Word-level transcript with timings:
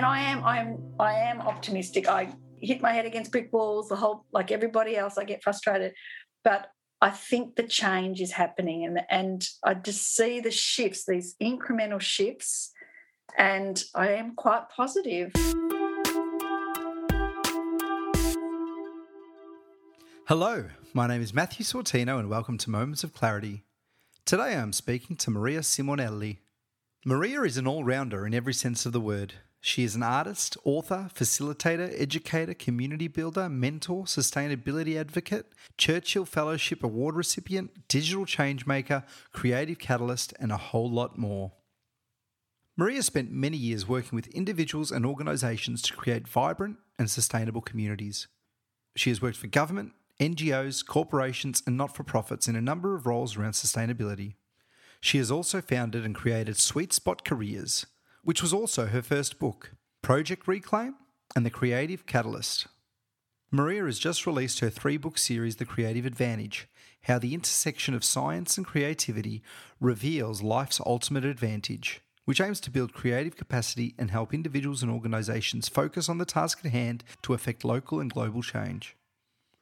and 0.00 0.06
I 0.06 0.20
am, 0.20 0.42
I 0.44 0.58
am, 0.60 0.78
I 0.98 1.12
am 1.12 1.42
optimistic. 1.42 2.08
I 2.08 2.32
hit 2.56 2.80
my 2.80 2.90
head 2.90 3.04
against 3.04 3.32
brick 3.32 3.52
walls. 3.52 3.90
The 3.90 3.96
whole, 3.96 4.24
like 4.32 4.50
everybody 4.50 4.96
else, 4.96 5.18
I 5.18 5.24
get 5.24 5.42
frustrated, 5.42 5.92
but 6.42 6.68
I 7.02 7.10
think 7.10 7.56
the 7.56 7.64
change 7.64 8.22
is 8.22 8.32
happening, 8.32 8.86
and 8.86 9.02
and 9.10 9.46
I 9.62 9.74
just 9.74 10.16
see 10.16 10.40
the 10.40 10.50
shifts, 10.50 11.04
these 11.04 11.36
incremental 11.38 12.00
shifts, 12.00 12.72
and 13.36 13.84
I 13.94 14.12
am 14.12 14.36
quite 14.36 14.70
positive. 14.74 15.32
Hello, 20.28 20.64
my 20.94 21.08
name 21.08 21.20
is 21.20 21.34
Matthew 21.34 21.66
Sortino, 21.66 22.18
and 22.18 22.30
welcome 22.30 22.56
to 22.56 22.70
Moments 22.70 23.04
of 23.04 23.12
Clarity. 23.12 23.64
Today 24.24 24.56
I'm 24.56 24.72
speaking 24.72 25.16
to 25.16 25.30
Maria 25.30 25.60
Simonelli. 25.60 26.38
Maria 27.04 27.42
is 27.42 27.58
an 27.58 27.66
all 27.66 27.84
rounder 27.84 28.26
in 28.26 28.32
every 28.32 28.54
sense 28.54 28.86
of 28.86 28.94
the 28.94 29.00
word. 29.02 29.34
She 29.62 29.84
is 29.84 29.94
an 29.94 30.02
artist, 30.02 30.56
author, 30.64 31.10
facilitator, 31.14 31.92
educator, 32.00 32.54
community 32.54 33.08
builder, 33.08 33.48
mentor, 33.50 34.04
sustainability 34.04 34.98
advocate, 34.98 35.46
Churchill 35.76 36.24
Fellowship 36.24 36.82
Award 36.82 37.14
recipient, 37.14 37.86
digital 37.86 38.24
changemaker, 38.24 39.04
creative 39.32 39.78
catalyst, 39.78 40.32
and 40.40 40.50
a 40.50 40.56
whole 40.56 40.90
lot 40.90 41.18
more. 41.18 41.52
Maria 42.74 43.02
spent 43.02 43.30
many 43.30 43.58
years 43.58 43.86
working 43.86 44.16
with 44.16 44.28
individuals 44.28 44.90
and 44.90 45.04
organisations 45.04 45.82
to 45.82 45.94
create 45.94 46.26
vibrant 46.26 46.78
and 46.98 47.10
sustainable 47.10 47.60
communities. 47.60 48.28
She 48.96 49.10
has 49.10 49.20
worked 49.20 49.36
for 49.36 49.48
government, 49.48 49.92
NGOs, 50.18 50.86
corporations, 50.86 51.62
and 51.66 51.76
not 51.76 51.94
for 51.94 52.02
profits 52.02 52.48
in 52.48 52.56
a 52.56 52.62
number 52.62 52.94
of 52.94 53.06
roles 53.06 53.36
around 53.36 53.52
sustainability. 53.52 54.36
She 55.02 55.18
has 55.18 55.30
also 55.30 55.60
founded 55.60 56.06
and 56.06 56.14
created 56.14 56.56
Sweet 56.56 56.94
Spot 56.94 57.22
Careers, 57.24 57.84
which 58.22 58.42
was 58.42 58.52
also 58.52 58.86
her 58.86 59.02
first 59.02 59.38
book, 59.38 59.72
Project 60.02 60.46
Reclaim 60.46 60.94
and 61.34 61.46
The 61.46 61.50
Creative 61.50 62.06
Catalyst. 62.06 62.66
Maria 63.50 63.84
has 63.84 63.98
just 63.98 64.26
released 64.26 64.60
her 64.60 64.70
three 64.70 64.96
book 64.96 65.18
series, 65.18 65.56
The 65.56 65.64
Creative 65.64 66.06
Advantage 66.06 66.68
How 67.02 67.18
the 67.18 67.34
Intersection 67.34 67.94
of 67.94 68.04
Science 68.04 68.56
and 68.56 68.66
Creativity 68.66 69.42
Reveals 69.80 70.42
Life's 70.42 70.80
Ultimate 70.86 71.24
Advantage, 71.24 72.00
which 72.26 72.40
aims 72.40 72.60
to 72.60 72.70
build 72.70 72.92
creative 72.92 73.36
capacity 73.36 73.94
and 73.98 74.10
help 74.10 74.32
individuals 74.32 74.82
and 74.82 74.92
organisations 74.92 75.68
focus 75.68 76.08
on 76.08 76.18
the 76.18 76.24
task 76.24 76.60
at 76.64 76.70
hand 76.70 77.02
to 77.22 77.34
affect 77.34 77.64
local 77.64 77.98
and 77.98 78.12
global 78.12 78.42
change. 78.42 78.96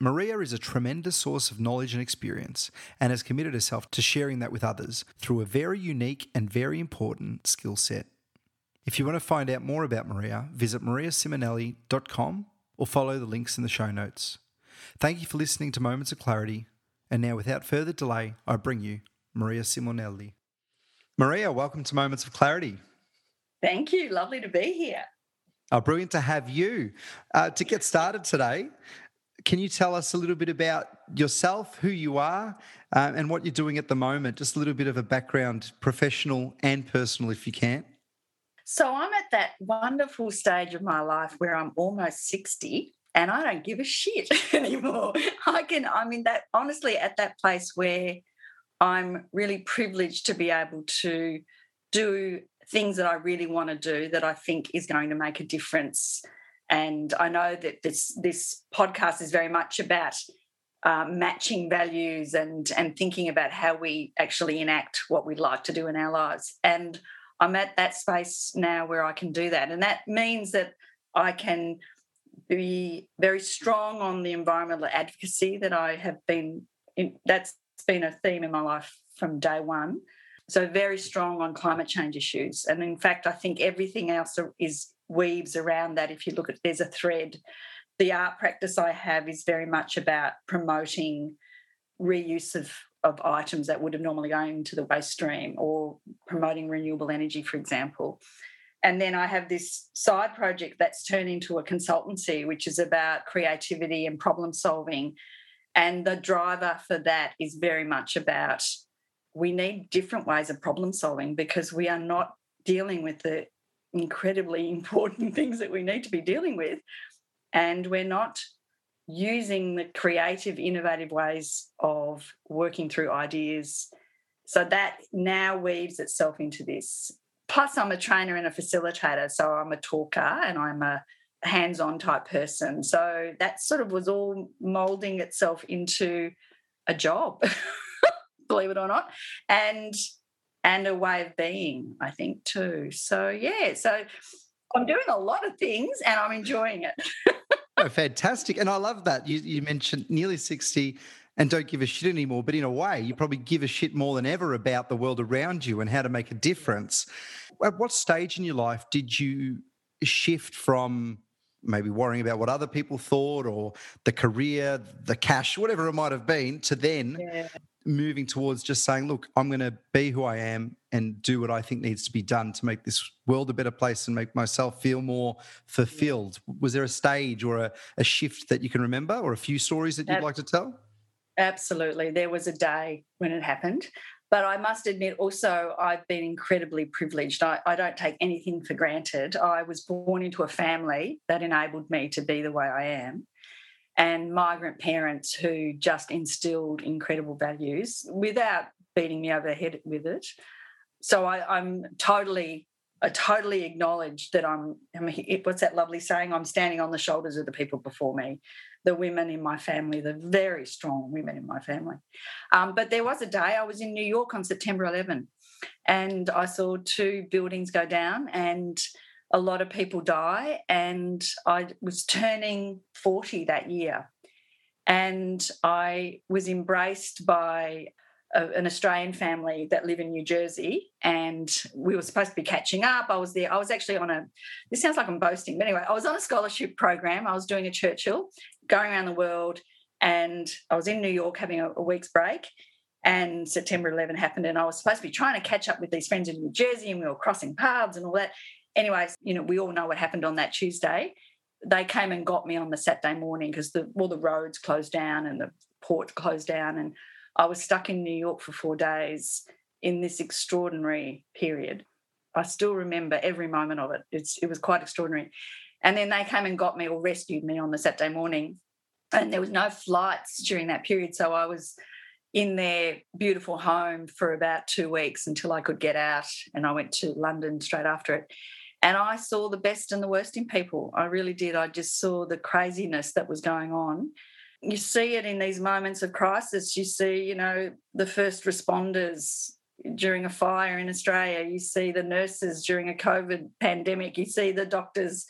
Maria 0.01 0.39
is 0.39 0.53
a 0.53 0.59
tremendous 0.59 1.17
source 1.17 1.51
of 1.51 1.59
knowledge 1.59 1.93
and 1.93 2.03
experience 2.03 2.71
and 3.01 3.11
has 3.11 3.23
committed 3.23 3.55
herself 3.55 3.91
to 3.91 4.03
sharing 4.03 4.39
that 4.39 4.53
with 4.53 4.63
others 4.63 5.05
through 5.19 5.41
a 5.41 5.47
very 5.47 5.79
unique 5.79 6.29
and 6.35 6.53
very 6.53 6.79
important 6.79 7.47
skill 7.47 7.75
set. 7.75 8.07
If 8.89 8.99
you 8.99 9.05
want 9.05 9.17
to 9.17 9.21
find 9.21 9.51
out 9.51 9.61
more 9.61 9.85
about 9.85 10.09
Maria, 10.09 10.49
visit 10.51 10.81
mariasimonelli.com 10.81 12.47
or 12.79 12.87
follow 12.87 13.19
the 13.19 13.27
links 13.27 13.59
in 13.59 13.63
the 13.63 13.69
show 13.69 13.91
notes. 13.91 14.39
Thank 14.99 15.21
you 15.21 15.27
for 15.27 15.37
listening 15.37 15.73
to 15.73 15.81
Moments 15.81 16.11
of 16.11 16.19
Clarity. 16.19 16.65
And 17.11 17.21
now, 17.21 17.37
without 17.37 17.67
further 17.67 17.93
delay, 17.93 18.33
I 18.47 18.57
bring 18.57 18.81
you 18.81 19.01
Maria 19.35 19.61
Simonelli. 19.61 20.33
Maria, 21.19 21.53
welcome 21.53 21.85
to 21.85 21.95
Moments 21.95 22.25
of 22.25 22.33
Clarity. 22.33 22.79
Thank 23.61 23.93
you. 23.93 24.09
Lovely 24.09 24.41
to 24.41 24.49
be 24.49 24.73
here. 24.73 25.05
Oh, 25.71 25.83
brilliant 25.83 26.13
to 26.13 26.21
have 26.21 26.49
you. 26.49 26.93
Uh, 27.35 27.51
to 27.51 27.65
get 27.65 27.85
started 27.85 28.25
today, 28.25 28.71
can 29.45 29.59
you 29.59 29.69
tell 29.69 29.95
us 29.95 30.15
a 30.15 30.17
little 30.17 30.35
bit 30.35 30.49
about 30.49 30.89
yourself, 31.15 31.77
who 31.81 31.89
you 31.89 32.17
are, 32.17 32.57
um, 32.95 33.17
and 33.17 33.29
what 33.29 33.45
you're 33.45 33.53
doing 33.53 33.77
at 33.77 33.89
the 33.89 33.97
moment? 33.97 34.39
Just 34.39 34.57
a 34.57 34.59
little 34.59 34.73
bit 34.73 34.87
of 34.87 34.97
a 34.97 35.03
background, 35.03 35.73
professional 35.79 36.57
and 36.61 36.91
personal, 36.91 37.31
if 37.31 37.47
you 37.47 37.53
can. 37.53 37.85
So, 38.71 38.95
I'm 38.95 39.15
at 39.15 39.31
that 39.33 39.53
wonderful 39.61 40.31
stage 40.31 40.75
of 40.75 40.83
my 40.83 41.01
life 41.01 41.35
where 41.39 41.57
I'm 41.57 41.73
almost 41.75 42.29
60 42.29 42.93
and 43.15 43.31
I 43.31 43.43
don't 43.43 43.65
give 43.65 43.81
a 43.81 43.85
shit 43.85 44.29
anymore. 44.53 45.15
I 45.47 45.63
can, 45.63 45.87
I'm 45.87 46.13
in 46.13 46.25
that, 46.25 46.43
honestly, 46.53 46.99
at 46.99 47.17
that 47.17 47.39
place 47.39 47.73
where 47.77 48.17
I'm 48.79 49.25
really 49.33 49.61
privileged 49.61 50.27
to 50.27 50.35
be 50.35 50.51
able 50.51 50.85
to 51.01 51.41
do 51.93 52.41
things 52.71 52.99
that 52.99 53.07
I 53.07 53.15
really 53.15 53.47
want 53.47 53.71
to 53.71 53.75
do 53.75 54.11
that 54.11 54.23
I 54.23 54.35
think 54.35 54.71
is 54.75 54.87
going 54.87 55.09
to 55.09 55.17
make 55.17 55.41
a 55.41 55.45
difference 55.45 56.23
and 56.69 57.15
I 57.19 57.31
know 57.31 57.57
that 57.57 57.83
this 57.83 58.15
this 58.23 58.63
podcast 58.75 59.23
is 59.23 59.31
very 59.31 59.49
much 59.49 59.81
about 59.81 60.15
um, 60.85 61.19
matching 61.19 61.71
values 61.71 62.35
and 62.35 62.71
and 62.77 62.97
thinking 62.97 63.29
about 63.29 63.51
how 63.51 63.75
we 63.75 64.13
actually 64.19 64.61
enact 64.61 65.01
what 65.09 65.27
we'd 65.27 65.41
like 65.41 65.65
to 65.65 65.73
do 65.73 65.87
in 65.87 65.97
our 65.97 66.13
lives. 66.13 66.59
And 66.63 67.01
I'm 67.41 67.57
at 67.57 67.77
that 67.77 67.95
space 67.95 68.53
now 68.55 68.87
where 68.87 69.05
I 69.05 69.13
can 69.13 69.33
do 69.33 69.51
that, 69.51 69.71
and 69.71 69.83
that 69.83 70.01
means 70.07 70.53
that 70.53 70.75
I 71.15 71.33
can 71.33 71.79
be 72.49 73.09
very 73.21 73.41
strong 73.41 74.01
on 74.01 74.23
the 74.23 74.33
environmental 74.33 74.89
advocacy 74.91 75.59
that 75.59 75.73
I 75.73 75.97
have 75.97 76.19
been. 76.27 76.63
In, 76.97 77.17
that's 77.25 77.55
been 77.87 78.03
a 78.03 78.19
theme 78.25 78.43
in 78.43 78.51
my 78.51 78.61
life 78.61 78.99
from 79.17 79.39
day 79.39 79.61
one. 79.61 80.01
So 80.51 80.67
very 80.67 80.99
strong 80.99 81.41
on 81.43 81.55
climate 81.55 81.89
change 81.89 82.17
issues, 82.17 82.65
and 82.65 82.83
in 82.83 82.97
fact, 82.97 83.27
I 83.27 83.33
think 83.33 83.61
everything 83.61 84.11
else 84.11 84.39
is 84.59 84.89
weaves 85.09 85.57
around 85.57 85.97
that. 85.97 86.11
If 86.11 86.27
you 86.27 86.33
look 86.35 86.49
at, 86.49 86.59
there's 86.65 86.81
a 86.81 86.87
thread. 86.87 87.37
The 87.99 88.13
art 88.13 88.39
practice 88.39 88.79
I 88.79 88.93
have 88.93 89.29
is 89.29 89.45
very 89.45 89.67
much 89.67 89.97
about 89.97 90.33
promoting 90.47 91.35
reuse 92.01 92.55
of, 92.55 92.73
of 93.05 93.21
items 93.25 93.67
that 93.69 93.81
would 93.81 93.93
have 93.93 94.03
normally 94.03 94.31
gone 94.31 94.49
into 94.49 94.75
the 94.75 94.85
waste 94.85 95.11
stream 95.11 95.55
or 95.57 95.99
promoting 96.27 96.69
renewable 96.69 97.11
energy, 97.11 97.43
for 97.43 97.57
example. 97.57 98.21
And 98.83 99.01
then 99.01 99.15
I 99.15 99.27
have 99.27 99.49
this 99.49 99.91
side 99.93 100.35
project 100.35 100.77
that's 100.79 101.05
turned 101.05 101.29
into 101.29 101.59
a 101.59 101.65
consultancy, 101.65 102.47
which 102.47 102.67
is 102.67 102.79
about 102.79 103.27
creativity 103.27 104.07
and 104.07 104.19
problem 104.19 104.53
solving. 104.53 105.15
And 105.75 106.07
the 106.07 106.17
driver 106.17 106.81
for 106.87 106.99
that 106.99 107.33
is 107.41 107.59
very 107.61 107.85
much 107.85 108.17
about 108.17 108.65
we 109.35 109.53
need 109.53 109.89
different 109.91 110.27
ways 110.27 110.51
of 110.51 110.61
problem 110.61 110.93
solving 110.93 111.35
because 111.35 111.73
we 111.73 111.89
are 111.89 111.99
not 111.99 112.35
dealing 112.65 113.03
with 113.03 113.21
the 113.21 113.47
incredibly 113.93 114.69
important 114.79 115.35
things 115.35 115.59
that 115.59 115.71
we 115.71 115.83
need 115.83 116.05
to 116.05 116.11
be 116.11 116.21
dealing 116.21 116.57
with. 116.57 116.79
And 117.53 117.87
we're 117.87 118.05
not 118.05 118.41
using 119.09 119.75
the 119.75 119.87
creative, 119.87 120.59
innovative 120.59 121.11
ways 121.11 121.69
of 121.81 122.31
working 122.49 122.91
through 122.91 123.11
ideas. 123.11 123.89
So 124.45 124.65
that 124.65 124.99
now 125.13 125.57
weaves 125.57 125.99
itself 125.99 126.39
into 126.41 126.63
this. 126.63 127.11
Plus, 127.49 127.79
I'm 127.79 127.91
a 127.91 127.97
trainer 127.97 128.37
and 128.37 128.47
a 128.47 128.51
facilitator. 128.51 129.31
So 129.31 129.51
I'm 129.51 129.73
a 129.73 129.77
talker 129.79 130.21
and 130.21 130.59
I'm 130.59 130.83
a 130.83 131.03
hands 131.43 131.81
on 131.81 131.99
type 131.99 132.29
person. 132.29 132.83
So 132.83 133.33
that 133.41 133.63
sort 133.63 133.81
of 133.81 133.93
was 133.93 134.09
all 134.09 134.51
molding 134.61 135.21
itself 135.21 135.65
into 135.65 136.31
a 136.87 136.95
job, 136.95 137.43
believe 138.49 138.71
it 138.71 138.79
or 138.79 138.89
not. 138.89 139.11
And 139.49 139.95
and 140.65 140.87
a 140.87 140.95
way 140.95 141.25
of 141.25 141.37
being, 141.37 141.95
I 142.01 142.11
think, 142.11 142.45
too. 142.45 142.91
So, 142.91 143.29
yeah, 143.29 143.75
so 143.75 144.03
I'm 144.75 144.87
doing 144.87 144.99
a 145.09 145.19
lot 145.19 145.47
of 145.47 145.57
things 145.57 146.01
and 146.05 146.19
I'm 146.19 146.33
enjoying 146.33 146.83
it. 146.83 146.95
oh, 147.85 147.89
fantastic. 147.89 148.59
And 148.59 148.69
I 148.69 148.77
love 148.77 149.05
that. 149.05 149.27
You, 149.29 149.39
you 149.39 149.63
mentioned 149.63 150.07
nearly 150.09 150.37
60 150.37 150.99
and 151.37 151.49
don't 151.49 151.67
give 151.67 151.83
a 151.83 151.87
shit 151.87 152.09
anymore, 152.09 152.43
but 152.43 152.55
in 152.55 152.65
a 152.65 152.71
way, 152.71 153.01
you 153.01 153.15
probably 153.15 153.37
give 153.37 153.63
a 153.63 153.67
shit 153.67 153.95
more 153.95 154.17
than 154.17 154.27
ever 154.27 154.55
about 154.55 154.89
the 154.89 154.97
world 154.97 155.21
around 155.21 155.65
you 155.65 155.81
and 155.81 155.89
how 155.89 156.03
to 156.03 156.09
make 156.09 156.31
a 156.31 156.35
difference. 156.35 157.07
At 157.63 157.79
what 157.79 157.93
stage 157.93 158.39
in 158.39 158.45
your 158.45 158.57
life 158.57 158.87
did 158.91 159.19
you 159.19 159.59
shift 160.03 160.55
from 160.55 161.19
maybe 161.63 161.91
worrying 161.91 162.21
about 162.21 162.39
what 162.39 162.49
other 162.49 162.67
people 162.67 162.99
thought 162.99 163.47
or 163.47 163.73
the 164.05 164.13
career, 164.13 164.81
the 165.05 165.17
cash, 165.17 165.59
whatever 165.59 165.89
it 165.89 165.93
might 165.93 166.13
have 166.13 166.27
been, 166.27 166.61
to 166.61 166.77
then 166.77 167.17
yeah 167.21 167.49
moving 167.85 168.27
towards 168.27 168.63
just 168.63 168.85
saying, 168.85 169.09
look, 169.09 169.29
I'm 169.37 169.49
going 169.49 169.61
to 169.61 169.75
be 169.93 170.11
who 170.11 170.25
I 170.25 170.37
am 170.37 170.77
and 170.93 171.21
do 171.23 171.41
what 171.41 171.51
I 171.51 171.63
think 171.63 171.83
needs 171.83 172.05
to 172.05 172.13
be 172.13 172.23
done 172.23 172.53
to 172.53 172.67
make 172.67 172.85
this 172.85 173.11
world 173.27 173.51
a 173.51 173.53
better 173.53 173.71
place 173.71 174.07
and 174.07 174.15
make 174.15 174.35
myself 174.35 174.83
feel 174.83 175.01
more 175.01 175.37
fulfilled? 175.67 176.39
Was 176.61 176.73
there 176.73 176.83
a 176.83 176.89
stage 176.89 177.45
or 177.45 177.59
a, 177.59 177.73
a 177.97 178.05
shift 178.05 178.49
that 178.49 178.63
you 178.63 178.71
can 178.71 178.81
remember 178.81 179.15
or 179.15 179.33
a 179.33 179.37
few 179.37 179.59
stories 179.59 179.97
that 179.97 180.09
you'd 180.09 180.23
like 180.23 180.37
to 180.37 180.43
tell? 180.43 180.79
Absolutely. 181.39 182.11
There 182.11 182.31
was 182.31 182.47
a 182.47 182.53
day 182.53 183.05
when 183.19 183.33
it 183.33 183.43
happened. 183.43 183.87
But 184.31 184.45
I 184.45 184.59
must 184.59 184.87
admit, 184.87 185.15
also, 185.19 185.75
I've 185.81 186.07
been 186.07 186.23
incredibly 186.23 186.85
privileged. 186.85 187.43
I, 187.43 187.61
I, 187.65 187.77
don't 187.77 187.97
take 187.97 188.17
anything 188.21 188.63
for 188.63 188.75
granted. 188.75 189.37
I 189.37 189.63
was 189.63 189.81
born 189.81 190.23
into 190.23 190.43
a 190.43 190.49
family 190.49 191.21
that 191.29 191.43
enabled 191.43 191.89
me 191.89 192.11
to 192.11 192.21
be 192.21 192.43
the 192.43 192.53
way 192.53 192.67
I 192.67 192.85
am 192.89 193.27
and 193.99 194.33
migrant 194.33 194.79
parents 194.79 195.35
who 195.35 195.73
just 195.73 196.13
instilled 196.13 196.83
incredible 196.83 197.35
values 197.35 198.07
without 198.11 198.67
beating 198.95 199.21
me 199.21 199.33
over 199.33 199.49
the 199.49 199.55
head 199.55 199.81
with 199.85 200.07
it. 200.07 200.25
So 201.03 201.25
I, 201.25 201.59
am 201.59 201.83
totally, 201.99 202.69
I 203.03 203.09
totally 203.09 203.65
acknowledge 203.65 204.31
that 204.31 204.45
I'm, 204.45 204.77
I 204.97 205.01
mean, 205.01 205.41
what's 205.43 205.63
that 205.63 205.75
lovely 205.75 205.99
saying? 205.99 206.33
I'm 206.33 206.45
standing 206.45 206.81
on 206.81 206.93
the 206.93 206.99
shoulders 206.99 207.37
of 207.37 207.47
the 207.47 207.53
people 207.53 207.81
before 207.81 208.15
me, 208.15 208.39
the 208.85 208.95
women 208.95 209.31
in 209.31 209.43
my 209.43 209.59
family, 209.59 210.01
the 210.01 210.17
very 210.17 210.65
strong 210.65 211.11
women 211.11 211.37
in 211.37 211.47
my 211.47 211.59
family. 211.59 211.97
Um, 212.53 212.75
but 212.77 212.91
there 212.91 213.05
was 213.05 213.21
a 213.21 213.27
day 213.27 213.57
I 213.59 213.65
was 213.65 213.81
in 213.81 213.95
New 213.95 214.05
York 214.05 214.33
on 214.33 214.45
September 214.45 214.85
11 214.85 215.27
and 215.89 216.31
I 216.31 216.45
saw 216.45 216.77
two 216.85 217.27
buildings 217.33 217.73
go 217.73 217.85
down 217.85 218.29
and 218.29 218.79
a 219.33 219.39
lot 219.39 219.61
of 219.61 219.71
people 219.71 220.01
die. 220.01 220.61
And 220.69 221.25
I 221.47 221.69
was 221.81 222.05
turning 222.05 222.81
40 222.95 223.45
that 223.47 223.71
year. 223.71 224.11
And 224.87 225.47
I 225.63 226.21
was 226.29 226.49
embraced 226.49 227.27
by 227.27 227.89
a, 228.35 228.49
an 228.49 228.67
Australian 228.67 229.13
family 229.13 229.69
that 229.71 229.85
live 229.85 230.01
in 230.01 230.13
New 230.13 230.25
Jersey. 230.25 230.91
And 231.03 231.55
we 231.75 231.95
were 231.95 232.03
supposed 232.03 232.31
to 232.31 232.37
be 232.37 232.43
catching 232.43 232.85
up. 232.85 233.07
I 233.11 233.17
was 233.17 233.35
there. 233.35 233.53
I 233.53 233.59
was 233.59 233.71
actually 233.71 233.99
on 233.99 234.11
a, 234.11 234.27
this 234.71 234.81
sounds 234.81 234.97
like 234.97 235.09
I'm 235.09 235.19
boasting, 235.19 235.59
but 235.59 235.67
anyway, 235.67 235.85
I 235.87 235.93
was 235.93 236.07
on 236.07 236.17
a 236.17 236.21
scholarship 236.21 236.77
program. 236.77 237.27
I 237.27 237.35
was 237.35 237.47
doing 237.47 237.67
a 237.67 237.71
Churchill, 237.71 238.29
going 238.67 238.91
around 238.91 239.07
the 239.07 239.13
world. 239.13 239.61
And 240.01 240.49
I 240.71 240.77
was 240.77 240.89
in 240.89 241.03
New 241.03 241.09
York 241.09 241.37
having 241.37 241.61
a, 241.61 241.71
a 241.77 241.83
week's 241.83 242.09
break 242.09 242.47
and 243.05 243.49
September 243.49 243.91
11 243.91 244.17
happened, 244.17 244.45
and 244.45 244.59
I 244.59 244.65
was 244.65 244.79
supposed 244.79 244.99
to 244.99 245.09
be 245.09 245.11
trying 245.11 245.41
to 245.41 245.49
catch 245.49 245.69
up 245.69 245.81
with 245.81 245.91
these 245.91 246.09
friends 246.09 246.29
in 246.29 246.41
New 246.41 246.53
Jersey, 246.53 246.91
and 246.91 247.01
we 247.01 247.07
were 247.07 247.15
crossing 247.15 247.55
paths 247.55 247.97
and 247.97 248.05
all 248.05 248.13
that 248.13 248.33
anyways, 248.79 249.17
you 249.23 249.35
know, 249.35 249.43
we 249.43 249.59
all 249.59 249.73
know 249.73 249.87
what 249.87 249.99
happened 249.99 250.25
on 250.25 250.37
that 250.37 250.55
Tuesday. 250.55 251.13
They 251.67 251.85
came 251.85 252.13
and 252.13 252.25
got 252.25 252.47
me 252.47 252.57
on 252.57 252.71
the 252.71 252.77
Saturday 252.77 253.19
morning 253.19 253.51
because 253.51 253.73
the 253.73 253.91
all 253.97 254.09
the 254.09 254.17
roads 254.17 254.59
closed 254.59 254.93
down 254.93 255.27
and 255.27 255.41
the 255.41 255.51
port 255.83 256.15
closed 256.15 256.47
down, 256.47 256.79
and 256.79 256.95
I 257.37 257.47
was 257.47 257.63
stuck 257.63 257.91
in 257.91 258.03
New 258.03 258.17
York 258.17 258.41
for 258.41 258.53
four 258.53 258.77
days 258.77 259.43
in 259.83 260.01
this 260.01 260.21
extraordinary 260.21 261.25
period. 261.37 261.85
I 262.35 262.43
still 262.43 262.75
remember 262.75 263.19
every 263.23 263.49
moment 263.49 263.81
of 263.81 263.91
it. 263.93 264.03
It's, 264.13 264.39
it 264.43 264.49
was 264.49 264.59
quite 264.59 264.83
extraordinary. 264.83 265.31
And 265.83 265.97
then 265.97 266.09
they 266.09 266.25
came 266.25 266.47
and 266.47 266.59
got 266.59 266.77
me 266.77 266.89
or 266.89 267.01
rescued 267.01 267.45
me 267.45 267.59
on 267.59 267.71
the 267.71 267.79
Saturday 267.79 268.13
morning. 268.13 268.61
And 269.13 269.33
there 269.33 269.41
was 269.41 269.51
no 269.51 269.71
flights 269.71 270.43
during 270.43 270.67
that 270.69 270.85
period. 270.85 271.15
So 271.15 271.33
I 271.33 271.47
was 271.47 271.75
in 272.35 272.57
their 272.57 272.99
beautiful 273.17 273.57
home 273.57 274.07
for 274.07 274.35
about 274.35 274.67
two 274.67 274.89
weeks 274.89 275.27
until 275.27 275.53
I 275.53 275.61
could 275.61 275.81
get 275.81 275.97
out. 275.97 276.27
And 276.55 276.67
I 276.67 276.73
went 276.73 276.93
to 276.95 277.13
London 277.13 277.61
straight 277.61 277.87
after 277.87 278.15
it. 278.15 278.33
And 278.83 278.97
I 278.97 279.17
saw 279.17 279.49
the 279.49 279.57
best 279.57 279.93
and 279.93 280.03
the 280.03 280.09
worst 280.09 280.37
in 280.37 280.47
people. 280.47 280.93
I 280.97 281.05
really 281.07 281.35
did. 281.35 281.57
I 281.57 281.67
just 281.69 281.99
saw 281.99 282.27
the 282.27 282.37
craziness 282.37 283.13
that 283.15 283.29
was 283.29 283.41
going 283.41 283.73
on. 283.73 284.11
You 284.63 284.77
see 284.77 285.17
it 285.17 285.25
in 285.25 285.39
these 285.39 285.61
moments 285.61 286.03
of 286.03 286.13
crisis. 286.13 286.77
You 286.77 286.85
see, 286.85 287.25
you 287.25 287.35
know, 287.35 287.73
the 287.95 288.07
first 288.07 288.45
responders 288.45 289.51
during 289.95 290.25
a 290.25 290.31
fire 290.31 290.79
in 290.79 290.89
Australia. 290.89 291.49
You 291.49 291.59
see 291.59 291.93
the 291.93 292.03
nurses 292.03 292.65
during 292.65 292.89
a 292.89 292.95
COVID 292.95 293.51
pandemic. 293.61 294.19
You 294.19 294.27
see 294.27 294.53
the 294.53 294.67
doctors 294.67 295.27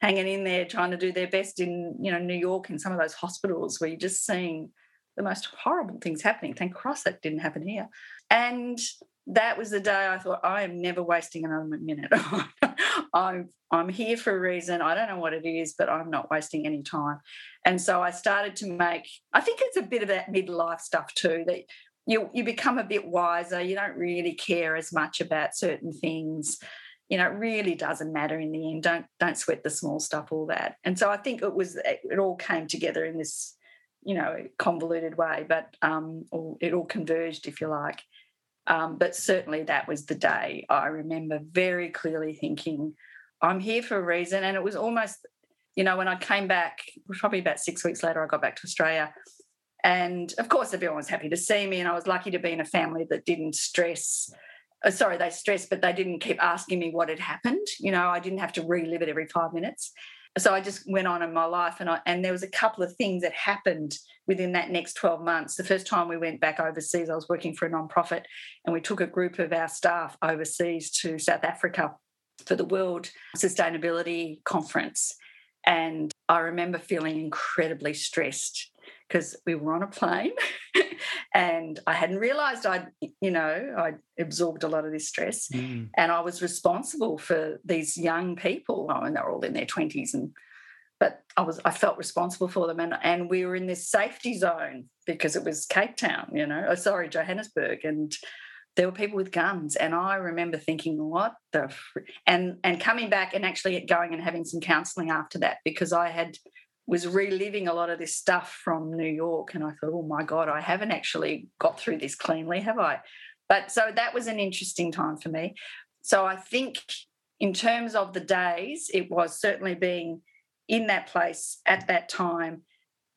hanging 0.00 0.28
in 0.28 0.44
there 0.44 0.64
trying 0.64 0.92
to 0.92 0.96
do 0.96 1.12
their 1.12 1.26
best 1.28 1.60
in, 1.60 1.96
you 2.00 2.12
know, 2.12 2.18
New 2.18 2.34
York 2.34 2.70
in 2.70 2.78
some 2.78 2.92
of 2.92 2.98
those 2.98 3.14
hospitals 3.14 3.80
where 3.80 3.90
you're 3.90 3.98
just 3.98 4.24
seeing 4.24 4.70
the 5.16 5.22
most 5.22 5.48
horrible 5.58 5.98
things 6.00 6.22
happening. 6.22 6.54
Thank 6.54 6.74
Christ 6.74 7.04
that 7.04 7.20
didn't 7.22 7.40
happen 7.40 7.66
here. 7.66 7.88
And 8.30 8.78
that 9.26 9.58
was 9.58 9.70
the 9.70 9.80
day 9.80 10.08
I 10.08 10.18
thought 10.18 10.40
I 10.44 10.62
am 10.62 10.80
never 10.80 11.02
wasting 11.02 11.44
another 11.44 11.78
minute. 11.78 12.12
I'm 13.12 13.50
I'm 13.70 13.88
here 13.88 14.16
for 14.16 14.34
a 14.34 14.40
reason. 14.40 14.80
I 14.80 14.94
don't 14.94 15.08
know 15.08 15.18
what 15.18 15.34
it 15.34 15.46
is, 15.46 15.74
but 15.76 15.90
I'm 15.90 16.10
not 16.10 16.30
wasting 16.30 16.66
any 16.66 16.82
time. 16.82 17.18
And 17.64 17.80
so 17.80 18.02
I 18.02 18.10
started 18.10 18.56
to 18.56 18.72
make. 18.72 19.06
I 19.32 19.40
think 19.40 19.60
it's 19.62 19.76
a 19.76 19.82
bit 19.82 20.02
of 20.02 20.08
that 20.08 20.32
midlife 20.32 20.80
stuff 20.80 21.12
too. 21.14 21.44
That 21.46 21.64
you 22.06 22.30
you 22.32 22.44
become 22.44 22.78
a 22.78 22.84
bit 22.84 23.06
wiser. 23.06 23.60
You 23.60 23.74
don't 23.74 23.96
really 23.96 24.34
care 24.34 24.76
as 24.76 24.92
much 24.92 25.20
about 25.20 25.56
certain 25.56 25.92
things. 25.92 26.58
You 27.08 27.18
know, 27.18 27.26
it 27.26 27.34
really 27.34 27.74
doesn't 27.74 28.12
matter 28.12 28.38
in 28.38 28.52
the 28.52 28.70
end. 28.70 28.82
Don't 28.82 29.06
don't 29.20 29.36
sweat 29.36 29.62
the 29.62 29.70
small 29.70 30.00
stuff. 30.00 30.32
All 30.32 30.46
that. 30.46 30.76
And 30.84 30.98
so 30.98 31.10
I 31.10 31.18
think 31.18 31.42
it 31.42 31.54
was 31.54 31.76
it 31.84 32.18
all 32.18 32.36
came 32.36 32.66
together 32.66 33.04
in 33.04 33.18
this 33.18 33.54
you 34.02 34.14
know 34.14 34.46
convoluted 34.58 35.16
way, 35.18 35.44
but 35.46 35.76
um, 35.82 36.24
it 36.60 36.72
all 36.72 36.86
converged, 36.86 37.46
if 37.46 37.60
you 37.60 37.68
like. 37.68 38.02
Um, 38.68 38.98
but 38.98 39.16
certainly 39.16 39.62
that 39.64 39.88
was 39.88 40.04
the 40.04 40.14
day 40.14 40.66
I 40.68 40.86
remember 40.88 41.40
very 41.42 41.88
clearly 41.88 42.34
thinking, 42.34 42.94
I'm 43.40 43.60
here 43.60 43.82
for 43.82 43.96
a 43.96 44.02
reason. 44.02 44.44
And 44.44 44.56
it 44.56 44.62
was 44.62 44.76
almost, 44.76 45.26
you 45.74 45.84
know, 45.84 45.96
when 45.96 46.06
I 46.06 46.16
came 46.16 46.46
back, 46.46 46.78
probably 47.12 47.38
about 47.38 47.60
six 47.60 47.82
weeks 47.82 48.02
later, 48.02 48.22
I 48.22 48.26
got 48.26 48.42
back 48.42 48.56
to 48.56 48.66
Australia. 48.66 49.12
And 49.82 50.32
of 50.38 50.50
course, 50.50 50.74
everyone 50.74 50.98
was 50.98 51.08
happy 51.08 51.30
to 51.30 51.36
see 51.36 51.66
me. 51.66 51.80
And 51.80 51.88
I 51.88 51.94
was 51.94 52.06
lucky 52.06 52.30
to 52.32 52.38
be 52.38 52.52
in 52.52 52.60
a 52.60 52.64
family 52.66 53.06
that 53.08 53.24
didn't 53.24 53.54
stress. 53.54 54.30
Uh, 54.84 54.90
sorry, 54.90 55.16
they 55.16 55.30
stressed, 55.30 55.70
but 55.70 55.80
they 55.80 55.94
didn't 55.94 56.20
keep 56.20 56.42
asking 56.42 56.78
me 56.78 56.90
what 56.90 57.08
had 57.08 57.20
happened. 57.20 57.66
You 57.80 57.92
know, 57.92 58.08
I 58.08 58.20
didn't 58.20 58.40
have 58.40 58.52
to 58.54 58.66
relive 58.66 59.00
it 59.00 59.08
every 59.08 59.28
five 59.28 59.54
minutes 59.54 59.92
so 60.38 60.54
I 60.54 60.60
just 60.60 60.90
went 60.90 61.06
on 61.06 61.22
in 61.22 61.32
my 61.32 61.44
life, 61.44 61.76
and 61.80 61.88
I, 61.88 62.00
and 62.06 62.24
there 62.24 62.32
was 62.32 62.42
a 62.42 62.50
couple 62.50 62.84
of 62.84 62.94
things 62.96 63.22
that 63.22 63.32
happened 63.32 63.96
within 64.26 64.52
that 64.52 64.70
next 64.70 64.94
12 64.94 65.22
months. 65.22 65.56
The 65.56 65.64
first 65.64 65.86
time 65.86 66.08
we 66.08 66.18
went 66.18 66.40
back 66.40 66.60
overseas, 66.60 67.08
I 67.08 67.14
was 67.14 67.28
working 67.28 67.54
for 67.54 67.66
a 67.66 67.70
nonprofit, 67.70 68.24
and 68.64 68.74
we 68.74 68.80
took 68.80 69.00
a 69.00 69.06
group 69.06 69.38
of 69.38 69.52
our 69.52 69.68
staff 69.68 70.16
overseas 70.22 70.90
to 71.00 71.18
South 71.18 71.44
Africa 71.44 71.94
for 72.46 72.54
the 72.54 72.64
World 72.64 73.10
Sustainability 73.36 74.42
Conference. 74.44 75.14
And 75.66 76.12
I 76.28 76.40
remember 76.40 76.78
feeling 76.78 77.20
incredibly 77.20 77.94
stressed 77.94 78.70
because 79.08 79.36
we 79.46 79.54
were 79.54 79.74
on 79.74 79.82
a 79.82 79.86
plane 79.86 80.32
and 81.34 81.78
I 81.86 81.92
hadn't 81.92 82.18
realized 82.18 82.64
I'd, 82.64 82.88
you 83.20 83.30
know, 83.30 83.74
I'd 83.76 83.98
absorbed 84.18 84.64
a 84.64 84.68
lot 84.68 84.86
of 84.86 84.92
this 84.92 85.08
stress. 85.08 85.48
Mm. 85.48 85.90
And 85.96 86.10
I 86.10 86.20
was 86.20 86.40
responsible 86.40 87.18
for 87.18 87.60
these 87.64 87.98
young 87.98 88.36
people. 88.36 88.88
I 88.90 89.04
mean, 89.04 89.14
they're 89.14 89.28
all 89.28 89.44
in 89.44 89.52
their 89.52 89.66
20s 89.66 90.14
and 90.14 90.32
but 91.00 91.22
I 91.36 91.42
was 91.42 91.60
I 91.64 91.70
felt 91.70 91.96
responsible 91.96 92.48
for 92.48 92.66
them 92.66 92.80
and, 92.80 92.94
and 93.02 93.30
we 93.30 93.46
were 93.46 93.54
in 93.54 93.68
this 93.68 93.88
safety 93.88 94.36
zone 94.36 94.86
because 95.06 95.36
it 95.36 95.44
was 95.44 95.64
Cape 95.66 95.96
Town, 95.96 96.32
you 96.34 96.46
know, 96.46 96.66
oh, 96.68 96.74
sorry, 96.74 97.08
Johannesburg. 97.08 97.84
And 97.84 98.12
there 98.74 98.86
were 98.86 98.92
people 98.92 99.16
with 99.16 99.30
guns. 99.30 99.76
And 99.76 99.94
I 99.94 100.16
remember 100.16 100.56
thinking, 100.56 101.02
what 101.02 101.34
the 101.52 101.68
fr-? 101.68 102.00
and 102.26 102.58
and 102.64 102.80
coming 102.80 103.10
back 103.10 103.34
and 103.34 103.44
actually 103.44 103.78
going 103.80 104.12
and 104.12 104.22
having 104.22 104.44
some 104.44 104.60
counseling 104.60 105.10
after 105.10 105.38
that 105.40 105.58
because 105.64 105.92
I 105.92 106.08
had 106.08 106.36
was 106.88 107.06
reliving 107.06 107.68
a 107.68 107.74
lot 107.74 107.90
of 107.90 107.98
this 107.98 108.16
stuff 108.16 108.58
from 108.64 108.96
New 108.96 109.06
York. 109.06 109.54
And 109.54 109.62
I 109.62 109.72
thought, 109.72 109.92
oh 109.92 110.02
my 110.02 110.24
God, 110.24 110.48
I 110.48 110.62
haven't 110.62 110.90
actually 110.90 111.46
got 111.60 111.78
through 111.78 111.98
this 111.98 112.14
cleanly, 112.14 112.60
have 112.60 112.78
I? 112.78 113.00
But 113.46 113.70
so 113.70 113.92
that 113.94 114.14
was 114.14 114.26
an 114.26 114.40
interesting 114.40 114.90
time 114.90 115.18
for 115.18 115.28
me. 115.28 115.54
So 116.00 116.24
I 116.24 116.36
think 116.36 116.78
in 117.40 117.52
terms 117.52 117.94
of 117.94 118.14
the 118.14 118.20
days, 118.20 118.90
it 118.92 119.10
was 119.10 119.38
certainly 119.38 119.74
being 119.74 120.22
in 120.66 120.86
that 120.86 121.08
place 121.08 121.60
at 121.66 121.86
that 121.88 122.08
time. 122.08 122.62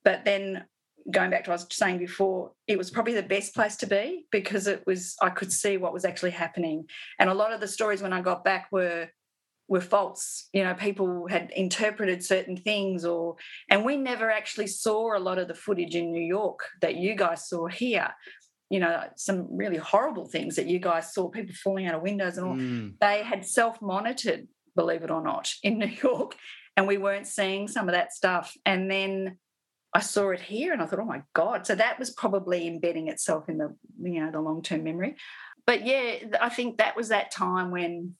But 0.03 0.25
then 0.25 0.65
going 1.09 1.31
back 1.31 1.45
to 1.45 1.51
what 1.51 1.61
I 1.61 1.63
was 1.63 1.67
saying 1.71 1.99
before, 1.99 2.51
it 2.67 2.77
was 2.77 2.91
probably 2.91 3.13
the 3.13 3.23
best 3.23 3.55
place 3.55 3.77
to 3.77 3.87
be 3.87 4.25
because 4.31 4.67
it 4.67 4.83
was 4.85 5.15
I 5.21 5.29
could 5.29 5.51
see 5.51 5.77
what 5.77 5.93
was 5.93 6.03
actually 6.03 6.31
happening. 6.31 6.87
And 7.19 7.29
a 7.29 7.33
lot 7.33 7.53
of 7.53 7.61
the 7.61 7.69
stories 7.69 8.01
when 8.01 8.11
I 8.11 8.19
got 8.19 8.43
back 8.43 8.67
were 8.69 9.07
were 9.71 9.79
false 9.79 10.49
you 10.51 10.61
know 10.61 10.73
people 10.73 11.27
had 11.29 11.49
interpreted 11.55 12.21
certain 12.21 12.57
things 12.57 13.05
or 13.05 13.37
and 13.69 13.85
we 13.85 13.95
never 13.95 14.29
actually 14.29 14.67
saw 14.67 15.17
a 15.17 15.25
lot 15.27 15.39
of 15.39 15.47
the 15.47 15.53
footage 15.53 15.95
in 15.95 16.11
new 16.11 16.21
york 16.21 16.59
that 16.81 16.97
you 16.97 17.15
guys 17.15 17.47
saw 17.47 17.65
here. 17.67 18.09
You 18.69 18.79
know 18.79 19.03
some 19.15 19.47
really 19.49 19.77
horrible 19.77 20.25
things 20.25 20.57
that 20.57 20.67
you 20.67 20.79
guys 20.79 21.13
saw 21.13 21.29
people 21.29 21.55
falling 21.55 21.87
out 21.87 21.95
of 21.95 22.01
windows 22.01 22.37
and 22.37 22.47
all. 22.47 22.55
Mm. 22.55 22.93
they 22.99 23.23
had 23.23 23.45
self-monitored 23.45 24.47
believe 24.75 25.03
it 25.03 25.11
or 25.11 25.23
not 25.23 25.49
in 25.63 25.79
new 25.79 25.95
york 26.03 26.35
and 26.75 26.85
we 26.85 26.97
weren't 26.97 27.27
seeing 27.27 27.67
some 27.67 27.87
of 27.87 27.93
that 27.93 28.13
stuff. 28.13 28.53
And 28.65 28.91
then 28.91 29.37
i 29.93 30.01
saw 30.01 30.31
it 30.31 30.41
here 30.41 30.73
and 30.73 30.81
i 30.81 30.85
thought 30.85 30.99
oh 30.99 31.05
my 31.05 31.21
god. 31.33 31.65
So 31.65 31.75
that 31.75 31.97
was 31.97 32.09
probably 32.11 32.67
embedding 32.67 33.07
itself 33.07 33.47
in 33.47 33.57
the 33.57 33.73
you 34.01 34.19
know 34.21 34.31
the 34.31 34.41
long-term 34.41 34.83
memory. 34.83 35.15
But 35.65 35.85
yeah 35.85 36.05
i 36.41 36.49
think 36.49 36.77
that 36.77 36.97
was 36.97 37.07
that 37.09 37.31
time 37.31 37.71
when 37.71 38.15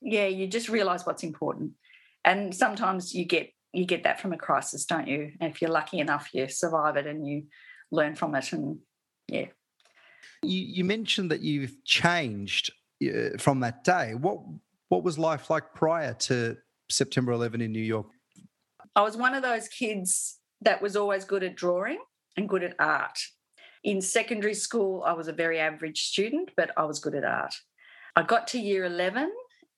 yeah, 0.00 0.26
you 0.26 0.46
just 0.46 0.68
realize 0.68 1.06
what's 1.06 1.22
important. 1.22 1.72
And 2.24 2.54
sometimes 2.54 3.14
you 3.14 3.24
get 3.24 3.50
you 3.72 3.84
get 3.84 4.02
that 4.02 4.20
from 4.20 4.32
a 4.32 4.36
crisis, 4.36 4.84
don't 4.84 5.06
you? 5.06 5.32
And 5.40 5.52
if 5.52 5.62
you're 5.62 5.70
lucky 5.70 6.00
enough, 6.00 6.30
you 6.32 6.48
survive 6.48 6.96
it 6.96 7.06
and 7.06 7.26
you 7.26 7.44
learn 7.92 8.16
from 8.16 8.34
it. 8.34 8.52
And 8.52 8.78
yeah. 9.28 9.46
You, 10.42 10.60
you 10.60 10.84
mentioned 10.84 11.30
that 11.30 11.40
you've 11.40 11.84
changed 11.84 12.72
uh, 13.04 13.38
from 13.38 13.60
that 13.60 13.84
day. 13.84 14.14
What 14.14 14.40
what 14.88 15.04
was 15.04 15.18
life 15.18 15.50
like 15.50 15.72
prior 15.74 16.14
to 16.14 16.56
September 16.90 17.30
11 17.32 17.60
in 17.60 17.70
New 17.70 17.78
York? 17.82 18.06
I 18.96 19.02
was 19.02 19.16
one 19.16 19.34
of 19.34 19.42
those 19.42 19.68
kids 19.68 20.38
that 20.62 20.82
was 20.82 20.96
always 20.96 21.24
good 21.24 21.44
at 21.44 21.54
drawing 21.54 21.98
and 22.36 22.48
good 22.48 22.64
at 22.64 22.74
art. 22.80 23.18
In 23.84 24.02
secondary 24.02 24.54
school, 24.54 25.04
I 25.06 25.12
was 25.12 25.28
a 25.28 25.32
very 25.32 25.60
average 25.60 26.02
student, 26.02 26.50
but 26.56 26.70
I 26.76 26.84
was 26.84 26.98
good 26.98 27.14
at 27.14 27.24
art. 27.24 27.54
I 28.16 28.22
got 28.22 28.48
to 28.48 28.58
year 28.58 28.84
11 28.84 29.30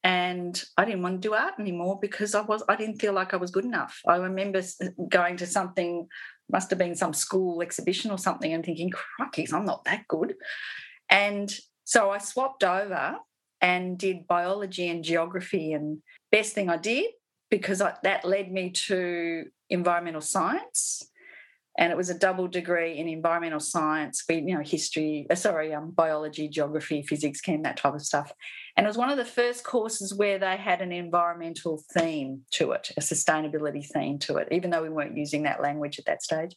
and 0.04 0.62
I 0.76 0.84
didn't 0.84 1.02
want 1.02 1.22
to 1.22 1.28
do 1.28 1.34
art 1.34 1.54
anymore 1.58 1.98
because 2.00 2.34
I 2.34 2.40
was 2.40 2.62
I 2.68 2.76
didn't 2.76 3.00
feel 3.00 3.12
like 3.12 3.34
I 3.34 3.36
was 3.36 3.50
good 3.50 3.64
enough. 3.64 4.00
I 4.06 4.16
remember 4.16 4.58
uh, 4.58 4.88
going 5.08 5.36
to 5.38 5.46
something, 5.46 6.08
must 6.50 6.70
have 6.70 6.78
been 6.78 6.96
some 6.96 7.14
school 7.14 7.62
exhibition 7.62 8.10
or 8.10 8.18
something, 8.18 8.52
and 8.52 8.64
thinking, 8.64 8.90
"Crikey, 8.90 9.46
I'm 9.52 9.66
not 9.66 9.84
that 9.84 10.08
good." 10.08 10.34
And 11.08 11.52
so 11.84 12.10
I 12.10 12.18
swapped 12.18 12.64
over 12.64 13.16
and 13.60 13.96
did 13.96 14.26
biology 14.26 14.88
and 14.88 15.04
geography. 15.04 15.72
And 15.72 15.98
best 16.30 16.52
thing 16.52 16.68
I 16.68 16.76
did 16.76 17.06
because 17.50 17.80
I, 17.80 17.94
that 18.02 18.24
led 18.24 18.50
me 18.50 18.70
to 18.88 19.44
environmental 19.70 20.20
science. 20.20 21.08
And 21.78 21.90
it 21.90 21.96
was 21.96 22.10
a 22.10 22.18
double 22.18 22.48
degree 22.48 22.98
in 22.98 23.08
environmental 23.08 23.60
science, 23.60 24.24
we, 24.28 24.36
you 24.36 24.54
know, 24.54 24.62
history, 24.62 25.26
uh, 25.30 25.34
sorry, 25.34 25.72
um, 25.72 25.90
biology, 25.90 26.48
geography, 26.48 27.02
physics, 27.02 27.40
chem, 27.40 27.62
that 27.62 27.78
type 27.78 27.94
of 27.94 28.02
stuff. 28.02 28.32
And 28.76 28.84
it 28.84 28.88
was 28.88 28.98
one 28.98 29.10
of 29.10 29.16
the 29.16 29.24
first 29.24 29.64
courses 29.64 30.14
where 30.14 30.38
they 30.38 30.56
had 30.56 30.82
an 30.82 30.92
environmental 30.92 31.82
theme 31.96 32.42
to 32.52 32.72
it, 32.72 32.90
a 32.96 33.00
sustainability 33.00 33.86
theme 33.86 34.18
to 34.20 34.36
it, 34.36 34.48
even 34.50 34.70
though 34.70 34.82
we 34.82 34.90
weren't 34.90 35.16
using 35.16 35.44
that 35.44 35.62
language 35.62 35.98
at 35.98 36.04
that 36.06 36.22
stage. 36.22 36.54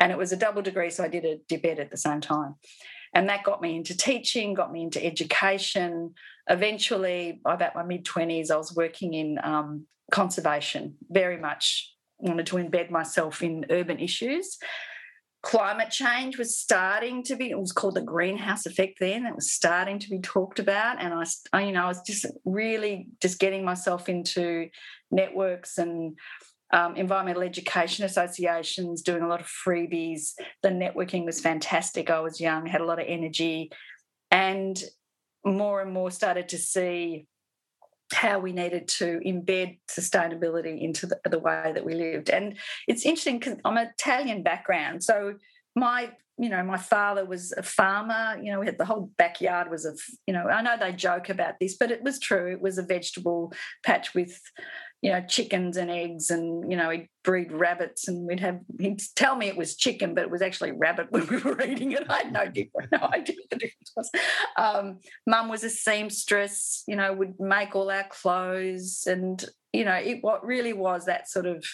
And 0.00 0.10
it 0.10 0.18
was 0.18 0.32
a 0.32 0.36
double 0.36 0.62
degree, 0.62 0.90
so 0.90 1.04
I 1.04 1.08
did 1.08 1.24
a 1.24 1.38
dip 1.48 1.64
ed 1.64 1.78
at 1.78 1.90
the 1.90 1.96
same 1.96 2.20
time. 2.20 2.56
And 3.14 3.28
that 3.28 3.44
got 3.44 3.62
me 3.62 3.76
into 3.76 3.96
teaching, 3.96 4.54
got 4.54 4.72
me 4.72 4.82
into 4.82 5.04
education. 5.04 6.14
Eventually, 6.48 7.40
about 7.44 7.76
my 7.76 7.84
mid 7.84 8.04
20s, 8.04 8.50
I 8.50 8.56
was 8.56 8.74
working 8.74 9.14
in 9.14 9.38
um, 9.42 9.86
conservation, 10.10 10.96
very 11.08 11.38
much 11.38 11.95
wanted 12.18 12.46
to 12.46 12.56
embed 12.56 12.90
myself 12.90 13.42
in 13.42 13.66
urban 13.70 13.98
issues. 13.98 14.58
Climate 15.42 15.90
change 15.90 16.38
was 16.38 16.58
starting 16.58 17.22
to 17.24 17.36
be, 17.36 17.50
it 17.50 17.58
was 17.58 17.70
called 17.70 17.94
the 17.94 18.02
greenhouse 18.02 18.66
effect 18.66 18.98
then. 18.98 19.26
It 19.26 19.34
was 19.34 19.52
starting 19.52 19.98
to 20.00 20.10
be 20.10 20.18
talked 20.18 20.58
about. 20.58 21.00
And 21.00 21.14
I, 21.52 21.62
you 21.62 21.72
know, 21.72 21.84
I 21.84 21.88
was 21.88 22.02
just 22.02 22.26
really 22.44 23.08
just 23.22 23.38
getting 23.38 23.64
myself 23.64 24.08
into 24.08 24.68
networks 25.10 25.78
and 25.78 26.18
um, 26.72 26.96
environmental 26.96 27.42
education 27.42 28.04
associations, 28.04 29.02
doing 29.02 29.22
a 29.22 29.28
lot 29.28 29.40
of 29.40 29.46
freebies. 29.46 30.32
The 30.62 30.70
networking 30.70 31.24
was 31.24 31.40
fantastic. 31.40 32.10
I 32.10 32.20
was 32.20 32.40
young, 32.40 32.66
had 32.66 32.80
a 32.80 32.86
lot 32.86 32.98
of 32.98 33.06
energy, 33.06 33.70
and 34.32 34.82
more 35.44 35.80
and 35.80 35.92
more 35.92 36.10
started 36.10 36.48
to 36.48 36.58
see 36.58 37.26
how 38.12 38.38
we 38.38 38.52
needed 38.52 38.88
to 38.88 39.20
embed 39.26 39.78
sustainability 39.88 40.80
into 40.80 41.06
the, 41.06 41.20
the 41.28 41.38
way 41.38 41.72
that 41.74 41.84
we 41.84 41.94
lived. 41.94 42.30
And 42.30 42.56
it's 42.86 43.04
interesting 43.04 43.38
because 43.38 43.58
I'm 43.64 43.78
Italian 43.78 44.42
background. 44.42 45.02
So 45.02 45.34
my 45.74 46.12
you 46.38 46.48
know 46.48 46.62
my 46.62 46.76
father 46.76 47.24
was 47.24 47.52
a 47.56 47.62
farmer 47.62 48.38
you 48.42 48.52
know 48.52 48.60
we 48.60 48.66
had 48.66 48.76
the 48.76 48.84
whole 48.84 49.10
backyard 49.16 49.70
was 49.70 49.86
a 49.86 49.94
you 50.26 50.34
know 50.34 50.46
i 50.48 50.60
know 50.60 50.76
they 50.78 50.92
joke 50.92 51.28
about 51.28 51.54
this 51.60 51.76
but 51.78 51.90
it 51.90 52.02
was 52.02 52.18
true 52.18 52.52
it 52.52 52.60
was 52.60 52.76
a 52.76 52.82
vegetable 52.82 53.52
patch 53.84 54.14
with 54.14 54.38
you 55.06 55.12
know, 55.12 55.20
chickens 55.20 55.76
and 55.76 55.88
eggs, 55.88 56.30
and 56.30 56.68
you 56.68 56.76
know, 56.76 56.90
he'd 56.90 57.08
breed 57.22 57.52
rabbits, 57.52 58.08
and 58.08 58.26
we'd 58.26 58.40
have. 58.40 58.58
He'd 58.80 59.00
tell 59.14 59.36
me 59.36 59.46
it 59.46 59.56
was 59.56 59.76
chicken, 59.76 60.16
but 60.16 60.24
it 60.24 60.30
was 60.32 60.42
actually 60.42 60.72
rabbit 60.72 61.06
when 61.12 61.28
we 61.28 61.36
were 61.38 61.62
eating 61.62 61.92
it. 61.92 62.10
I 62.10 62.24
had 62.24 62.32
no 62.32 62.48
different, 62.48 62.90
no 62.90 63.08
idea 63.12 63.36
what 63.36 63.50
the 63.50 63.56
difference 63.56 63.92
was. 63.96 64.10
Um, 64.56 64.98
Mum 65.24 65.48
was 65.48 65.62
a 65.62 65.70
seamstress, 65.70 66.82
you 66.88 66.96
know, 66.96 67.12
would 67.12 67.38
make 67.38 67.76
all 67.76 67.88
our 67.88 68.08
clothes, 68.08 69.04
and 69.06 69.44
you 69.72 69.84
know, 69.84 69.94
it 69.94 70.18
what 70.22 70.44
really 70.44 70.72
was 70.72 71.04
that 71.04 71.30
sort 71.30 71.46
of 71.46 71.64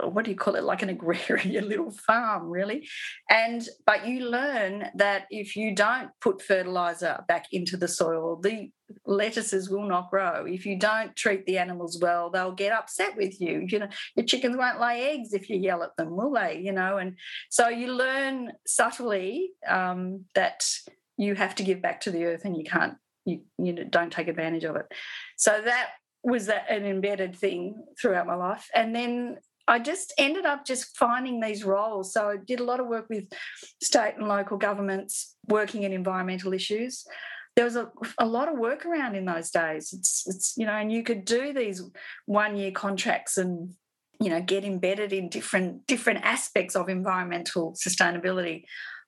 what 0.00 0.24
do 0.24 0.30
you 0.30 0.36
call 0.36 0.56
it? 0.56 0.64
Like 0.64 0.82
an 0.82 0.88
agrarian 0.96 1.68
little 1.68 1.90
farm 1.90 2.48
really. 2.48 2.88
And 3.30 3.66
but 3.86 4.06
you 4.06 4.28
learn 4.28 4.90
that 4.94 5.26
if 5.30 5.56
you 5.56 5.74
don't 5.74 6.10
put 6.20 6.42
fertilizer 6.42 7.24
back 7.28 7.46
into 7.52 7.76
the 7.76 7.88
soil 7.88 8.40
the 8.40 8.70
lettuces 9.06 9.68
will 9.68 9.86
not 9.86 10.10
grow. 10.10 10.46
If 10.46 10.64
you 10.64 10.78
don't 10.78 11.14
treat 11.14 11.44
the 11.46 11.58
animals 11.58 11.98
well 12.00 12.30
they'll 12.30 12.52
get 12.52 12.72
upset 12.72 13.16
with 13.16 13.40
you. 13.40 13.66
You 13.68 13.80
know 13.80 13.88
your 14.16 14.26
chickens 14.26 14.56
won't 14.56 14.80
lay 14.80 15.10
eggs 15.10 15.32
if 15.32 15.48
you 15.48 15.56
yell 15.58 15.82
at 15.82 15.96
them 15.96 16.16
will 16.16 16.32
they? 16.32 16.60
You 16.64 16.72
know 16.72 16.98
and 16.98 17.16
so 17.50 17.68
you 17.68 17.92
learn 17.92 18.52
subtly 18.66 19.50
um, 19.66 20.24
that 20.34 20.68
you 21.16 21.34
have 21.34 21.54
to 21.56 21.64
give 21.64 21.82
back 21.82 22.00
to 22.02 22.10
the 22.10 22.24
earth 22.24 22.44
and 22.44 22.56
you 22.56 22.64
can't 22.64 22.94
you, 23.24 23.42
you 23.58 23.84
don't 23.84 24.12
take 24.12 24.28
advantage 24.28 24.64
of 24.64 24.76
it. 24.76 24.86
So 25.36 25.60
that 25.62 25.90
was 26.22 26.46
that 26.46 26.70
an 26.70 26.84
embedded 26.84 27.36
thing 27.36 27.84
throughout 28.00 28.26
my 28.26 28.34
life. 28.34 28.68
And 28.74 28.94
then 28.94 29.38
I 29.68 29.78
just 29.78 30.14
ended 30.16 30.46
up 30.46 30.64
just 30.64 30.96
finding 30.96 31.40
these 31.40 31.62
roles. 31.62 32.12
So 32.12 32.30
I 32.30 32.36
did 32.38 32.60
a 32.60 32.64
lot 32.64 32.80
of 32.80 32.86
work 32.86 33.06
with 33.10 33.24
state 33.82 34.14
and 34.16 34.26
local 34.26 34.56
governments 34.56 35.36
working 35.46 35.82
in 35.82 35.92
environmental 35.92 36.54
issues. 36.54 37.04
There 37.54 37.66
was 37.66 37.76
a, 37.76 37.90
a 38.18 38.26
lot 38.26 38.48
of 38.48 38.58
work 38.58 38.86
around 38.86 39.14
in 39.14 39.26
those 39.26 39.50
days. 39.50 39.92
It's, 39.92 40.24
it's, 40.26 40.54
you 40.56 40.64
know, 40.64 40.72
and 40.72 40.90
you 40.90 41.02
could 41.02 41.24
do 41.24 41.52
these 41.52 41.82
one 42.24 42.56
year 42.56 42.70
contracts 42.70 43.36
and, 43.36 43.74
you 44.20 44.30
know, 44.30 44.40
get 44.40 44.64
embedded 44.64 45.12
in 45.12 45.28
different 45.28 45.86
different 45.86 46.24
aspects 46.24 46.74
of 46.74 46.88
environmental 46.88 47.74
sustainability. 47.74 48.64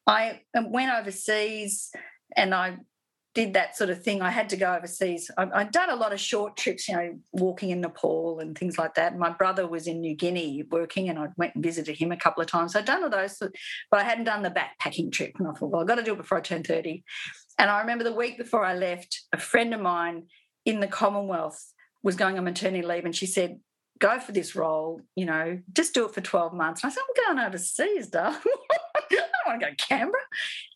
I 0.06 0.42
went 0.54 0.92
overseas 0.92 1.90
and 2.36 2.54
I 2.54 2.78
did 3.34 3.54
that 3.54 3.76
sort 3.76 3.90
of 3.90 4.02
thing. 4.02 4.22
I 4.22 4.30
had 4.30 4.48
to 4.48 4.56
go 4.56 4.74
overseas. 4.74 5.30
I, 5.38 5.46
had 5.58 5.70
done 5.70 5.90
a 5.90 5.96
lot 5.96 6.12
of 6.12 6.18
short 6.18 6.56
trips, 6.56 6.88
you 6.88 6.96
know, 6.96 7.18
walking 7.32 7.70
in 7.70 7.80
Nepal 7.80 8.40
and 8.40 8.58
things 8.58 8.76
like 8.76 8.94
that. 8.94 9.16
My 9.16 9.30
brother 9.30 9.68
was 9.68 9.86
in 9.86 10.00
New 10.00 10.14
Guinea 10.14 10.64
working, 10.70 11.08
and 11.08 11.18
I 11.18 11.28
went 11.36 11.54
and 11.54 11.62
visited 11.62 11.96
him 11.96 12.10
a 12.10 12.16
couple 12.16 12.42
of 12.42 12.48
times. 12.48 12.74
I'd 12.74 12.84
done 12.84 13.04
all 13.04 13.10
those, 13.10 13.36
but 13.38 13.52
I 14.00 14.02
hadn't 14.02 14.24
done 14.24 14.42
the 14.42 14.50
backpacking 14.50 15.12
trip. 15.12 15.32
And 15.38 15.46
I 15.46 15.52
thought, 15.52 15.70
well, 15.70 15.80
I've 15.80 15.86
got 15.86 15.96
to 15.96 16.02
do 16.02 16.14
it 16.14 16.18
before 16.18 16.38
I 16.38 16.40
turn 16.40 16.64
30. 16.64 17.04
And 17.58 17.70
I 17.70 17.80
remember 17.80 18.04
the 18.04 18.12
week 18.12 18.36
before 18.36 18.64
I 18.64 18.74
left, 18.74 19.22
a 19.32 19.38
friend 19.38 19.72
of 19.74 19.80
mine 19.80 20.24
in 20.64 20.80
the 20.80 20.88
Commonwealth 20.88 21.72
was 22.02 22.16
going 22.16 22.36
on 22.36 22.44
maternity 22.44 22.86
leave, 22.86 23.04
and 23.04 23.14
she 23.14 23.26
said, 23.26 23.60
go 24.00 24.18
for 24.18 24.32
this 24.32 24.56
role, 24.56 25.02
you 25.14 25.26
know, 25.26 25.60
just 25.72 25.94
do 25.94 26.06
it 26.06 26.14
for 26.14 26.20
12 26.20 26.52
months. 26.54 26.82
And 26.82 26.90
I 26.90 26.94
said, 26.94 27.02
I'm 27.06 27.34
going 27.36 27.46
overseas, 27.46 28.08
darling. 28.08 28.40
want 29.46 29.60
to 29.60 29.66
go 29.66 29.70
to 29.70 29.88
Canberra. 29.88 30.22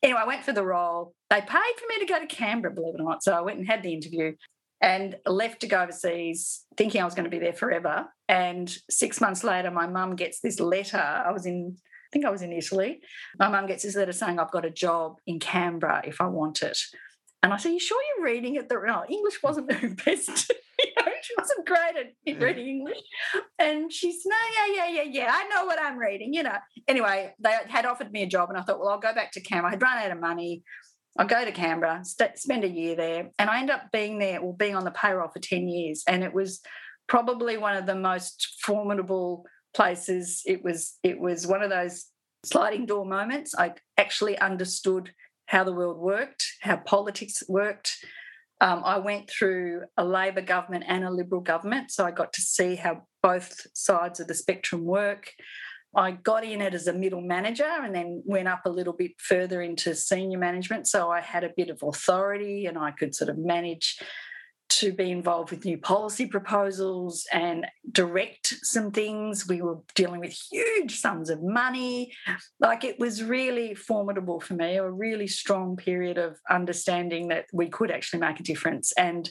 Anyway, 0.02 0.20
I 0.22 0.26
went 0.26 0.44
for 0.44 0.52
the 0.52 0.64
role. 0.64 1.14
They 1.30 1.40
paid 1.40 1.48
for 1.48 1.86
me 1.88 1.98
to 2.00 2.06
go 2.06 2.18
to 2.18 2.26
Canberra, 2.26 2.74
believe 2.74 2.94
it 2.94 3.00
or 3.00 3.04
not. 3.04 3.22
So 3.22 3.32
I 3.32 3.40
went 3.40 3.58
and 3.58 3.66
had 3.66 3.82
the 3.82 3.92
interview 3.92 4.34
and 4.80 5.16
left 5.26 5.60
to 5.60 5.66
go 5.66 5.82
overseas 5.82 6.64
thinking 6.76 7.00
I 7.00 7.04
was 7.04 7.14
going 7.14 7.24
to 7.24 7.30
be 7.30 7.38
there 7.38 7.52
forever. 7.52 8.06
And 8.28 8.74
six 8.90 9.20
months 9.20 9.44
later, 9.44 9.70
my 9.70 9.86
mum 9.86 10.16
gets 10.16 10.40
this 10.40 10.60
letter. 10.60 10.98
I 10.98 11.32
was 11.32 11.46
in, 11.46 11.76
I 11.76 12.08
think 12.12 12.24
I 12.24 12.30
was 12.30 12.42
in 12.42 12.52
Italy. 12.52 13.00
My 13.38 13.48
mum 13.48 13.66
gets 13.66 13.82
this 13.82 13.96
letter 13.96 14.12
saying 14.12 14.38
I've 14.38 14.50
got 14.50 14.64
a 14.64 14.70
job 14.70 15.16
in 15.26 15.38
Canberra 15.38 16.02
if 16.04 16.20
I 16.20 16.26
want 16.26 16.62
it. 16.62 16.78
And 17.42 17.52
I 17.52 17.56
said, 17.58 17.72
You 17.72 17.80
sure 17.80 18.00
you're 18.16 18.26
reading 18.26 18.56
it? 18.56 18.68
The 18.68 19.04
English 19.08 19.42
wasn't 19.42 19.68
the 19.68 19.96
best. 20.04 20.52
She 21.24 21.34
wasn't 21.38 21.66
great 21.66 21.96
at 21.96 22.40
reading 22.40 22.68
English. 22.68 22.98
And 23.58 23.92
she 23.92 24.12
said, 24.12 24.30
No, 24.30 24.74
yeah, 24.74 24.74
yeah, 24.74 25.02
yeah, 25.02 25.10
yeah. 25.10 25.30
I 25.32 25.48
know 25.48 25.64
what 25.64 25.80
I'm 25.80 25.98
reading, 25.98 26.34
you 26.34 26.42
know. 26.42 26.56
Anyway, 26.86 27.32
they 27.38 27.56
had 27.68 27.86
offered 27.86 28.12
me 28.12 28.22
a 28.22 28.26
job, 28.26 28.50
and 28.50 28.58
I 28.58 28.62
thought, 28.62 28.78
Well, 28.78 28.90
I'll 28.90 28.98
go 28.98 29.14
back 29.14 29.32
to 29.32 29.40
Canberra. 29.40 29.72
I'd 29.72 29.82
run 29.82 29.98
out 29.98 30.10
of 30.10 30.20
money. 30.20 30.62
I'll 31.18 31.26
go 31.26 31.44
to 31.44 31.52
Canberra, 31.52 32.04
st- 32.04 32.38
spend 32.38 32.64
a 32.64 32.68
year 32.68 32.96
there. 32.96 33.30
And 33.38 33.48
I 33.48 33.60
end 33.60 33.70
up 33.70 33.92
being 33.92 34.18
there 34.18 34.40
or 34.40 34.54
being 34.54 34.74
on 34.74 34.84
the 34.84 34.90
payroll 34.90 35.28
for 35.28 35.38
10 35.38 35.68
years. 35.68 36.02
And 36.08 36.24
it 36.24 36.34
was 36.34 36.60
probably 37.06 37.56
one 37.56 37.76
of 37.76 37.86
the 37.86 37.94
most 37.94 38.58
formidable 38.62 39.46
places. 39.74 40.42
It 40.44 40.64
was, 40.64 40.98
it 41.04 41.20
was 41.20 41.46
one 41.46 41.62
of 41.62 41.70
those 41.70 42.06
sliding 42.44 42.86
door 42.86 43.06
moments. 43.06 43.54
I 43.56 43.74
actually 43.96 44.36
understood 44.38 45.12
how 45.46 45.62
the 45.62 45.72
world 45.72 45.98
worked, 45.98 46.44
how 46.62 46.76
politics 46.78 47.42
worked. 47.48 47.92
Um, 48.60 48.82
I 48.84 48.98
went 48.98 49.28
through 49.28 49.82
a 49.96 50.04
Labor 50.04 50.40
government 50.40 50.84
and 50.86 51.04
a 51.04 51.10
Liberal 51.10 51.40
government, 51.40 51.90
so 51.90 52.04
I 52.04 52.10
got 52.10 52.32
to 52.34 52.40
see 52.40 52.76
how 52.76 53.02
both 53.22 53.66
sides 53.74 54.20
of 54.20 54.28
the 54.28 54.34
spectrum 54.34 54.84
work. 54.84 55.30
I 55.96 56.12
got 56.12 56.44
in 56.44 56.60
it 56.60 56.74
as 56.74 56.86
a 56.86 56.92
middle 56.92 57.20
manager 57.20 57.68
and 57.68 57.94
then 57.94 58.22
went 58.26 58.48
up 58.48 58.62
a 58.64 58.70
little 58.70 58.92
bit 58.92 59.12
further 59.18 59.62
into 59.62 59.94
senior 59.94 60.38
management. 60.38 60.88
So 60.88 61.10
I 61.10 61.20
had 61.20 61.44
a 61.44 61.52
bit 61.56 61.70
of 61.70 61.82
authority 61.82 62.66
and 62.66 62.76
I 62.76 62.90
could 62.90 63.14
sort 63.14 63.30
of 63.30 63.38
manage 63.38 63.98
to 64.78 64.92
be 64.92 65.12
involved 65.12 65.52
with 65.52 65.64
new 65.64 65.78
policy 65.78 66.26
proposals 66.26 67.26
and 67.32 67.66
direct 67.92 68.54
some 68.62 68.90
things. 68.90 69.46
We 69.48 69.62
were 69.62 69.78
dealing 69.94 70.20
with 70.20 70.36
huge 70.50 70.98
sums 70.98 71.30
of 71.30 71.42
money. 71.42 72.12
Like 72.58 72.82
it 72.82 72.98
was 72.98 73.22
really 73.22 73.74
formidable 73.74 74.40
for 74.40 74.54
me, 74.54 74.76
a 74.76 74.90
really 74.90 75.28
strong 75.28 75.76
period 75.76 76.18
of 76.18 76.38
understanding 76.50 77.28
that 77.28 77.46
we 77.52 77.68
could 77.68 77.92
actually 77.92 78.20
make 78.20 78.40
a 78.40 78.42
difference 78.42 78.92
and 78.98 79.30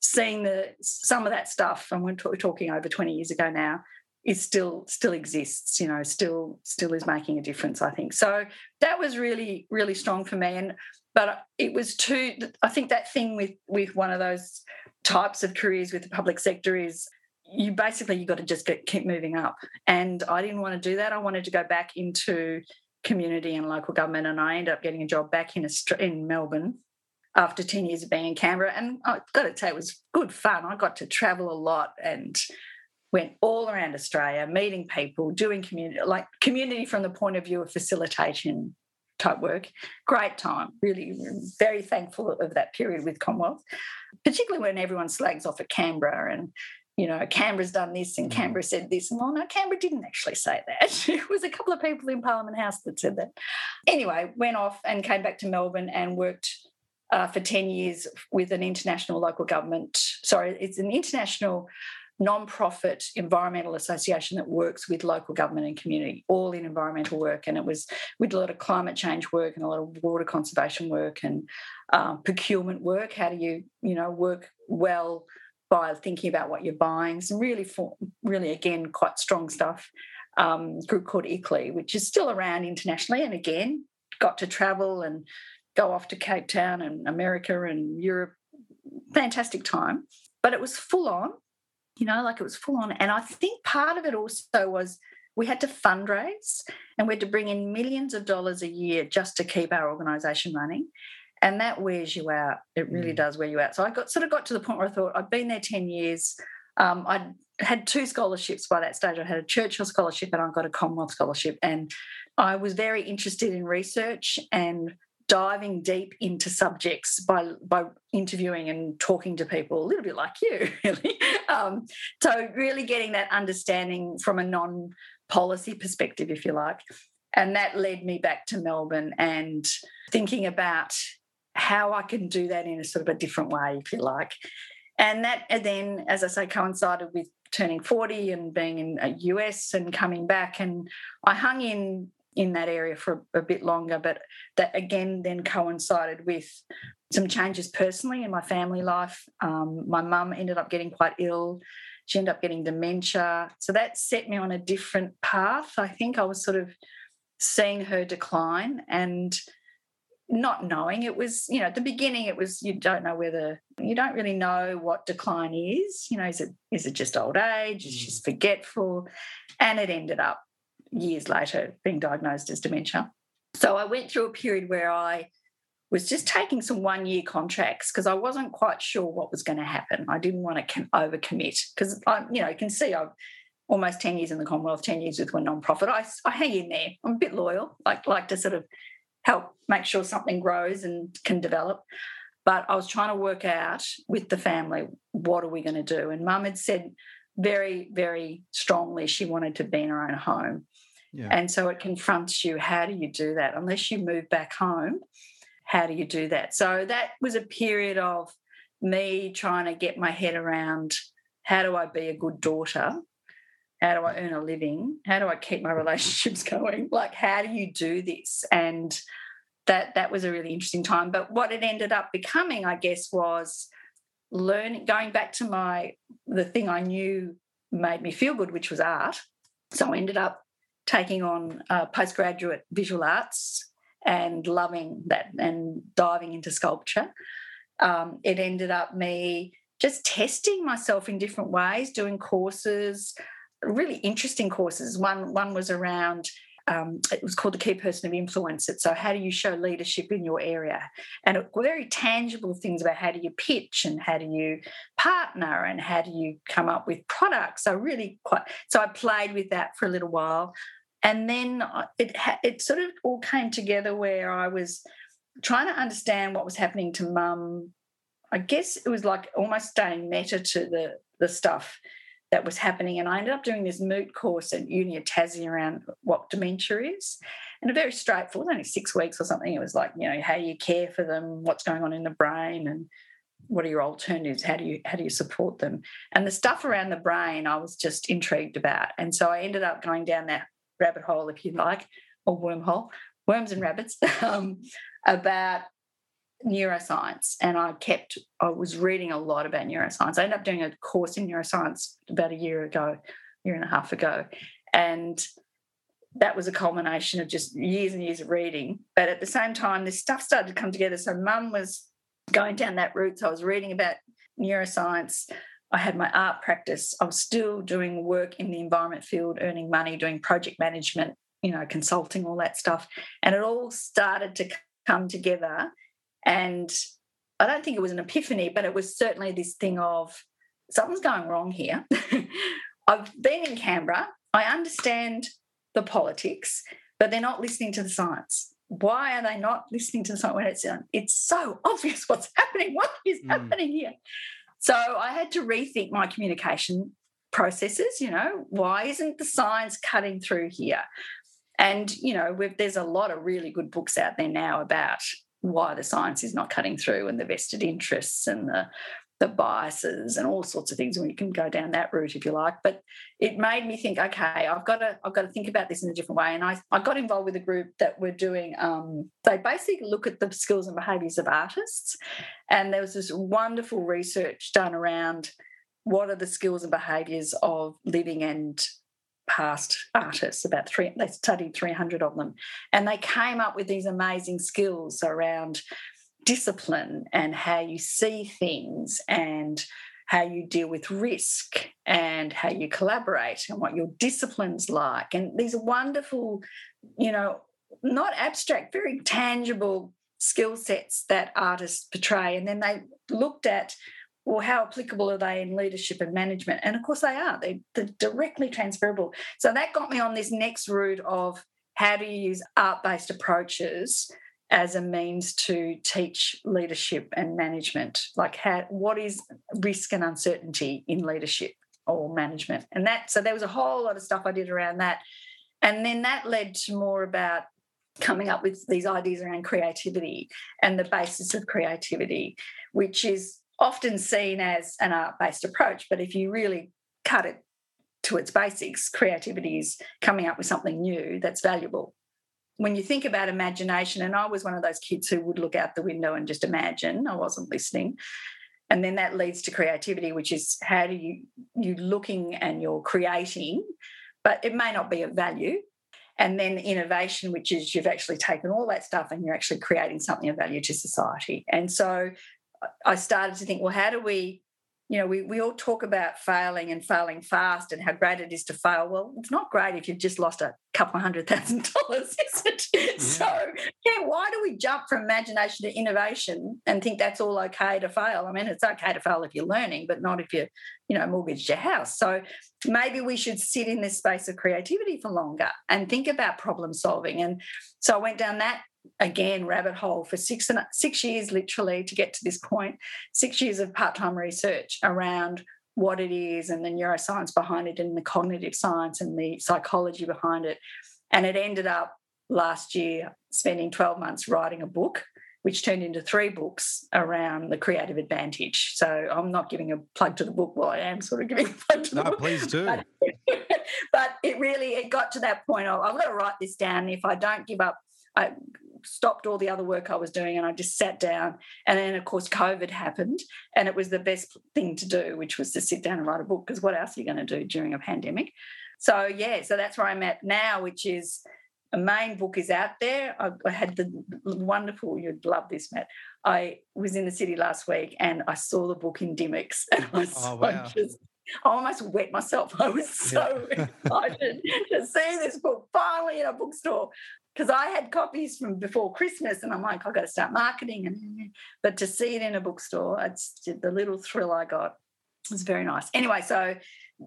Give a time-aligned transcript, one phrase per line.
[0.00, 1.88] seeing the some of that stuff.
[1.90, 3.80] And we're talking over 20 years ago now
[4.24, 8.44] is still still exists you know still still is making a difference i think so
[8.80, 10.74] that was really really strong for me and
[11.14, 14.62] but it was too i think that thing with with one of those
[15.04, 17.08] types of careers with the public sector is
[17.52, 19.56] you basically you got to just get, keep moving up.
[19.86, 21.12] And i didn't want to do that.
[21.12, 22.62] I wanted to go back into
[23.04, 25.64] community and local government and i ended up getting a job back in
[26.00, 26.74] in melbourne
[27.36, 28.72] after 10 years of being in canberra.
[28.74, 30.64] And i've got to say it was good fun.
[30.66, 32.36] I got to travel a lot and
[33.12, 37.62] went all around australia meeting people doing community like community from the point of view
[37.62, 38.74] of facilitation
[39.18, 39.70] type work.
[40.06, 41.16] Great time, really
[41.58, 43.62] very thankful of that period with Commonwealth,
[44.24, 46.52] particularly when everyone slags off at Canberra and
[46.98, 48.34] you know, Canberra's done this and mm.
[48.34, 49.12] Canberra said this.
[49.12, 51.08] And well, no, Canberra didn't actually say that.
[51.08, 53.30] it was a couple of people in Parliament House that said that.
[53.86, 56.52] Anyway, went off and came back to Melbourne and worked
[57.12, 59.96] uh, for 10 years with an international local government.
[60.24, 61.68] Sorry, it's an international
[62.20, 67.46] non-profit environmental association that works with local government and community, all in environmental work.
[67.46, 67.86] And it was
[68.18, 71.48] with a lot of climate change work and a lot of water conservation work and
[71.92, 73.12] uh, procurement work.
[73.12, 75.26] How do you, you know, work well
[75.70, 77.20] by thinking about what you're buying.
[77.20, 79.90] Some really, for, really again, quite strong stuff.
[80.36, 83.86] Um, group called ICLEI, which is still around internationally, and again,
[84.20, 85.26] got to travel and
[85.76, 88.34] go off to Cape Town and America and Europe.
[89.12, 90.06] Fantastic time,
[90.42, 91.30] but it was full on,
[91.98, 92.92] you know, like it was full on.
[92.92, 94.98] And I think part of it also was
[95.36, 96.62] we had to fundraise
[96.96, 99.90] and we had to bring in millions of dollars a year just to keep our
[99.90, 100.88] organisation running
[101.42, 102.58] and that wears you out.
[102.74, 103.16] It really mm.
[103.16, 103.74] does wear you out.
[103.74, 105.60] So I got sort of got to the point where I thought I'd been there
[105.60, 106.36] ten years.
[106.76, 107.28] Um, I
[107.60, 109.18] had two scholarships by that stage.
[109.18, 111.90] I had a Churchill scholarship and I got a Commonwealth scholarship, and
[112.36, 114.94] I was very interested in research and
[115.28, 120.34] diving deep into subjects by by interviewing and talking to people, a little bit like
[120.42, 121.20] you, really.
[121.48, 121.86] Um,
[122.22, 124.90] so really getting that understanding from a non
[125.28, 126.80] policy perspective, if you like.
[127.34, 129.66] And that led me back to Melbourne and
[130.10, 130.94] thinking about
[131.54, 134.32] how I can do that in a sort of a different way, if you like.
[134.98, 139.74] And that then, as I say, coincided with turning 40 and being in a US
[139.74, 140.60] and coming back.
[140.60, 140.88] And
[141.24, 144.20] I hung in in that area for a, bit longer, but
[144.56, 146.48] that again then coincided with
[147.12, 149.24] some changes personally in my family life.
[149.40, 151.60] Um, my mum ended up getting quite ill.
[152.06, 153.50] She ended up getting dementia.
[153.58, 155.72] So that set me on a different path.
[155.78, 156.74] I think I was sort of
[157.38, 159.38] seeing her decline and
[160.30, 163.62] not knowing it was you know at the beginning it was you don't know whether
[163.80, 167.36] you don't really know what decline is you know is it is it just old
[167.36, 168.32] age is just mm.
[168.32, 169.08] forgetful
[169.58, 170.42] and it ended up
[170.92, 173.10] years later being diagnosed as dementia
[173.54, 175.28] so i went through a period where i
[175.90, 179.58] was just taking some one year contracts because i wasn't quite sure what was going
[179.58, 183.12] to happen i didn't want to overcommit because i you know you can see i've
[183.68, 186.68] almost 10 years in the commonwealth 10 years with one non-profit I, I hang in
[186.70, 188.64] there i'm a bit loyal like like to sort of
[189.28, 191.82] help make sure something grows and can develop.
[192.44, 195.82] But I was trying to work out with the family what are we going to
[195.82, 196.10] do?
[196.10, 196.92] And mum had said
[197.36, 200.64] very, very strongly she wanted to be in her own home.
[201.12, 201.28] Yeah.
[201.30, 203.56] And so it confronts you how do you do that?
[203.56, 205.00] Unless you move back home,
[205.64, 206.54] how do you do that?
[206.54, 208.30] So that was a period of
[208.80, 210.94] me trying to get my head around
[211.42, 213.00] how do I be a good daughter?
[213.80, 214.98] How do I earn a living?
[215.06, 216.88] How do I keep my relationships going?
[216.90, 218.44] Like, how do you do this?
[218.52, 218.98] And
[219.66, 221.10] that that was a really interesting time.
[221.10, 223.68] But what it ended up becoming, I guess, was
[224.30, 225.92] learning going back to my
[226.26, 227.36] the thing I knew
[227.70, 229.20] made me feel good, which was art.
[229.70, 230.42] So I ended up
[230.88, 233.70] taking on uh, postgraduate visual arts
[234.06, 237.12] and loving that and diving into sculpture.
[237.78, 243.14] Um, it ended up me just testing myself in different ways, doing courses,
[243.62, 244.98] really interesting courses.
[244.98, 246.28] One one was around
[246.68, 248.68] um, it was called the key person of influence.
[248.78, 250.90] So how do you show leadership in your area?
[251.24, 254.60] And very tangible things about how do you pitch and how do you
[254.98, 257.64] partner and how do you come up with products.
[257.64, 258.42] So really quite.
[258.68, 260.52] So I played with that for a little while,
[261.02, 261.62] and then
[261.98, 264.82] it it sort of all came together where I was
[265.42, 267.70] trying to understand what was happening to mum.
[268.32, 271.78] I guess it was like almost staying meta to the the stuff
[272.30, 272.98] that was happening.
[272.98, 276.80] And I ended up doing this MOOC course at Uni of Tassie around what dementia
[276.96, 277.18] is.
[277.62, 279.52] And a very straightforward, only six weeks or something.
[279.52, 282.10] It was like, you know, how you care for them, what's going on in the
[282.10, 282.86] brain and
[283.46, 284.42] what are your alternatives?
[284.42, 285.82] How do you how do you support them?
[286.12, 288.88] And the stuff around the brain I was just intrigued about.
[288.98, 290.46] And so I ended up going down that
[290.80, 291.86] rabbit hole, if you like,
[292.26, 292.88] or wormhole,
[293.26, 294.62] worms and rabbits, um,
[295.06, 295.62] about
[296.46, 300.18] neuroscience and I kept I was reading a lot about neuroscience.
[300.18, 302.96] I ended up doing a course in neuroscience about a year ago,
[303.44, 304.24] year and a half ago.
[304.72, 305.24] And
[306.14, 308.80] that was a culmination of just years and years of reading.
[308.94, 310.96] But at the same time, this stuff started to come together.
[310.96, 311.86] So mum was
[312.32, 313.18] going down that route.
[313.18, 313.96] So I was reading about
[314.40, 315.30] neuroscience.
[315.72, 316.94] I had my art practice.
[317.00, 321.50] I was still doing work in the environment field, earning money, doing project management, you
[321.50, 322.88] know, consulting, all that stuff.
[323.22, 324.48] And it all started to
[324.86, 325.70] come together
[326.24, 326.70] and
[327.40, 330.24] I don't think it was an epiphany, but it was certainly this thing of
[330.70, 331.86] something's going wrong here.
[332.88, 334.08] I've been in Canberra.
[334.34, 335.28] I understand
[335.74, 336.62] the politics,
[336.98, 338.54] but they're not listening to the science.
[338.68, 342.74] Why are they not listening to the science when it's it's so obvious what's happening?
[342.74, 343.30] What is mm.
[343.30, 343.92] happening here?
[344.58, 346.92] So I had to rethink my communication
[347.32, 348.00] processes.
[348.00, 350.82] You know, why isn't the science cutting through here?
[351.58, 355.00] And, you know, there's a lot of really good books out there now about
[355.40, 358.66] why the science is not cutting through and the vested interests and the
[359.20, 362.24] the biases and all sorts of things and we can go down that route if
[362.24, 362.54] you like.
[362.62, 362.82] But
[363.18, 365.90] it made me think okay i've got to i've got to think about this in
[365.90, 366.34] a different way.
[366.34, 370.06] And i, I got involved with a group that were doing um, they basically look
[370.06, 371.96] at the skills and behaviors of artists.
[372.50, 375.32] And there was this wonderful research done around
[375.84, 378.64] what are the skills and behaviors of living and
[379.28, 382.34] past artists about three they studied 300 of them.
[382.72, 385.62] And they came up with these amazing skills around
[386.24, 389.64] discipline and how you see things and
[390.06, 395.38] how you deal with risk and how you collaborate and what your discipline's like and
[395.38, 396.42] these are wonderful
[396.98, 397.40] you know
[397.82, 403.74] not abstract very tangible skill sets that artists portray and then they looked at
[404.28, 406.60] well, how applicable are they in leadership and management?
[406.62, 407.40] And of course, they are.
[407.40, 409.14] They, they're directly transferable.
[409.38, 411.42] So that got me on this next route of
[411.76, 414.10] how do you use art based approaches
[414.50, 419.22] as a means to teach leadership and management like how what is
[419.56, 421.52] risk and uncertainty in leadership
[421.86, 424.78] or management and that so there was a whole lot of stuff i did around
[424.78, 425.00] that
[425.62, 427.42] and then that led to more about
[428.00, 430.28] coming up with these ideas around creativity
[430.62, 432.36] and the basis of creativity
[432.72, 435.86] which is often seen as an art based approach.
[435.90, 436.70] But if you really
[437.04, 437.42] cut it
[438.04, 441.94] to its basics, creativity is coming up with something new that's valuable.
[442.58, 445.56] When you think about imagination, and I was one of those kids who would look
[445.56, 447.96] out the window and just imagine, I wasn't listening.
[448.70, 451.22] And then that leads to creativity, which is how do you
[451.54, 453.64] you looking and you're creating,
[454.22, 455.62] but it may not be of value.
[456.18, 460.00] And then innovation, which is you've actually taken all that stuff and you're actually creating
[460.00, 461.44] something of value to society.
[461.48, 462.10] And so
[462.60, 464.42] uh, I started to think, well, how do we,
[464.88, 468.32] you know, we, we all talk about failing and failing fast and how great it
[468.32, 468.88] is to fail.
[468.88, 472.66] Well, it's not great if you've just lost a couple hundred thousand dollars, is it?
[472.72, 472.98] Yeah.
[472.98, 473.26] So,
[473.84, 477.90] yeah, why do we jump from imagination to innovation and think that's all okay to
[477.90, 478.24] fail?
[478.26, 480.46] I mean, it's okay to fail if you're learning, but not if you,
[480.88, 481.98] you know, mortgaged your house.
[481.98, 482.22] So
[482.66, 486.72] maybe we should sit in this space of creativity for longer and think about problem
[486.72, 487.20] solving.
[487.20, 487.42] And
[487.80, 488.62] so I went down that
[489.00, 492.76] again rabbit hole for six and six years literally to get to this point
[493.12, 497.96] six years of part-time research around what it is and the neuroscience behind it and
[497.96, 500.58] the cognitive science and the psychology behind it
[501.12, 501.94] and it ended up
[502.28, 505.04] last year spending 12 months writing a book
[505.42, 508.72] which turned into three books around the creative advantage.
[508.74, 511.46] So I'm not giving a plug to the book, well, I am sort of giving
[511.46, 512.20] a plug to no, the book.
[512.20, 512.64] No, please do.
[512.66, 512.84] But,
[513.92, 516.88] but, it really it got to that point of I've got to write this down.
[516.88, 517.78] If I don't give up,
[518.16, 518.32] I
[518.88, 521.38] stopped all the other work I was doing and I just sat down.
[521.66, 523.20] And then, of course, COVID happened,
[523.56, 526.20] and it was the best thing to do, which was to sit down and write
[526.20, 528.32] a book because what else are you going to do during a pandemic?
[528.78, 531.20] So, yeah, so that's where I'm at now, which is
[531.72, 533.16] a main book is out there.
[533.20, 535.88] I, had the wonderful, you'd love this, Matt.
[536.24, 539.86] I was in the city last week and I saw the book in Dymocks and
[539.92, 540.64] I, was, oh, wow.
[540.64, 540.98] I just
[541.44, 542.54] I almost wet myself.
[542.60, 543.66] I was so yeah.
[543.84, 544.40] excited
[544.72, 546.90] to see this book finally in a bookstore
[547.38, 550.86] because I had copies from before Christmas, and I'm like, I've got to start marketing.
[550.88, 551.30] And
[551.62, 554.74] but to see it in a bookstore, it's the little thrill I got
[555.30, 555.88] was very nice.
[555.94, 556.56] Anyway, so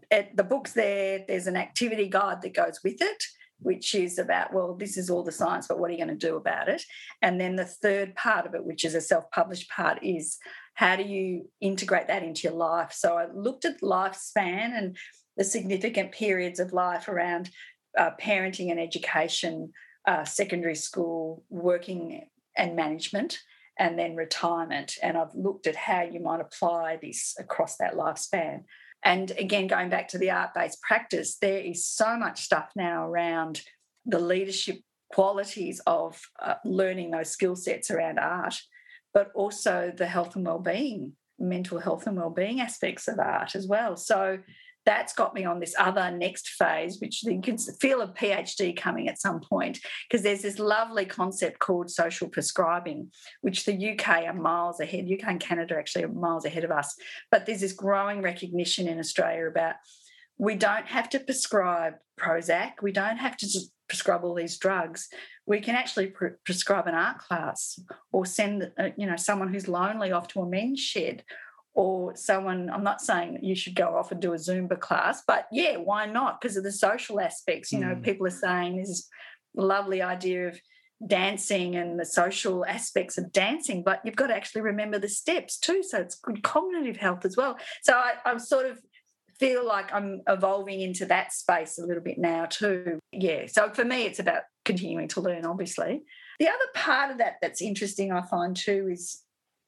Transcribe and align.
it, 0.10 0.38
the 0.38 0.44
book's 0.44 0.72
there. 0.72 1.26
There's 1.28 1.48
an 1.48 1.58
activity 1.58 2.08
guide 2.08 2.41
that 2.44 2.54
goes 2.54 2.80
with 2.82 3.02
it, 3.02 3.24
which 3.60 3.94
is 3.94 4.17
about 4.20 4.54
well, 4.54 4.74
this 4.74 4.96
is 4.96 5.10
all 5.10 5.24
the 5.24 5.34
science, 5.34 5.67
but 5.67 5.80
what 5.80 5.89
are 5.89 5.94
you 5.94 6.04
going 6.06 6.17
to 6.17 6.28
do 6.28 6.38
about 6.38 6.70
it? 6.70 6.82
And 7.22 7.39
then 7.39 7.58
the 7.58 7.65
third 7.65 8.15
part 8.15 8.46
of 8.46 8.56
it, 8.56 8.63
which 8.63 8.86
is 8.86 8.96
a 8.96 9.02
self-published 9.02 9.70
part, 9.70 10.00
is 10.02 10.38
how 10.76 10.96
do 10.96 11.04
you 11.04 11.50
integrate 11.60 12.08
that 12.08 12.24
into 12.24 12.44
your 12.44 12.58
life? 12.58 12.94
So 12.94 13.17
I 13.17 13.26
looked 13.34 13.65
at 13.65 13.82
lifespan 13.82 14.78
and 14.78 14.98
the 15.36 15.44
significant 15.44 16.13
periods 16.13 16.62
of 16.62 16.72
life 16.72 17.10
around 17.10 17.50
uh, 17.98 18.12
parenting 18.22 18.72
and 18.72 18.80
education 18.80 19.74
uh, 20.07 20.25
secondary 20.25 20.75
school, 20.75 21.43
working 21.49 22.27
and 22.57 22.75
management, 22.75 23.39
and 23.77 23.97
then 23.97 24.15
retirement. 24.15 24.95
And 25.01 25.17
I've 25.17 25.33
looked 25.33 25.67
at 25.67 25.75
how 25.75 26.03
you 26.03 26.19
might 26.19 26.41
apply 26.41 26.99
this 27.01 27.35
across 27.39 27.77
that 27.77 27.95
lifespan. 27.95 28.63
And 29.03 29.31
again, 29.31 29.67
going 29.67 29.89
back 29.89 30.07
to 30.09 30.17
the 30.17 30.31
art 30.31 30.53
based 30.53 30.81
practice, 30.81 31.37
there 31.41 31.59
is 31.59 31.85
so 31.85 32.17
much 32.17 32.41
stuff 32.41 32.71
now 32.75 33.07
around 33.07 33.61
the 34.05 34.19
leadership 34.19 34.77
qualities 35.11 35.81
of 35.87 36.19
uh, 36.41 36.55
learning 36.63 37.11
those 37.11 37.29
skill 37.29 37.55
sets 37.55 37.91
around 37.91 38.19
art, 38.19 38.55
but 39.13 39.31
also 39.35 39.91
the 39.95 40.07
health 40.07 40.35
and 40.35 40.45
well-being, 40.45 41.13
mental 41.39 41.79
health 41.79 42.07
and 42.07 42.17
well-being 42.17 42.61
aspects 42.61 43.07
of 43.07 43.19
art 43.19 43.55
as 43.55 43.67
well. 43.67 43.97
So 43.97 44.39
that's 44.86 45.13
got 45.13 45.34
me 45.34 45.46
on 45.46 45.60
this 45.60 45.76
other 45.78 46.12
next 46.12 46.50
phase, 46.50 47.00
which 47.00 47.24
you 47.24 47.41
can 47.41 47.58
feel 47.58 48.02
a 48.02 48.08
PhD 48.08 48.76
coming 48.76 49.08
at 49.08 49.22
some 49.22 49.39
point, 49.39 49.80
because 50.10 50.24
there's 50.24 50.41
this 50.41 50.60
lovely 50.60 51.06
concept 51.06 51.60
called 51.60 51.89
social 51.89 52.28
prescribing, 52.28 53.12
which 53.41 53.65
the 53.65 53.91
UK 53.91 54.26
are 54.26 54.34
miles 54.34 54.80
ahead. 54.80 55.10
UK 55.12 55.28
and 55.28 55.39
Canada 55.39 55.76
actually 55.78 56.04
are 56.04 56.10
miles 56.10 56.46
ahead 56.46 56.63
of 56.63 56.72
us. 56.72 56.96
But 57.30 57.46
there's 57.46 57.62
this 57.62 57.74
growing 57.74 58.22
recognition 58.22 58.88
in 58.88 59.00
Australia 59.00 59.48
about 59.48 59.76
we 60.38 60.56
don't 60.56 60.88
have 60.88 61.10
to 61.10 61.20
prescribe 61.20 61.96
Prozac, 62.20 62.74
we 62.82 62.91
don't 62.91 63.17
have 63.17 63.38
to 63.38 63.48
prescribe 63.88 64.24
all 64.24 64.34
these 64.34 64.58
drugs. 64.58 65.10
We 65.46 65.60
can 65.60 65.76
actually 65.76 66.08
pre- 66.08 66.32
prescribe 66.46 66.88
an 66.88 66.96
art 66.96 67.20
class 67.20 67.78
or 68.12 68.26
send, 68.26 68.72
uh, 68.80 68.89
you 68.96 69.06
know, 69.06 69.17
someone 69.17 69.52
who's 69.52 69.67
lonely 69.67 70.12
off 70.12 70.30
to 70.30 70.41
a 70.41 70.48
men's 70.48 70.80
shed 70.80 71.24
or 71.73 72.15
someone 72.15 72.69
i'm 72.69 72.84
not 72.84 73.01
saying 73.01 73.34
that 73.34 73.43
you 73.43 73.55
should 73.55 73.75
go 73.75 73.95
off 73.95 74.12
and 74.12 74.21
do 74.21 74.34
a 74.34 74.38
zumba 74.38 74.79
class 74.79 75.23
but 75.25 75.47
yeah 75.51 75.77
why 75.77 76.05
not 76.05 76.39
because 76.39 76.57
of 76.57 76.63
the 76.63 76.71
social 76.71 77.19
aspects 77.19 77.71
you 77.71 77.79
know 77.79 77.95
mm. 77.95 78.03
people 78.03 78.27
are 78.27 78.29
saying 78.29 78.77
this 78.77 78.89
is 78.89 79.10
lovely 79.55 80.01
idea 80.01 80.47
of 80.47 80.60
dancing 81.07 81.75
and 81.75 81.99
the 81.99 82.05
social 82.05 82.65
aspects 82.65 83.17
of 83.17 83.31
dancing, 83.31 83.84
but 83.84 84.01
you've 84.05 84.15
got 84.15 84.27
to 84.27 84.36
actually 84.36 84.62
remember 84.62 84.99
the 84.99 85.10
steps 85.10 85.57
too. 85.57 85.84
So 85.84 85.99
it's 85.99 86.15
good 86.15 86.43
cognitive 86.43 86.97
health 86.97 87.25
as 87.25 87.36
well. 87.36 87.57
So 87.81 87.93
I, 87.93 88.13
I'm 88.25 88.39
sort 88.39 88.67
of 88.67 88.79
feel 89.39 89.65
like 89.65 89.91
I'm 89.91 90.21
evolving 90.27 90.81
into 90.81 91.05
that 91.07 91.34
space 91.34 91.79
a 91.79 91.86
little 91.86 92.03
bit 92.03 92.19
now 92.19 92.45
too. 92.45 92.99
Yeah. 93.12 93.47
So 93.47 93.71
for 93.71 93.84
me, 93.84 94.03
it's 94.03 94.19
about 94.19 94.43
continuing 94.65 95.07
to 95.10 95.21
learn, 95.21 95.45
obviously. 95.45 96.03
The 96.39 96.47
other 96.47 96.57
part 96.75 97.12
of 97.12 97.17
that 97.17 97.38
that's 97.41 97.62
interesting, 97.62 98.12
I 98.12 98.21
find 98.21 98.55
too, 98.55 98.89
is 98.91 99.23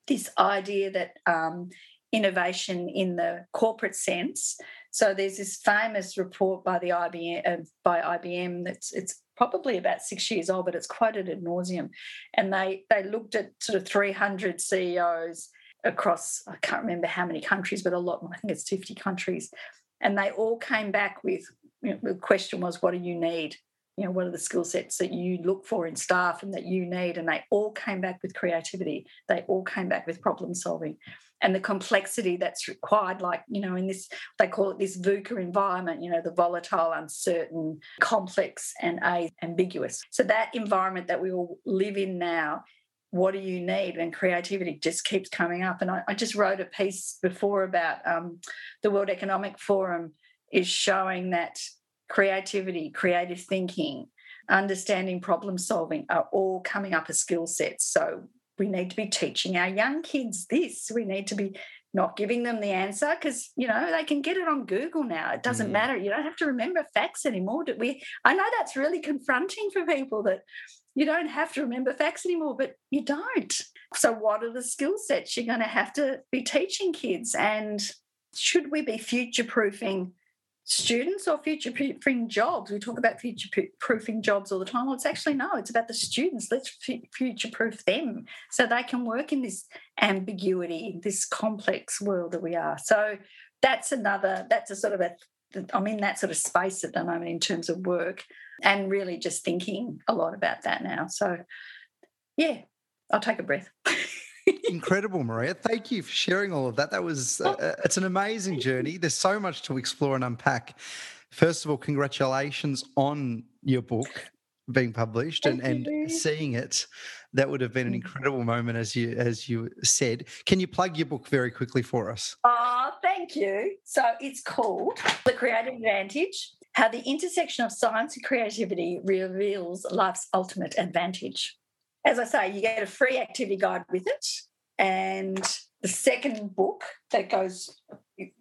this 0.07 0.29
idea 0.37 0.91
that 0.91 1.17
um, 1.25 1.69
innovation 2.13 2.87
in 2.87 3.15
the 3.15 3.43
corporate 3.51 3.95
sense. 3.95 4.55
So 4.91 5.13
there's 5.13 5.37
this 5.37 5.57
famous 5.57 6.17
report 6.17 6.63
by 6.63 6.77
the 6.77 6.89
IBM 6.89 7.41
uh, 7.45 7.63
by 7.83 7.99
IBM 7.99 8.63
that's 8.63 8.93
it's 8.93 9.21
probably 9.35 9.77
about 9.77 10.03
six 10.03 10.29
years 10.29 10.49
old, 10.49 10.65
but 10.65 10.75
it's 10.75 10.87
quoted 10.87 11.27
ad 11.27 11.43
nauseum. 11.43 11.89
And 12.35 12.53
they 12.53 12.83
they 12.89 13.03
looked 13.03 13.35
at 13.35 13.51
sort 13.59 13.77
of 13.77 13.87
300 13.87 14.61
CEOs 14.61 15.49
across 15.83 16.43
I 16.47 16.55
can't 16.61 16.83
remember 16.83 17.07
how 17.07 17.25
many 17.25 17.41
countries, 17.41 17.81
but 17.81 17.93
a 17.93 17.99
lot. 17.99 18.23
I 18.31 18.37
think 18.37 18.53
it's 18.53 18.69
50 18.69 18.93
countries, 18.95 19.49
and 19.99 20.17
they 20.17 20.29
all 20.29 20.57
came 20.59 20.91
back 20.91 21.23
with 21.23 21.43
you 21.81 21.91
know, 21.91 21.99
the 22.03 22.15
question 22.15 22.61
was, 22.61 22.81
what 22.81 22.91
do 22.91 22.99
you 22.99 23.15
need? 23.15 23.57
You 23.97 24.05
know, 24.05 24.11
what 24.11 24.25
are 24.25 24.31
the 24.31 24.39
skill 24.39 24.63
sets 24.63 24.97
that 24.97 25.13
you 25.13 25.37
look 25.43 25.65
for 25.65 25.85
in 25.85 25.95
staff 25.95 26.41
and 26.41 26.53
that 26.53 26.65
you 26.65 26.85
need? 26.85 27.17
And 27.17 27.27
they 27.27 27.43
all 27.51 27.71
came 27.71 28.01
back 28.01 28.19
with 28.23 28.33
creativity. 28.33 29.05
They 29.27 29.41
all 29.47 29.63
came 29.63 29.89
back 29.89 30.07
with 30.07 30.21
problem 30.21 30.55
solving 30.55 30.97
and 31.43 31.53
the 31.53 31.59
complexity 31.59 32.37
that's 32.37 32.67
required, 32.67 33.21
like, 33.21 33.43
you 33.47 33.61
know, 33.61 33.75
in 33.75 33.85
this, 33.85 34.09
they 34.39 34.47
call 34.47 34.71
it 34.71 34.79
this 34.79 34.97
VUCA 34.97 35.39
environment, 35.39 36.01
you 36.01 36.09
know, 36.09 36.21
the 36.23 36.31
volatile, 36.31 36.91
uncertain, 36.93 37.79
complex, 37.99 38.73
and 38.81 38.99
a, 39.03 39.31
ambiguous. 39.43 40.01
So 40.09 40.23
that 40.23 40.55
environment 40.55 41.07
that 41.07 41.21
we 41.21 41.31
all 41.31 41.59
live 41.65 41.97
in 41.97 42.17
now 42.17 42.63
what 43.11 43.35
do 43.35 43.39
you 43.39 43.59
need? 43.59 43.97
And 43.97 44.11
creativity 44.11 44.79
just 44.81 45.03
keeps 45.05 45.29
coming 45.29 45.61
up. 45.61 45.83
And 45.83 45.91
I, 45.91 46.01
I 46.07 46.15
just 46.15 46.33
wrote 46.33 46.59
a 46.59 46.65
piece 46.65 47.19
before 47.21 47.63
about 47.63 47.97
um, 48.07 48.39
the 48.81 48.89
World 48.89 49.11
Economic 49.11 49.59
Forum 49.59 50.13
is 50.51 50.67
showing 50.67 51.29
that 51.29 51.59
creativity, 52.09 52.89
creative 52.89 53.39
thinking, 53.39 54.07
understanding 54.49 55.21
problem 55.21 55.59
solving 55.59 56.07
are 56.09 56.27
all 56.31 56.61
coming 56.61 56.95
up 56.95 57.05
as 57.07 57.19
skill 57.19 57.45
sets. 57.45 57.85
So 57.85 58.23
we 58.57 58.67
need 58.67 58.89
to 58.91 58.95
be 58.95 59.07
teaching 59.07 59.57
our 59.57 59.67
young 59.67 60.01
kids 60.01 60.45
this. 60.47 60.91
We 60.93 61.05
need 61.05 61.27
to 61.27 61.35
be 61.35 61.57
not 61.93 62.15
giving 62.15 62.43
them 62.43 62.59
the 62.59 62.71
answer 62.71 63.13
because 63.19 63.51
you 63.55 63.67
know 63.67 63.91
they 63.91 64.03
can 64.03 64.21
get 64.21 64.37
it 64.37 64.47
on 64.47 64.65
Google 64.65 65.03
now. 65.03 65.33
It 65.33 65.43
doesn't 65.43 65.67
mm. 65.67 65.73
matter. 65.73 65.95
You 65.95 66.09
don't 66.09 66.23
have 66.23 66.35
to 66.37 66.47
remember 66.47 66.85
facts 66.93 67.25
anymore. 67.25 67.63
Do 67.63 67.75
we? 67.77 68.01
I 68.25 68.33
know 68.33 68.45
that's 68.57 68.75
really 68.75 68.99
confronting 68.99 69.69
for 69.71 69.85
people 69.85 70.23
that 70.23 70.41
you 70.95 71.05
don't 71.05 71.27
have 71.27 71.53
to 71.53 71.61
remember 71.61 71.93
facts 71.93 72.25
anymore, 72.25 72.55
but 72.57 72.75
you 72.89 73.03
don't. 73.03 73.61
So, 73.95 74.11
what 74.11 74.43
are 74.43 74.53
the 74.53 74.63
skill 74.63 74.93
sets 74.97 75.35
you're 75.37 75.45
going 75.45 75.59
to 75.59 75.65
have 75.65 75.93
to 75.93 76.19
be 76.31 76.41
teaching 76.41 76.93
kids? 76.93 77.35
And 77.35 77.81
should 78.35 78.71
we 78.71 78.81
be 78.81 78.97
future 78.97 79.43
proofing 79.43 80.13
students 80.65 81.27
or 81.27 81.37
future 81.37 81.71
proofing 81.71 82.29
jobs? 82.29 82.71
We 82.71 82.79
talk 82.79 82.97
about 82.97 83.19
future 83.19 83.49
proofing 83.79 84.21
jobs 84.21 84.51
all 84.51 84.59
the 84.59 84.65
time. 84.65 84.85
Well, 84.85 84.95
it's 84.95 85.05
actually 85.05 85.35
no, 85.35 85.51
it's 85.55 85.69
about 85.69 85.87
the 85.87 85.93
students. 85.93 86.49
Let's 86.51 86.69
future 87.13 87.49
proof 87.51 87.83
them 87.85 88.25
so 88.51 88.65
they 88.65 88.83
can 88.83 89.05
work 89.05 89.31
in 89.31 89.41
this 89.41 89.65
ambiguity, 90.01 90.99
this 91.03 91.25
complex 91.25 92.01
world 92.01 92.31
that 92.31 92.43
we 92.43 92.55
are. 92.55 92.77
So, 92.77 93.17
that's 93.61 93.93
another, 93.93 94.45
that's 94.49 94.71
a 94.71 94.75
sort 94.75 94.91
of 94.91 94.99
a 94.99 95.15
I'm 95.73 95.87
in 95.87 95.97
that 95.97 96.19
sort 96.19 96.31
of 96.31 96.37
space 96.37 96.83
at 96.83 96.93
the 96.93 97.03
moment 97.03 97.29
in 97.29 97.39
terms 97.39 97.69
of 97.69 97.85
work 97.85 98.23
and 98.61 98.89
really 98.89 99.17
just 99.17 99.43
thinking 99.43 99.99
a 100.07 100.13
lot 100.13 100.33
about 100.33 100.63
that 100.63 100.83
now. 100.83 101.07
So, 101.07 101.37
yeah, 102.37 102.61
I'll 103.11 103.19
take 103.19 103.39
a 103.39 103.43
breath. 103.43 103.69
Incredible, 104.69 105.23
Maria. 105.23 105.53
Thank 105.53 105.91
you 105.91 106.03
for 106.03 106.11
sharing 106.11 106.51
all 106.51 106.67
of 106.67 106.75
that. 106.75 106.91
That 106.91 107.03
was, 107.03 107.41
uh, 107.41 107.51
uh 107.51 107.75
it's 107.83 107.97
an 107.97 108.03
amazing 108.03 108.59
journey. 108.59 108.97
There's 108.97 109.13
so 109.13 109.39
much 109.39 109.61
to 109.63 109.77
explore 109.77 110.15
and 110.15 110.23
unpack. 110.23 110.79
First 111.31 111.65
of 111.65 111.71
all, 111.71 111.77
congratulations 111.77 112.83
on 112.95 113.43
your 113.63 113.81
book 113.81 114.31
being 114.71 114.93
published 114.93 115.45
and, 115.45 115.61
and 115.61 116.11
seeing 116.11 116.53
it. 116.53 116.87
That 117.33 117.49
would 117.49 117.61
have 117.61 117.73
been 117.73 117.87
an 117.87 117.93
mm. 117.93 117.97
incredible 117.97 118.43
moment, 118.43 118.77
as 118.77 118.95
you 118.95 119.11
as 119.17 119.49
you 119.49 119.69
said. 119.83 120.25
Can 120.45 120.59
you 120.59 120.67
plug 120.67 120.97
your 120.97 121.07
book 121.07 121.27
very 121.27 121.49
quickly 121.49 121.81
for 121.81 122.11
us? 122.11 122.35
Oh, 122.43 122.91
thank 123.01 123.35
you. 123.35 123.75
So 123.83 124.03
it's 124.21 124.41
called 124.41 124.99
The 125.25 125.33
Creative 125.33 125.73
Advantage 125.73 126.51
how 126.73 126.89
the 126.89 127.01
intersection 127.07 127.65
of 127.65 127.71
science 127.71 128.15
and 128.15 128.25
creativity 128.25 128.99
reveals 129.03 129.85
life's 129.91 130.27
ultimate 130.33 130.75
advantage. 130.77 131.55
As 132.05 132.19
I 132.19 132.25
say, 132.25 132.51
you 132.51 132.61
get 132.61 132.83
a 132.83 132.87
free 132.87 133.17
activity 133.17 133.57
guide 133.57 133.83
with 133.91 134.07
it. 134.07 134.25
And 134.77 135.37
the 135.81 135.87
second 135.87 136.55
book 136.55 136.83
that 137.11 137.29
goes 137.29 137.81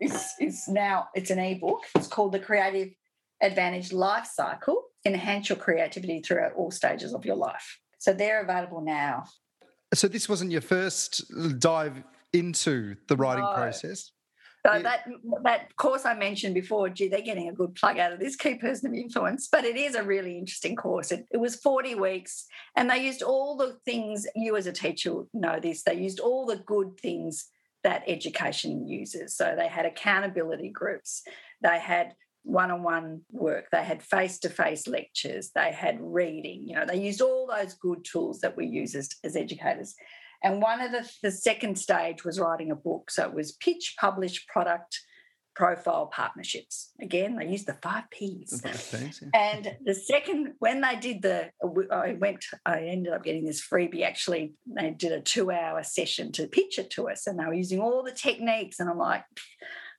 is, 0.00 0.26
is 0.40 0.68
now 0.68 1.08
it's 1.14 1.30
an 1.30 1.38
ebook. 1.38 1.80
It's 1.94 2.08
called 2.08 2.32
The 2.32 2.40
Creative 2.40 2.88
Advantage 3.42 3.92
Life 3.92 4.28
Cycle. 4.32 4.82
Enhance 5.04 5.48
your 5.48 5.58
creativity 5.58 6.20
throughout 6.20 6.52
all 6.54 6.70
stages 6.70 7.12
of 7.12 7.24
your 7.24 7.36
life. 7.36 7.80
So 7.98 8.12
they're 8.12 8.42
available 8.42 8.80
now. 8.80 9.24
So 9.94 10.08
this 10.08 10.28
wasn't 10.28 10.52
your 10.52 10.60
first 10.60 11.24
dive 11.58 12.02
into 12.32 12.96
the 13.08 13.16
writing 13.16 13.44
no. 13.44 13.52
process? 13.54 14.11
So 14.64 14.74
yeah. 14.74 14.82
that 14.82 15.08
that 15.42 15.76
course 15.76 16.04
I 16.04 16.14
mentioned 16.14 16.54
before, 16.54 16.88
gee, 16.88 17.08
they're 17.08 17.20
getting 17.20 17.48
a 17.48 17.52
good 17.52 17.74
plug 17.74 17.98
out 17.98 18.12
of 18.12 18.20
this 18.20 18.36
key 18.36 18.54
person 18.54 18.90
of 18.90 18.94
influence. 18.94 19.48
But 19.50 19.64
it 19.64 19.76
is 19.76 19.94
a 19.96 20.04
really 20.04 20.38
interesting 20.38 20.76
course. 20.76 21.10
It, 21.10 21.26
it 21.32 21.38
was 21.38 21.56
40 21.56 21.96
weeks, 21.96 22.46
and 22.76 22.88
they 22.88 23.04
used 23.04 23.22
all 23.22 23.56
the 23.56 23.78
things 23.84 24.26
you 24.36 24.56
as 24.56 24.66
a 24.66 24.72
teacher 24.72 25.22
know 25.34 25.58
this. 25.60 25.82
They 25.82 25.94
used 25.94 26.20
all 26.20 26.46
the 26.46 26.62
good 26.64 26.98
things 27.00 27.48
that 27.82 28.04
education 28.06 28.86
uses. 28.86 29.36
So 29.36 29.54
they 29.56 29.68
had 29.68 29.86
accountability 29.86 30.68
groups, 30.68 31.22
they 31.60 31.78
had 31.78 32.14
one-on-one 32.44 33.22
work, 33.30 33.66
they 33.70 33.84
had 33.84 34.02
face-to-face 34.02 34.86
lectures, 34.88 35.50
they 35.54 35.72
had 35.72 35.98
reading. 36.00 36.68
You 36.68 36.76
know, 36.76 36.86
they 36.86 37.00
used 37.00 37.20
all 37.20 37.46
those 37.46 37.74
good 37.74 38.04
tools 38.04 38.40
that 38.40 38.56
we 38.56 38.66
use 38.66 38.94
as, 38.94 39.10
as 39.24 39.36
educators. 39.36 39.94
And 40.42 40.60
one 40.60 40.80
of 40.80 40.92
the, 40.92 41.08
the 41.22 41.30
second 41.30 41.78
stage 41.78 42.24
was 42.24 42.40
writing 42.40 42.70
a 42.70 42.76
book. 42.76 43.10
So 43.10 43.24
it 43.24 43.34
was 43.34 43.52
pitch, 43.52 43.96
publish, 43.98 44.46
product, 44.46 45.00
profile, 45.54 46.06
partnerships. 46.06 46.92
Again, 47.00 47.36
they 47.36 47.46
used 47.46 47.66
the 47.66 47.74
five 47.74 48.04
P's. 48.10 48.50
The 48.62 48.70
five 48.70 49.00
P's 49.00 49.22
yeah. 49.22 49.52
And 49.54 49.76
the 49.84 49.94
second, 49.94 50.54
when 50.58 50.80
they 50.80 50.96
did 50.96 51.22
the, 51.22 51.50
I 51.92 52.14
went, 52.14 52.44
I 52.64 52.84
ended 52.84 53.12
up 53.12 53.22
getting 53.22 53.44
this 53.44 53.60
freebie. 53.60 54.02
Actually, 54.02 54.54
they 54.66 54.90
did 54.90 55.12
a 55.12 55.20
two-hour 55.20 55.82
session 55.82 56.32
to 56.32 56.46
pitch 56.46 56.78
it 56.78 56.90
to 56.90 57.08
us, 57.08 57.26
and 57.26 57.38
they 57.38 57.44
were 57.44 57.52
using 57.52 57.80
all 57.80 58.02
the 58.02 58.12
techniques. 58.12 58.80
And 58.80 58.88
I'm 58.88 58.98
like, 58.98 59.24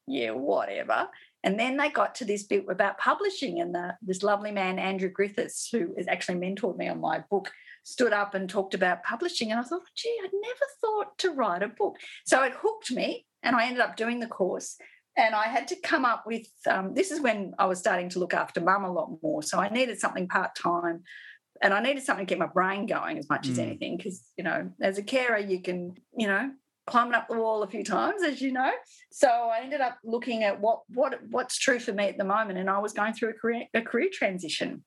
yeah, 0.07 0.31
whatever. 0.31 1.07
And 1.43 1.59
then 1.59 1.77
they 1.77 1.89
got 1.89 2.15
to 2.15 2.25
this 2.25 2.43
bit 2.43 2.65
about 2.69 2.97
publishing, 2.97 3.61
and 3.61 3.75
the, 3.75 3.95
this 4.01 4.23
lovely 4.23 4.51
man 4.51 4.79
Andrew 4.79 5.09
Griffiths, 5.09 5.69
who 5.71 5.93
has 5.97 6.07
actually 6.07 6.39
mentored 6.39 6.77
me 6.77 6.87
on 6.87 6.99
my 6.99 7.23
book, 7.29 7.51
stood 7.83 8.13
up 8.13 8.33
and 8.33 8.49
talked 8.49 8.73
about 8.73 9.03
publishing. 9.03 9.51
And 9.51 9.59
I 9.59 9.63
thought, 9.63 9.81
gee, 9.95 10.17
I'd 10.23 10.31
never 10.33 10.65
thought 10.81 11.17
to 11.19 11.31
write 11.31 11.63
a 11.63 11.67
book. 11.67 11.97
So 12.25 12.41
it 12.43 12.53
hooked 12.55 12.91
me, 12.91 13.25
and 13.41 13.55
I 13.55 13.65
ended 13.65 13.81
up 13.81 13.95
doing 13.95 14.19
the 14.19 14.27
course. 14.27 14.77
And 15.15 15.35
I 15.35 15.43
had 15.43 15.67
to 15.67 15.75
come 15.75 16.05
up 16.05 16.23
with 16.25 16.47
um, 16.67 16.95
this 16.95 17.11
is 17.11 17.21
when 17.21 17.53
I 17.59 17.67
was 17.67 17.77
starting 17.77 18.09
to 18.09 18.19
look 18.19 18.33
after 18.33 18.59
mum 18.59 18.83
a 18.83 18.91
lot 18.91 19.11
more. 19.21 19.43
So 19.43 19.59
I 19.59 19.69
needed 19.69 19.99
something 19.99 20.27
part 20.27 20.55
time. 20.55 21.03
And 21.61 21.73
I 21.73 21.81
needed 21.81 22.03
something 22.03 22.25
to 22.25 22.29
get 22.29 22.39
my 22.39 22.47
brain 22.47 22.87
going 22.87 23.19
as 23.19 23.29
much 23.29 23.47
mm. 23.47 23.51
as 23.51 23.59
anything. 23.59 23.95
Because, 23.95 24.23
you 24.37 24.43
know, 24.43 24.71
as 24.81 24.97
a 24.97 25.03
carer, 25.03 25.37
you 25.37 25.61
can, 25.61 25.93
you 26.17 26.27
know, 26.27 26.49
climbing 26.87 27.13
up 27.13 27.27
the 27.27 27.37
wall 27.37 27.63
a 27.63 27.67
few 27.67 27.83
times, 27.83 28.23
as 28.23 28.41
you 28.41 28.51
know. 28.51 28.71
So 29.11 29.27
I 29.27 29.61
ended 29.61 29.81
up 29.81 29.97
looking 30.03 30.43
at 30.43 30.59
what 30.59 30.81
what 30.89 31.19
what's 31.29 31.57
true 31.57 31.79
for 31.79 31.93
me 31.93 32.05
at 32.05 32.17
the 32.17 32.23
moment, 32.23 32.59
and 32.59 32.69
I 32.69 32.79
was 32.79 32.93
going 32.93 33.13
through 33.13 33.29
a 33.29 33.33
career 33.33 33.65
a 33.73 33.81
career 33.81 34.09
transition. 34.11 34.83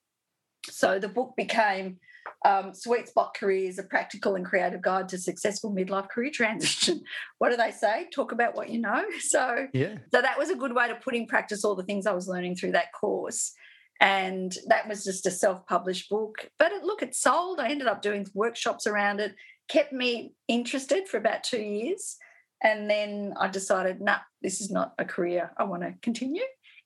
So 0.64 0.98
the 0.98 1.08
book 1.08 1.34
became 1.36 1.98
um, 2.44 2.72
Sweet 2.72 3.08
Spot 3.08 3.34
Careers, 3.34 3.78
a 3.78 3.82
practical 3.82 4.34
and 4.34 4.44
creative 4.44 4.82
guide 4.82 5.08
to 5.10 5.18
successful 5.18 5.74
midlife 5.74 6.08
career 6.08 6.30
transition. 6.30 7.02
what 7.38 7.50
do 7.50 7.56
they 7.56 7.70
say? 7.70 8.06
Talk 8.14 8.32
about 8.32 8.54
what 8.54 8.70
you 8.70 8.80
know. 8.80 9.04
So, 9.20 9.66
yeah. 9.72 9.96
so 10.12 10.22
that 10.22 10.38
was 10.38 10.50
a 10.50 10.54
good 10.54 10.74
way 10.74 10.86
to 10.86 10.94
put 10.94 11.14
in 11.14 11.26
practice 11.26 11.64
all 11.64 11.74
the 11.74 11.82
things 11.82 12.06
I 12.06 12.12
was 12.12 12.28
learning 12.28 12.56
through 12.56 12.72
that 12.72 12.92
course. 12.92 13.52
And 14.00 14.54
that 14.68 14.88
was 14.88 15.04
just 15.04 15.26
a 15.26 15.30
self-published 15.30 16.08
book. 16.08 16.48
But 16.58 16.72
it, 16.72 16.84
look, 16.84 17.02
it 17.02 17.14
sold. 17.14 17.58
I 17.58 17.70
ended 17.70 17.88
up 17.88 18.02
doing 18.02 18.26
workshops 18.34 18.86
around 18.86 19.20
it, 19.20 19.34
kept 19.68 19.92
me 19.92 20.34
interested 20.48 21.08
for 21.08 21.16
about 21.16 21.44
two 21.44 21.60
years. 21.60 22.16
And 22.62 22.88
then 22.88 23.34
I 23.38 23.48
decided, 23.48 24.00
nah, 24.00 24.18
this 24.42 24.60
is 24.60 24.70
not 24.70 24.94
a 24.98 25.04
career 25.04 25.52
I 25.56 25.64
want 25.64 25.82
to 25.82 25.94
continue. 26.02 26.42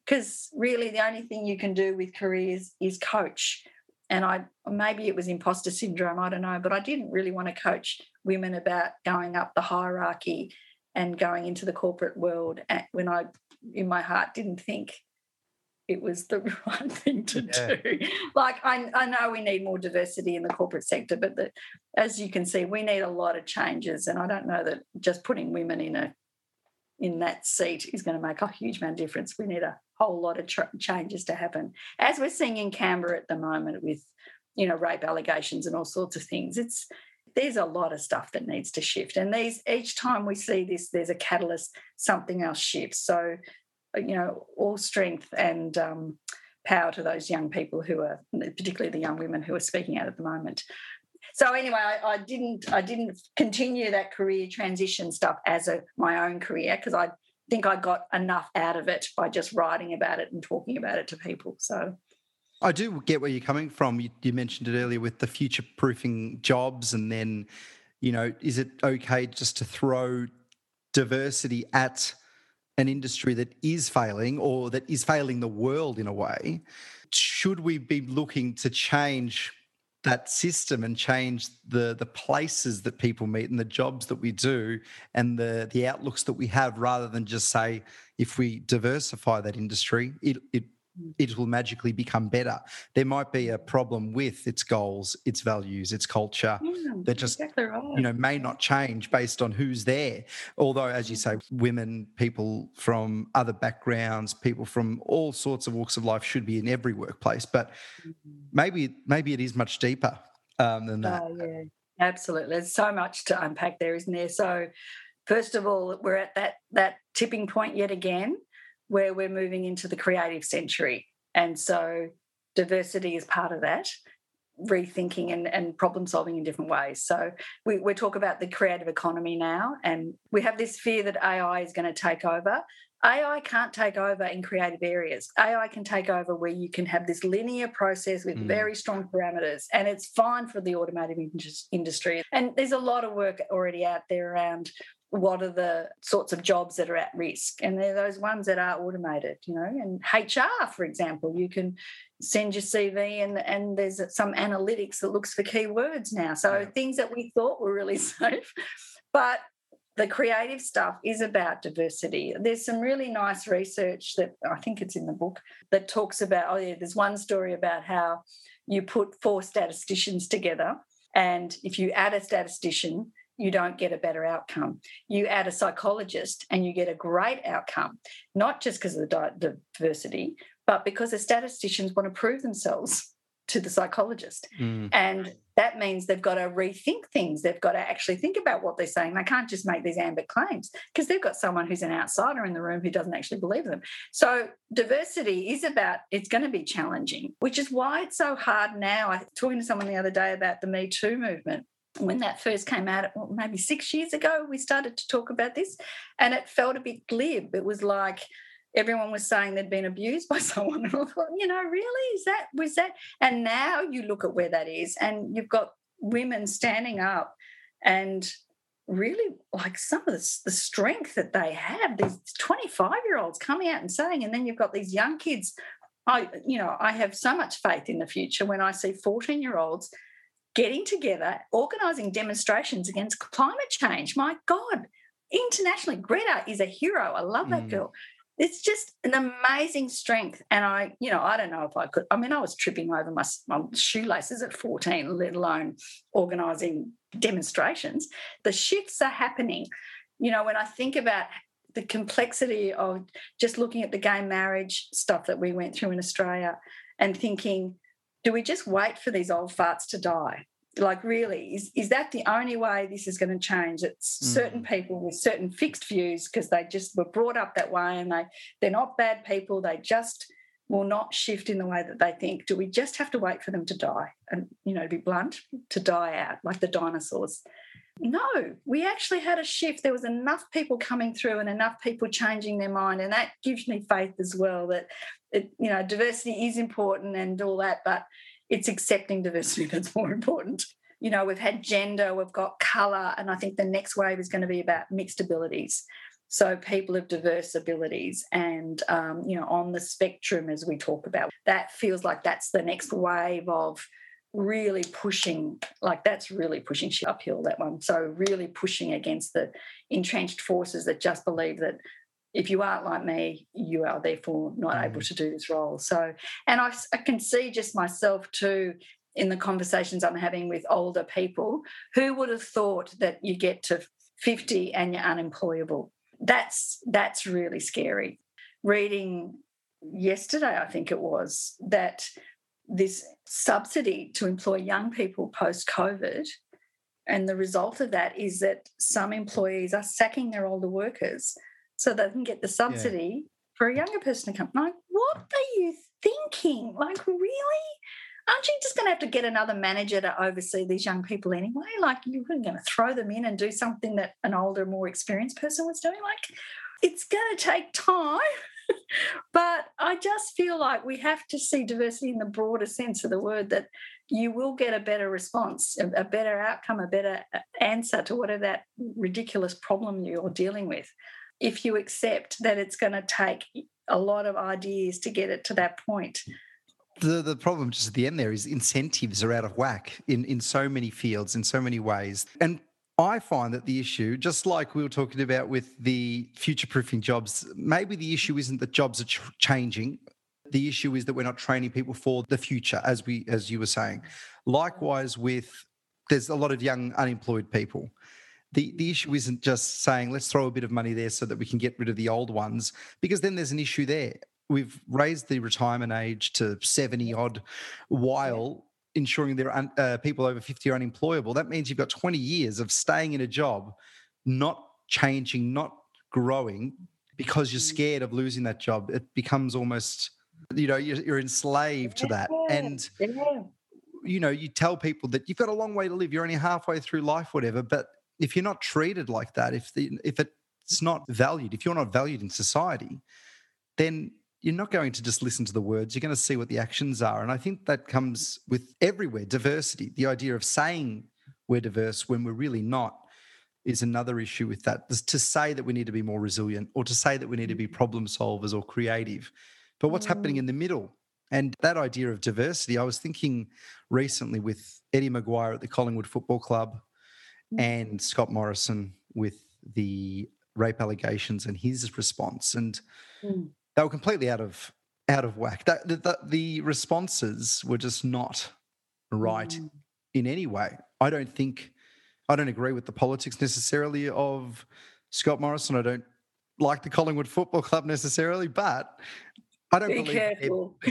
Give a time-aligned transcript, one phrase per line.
[0.07, 3.65] Because really, the only thing you can do with careers is coach
[4.11, 7.49] and I maybe it was imposter syndrome, I don't know, but I didn't really want
[7.49, 10.53] to coach women about going up the hierarchy
[10.95, 12.61] and going into the corporate world
[12.93, 13.27] when I,
[13.73, 14.93] in my heart, didn't think
[15.87, 17.77] it was the right thing to yeah.
[17.77, 17.99] do.
[18.35, 21.53] Like I, I know we need more diversity in the corporate sector, but the,
[21.97, 24.81] as you can see, we need a lot of changes, and I don't know that
[24.99, 26.15] just putting women in a
[26.99, 29.37] in that seat is going to make a huge amount of difference.
[29.39, 33.19] We need a whole lot of tr- changes to happen, as we're seeing in Canberra
[33.19, 34.05] at the moment with
[34.57, 36.59] you know rape allegations and all sorts of things.
[36.59, 36.87] It's
[37.37, 40.65] there's a lot of stuff that needs to shift, and these each time we see
[40.65, 42.99] this, there's a catalyst, something else shifts.
[42.99, 43.37] So
[43.97, 46.19] you know, all strength and um,
[46.67, 50.07] power to those young people who are, particularly the young women who are speaking out
[50.07, 50.63] at the moment.
[51.35, 56.27] So anyway, I, I didn't I didn't continue that career transition stuff as a my
[56.27, 57.11] own career because I
[57.51, 60.99] think I got enough out of it by just writing about it and talking about
[60.99, 61.57] it to people.
[61.59, 61.99] So
[62.63, 64.01] I do get where you're coming from.
[64.01, 67.47] You, you mentioned it earlier with the future proofing jobs, and then,
[68.01, 70.27] you know, is it okay just to throw
[70.93, 72.15] diversity at
[72.79, 76.63] an industry that is failing or that is failing the world in a way,
[77.13, 79.53] should we be looking to change
[80.03, 84.33] that system and change the the places that people meet and the jobs that we
[84.33, 84.79] do
[85.15, 87.83] and the the outlooks that we have rather than just say
[88.19, 90.65] if we diversify that industry it it
[91.19, 92.59] it will magically become better.
[92.95, 97.41] There might be a problem with its goals, its values, its culture yeah, that just
[97.41, 97.83] exactly right.
[97.97, 100.25] you know may not change based on who's there.
[100.59, 105.97] Although, as you say, women, people from other backgrounds, people from all sorts of walks
[105.97, 107.47] of life should be in every workplace.
[107.47, 108.31] But mm-hmm.
[108.53, 110.19] maybe maybe it is much deeper
[110.59, 111.23] um, than that.
[111.23, 111.63] Oh, yeah,
[112.01, 112.51] absolutely.
[112.51, 114.29] There's so much to unpack there, isn't there?
[114.29, 114.67] So.
[115.27, 118.37] First of all, we're at that that tipping point yet again
[118.91, 121.07] where we're moving into the creative century.
[121.33, 122.09] And so
[122.57, 123.89] diversity is part of that
[124.69, 127.03] rethinking and, and problem solving in different ways.
[127.03, 127.31] So
[127.65, 131.61] we, we talk about the creative economy now, and we have this fear that AI
[131.61, 132.61] is going to take over.
[133.03, 135.31] AI can't take over in creative areas.
[135.39, 138.47] AI can take over where you can have this linear process with mm.
[138.47, 141.17] very strong parameters, and it's fine for the automotive
[141.73, 142.23] industry.
[142.33, 144.73] And there's a lot of work already out there around
[145.11, 148.59] what are the sorts of jobs that are at risk and they're those ones that
[148.59, 151.75] are automated you know and hr for example you can
[152.21, 156.65] send your cv and and there's some analytics that looks for keywords now so yeah.
[156.67, 158.53] things that we thought were really safe
[159.13, 159.41] but
[159.97, 162.33] the creative stuff is about diversity.
[162.41, 165.41] There's some really nice research that I think it's in the book
[165.73, 166.47] that talks about.
[166.49, 168.23] Oh, yeah, there's one story about how
[168.67, 170.77] you put four statisticians together,
[171.15, 174.81] and if you add a statistician, you don't get a better outcome.
[175.09, 177.99] You add a psychologist and you get a great outcome,
[178.35, 183.15] not just because of the diversity, but because the statisticians want to prove themselves
[183.49, 184.47] to the psychologist.
[184.61, 184.91] Mm.
[184.93, 187.43] And that means they've got to rethink things.
[187.43, 189.15] They've got to actually think about what they're saying.
[189.15, 192.53] They can't just make these ambit claims because they've got someone who's an outsider in
[192.53, 193.81] the room who doesn't actually believe them.
[194.13, 198.79] So diversity is about, it's going to be challenging, which is why it's so hard
[198.79, 199.09] now.
[199.09, 201.67] I was talking to someone the other day about the Me Too movement
[201.99, 205.55] when that first came out, well, maybe six years ago, we started to talk about
[205.55, 205.77] this,
[206.19, 207.55] and it felt a bit glib.
[207.55, 208.21] It was like
[208.77, 212.25] everyone was saying they'd been abused by someone, and I thought, you know, really, is
[212.25, 212.93] that was that?
[213.21, 217.35] And now you look at where that is, and you've got women standing up
[217.85, 218.31] and
[218.87, 223.69] really like some of the, the strength that they have these 25 year olds coming
[223.69, 225.55] out and saying and then you've got these young kids
[226.09, 229.41] i you know i have so much faith in the future when i see 14
[229.41, 229.91] year olds
[230.55, 234.17] getting together, organising demonstrations against climate change.
[234.17, 234.87] My God,
[235.33, 237.13] internationally, Greta is a hero.
[237.15, 237.71] I love that mm.
[237.71, 237.93] girl.
[238.39, 240.43] It's just an amazing strength.
[240.51, 242.05] And I, you know, I don't know if I could.
[242.11, 245.77] I mean, I was tripping over my, my shoelaces at 14, let alone
[246.13, 248.09] organising demonstrations.
[248.45, 249.67] The shifts are happening.
[250.19, 251.27] You know, when I think about
[251.75, 253.07] the complexity of
[253.39, 256.59] just looking at the gay marriage stuff that we went through in Australia
[256.99, 257.77] and thinking,
[258.25, 260.47] do we just wait for these old farts to die?
[260.79, 263.83] Like, really, is, is that the only way this is going to change?
[263.83, 264.27] It's mm.
[264.27, 268.11] certain people with certain fixed views because they just were brought up that way and
[268.11, 268.25] they,
[268.61, 269.61] they're not bad people.
[269.61, 270.27] They just
[270.69, 272.47] will not shift in the way that they think.
[272.47, 274.13] Do we just have to wait for them to die?
[274.31, 275.41] And, you know, to be blunt,
[275.71, 277.43] to die out like the dinosaurs.
[277.99, 279.83] No, we actually had a shift.
[279.83, 283.01] There was enough people coming through and enough people changing their mind.
[283.01, 284.87] And that gives me faith as well that
[285.33, 288.05] it, you know, diversity is important and all that, but
[288.49, 290.65] it's accepting diversity that's more important.
[291.01, 294.29] You know, we've had gender, we've got colour, and I think the next wave is
[294.29, 295.85] going to be about mixed abilities.
[296.29, 301.07] So people of diverse abilities and, um, you know, on the spectrum as we talk
[301.07, 303.85] about, that feels like that's the next wave of
[304.33, 307.81] really pushing, like that's really pushing uphill, that one.
[307.81, 309.51] So really pushing against the
[309.91, 311.79] entrenched forces that just believe that
[312.33, 314.85] if you aren't like me, you are therefore not mm.
[314.85, 315.79] able to do this role.
[315.79, 316.13] So,
[316.47, 318.75] and I, I can see just myself too
[319.17, 321.63] in the conversations I'm having with older people
[321.95, 323.83] who would have thought that you get to
[324.19, 325.93] 50 and you're unemployable.
[326.21, 328.21] That's that's really scary.
[328.63, 329.39] Reading
[329.83, 332.07] yesterday, I think it was, that
[332.69, 336.29] this subsidy to employ young people post COVID.
[337.09, 341.35] And the result of that is that some employees are sacking their older workers
[341.81, 343.29] so they can get the subsidy yeah.
[343.55, 344.51] for a younger person to come.
[344.55, 346.75] Like, what are you thinking?
[346.79, 347.67] Like, really?
[348.29, 351.33] Aren't you just going to have to get another manager to oversee these young people
[351.33, 351.71] anyway?
[351.81, 355.39] Like, you're going to throw them in and do something that an older, more experienced
[355.39, 355.97] person was doing?
[356.03, 356.39] Like,
[356.83, 358.21] it's going to take time.
[359.33, 363.11] but I just feel like we have to see diversity in the broader sense of
[363.11, 363.69] the word that
[364.11, 368.43] you will get a better response, a, better outcome, a better uh, answer to whatever
[368.43, 368.65] that
[368.97, 370.93] ridiculous problem you're dealing with.
[371.41, 373.47] If you accept that it's going to take
[373.89, 376.23] a lot of ideas to get it to that point.
[377.01, 380.25] The, the problem just at the end there is incentives are out of whack in,
[380.25, 382.27] in so many fields, in so many ways.
[382.41, 382.61] And
[382.99, 387.01] I find that the issue, just like we were talking about with the future proofing
[387.01, 389.99] jobs, maybe the issue isn't that jobs are ch- changing.
[390.51, 393.59] The issue is that we're not training people for the future, as we as you
[393.61, 394.03] were saying.
[394.45, 395.65] Likewise, with
[396.11, 397.89] there's a lot of young unemployed people.
[398.53, 401.39] The the issue isn't just saying let's throw a bit of money there so that
[401.39, 404.15] we can get rid of the old ones, because then there's an issue there.
[404.49, 407.43] We've raised the retirement age to 70 odd
[407.89, 412.19] while ensuring there are uh, people over 50 are unemployable, that means you've got 20
[412.19, 413.73] years of staying in a job,
[414.27, 415.77] not changing, not
[416.11, 416.73] growing
[417.17, 417.75] because you're mm.
[417.75, 418.91] scared of losing that job.
[418.91, 420.11] It becomes almost,
[420.55, 422.31] you know, you're, you're enslaved to that.
[422.49, 422.89] And,
[424.05, 426.35] you know, you tell people that you've got a long way to live, you're only
[426.35, 427.63] halfway through life, whatever.
[427.63, 427.89] But
[428.21, 431.93] if you're not treated like that, if the, if it's not valued, if you're not
[431.93, 433.01] valued in society,
[433.77, 434.13] then
[434.43, 436.59] you're not going to just listen to the words, you're going to see what the
[436.59, 437.23] actions are.
[437.23, 439.93] And I think that comes with everywhere diversity.
[439.97, 441.05] The idea of saying
[441.49, 442.97] we're diverse when we're really not
[443.65, 444.89] is another issue with that.
[444.89, 447.51] To say that we need to be more resilient or to say that we need
[447.51, 449.31] to be problem solvers or creative.
[449.79, 450.11] But what's mm.
[450.11, 450.95] happening in the middle?
[451.31, 453.49] And that idea of diversity, I was thinking
[453.91, 456.81] recently with Eddie McGuire at the Collingwood Football Club mm.
[457.59, 459.43] And Scott Morrison with
[459.75, 462.55] the rape allegations and his response.
[462.55, 462.81] And
[463.23, 464.73] mm they were completely out of
[465.09, 465.65] out of whack.
[465.65, 468.53] That, the, the responses were just not
[469.11, 469.71] right mm.
[470.15, 470.77] in any way.
[471.01, 471.73] I don't think
[472.29, 474.65] I don't agree with the politics necessarily of
[475.11, 475.77] Scott Morrison.
[475.77, 476.05] I don't
[476.59, 479.01] like the Collingwood Football Club necessarily, but
[479.73, 480.75] I don't Be believe careful.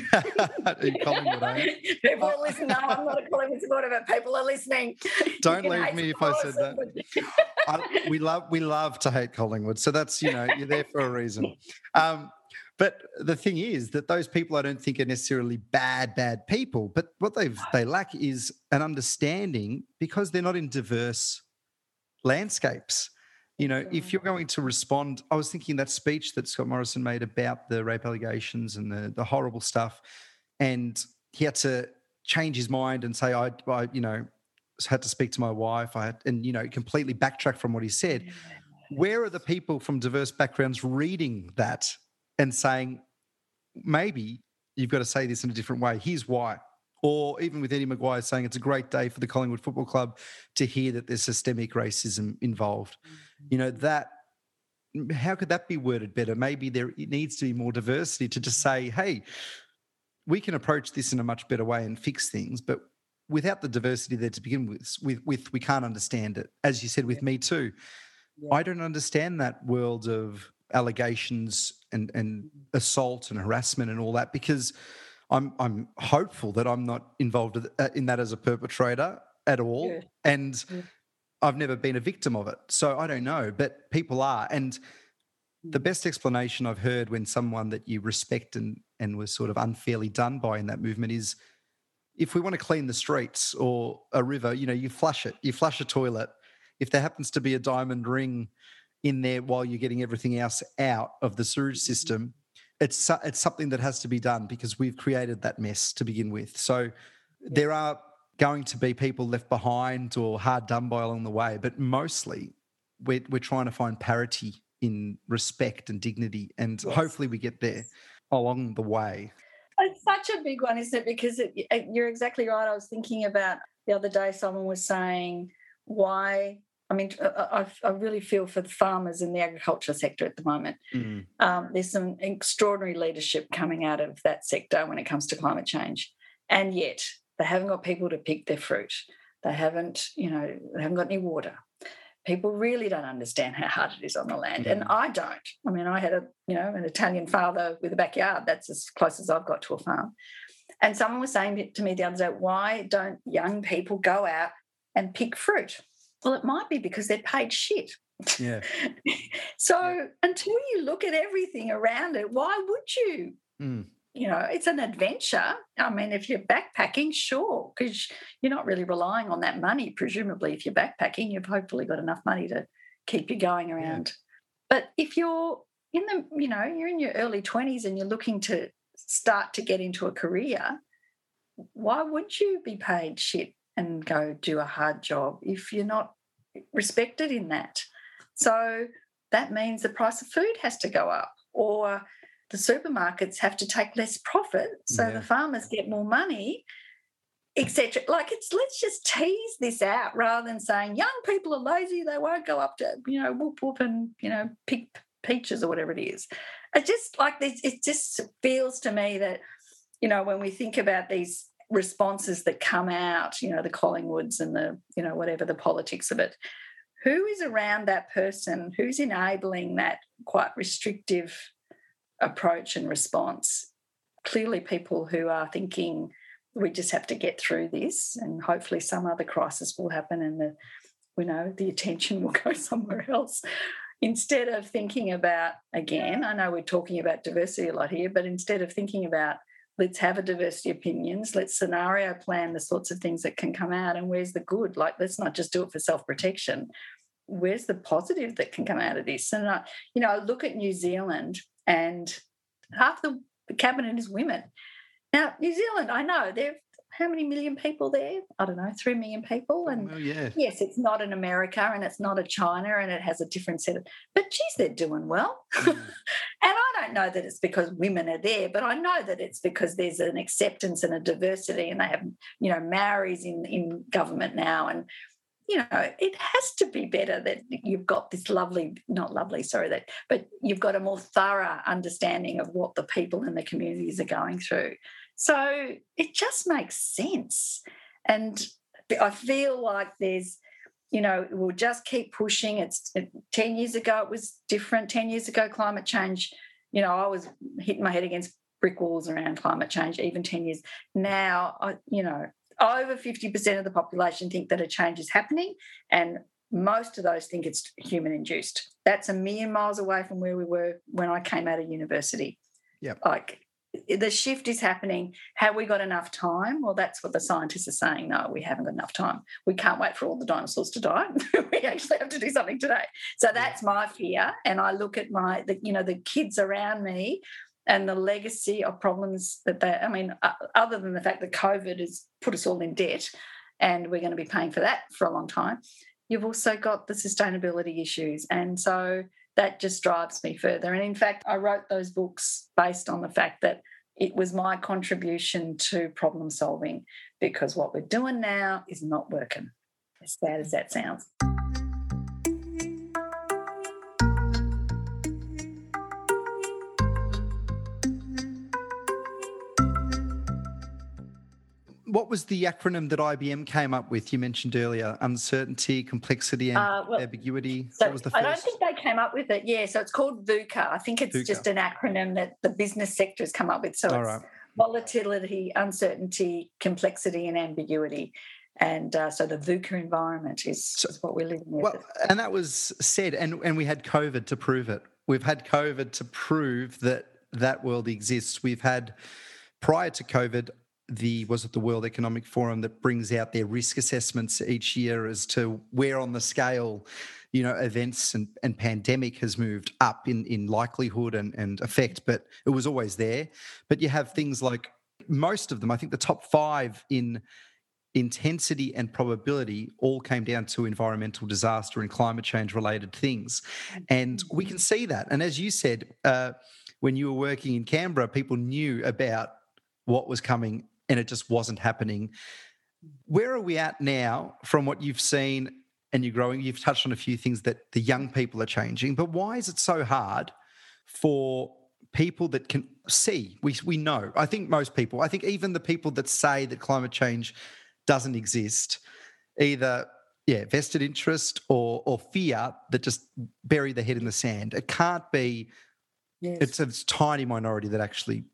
[1.04, 1.74] Collingwood, eh?
[2.02, 2.68] people are listening.
[2.70, 4.96] No, I'm not a Collingwood supporter, but people are listening.
[5.42, 7.26] Don't leave me if I said that.
[7.68, 11.02] I, we love we love to hate Collingwood, so that's you know you're there for
[11.02, 11.56] a reason.
[11.94, 12.32] Um,
[12.78, 16.88] but the thing is that those people I don't think are necessarily bad, bad people.
[16.88, 21.42] But what they they lack is an understanding because they're not in diverse
[22.24, 23.10] landscapes.
[23.60, 27.04] You know, if you're going to respond, I was thinking that speech that Scott Morrison
[27.04, 30.02] made about the rape allegations and the the horrible stuff,
[30.60, 31.00] and
[31.34, 31.90] he had to
[32.24, 34.26] change his mind and say, I, I you know,
[34.88, 35.96] had to speak to my wife.
[35.96, 38.32] I had, and you know, completely backtrack from what he said.
[38.92, 41.94] Where are the people from diverse backgrounds reading that
[42.38, 43.02] and saying,
[43.76, 44.42] maybe
[44.76, 46.00] you've got to say this in a different way.
[46.00, 46.58] Here's why.
[47.04, 50.18] Or even with Eddie McGuire saying it's a great day for the Collingwood Football Club
[50.56, 52.98] to hear that there's systemic racism involved.
[53.06, 53.12] Mm.
[53.50, 54.10] You know, that
[55.14, 56.36] how could that be worded better?
[56.36, 59.24] Maybe there needs to be more diversity to just say, hey,
[60.26, 62.62] we can approach this in a much better way and fix things.
[62.62, 62.82] But
[63.30, 66.50] without the diversity there to begin with, with, with we can't understand it.
[66.64, 67.72] As you said with me too,
[68.42, 68.50] yeah.
[68.52, 74.32] I don't understand that world of allegations and and assault and harassment and all that
[74.32, 74.74] because
[75.30, 79.88] I'm I'm hopeful that I'm not involved uh, in that as a perpetrator at all,
[79.88, 80.02] yeah.
[80.24, 80.82] and yeah.
[81.42, 83.52] I've never been a victim of it, so I don't know.
[83.56, 84.78] But people are, and
[85.64, 89.58] the best explanation I've heard when someone that you respect and and was sort of
[89.58, 91.36] unfairly done by in that movement is
[92.18, 95.36] if we want to clean the streets or a river, you know, you flush it,
[95.42, 96.30] you flush a toilet.
[96.80, 98.50] If there happens to be a diamond ring
[99.04, 102.34] in there while you're getting everything else out of the sewage system.
[102.80, 106.32] It's it's something that has to be done because we've created that mess to begin
[106.32, 106.58] with.
[106.58, 106.92] So
[107.42, 108.00] there are
[108.40, 112.54] going to be people left behind or hard done by along the way, but mostly
[113.04, 116.96] we're we're trying to find parity in respect and dignity, and yes.
[116.96, 117.86] hopefully we get there
[118.32, 119.32] along the way.
[119.80, 121.06] It's such a big one, isn't it?
[121.06, 121.54] Because it,
[121.92, 122.68] you're exactly right.
[122.68, 124.32] I was thinking about the other day.
[124.32, 125.52] Someone was saying,
[125.86, 126.60] "Why
[126.90, 130.44] I mean, I, I, really feel for the farmers in the agriculture sector at the
[130.44, 130.78] moment.
[130.94, 131.26] Mm.
[131.40, 135.68] Um, there's some extraordinary leadership coming out of that sector when it comes to climate
[135.68, 136.12] change,
[136.50, 137.04] and yet
[137.40, 138.94] they haven't got people to pick their fruit.
[139.44, 141.58] They haven't, you know, they haven't got any water.
[142.28, 145.50] People really don't understand how hard it is on the land, and I don't.
[145.66, 148.44] I mean, I had a, you know, an Italian father with a backyard.
[148.46, 150.14] That's as close as I've got to a farm.
[150.82, 154.52] And someone was saying to me the other day, why don't young people go out
[154.96, 155.80] and pick fruit?
[156.24, 157.92] Well, it might be because they're paid shit.
[158.38, 158.62] Yeah.
[159.58, 160.06] so yeah.
[160.22, 163.34] until you look at everything around it, why would you?
[163.62, 163.86] Mm.
[164.14, 165.54] You know, it's an adventure.
[165.78, 168.08] I mean, if you're backpacking, sure, because
[168.42, 169.92] you're not really relying on that money.
[169.92, 172.66] Presumably, if you're backpacking, you've hopefully got enough money to
[173.06, 174.08] keep you going around.
[174.08, 174.14] Yeah.
[174.70, 175.62] But if you're
[175.94, 179.62] in the, you know, you're in your early 20s and you're looking to start to
[179.62, 180.80] get into a career,
[181.74, 186.14] why would you be paid shit and go do a hard job if you're not
[186.74, 187.84] respected in that?
[188.34, 188.88] So
[189.32, 192.02] that means the price of food has to go up, or
[192.50, 195.12] the supermarkets have to take less profit so yeah.
[195.12, 196.66] the farmers get more money
[197.56, 202.04] etc like it's let's just tease this out rather than saying young people are lazy
[202.04, 204.88] they won't go up to you know whoop whoop and you know pick
[205.24, 206.28] peaches or whatever it is
[206.76, 209.42] it just like this it just feels to me that
[210.02, 214.40] you know when we think about these responses that come out you know the collingwoods
[214.40, 216.36] and the you know whatever the politics of it
[217.04, 221.38] who is around that person who's enabling that quite restrictive
[222.22, 223.72] approach and response
[224.26, 226.12] clearly people who are thinking
[226.56, 230.40] we just have to get through this and hopefully some other crisis will happen and
[230.40, 230.56] the
[231.18, 233.42] you know the attention will go somewhere else
[234.02, 238.26] instead of thinking about, again, I know we're talking about diversity a lot here, but
[238.26, 239.38] instead of thinking about
[239.78, 243.54] let's have a diversity of opinions, let's scenario plan the sorts of things that can
[243.54, 244.76] come out and where's the good?
[244.76, 246.70] Like, let's not just do it for self protection.
[247.30, 249.32] Where's the positive that can come out of this?
[249.34, 249.62] And I,
[249.94, 252.14] you know, I look at New Zealand and
[252.78, 253.20] half the
[253.58, 254.44] cabinet is women.
[255.14, 256.54] Now, New Zealand, I know they've
[257.00, 258.20] how many million people there?
[258.38, 259.70] I don't know, three million people.
[259.70, 260.30] And oh, yeah.
[260.36, 263.62] yes, it's not an America and it's not a China and it has a different
[263.62, 265.46] set of, but geez, they're doing well.
[265.56, 265.68] Mm.
[265.78, 265.78] and
[266.44, 269.78] I don't know that it's because women are there, but I know that it's because
[269.78, 272.04] there's an acceptance and a diversity and they have,
[272.42, 274.68] you know, Maoris in, in government now.
[274.68, 274.86] And,
[275.50, 279.68] you know, it has to be better that you've got this lovely, not lovely, sorry,
[279.70, 284.00] that, but you've got a more thorough understanding of what the people in the communities
[284.00, 284.76] are going through.
[285.16, 287.64] So it just makes sense.
[288.08, 288.40] And
[289.02, 290.38] I feel like there's,
[290.92, 292.60] you know, we'll just keep pushing.
[292.60, 292.94] It's
[293.32, 294.92] 10 years ago, it was different.
[294.92, 296.32] 10 years ago, climate change,
[296.72, 297.28] you know, I was
[297.58, 300.62] hitting my head against brick walls around climate change, even 10 years.
[300.94, 302.28] Now, I, you know,
[302.62, 305.56] over 50% of the population think that a change is happening.
[305.92, 306.20] And
[306.52, 308.70] most of those think it's human induced.
[308.86, 312.40] That's a million miles away from where we were when I came out of university.
[312.82, 312.96] Yeah.
[313.06, 313.42] Like
[313.88, 315.14] the shift is happening.
[315.36, 316.62] Have we got enough time?
[316.64, 318.10] Well, that's what the scientists are saying.
[318.10, 319.22] No, we haven't got enough time.
[319.46, 321.06] We can't wait for all the dinosaurs to die.
[321.52, 322.86] we actually have to do something today.
[323.18, 324.34] So that's my fear.
[324.44, 327.22] And I look at my, the, you know, the kids around me
[327.68, 330.16] and the legacy of problems that they, I mean,
[330.56, 333.10] other than the fact that COVID has put us all in debt
[333.60, 335.60] and we're going to be paying for that for a long time,
[336.08, 338.26] you've also got the sustainability issues.
[338.32, 339.04] And so
[339.36, 340.74] that just drives me further.
[340.74, 343.62] And in fact, I wrote those books based on the fact that
[343.96, 346.86] it was my contribution to problem solving
[347.20, 349.52] because what we're doing now is not working,
[350.02, 351.06] as bad as that sounds.
[361.92, 364.12] What was the acronym that IBM came up with?
[364.14, 367.68] You mentioned earlier uncertainty, complexity, and uh, well, ambiguity.
[367.72, 368.24] So what was the first?
[368.24, 369.44] I don't think they came up with it.
[369.46, 370.72] Yeah, so it's called VUCA.
[370.72, 371.28] I think it's VUCA.
[371.28, 373.76] just an acronym that the business sector has come up with.
[373.76, 374.22] So All it's right.
[374.58, 378.14] volatility, uncertainty, complexity, and ambiguity.
[378.58, 381.64] And uh, so the VUCA environment is, so, is what we're living with.
[381.64, 384.84] Well, and that was said, and, and we had COVID to prove it.
[385.08, 388.44] We've had COVID to prove that that world exists.
[388.44, 388.94] We've had
[389.62, 390.50] prior to COVID
[390.90, 395.06] the was it the World Economic Forum that brings out their risk assessments each year
[395.06, 396.86] as to where on the scale
[397.32, 402.02] you know events and, and pandemic has moved up in in likelihood and, and effect
[402.06, 403.30] but it was always there.
[403.68, 404.72] But you have things like
[405.08, 407.22] most of them i think the top five in
[407.96, 413.42] intensity and probability all came down to environmental disaster and climate change related things.
[413.90, 415.08] And we can see that.
[415.10, 416.34] And as you said uh,
[416.82, 419.32] when you were working in canberra people knew about
[419.86, 422.12] what was coming and it just wasn't happening.
[423.06, 425.60] Where are we at now from what you've seen
[425.92, 426.42] and you're growing.
[426.42, 429.50] You've touched on a few things that the young people are changing, but why is
[429.50, 430.32] it so hard
[430.86, 431.52] for
[431.94, 433.38] people that can see?
[433.42, 434.12] We we know.
[434.16, 435.02] I think most people.
[435.02, 437.34] I think even the people that say that climate change
[437.88, 438.80] doesn't exist,
[439.40, 439.88] either
[440.28, 443.08] yeah, vested interest or or fear that just
[443.44, 444.54] bury their head in the sand.
[444.54, 445.50] It can't be.
[446.22, 446.38] Yes.
[446.42, 448.26] It's a tiny minority that actually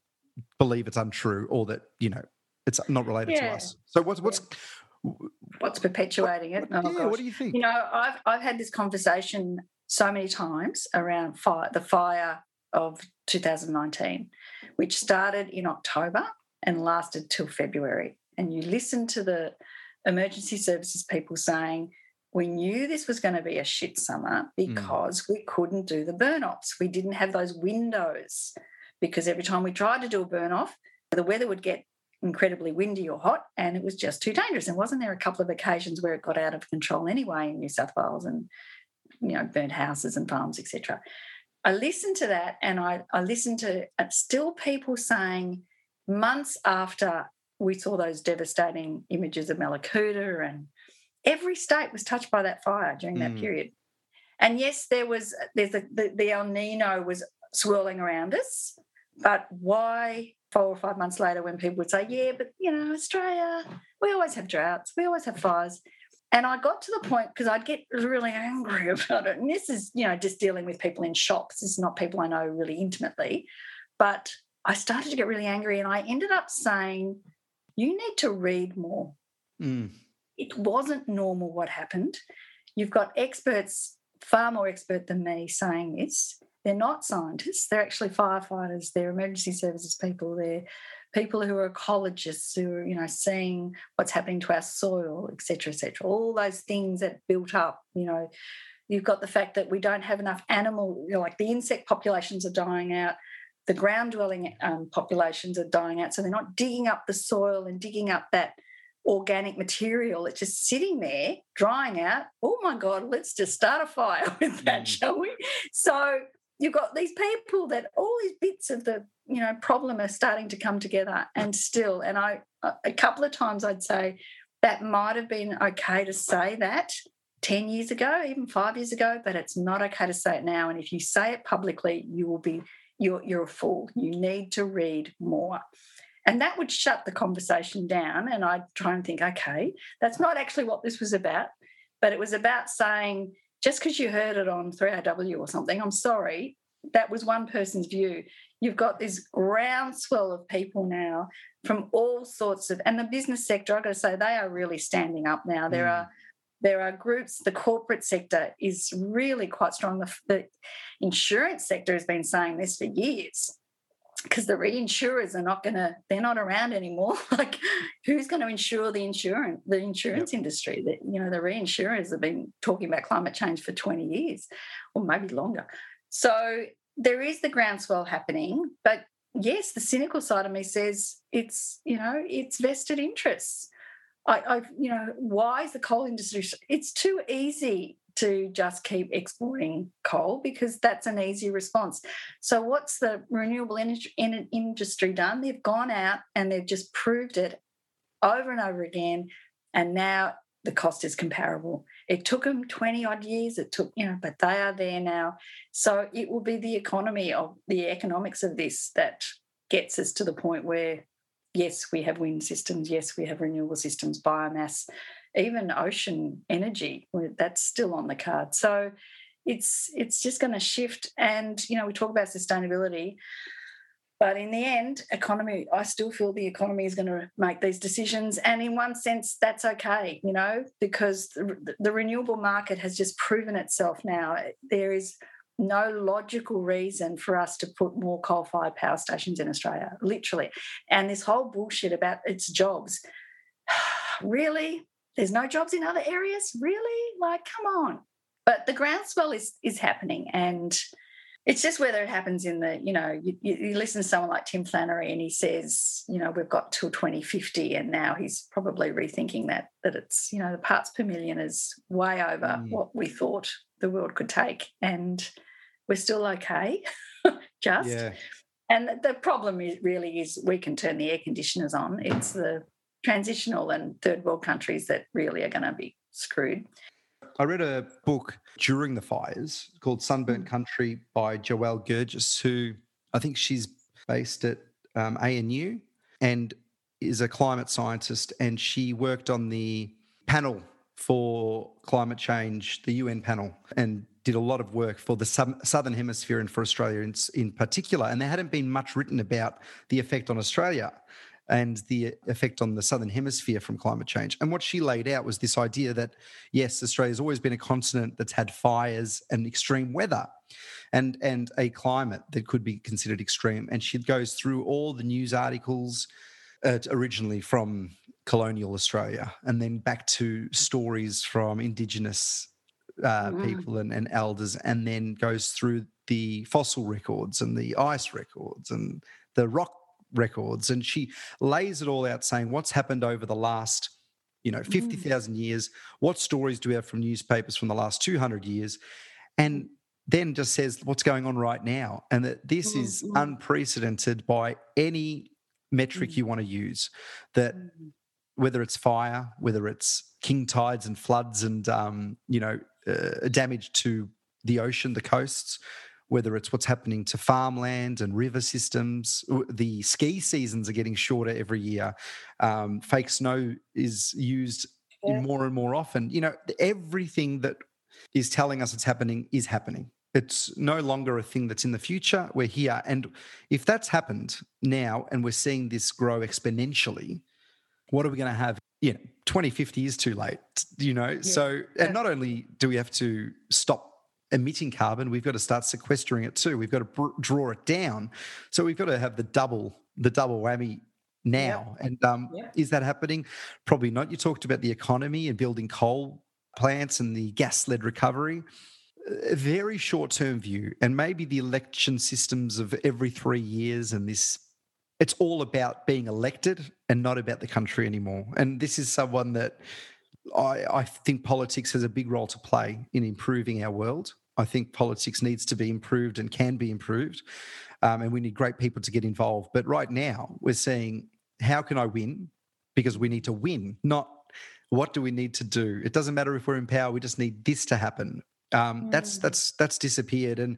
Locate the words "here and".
372.47-373.11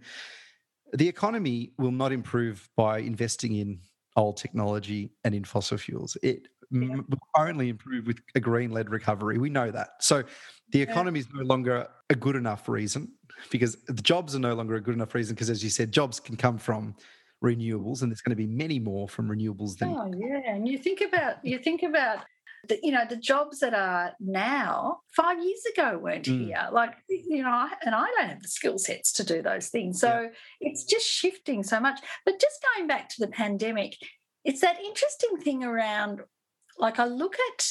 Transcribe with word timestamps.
the 0.93 1.07
economy 1.07 1.73
will 1.77 1.91
not 1.91 2.11
improve 2.11 2.69
by 2.75 2.99
investing 2.99 3.55
in 3.55 3.79
old 4.15 4.37
technology 4.37 5.11
and 5.23 5.35
in 5.35 5.43
fossil 5.43 5.77
fuels. 5.77 6.17
It 6.23 6.47
yeah. 6.71 6.95
will 6.95 7.19
only 7.35 7.69
improve 7.69 8.07
with 8.07 8.19
a 8.35 8.39
green 8.39 8.71
led 8.71 8.89
recovery. 8.89 9.37
We 9.37 9.49
know 9.49 9.71
that. 9.71 9.89
So 10.01 10.23
the 10.71 10.81
economy 10.81 11.19
is 11.19 11.27
no 11.33 11.43
longer 11.43 11.87
a 12.09 12.15
good 12.15 12.35
enough 12.35 12.67
reason 12.67 13.11
because 13.51 13.77
the 13.87 14.01
jobs 14.01 14.35
are 14.35 14.39
no 14.39 14.53
longer 14.53 14.75
a 14.75 14.81
good 14.81 14.95
enough 14.95 15.13
reason 15.15 15.35
because, 15.35 15.49
as 15.49 15.63
you 15.63 15.69
said, 15.69 15.91
jobs 15.91 16.19
can 16.19 16.35
come 16.35 16.57
from 16.57 16.95
renewables 17.43 18.01
and 18.01 18.11
there's 18.11 18.21
going 18.21 18.35
to 18.35 18.35
be 18.35 18.47
many 18.47 18.79
more 18.79 19.07
from 19.07 19.29
renewables 19.29 19.77
than 19.77 19.89
oh 19.89 20.11
yeah 20.17 20.55
and 20.55 20.67
you 20.67 20.77
think 20.77 21.01
about 21.01 21.35
you 21.45 21.59
think 21.59 21.83
about 21.83 22.19
the, 22.67 22.79
you 22.81 22.91
know 22.91 23.03
the 23.07 23.15
jobs 23.15 23.59
that 23.59 23.75
are 23.75 24.13
now 24.19 24.99
five 25.15 25.37
years 25.37 25.61
ago 25.71 25.99
weren't 25.99 26.25
mm. 26.25 26.45
here 26.45 26.67
like 26.71 26.95
you 27.07 27.43
know 27.43 27.69
and 27.85 27.93
i 27.93 28.05
don't 28.05 28.29
have 28.29 28.41
the 28.41 28.47
skill 28.47 28.79
sets 28.79 29.11
to 29.11 29.23
do 29.23 29.43
those 29.43 29.67
things 29.67 29.99
so 29.99 30.21
yeah. 30.21 30.29
it's 30.61 30.83
just 30.83 31.05
shifting 31.05 31.61
so 31.61 31.79
much 31.79 31.99
but 32.25 32.41
just 32.41 32.57
going 32.75 32.87
back 32.87 33.07
to 33.07 33.17
the 33.19 33.27
pandemic 33.27 33.95
it's 34.43 34.61
that 34.61 34.79
interesting 34.83 35.37
thing 35.37 35.63
around 35.63 36.21
like 36.77 36.99
I 36.99 37.05
look 37.05 37.35
at 37.35 37.65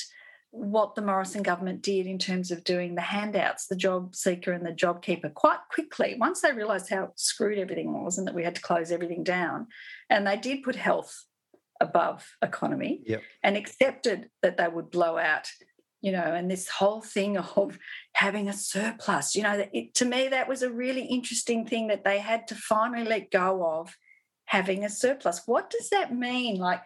what 0.50 0.94
the 0.94 1.02
Morrison 1.02 1.42
government 1.42 1.82
did 1.82 2.06
in 2.06 2.18
terms 2.18 2.50
of 2.50 2.64
doing 2.64 2.94
the 2.94 3.02
handouts, 3.02 3.66
the 3.66 3.76
job 3.76 4.14
seeker 4.14 4.52
and 4.52 4.64
the 4.64 4.72
job 4.72 5.02
keeper, 5.02 5.28
quite 5.28 5.58
quickly, 5.70 6.16
once 6.18 6.40
they 6.40 6.52
realised 6.52 6.88
how 6.88 7.12
screwed 7.16 7.58
everything 7.58 7.92
was 7.92 8.16
and 8.16 8.26
that 8.26 8.34
we 8.34 8.44
had 8.44 8.54
to 8.54 8.62
close 8.62 8.90
everything 8.90 9.22
down. 9.22 9.66
And 10.08 10.26
they 10.26 10.36
did 10.36 10.62
put 10.62 10.76
health 10.76 11.24
above 11.80 12.26
economy 12.40 13.02
yep. 13.06 13.22
and 13.42 13.56
accepted 13.56 14.30
that 14.42 14.56
they 14.56 14.68
would 14.68 14.90
blow 14.90 15.18
out 15.18 15.48
you 16.02 16.12
know, 16.12 16.18
and 16.18 16.48
this 16.48 16.68
whole 16.68 17.00
thing 17.00 17.36
of 17.36 17.78
having 18.12 18.48
a 18.48 18.52
surplus, 18.52 19.34
you 19.34 19.42
know, 19.42 19.66
it, 19.72 19.94
to 19.94 20.04
me, 20.04 20.28
that 20.28 20.48
was 20.48 20.62
a 20.62 20.70
really 20.70 21.04
interesting 21.04 21.66
thing 21.66 21.88
that 21.88 22.04
they 22.04 22.18
had 22.18 22.46
to 22.46 22.54
finally 22.54 23.04
let 23.04 23.30
go 23.32 23.66
of 23.66 23.96
having 24.44 24.84
a 24.84 24.88
surplus. 24.88 25.42
What 25.46 25.68
does 25.68 25.90
that 25.90 26.14
mean? 26.14 26.58
Like, 26.58 26.82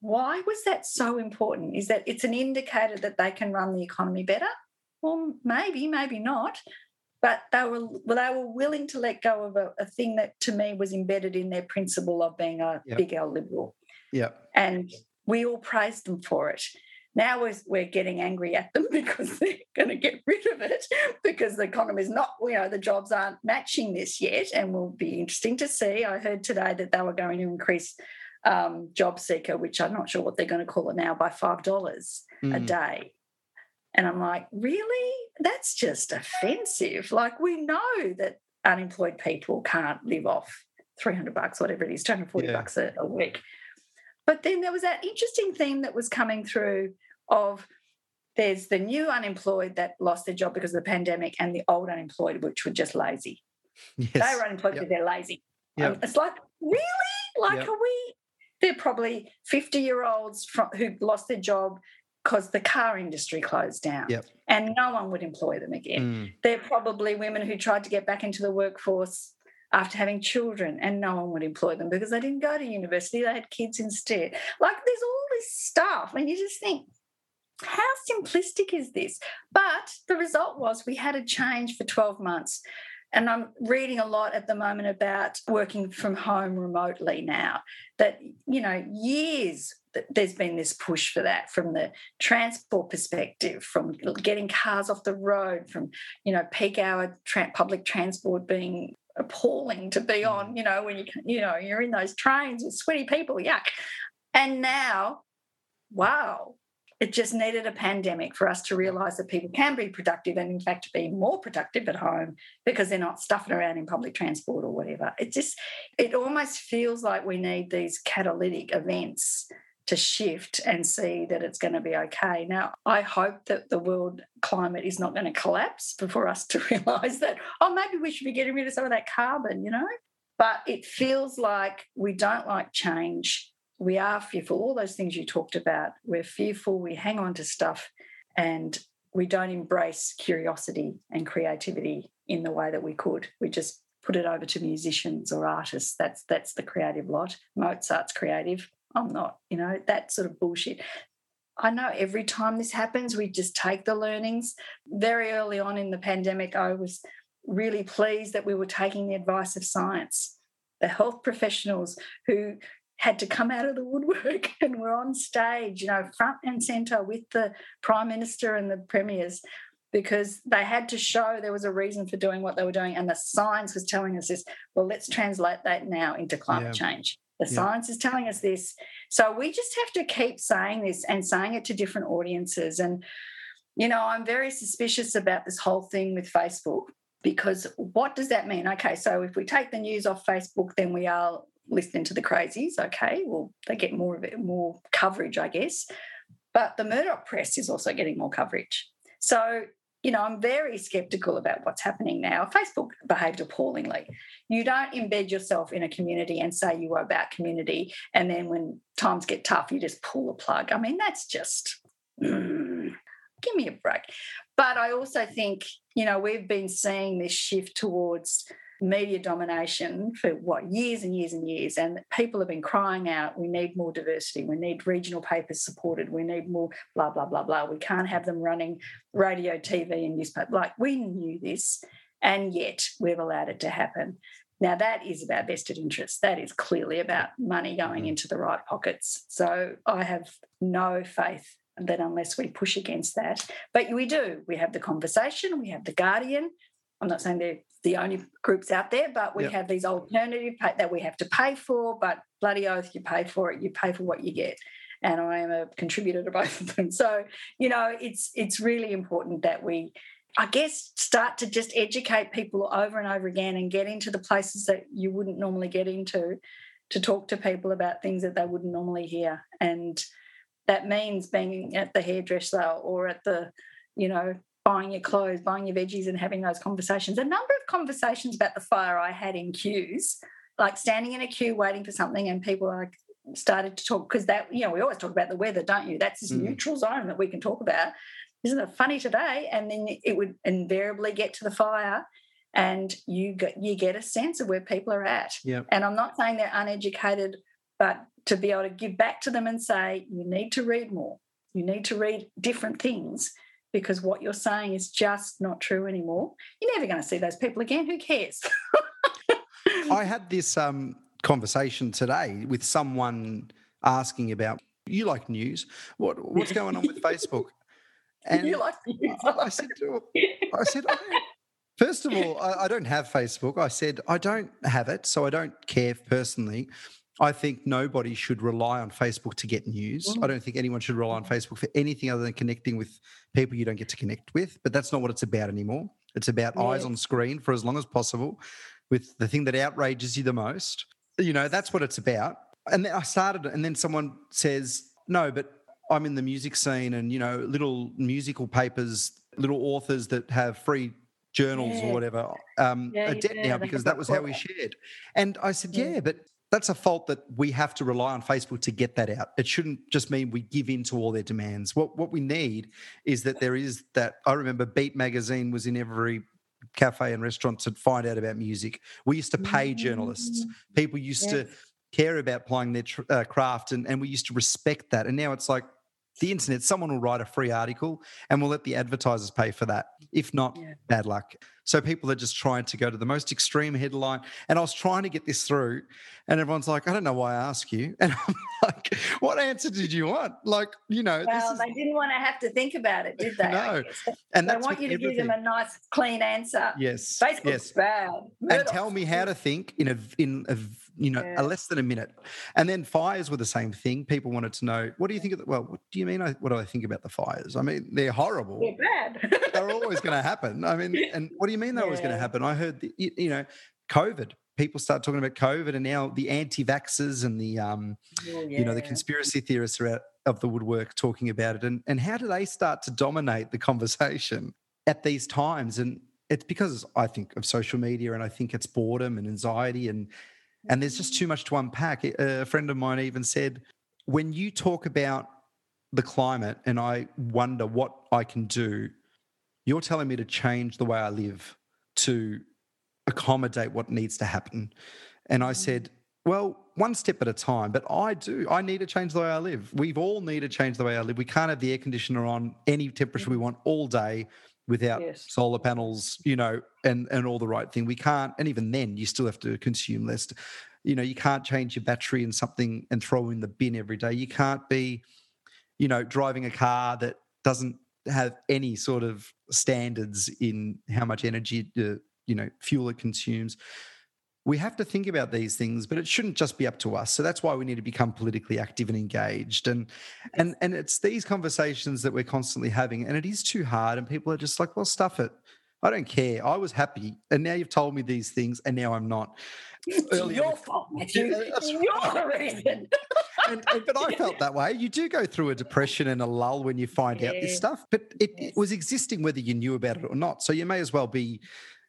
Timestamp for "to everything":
394.88-395.16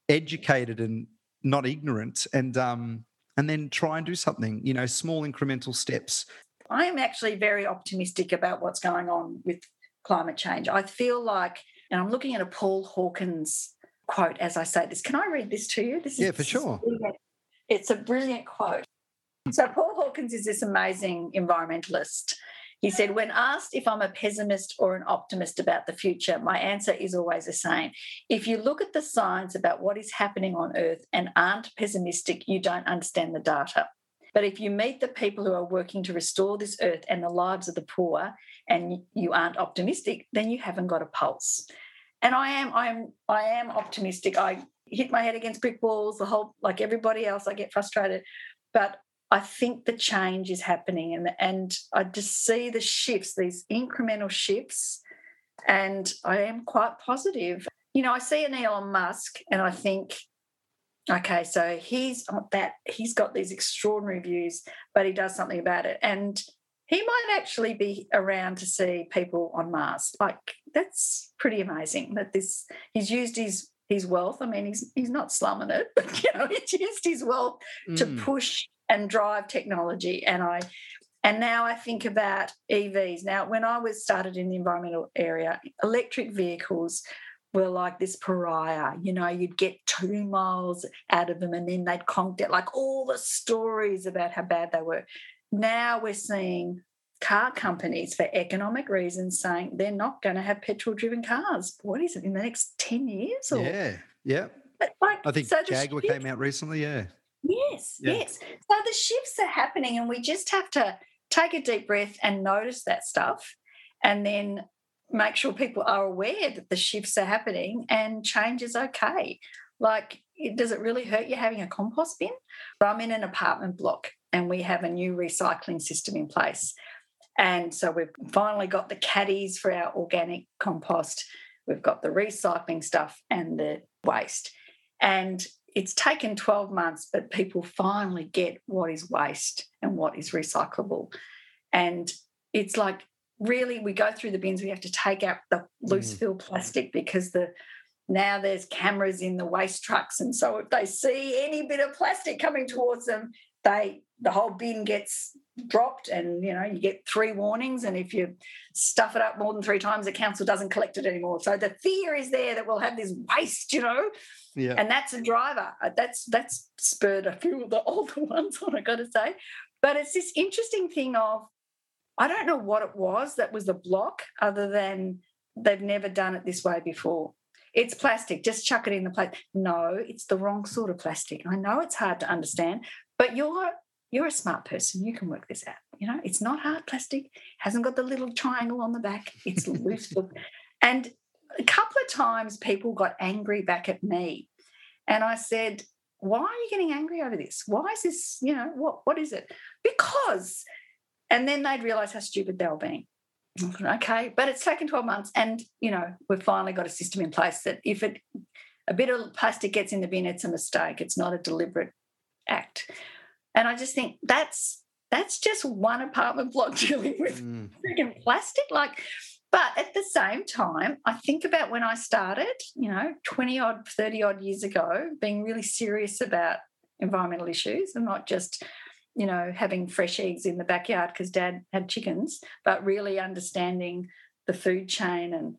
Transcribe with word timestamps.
educated 0.09 0.79
and 0.79 1.07
not 1.43 1.65
ignorant 1.65 2.27
and 2.33 2.57
um 2.57 3.05
and 3.37 3.49
then 3.49 3.69
try 3.69 3.97
and 3.97 4.05
do 4.05 4.15
something 4.15 4.59
you 4.63 4.73
know 4.73 4.85
small 4.85 5.23
incremental 5.23 5.73
steps 5.73 6.25
i 6.69 6.85
am 6.85 6.97
actually 6.97 7.35
very 7.35 7.65
optimistic 7.65 8.33
about 8.33 8.61
what's 8.61 8.79
going 8.79 9.09
on 9.09 9.39
with 9.45 9.59
climate 10.03 10.35
change 10.35 10.67
i 10.67 10.81
feel 10.81 11.23
like 11.23 11.59
and 11.91 12.01
i'm 12.01 12.09
looking 12.09 12.35
at 12.35 12.41
a 12.41 12.45
paul 12.45 12.83
hawkins 12.83 13.73
quote 14.07 14.37
as 14.39 14.57
i 14.57 14.63
say 14.63 14.85
this 14.87 15.01
can 15.01 15.15
i 15.15 15.25
read 15.31 15.49
this 15.49 15.67
to 15.67 15.81
you 15.81 16.01
this 16.01 16.13
is 16.13 16.19
yeah 16.19 16.31
for 16.31 16.43
sure 16.43 16.81
it's 17.69 17.89
a 17.89 17.95
brilliant 17.95 18.45
quote 18.45 18.85
so 19.51 19.67
paul 19.67 19.93
hawkins 19.95 20.33
is 20.33 20.45
this 20.45 20.61
amazing 20.61 21.31
environmentalist 21.35 22.35
he 22.81 22.89
said, 22.89 23.13
When 23.13 23.31
asked 23.31 23.75
if 23.75 23.87
I'm 23.87 24.01
a 24.01 24.09
pessimist 24.09 24.75
or 24.79 24.95
an 24.95 25.03
optimist 25.05 25.59
about 25.59 25.85
the 25.85 25.93
future, 25.93 26.39
my 26.39 26.57
answer 26.57 26.93
is 26.93 27.13
always 27.13 27.45
the 27.45 27.53
same. 27.53 27.91
If 28.29 28.47
you 28.47 28.57
look 28.57 28.81
at 28.81 28.93
the 28.93 29.01
science 29.01 29.53
about 29.53 29.81
what 29.81 29.97
is 29.97 30.13
happening 30.13 30.55
on 30.55 30.77
Earth 30.77 31.05
and 31.11 31.29
aren't 31.35 31.75
pessimistic, 31.75 32.47
you 32.47 32.61
don't 32.61 32.87
understand 32.87 33.35
the 33.35 33.39
data. 33.39 33.89
But 34.33 34.43
if 34.43 34.59
you 34.59 34.69
meet 34.69 35.01
the 35.01 35.07
people 35.07 35.43
who 35.43 35.53
are 35.53 35.65
working 35.65 36.03
to 36.03 36.13
restore 36.13 36.57
this 36.57 36.77
earth 36.81 37.03
and 37.09 37.23
the 37.23 37.29
lives 37.29 37.67
of 37.67 37.73
the 37.75 37.81
poor 37.81 38.35
and 38.67 39.01
you 39.13 39.33
aren't 39.33 39.57
optimistic, 39.57 40.27
then 40.31 40.51
you 40.51 40.59
haven't 40.59 40.87
got 40.87 41.01
a 41.01 41.07
pulse. 41.07 41.67
And 42.21 42.35
I 42.35 42.51
am, 42.51 42.73
I 42.73 42.87
am, 42.89 43.13
I 43.27 43.41
am 43.41 43.71
optimistic. 43.71 44.37
I 44.37 44.63
hit 44.91 45.11
my 45.11 45.21
head 45.21 45.35
against 45.35 45.61
brick 45.61 45.79
walls, 45.81 46.17
the 46.17 46.25
whole 46.25 46.55
like 46.61 46.81
everybody 46.81 47.25
else, 47.25 47.47
I 47.47 47.53
get 47.53 47.73
frustrated. 47.73 48.23
But 48.73 48.97
I 49.31 49.39
think 49.39 49.85
the 49.85 49.93
change 49.93 50.49
is 50.49 50.61
happening 50.61 51.13
and, 51.13 51.29
and 51.39 51.77
I 51.93 52.03
just 52.03 52.45
see 52.45 52.69
the 52.69 52.81
shifts, 52.81 53.35
these 53.35 53.65
incremental 53.71 54.29
shifts, 54.29 55.01
and 55.67 56.11
I 56.25 56.43
am 56.43 56.65
quite 56.65 56.93
positive. 57.05 57.67
You 57.93 58.01
know, 58.01 58.13
I 58.13 58.19
see 58.19 58.43
an 58.43 58.53
Elon 58.53 58.91
Musk 58.91 59.39
and 59.51 59.61
I 59.61 59.71
think, 59.71 60.15
okay, 61.09 61.43
so 61.43 61.77
he's 61.77 62.25
that 62.51 62.73
he's 62.85 63.13
got 63.13 63.33
these 63.33 63.51
extraordinary 63.51 64.19
views, 64.19 64.63
but 64.95 65.05
he 65.05 65.11
does 65.11 65.35
something 65.35 65.59
about 65.59 65.85
it. 65.85 65.99
And 66.01 66.41
he 66.87 67.03
might 67.03 67.37
actually 67.37 67.75
be 67.75 68.07
around 68.13 68.57
to 68.57 68.65
see 68.65 69.07
people 69.11 69.51
on 69.53 69.69
Mars. 69.69 70.15
Like 70.19 70.55
that's 70.73 71.33
pretty 71.37 71.61
amazing 71.61 72.15
that 72.15 72.33
this 72.33 72.65
he's 72.93 73.11
used 73.11 73.35
his 73.35 73.69
his 73.89 74.05
wealth. 74.05 74.37
I 74.41 74.45
mean, 74.45 74.67
he's 74.67 74.91
he's 74.95 75.09
not 75.09 75.31
slumming 75.31 75.71
it, 75.71 75.87
but 75.95 76.23
you 76.23 76.29
know, 76.35 76.47
he's 76.47 76.73
used 76.73 77.03
his 77.03 77.23
wealth 77.23 77.59
mm. 77.89 77.97
to 77.97 78.05
push 78.23 78.67
and 78.87 79.09
drive 79.09 79.47
technology. 79.47 80.25
And 80.25 80.41
I 80.41 80.61
and 81.23 81.39
now 81.39 81.65
I 81.65 81.73
think 81.73 82.05
about 82.05 82.53
EVs. 82.71 83.25
Now, 83.25 83.47
when 83.47 83.65
I 83.65 83.79
was 83.79 84.03
started 84.03 84.37
in 84.37 84.49
the 84.49 84.55
environmental 84.55 85.11
area, 85.15 85.59
electric 85.83 86.33
vehicles 86.33 87.03
were 87.53 87.67
like 87.67 87.99
this 87.99 88.15
pariah. 88.15 88.95
You 89.01 89.13
know, 89.13 89.27
you'd 89.27 89.57
get 89.57 89.77
two 89.85 90.23
miles 90.23 90.85
out 91.09 91.29
of 91.29 91.39
them 91.39 91.53
and 91.53 91.67
then 91.67 91.83
they'd 91.83 92.05
conked 92.05 92.41
it, 92.41 92.51
like 92.51 92.75
all 92.75 93.05
the 93.05 93.17
stories 93.17 94.05
about 94.05 94.31
how 94.31 94.43
bad 94.43 94.71
they 94.71 94.81
were. 94.81 95.05
Now 95.51 95.99
we're 95.99 96.13
seeing 96.13 96.81
car 97.21 97.51
companies 97.51 98.15
for 98.15 98.27
economic 98.33 98.89
reasons 98.89 99.39
saying 99.39 99.71
they're 99.75 99.91
not 99.91 100.21
going 100.21 100.35
to 100.35 100.41
have 100.41 100.61
petrol 100.61 100.95
driven 100.95 101.23
cars. 101.23 101.77
What 101.81 102.01
is 102.01 102.15
it 102.15 102.23
in 102.23 102.33
the 102.33 102.41
next 102.41 102.77
10 102.79 103.07
years? 103.07 103.51
Or? 103.51 103.61
Yeah, 103.61 103.97
yeah. 104.23 104.47
But 104.79 104.93
like, 105.01 105.19
I 105.25 105.31
think 105.31 105.47
so 105.47 105.61
Jaguar 105.67 106.01
came 106.01 106.25
out 106.25 106.37
recently, 106.37 106.81
yeah. 106.81 107.05
Yes, 107.43 107.97
yeah. 107.99 108.13
yes. 108.13 108.39
So 108.39 108.77
the 108.85 108.93
shifts 108.93 109.37
are 109.39 109.47
happening, 109.47 109.97
and 109.97 110.07
we 110.07 110.21
just 110.21 110.49
have 110.51 110.69
to 110.71 110.97
take 111.29 111.53
a 111.53 111.61
deep 111.61 111.87
breath 111.87 112.17
and 112.23 112.43
notice 112.43 112.83
that 112.85 113.03
stuff, 113.03 113.55
and 114.03 114.25
then 114.25 114.63
make 115.11 115.35
sure 115.35 115.53
people 115.53 115.83
are 115.85 116.05
aware 116.05 116.51
that 116.51 116.69
the 116.69 116.75
shifts 116.75 117.17
are 117.17 117.25
happening 117.25 117.85
and 117.89 118.23
change 118.23 118.61
is 118.61 118.75
okay. 118.75 119.39
Like, 119.79 120.21
does 120.55 120.71
it 120.71 120.79
really 120.79 121.05
hurt 121.05 121.27
you 121.27 121.35
having 121.35 121.61
a 121.61 121.67
compost 121.67 122.19
bin? 122.19 122.29
I'm 122.81 123.01
in 123.01 123.11
an 123.11 123.23
apartment 123.23 123.77
block 123.77 124.11
and 124.31 124.49
we 124.49 124.61
have 124.61 124.83
a 124.83 124.89
new 124.89 125.15
recycling 125.15 125.81
system 125.81 126.15
in 126.15 126.27
place. 126.27 126.73
And 127.37 127.73
so 127.73 127.91
we've 127.91 128.11
finally 128.31 128.67
got 128.67 128.89
the 128.89 128.95
caddies 128.95 129.57
for 129.57 129.71
our 129.71 129.93
organic 129.95 130.45
compost. 130.59 131.25
We've 131.67 131.81
got 131.81 132.01
the 132.01 132.09
recycling 132.09 132.83
stuff 132.83 133.21
and 133.29 133.59
the 133.59 133.81
waste. 134.03 134.51
And 135.01 135.45
it's 135.75 135.93
taken 135.93 136.35
12 136.35 136.71
months, 136.71 137.07
but 137.11 137.31
people 137.31 137.63
finally 137.63 138.25
get 138.25 138.57
what 138.65 138.91
is 138.91 139.09
waste 139.09 139.67
and 139.81 139.95
what 139.95 140.17
is 140.17 140.31
recyclable. 140.31 141.13
And 141.71 142.11
it's 142.53 142.75
like 142.75 143.01
really 143.39 143.79
we 143.79 143.93
go 143.93 144.11
through 144.11 144.31
the 144.31 144.39
bins, 144.39 144.61
we 144.61 144.69
have 144.69 144.81
to 144.81 144.91
take 144.91 145.23
out 145.23 145.37
the 145.49 145.65
loose 145.81 146.13
mm. 146.13 146.17
fill 146.17 146.35
plastic 146.35 146.91
because 146.91 147.31
the 147.31 147.53
now 148.09 148.41
there's 148.41 148.65
cameras 148.65 149.21
in 149.21 149.37
the 149.37 149.45
waste 149.45 149.83
trucks. 149.83 150.19
And 150.19 150.35
so 150.35 150.57
if 150.57 150.69
they 150.71 150.85
see 150.85 151.45
any 151.45 151.67
bit 151.67 151.79
of 151.79 151.93
plastic 151.93 152.39
coming 152.39 152.67
towards 152.67 153.05
them, 153.05 153.31
they 153.63 154.01
the 154.21 154.31
whole 154.31 154.49
bin 154.49 154.83
gets 154.83 155.37
dropped 155.67 156.09
and 156.09 156.43
you 156.43 156.53
know 156.53 156.63
you 156.63 156.79
get 156.79 157.07
three 157.07 157.31
warnings 157.31 157.83
and 157.83 157.97
if 157.97 158.13
you 158.13 158.35
stuff 158.73 159.15
it 159.15 159.21
up 159.21 159.37
more 159.37 159.53
than 159.53 159.61
three 159.61 159.79
times 159.79 160.05
the 160.05 160.11
council 160.11 160.45
doesn't 160.45 160.69
collect 160.69 160.97
it 160.97 161.05
anymore 161.05 161.39
so 161.39 161.57
the 161.57 161.75
fear 161.81 162.15
is 162.15 162.31
there 162.31 162.55
that 162.55 162.65
we'll 162.65 162.79
have 162.79 162.97
this 162.97 163.13
waste 163.37 163.73
you 163.73 163.81
know 163.81 164.09
yeah. 164.55 164.73
and 164.77 164.89
that's 164.89 165.13
a 165.13 165.21
driver 165.21 165.73
uh, 165.83 165.89
that's 165.95 166.25
that's 166.25 166.69
spurred 166.77 167.25
a 167.25 167.35
few 167.35 167.63
of 167.63 167.69
the 167.69 167.81
older 167.85 168.23
ones 168.23 168.59
on 168.61 168.75
i 168.75 168.81
gotta 168.81 169.09
say 169.11 169.33
but 169.81 169.95
it's 169.95 170.13
this 170.13 170.31
interesting 170.35 170.89
thing 170.89 171.15
of 171.15 171.47
I 172.19 172.27
don't 172.27 172.45
know 172.45 172.57
what 172.57 172.83
it 172.83 172.95
was 172.95 173.37
that 173.37 173.53
was 173.53 173.65
the 173.65 173.73
block, 173.73 174.23
other 174.41 174.69
than 174.69 175.19
they've 175.55 175.81
never 175.81 176.09
done 176.09 176.35
it 176.35 176.45
this 176.45 176.65
way 176.65 176.81
before. 176.83 177.33
It's 177.73 177.93
plastic, 177.93 178.43
just 178.43 178.65
chuck 178.65 178.87
it 178.87 178.93
in 178.93 179.05
the 179.05 179.09
plate. 179.09 179.29
No, 179.53 179.95
it's 179.97 180.25
the 180.25 180.37
wrong 180.37 180.65
sort 180.65 180.89
of 180.89 180.97
plastic. 180.97 181.43
I 181.49 181.55
know 181.55 181.79
it's 181.79 181.95
hard 181.95 182.19
to 182.19 182.29
understand, 182.29 182.85
but 183.19 183.35
you're 183.35 183.71
you're 184.11 184.25
a 184.25 184.31
smart 184.31 184.65
person. 184.65 185.05
You 185.05 185.13
can 185.13 185.27
work 185.27 185.47
this 185.47 185.67
out. 185.67 185.75
You 185.99 186.07
know, 186.07 186.19
it's 186.23 186.41
not 186.41 186.61
hard 186.61 186.87
plastic, 186.87 187.29
hasn't 187.59 187.83
got 187.83 187.95
the 187.95 188.01
little 188.01 188.33
triangle 188.33 188.81
on 188.81 188.91
the 188.91 188.99
back, 188.99 189.31
it's 189.45 189.67
loose. 189.67 190.11
and 190.81 191.11
a 191.59 191.63
couple 191.63 191.97
of 192.01 192.11
times 192.11 192.57
people 192.57 192.93
got 192.93 193.15
angry 193.19 193.61
back 193.61 193.87
at 193.87 194.01
me. 194.01 194.47
And 195.07 195.23
I 195.23 195.35
said, 195.35 195.83
why 196.19 196.39
are 196.39 196.41
you 196.41 196.67
getting 196.71 196.91
angry 196.91 197.21
over 197.21 197.37
this? 197.37 197.63
Why 197.67 197.91
is 197.93 198.01
this, 198.01 198.37
you 198.41 198.55
know, 198.55 198.71
what 198.75 199.01
what 199.03 199.19
is 199.19 199.31
it? 199.31 199.51
Because, 199.83 200.63
and 201.29 201.47
then 201.47 201.61
they'd 201.61 201.83
realize 201.83 202.13
how 202.13 202.19
stupid 202.19 202.57
they 202.57 202.67
were 202.67 202.77
being. 202.77 203.05
Okay, 203.81 204.33
but 204.35 204.47
it's 204.47 204.63
taken 204.63 204.87
12 204.87 205.05
months, 205.05 205.31
and 205.35 205.61
you 205.81 205.91
know, 205.91 206.13
we've 206.29 206.41
finally 206.41 206.71
got 206.71 206.85
a 206.85 206.89
system 206.89 207.21
in 207.21 207.31
place 207.31 207.63
that 207.63 207.79
if 207.83 208.03
it 208.03 208.21
a 208.87 208.93
bit 208.93 209.09
of 209.09 209.33
plastic 209.33 209.73
gets 209.73 209.91
in 209.91 210.01
the 210.01 210.07
bin, 210.07 210.25
it's 210.25 210.45
a 210.45 210.49
mistake. 210.49 211.01
It's 211.01 211.17
not 211.17 211.33
a 211.33 211.37
deliberate 211.37 211.91
act. 212.49 212.89
And 213.55 213.67
I 213.67 213.75
just 213.75 213.95
think 213.95 214.17
that's 214.23 214.83
that's 215.11 215.39
just 215.39 215.65
one 215.65 216.01
apartment 216.01 216.53
block 216.53 216.75
dealing 216.77 217.15
with 217.19 217.41
mm. 217.43 217.69
freaking 217.85 218.21
plastic. 218.21 218.65
Like, 218.69 219.01
but 219.51 219.71
at 219.77 219.93
the 219.93 220.03
same 220.03 220.45
time, 220.45 220.97
I 221.05 221.13
think 221.13 221.45
about 221.45 221.71
when 221.71 221.83
I 221.83 221.95
started, 221.95 222.53
you 222.75 222.89
know, 222.89 223.13
20 223.25 223.59
odd, 223.59 223.87
30 223.87 224.23
odd 224.23 224.41
years 224.43 224.63
ago, 224.63 225.09
being 225.19 225.43
really 225.43 225.63
serious 225.63 226.21
about 226.21 226.57
environmental 226.99 227.47
issues 227.47 227.93
and 227.95 228.05
not 228.05 228.27
just, 228.27 228.63
you 229.15 229.25
know, 229.25 229.51
having 229.55 229.87
fresh 229.87 230.19
eggs 230.19 230.45
in 230.45 230.57
the 230.57 230.63
backyard 230.63 231.11
because 231.13 231.31
dad 231.31 231.61
had 231.73 231.89
chickens, 231.89 232.41
but 232.63 232.85
really 232.85 233.19
understanding 233.19 234.09
the 234.45 234.53
food 234.53 234.87
chain 234.87 235.33
and 235.33 235.55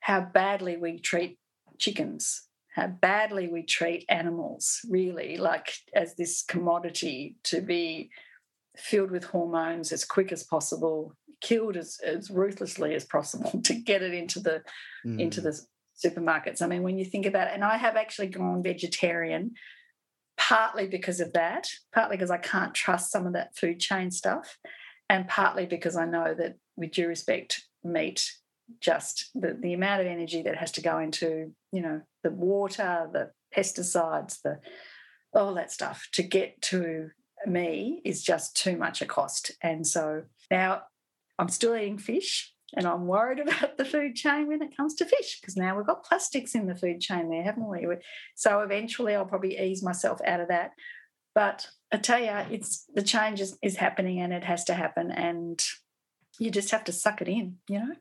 how 0.00 0.20
badly 0.20 0.76
we 0.76 0.98
treat 0.98 1.38
chickens, 1.78 2.42
how 2.78 2.86
badly 2.86 3.48
we 3.48 3.64
treat 3.64 4.04
animals, 4.08 4.80
really, 4.88 5.36
like 5.36 5.74
as 5.94 6.14
this 6.14 6.42
commodity 6.42 7.36
to 7.42 7.60
be 7.60 8.10
filled 8.76 9.10
with 9.10 9.24
hormones 9.24 9.90
as 9.90 10.04
quick 10.04 10.30
as 10.30 10.44
possible, 10.44 11.12
killed 11.40 11.76
as, 11.76 11.98
as 12.06 12.30
ruthlessly 12.30 12.94
as 12.94 13.04
possible 13.04 13.60
to 13.64 13.74
get 13.74 14.02
it 14.02 14.14
into 14.14 14.38
the 14.38 14.62
mm. 15.04 15.18
into 15.18 15.40
the 15.40 15.58
supermarkets. 16.04 16.62
I 16.62 16.68
mean, 16.68 16.84
when 16.84 16.98
you 16.98 17.04
think 17.04 17.26
about 17.26 17.48
it, 17.48 17.54
and 17.54 17.64
I 17.64 17.76
have 17.76 17.96
actually 17.96 18.28
gone 18.28 18.62
vegetarian 18.62 19.52
partly 20.36 20.86
because 20.86 21.18
of 21.18 21.32
that, 21.32 21.66
partly 21.92 22.16
because 22.16 22.30
I 22.30 22.38
can't 22.38 22.72
trust 22.72 23.10
some 23.10 23.26
of 23.26 23.32
that 23.32 23.56
food 23.56 23.80
chain 23.80 24.12
stuff, 24.12 24.56
and 25.10 25.26
partly 25.26 25.66
because 25.66 25.96
I 25.96 26.04
know 26.04 26.32
that 26.38 26.54
with 26.76 26.92
due 26.92 27.08
respect, 27.08 27.64
meat 27.82 28.30
just 28.80 29.30
the, 29.34 29.56
the 29.60 29.72
amount 29.72 30.00
of 30.00 30.06
energy 30.06 30.42
that 30.42 30.56
has 30.56 30.72
to 30.72 30.80
go 30.80 30.98
into, 30.98 31.52
you 31.72 31.82
know, 31.82 32.02
the 32.22 32.30
water, 32.30 33.08
the 33.12 33.30
pesticides, 33.56 34.40
the 34.42 34.58
all 35.34 35.54
that 35.54 35.70
stuff 35.70 36.08
to 36.12 36.22
get 36.22 36.60
to 36.62 37.10
me 37.46 38.00
is 38.04 38.22
just 38.22 38.56
too 38.56 38.76
much 38.76 39.02
a 39.02 39.06
cost. 39.06 39.52
And 39.62 39.86
so 39.86 40.22
now 40.50 40.82
I'm 41.38 41.48
still 41.48 41.76
eating 41.76 41.98
fish 41.98 42.52
and 42.74 42.86
I'm 42.86 43.06
worried 43.06 43.38
about 43.46 43.78
the 43.78 43.84
food 43.84 44.14
chain 44.14 44.48
when 44.48 44.62
it 44.62 44.76
comes 44.76 44.94
to 44.96 45.04
fish 45.04 45.40
because 45.40 45.56
now 45.56 45.76
we've 45.76 45.86
got 45.86 46.04
plastics 46.04 46.54
in 46.54 46.66
the 46.66 46.76
food 46.76 47.00
chain 47.00 47.30
there, 47.30 47.42
haven't 47.42 47.68
we? 47.68 47.86
So 48.36 48.60
eventually 48.60 49.14
I'll 49.14 49.24
probably 49.24 49.58
ease 49.58 49.82
myself 49.82 50.20
out 50.26 50.40
of 50.40 50.48
that. 50.48 50.72
But 51.34 51.68
I 51.92 51.98
tell 51.98 52.20
you, 52.20 52.32
it's 52.50 52.84
the 52.94 53.02
change 53.02 53.40
is, 53.40 53.56
is 53.62 53.76
happening 53.76 54.20
and 54.20 54.32
it 54.32 54.44
has 54.44 54.64
to 54.64 54.74
happen. 54.74 55.10
And 55.10 55.62
you 56.38 56.50
just 56.50 56.70
have 56.70 56.84
to 56.84 56.92
suck 56.92 57.20
it 57.20 57.28
in, 57.28 57.56
you 57.68 57.78
know? 57.78 57.94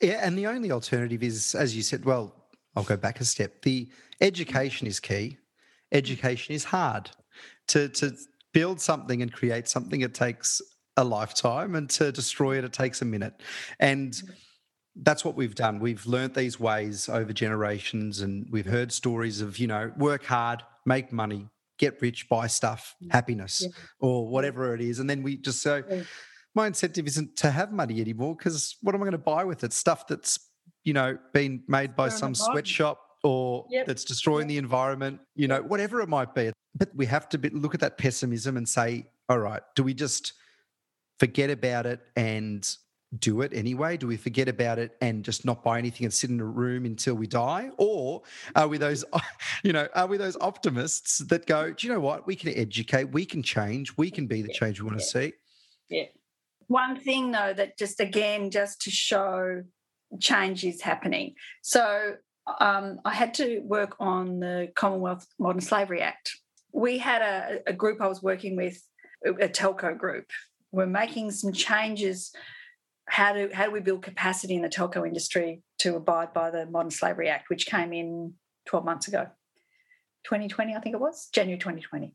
Yeah. 0.00 0.20
And 0.22 0.38
the 0.38 0.46
only 0.46 0.70
alternative 0.70 1.22
is, 1.22 1.54
as 1.54 1.76
you 1.76 1.82
said, 1.82 2.04
well, 2.04 2.34
I'll 2.76 2.84
go 2.84 2.96
back 2.96 3.20
a 3.20 3.24
step. 3.24 3.62
The 3.62 3.88
education 4.20 4.86
is 4.86 5.00
key. 5.00 5.38
Education 5.92 6.54
is 6.54 6.64
hard. 6.64 7.10
To, 7.68 7.88
to 7.88 8.16
build 8.52 8.80
something 8.80 9.22
and 9.22 9.32
create 9.32 9.68
something, 9.68 10.00
it 10.00 10.14
takes 10.14 10.60
a 10.96 11.04
lifetime, 11.04 11.74
and 11.76 11.88
to 11.90 12.10
destroy 12.12 12.58
it, 12.58 12.64
it 12.64 12.72
takes 12.72 13.02
a 13.02 13.04
minute. 13.04 13.40
And 13.78 14.20
that's 14.96 15.24
what 15.24 15.36
we've 15.36 15.54
done. 15.54 15.78
We've 15.78 16.04
learnt 16.06 16.34
these 16.34 16.58
ways 16.58 17.08
over 17.08 17.32
generations, 17.32 18.20
and 18.20 18.46
we've 18.50 18.66
heard 18.66 18.92
stories 18.92 19.40
of, 19.40 19.58
you 19.58 19.66
know, 19.66 19.92
work 19.96 20.24
hard, 20.24 20.62
make 20.84 21.12
money, 21.12 21.46
get 21.78 22.00
rich, 22.02 22.28
buy 22.28 22.48
stuff, 22.48 22.96
happiness, 23.10 23.62
yeah. 23.62 23.70
or 24.00 24.28
whatever 24.28 24.74
it 24.74 24.80
is. 24.80 24.98
And 24.98 25.08
then 25.08 25.22
we 25.22 25.36
just 25.36 25.62
so. 25.62 25.82
My 26.58 26.66
incentive 26.66 27.06
isn't 27.06 27.36
to 27.36 27.52
have 27.52 27.72
money 27.72 28.00
anymore 28.00 28.34
because 28.34 28.76
what 28.82 28.92
am 28.92 29.00
I 29.00 29.04
going 29.04 29.12
to 29.12 29.18
buy 29.18 29.44
with 29.44 29.62
it? 29.62 29.72
Stuff 29.72 30.08
that's, 30.08 30.40
you 30.82 30.92
know, 30.92 31.16
been 31.32 31.62
made 31.68 31.94
by 31.94 32.08
some 32.08 32.34
sweatshop 32.34 33.00
or 33.22 33.64
yep. 33.70 33.86
that's 33.86 34.04
destroying 34.04 34.48
yep. 34.48 34.48
the 34.48 34.58
environment, 34.58 35.20
you 35.36 35.46
know, 35.46 35.62
whatever 35.62 36.00
it 36.00 36.08
might 36.08 36.34
be. 36.34 36.50
But 36.74 36.90
we 36.96 37.06
have 37.06 37.28
to 37.28 37.38
look 37.52 37.74
at 37.74 37.80
that 37.80 37.96
pessimism 37.96 38.56
and 38.56 38.68
say, 38.68 39.06
all 39.28 39.38
right, 39.38 39.62
do 39.76 39.84
we 39.84 39.94
just 39.94 40.32
forget 41.20 41.48
about 41.48 41.86
it 41.86 42.00
and 42.16 42.68
do 43.20 43.42
it 43.42 43.52
anyway? 43.54 43.96
Do 43.96 44.08
we 44.08 44.16
forget 44.16 44.48
about 44.48 44.80
it 44.80 44.96
and 45.00 45.24
just 45.24 45.44
not 45.44 45.62
buy 45.62 45.78
anything 45.78 46.06
and 46.06 46.12
sit 46.12 46.28
in 46.28 46.40
a 46.40 46.44
room 46.44 46.86
until 46.86 47.14
we 47.14 47.28
die? 47.28 47.70
Or 47.78 48.22
are 48.56 48.66
we 48.66 48.78
those, 48.78 49.04
you 49.62 49.72
know, 49.72 49.86
are 49.94 50.08
we 50.08 50.16
those 50.16 50.36
optimists 50.40 51.18
that 51.18 51.46
go, 51.46 51.72
do 51.72 51.86
you 51.86 51.92
know 51.92 52.00
what? 52.00 52.26
We 52.26 52.34
can 52.34 52.52
educate, 52.56 53.04
we 53.04 53.24
can 53.24 53.44
change, 53.44 53.96
we 53.96 54.10
can 54.10 54.26
be 54.26 54.42
the 54.42 54.52
change 54.52 54.80
we 54.80 54.88
want 54.88 54.98
to 54.98 55.04
see. 55.04 55.34
Yeah. 55.88 56.06
One 56.68 57.00
thing 57.00 57.32
though, 57.32 57.52
that 57.54 57.78
just 57.78 58.00
again, 58.00 58.50
just 58.50 58.82
to 58.82 58.90
show 58.90 59.64
change 60.20 60.64
is 60.64 60.80
happening. 60.80 61.34
So 61.62 62.14
um, 62.60 63.00
I 63.04 63.12
had 63.12 63.34
to 63.34 63.60
work 63.60 63.96
on 64.00 64.40
the 64.40 64.70
Commonwealth 64.74 65.26
Modern 65.38 65.60
Slavery 65.60 66.00
Act. 66.00 66.30
We 66.72 66.98
had 66.98 67.22
a, 67.22 67.60
a 67.66 67.72
group 67.72 68.00
I 68.00 68.06
was 68.06 68.22
working 68.22 68.56
with, 68.56 68.80
a 69.26 69.48
telco 69.48 69.98
group. 69.98 70.26
We're 70.70 70.86
making 70.86 71.32
some 71.32 71.52
changes. 71.52 72.30
How 73.08 73.32
do 73.32 73.50
how 73.52 73.64
do 73.64 73.72
we 73.72 73.80
build 73.80 74.02
capacity 74.02 74.54
in 74.54 74.62
the 74.62 74.68
telco 74.68 75.04
industry 75.04 75.62
to 75.80 75.96
abide 75.96 76.32
by 76.32 76.50
the 76.50 76.66
Modern 76.66 76.92
Slavery 76.92 77.28
Act, 77.28 77.50
which 77.50 77.66
came 77.66 77.92
in 77.92 78.34
12 78.66 78.84
months 78.84 79.08
ago, 79.08 79.26
2020, 80.24 80.76
I 80.76 80.80
think 80.80 80.94
it 80.94 81.00
was 81.00 81.28
January 81.32 81.58
2020. 81.58 82.14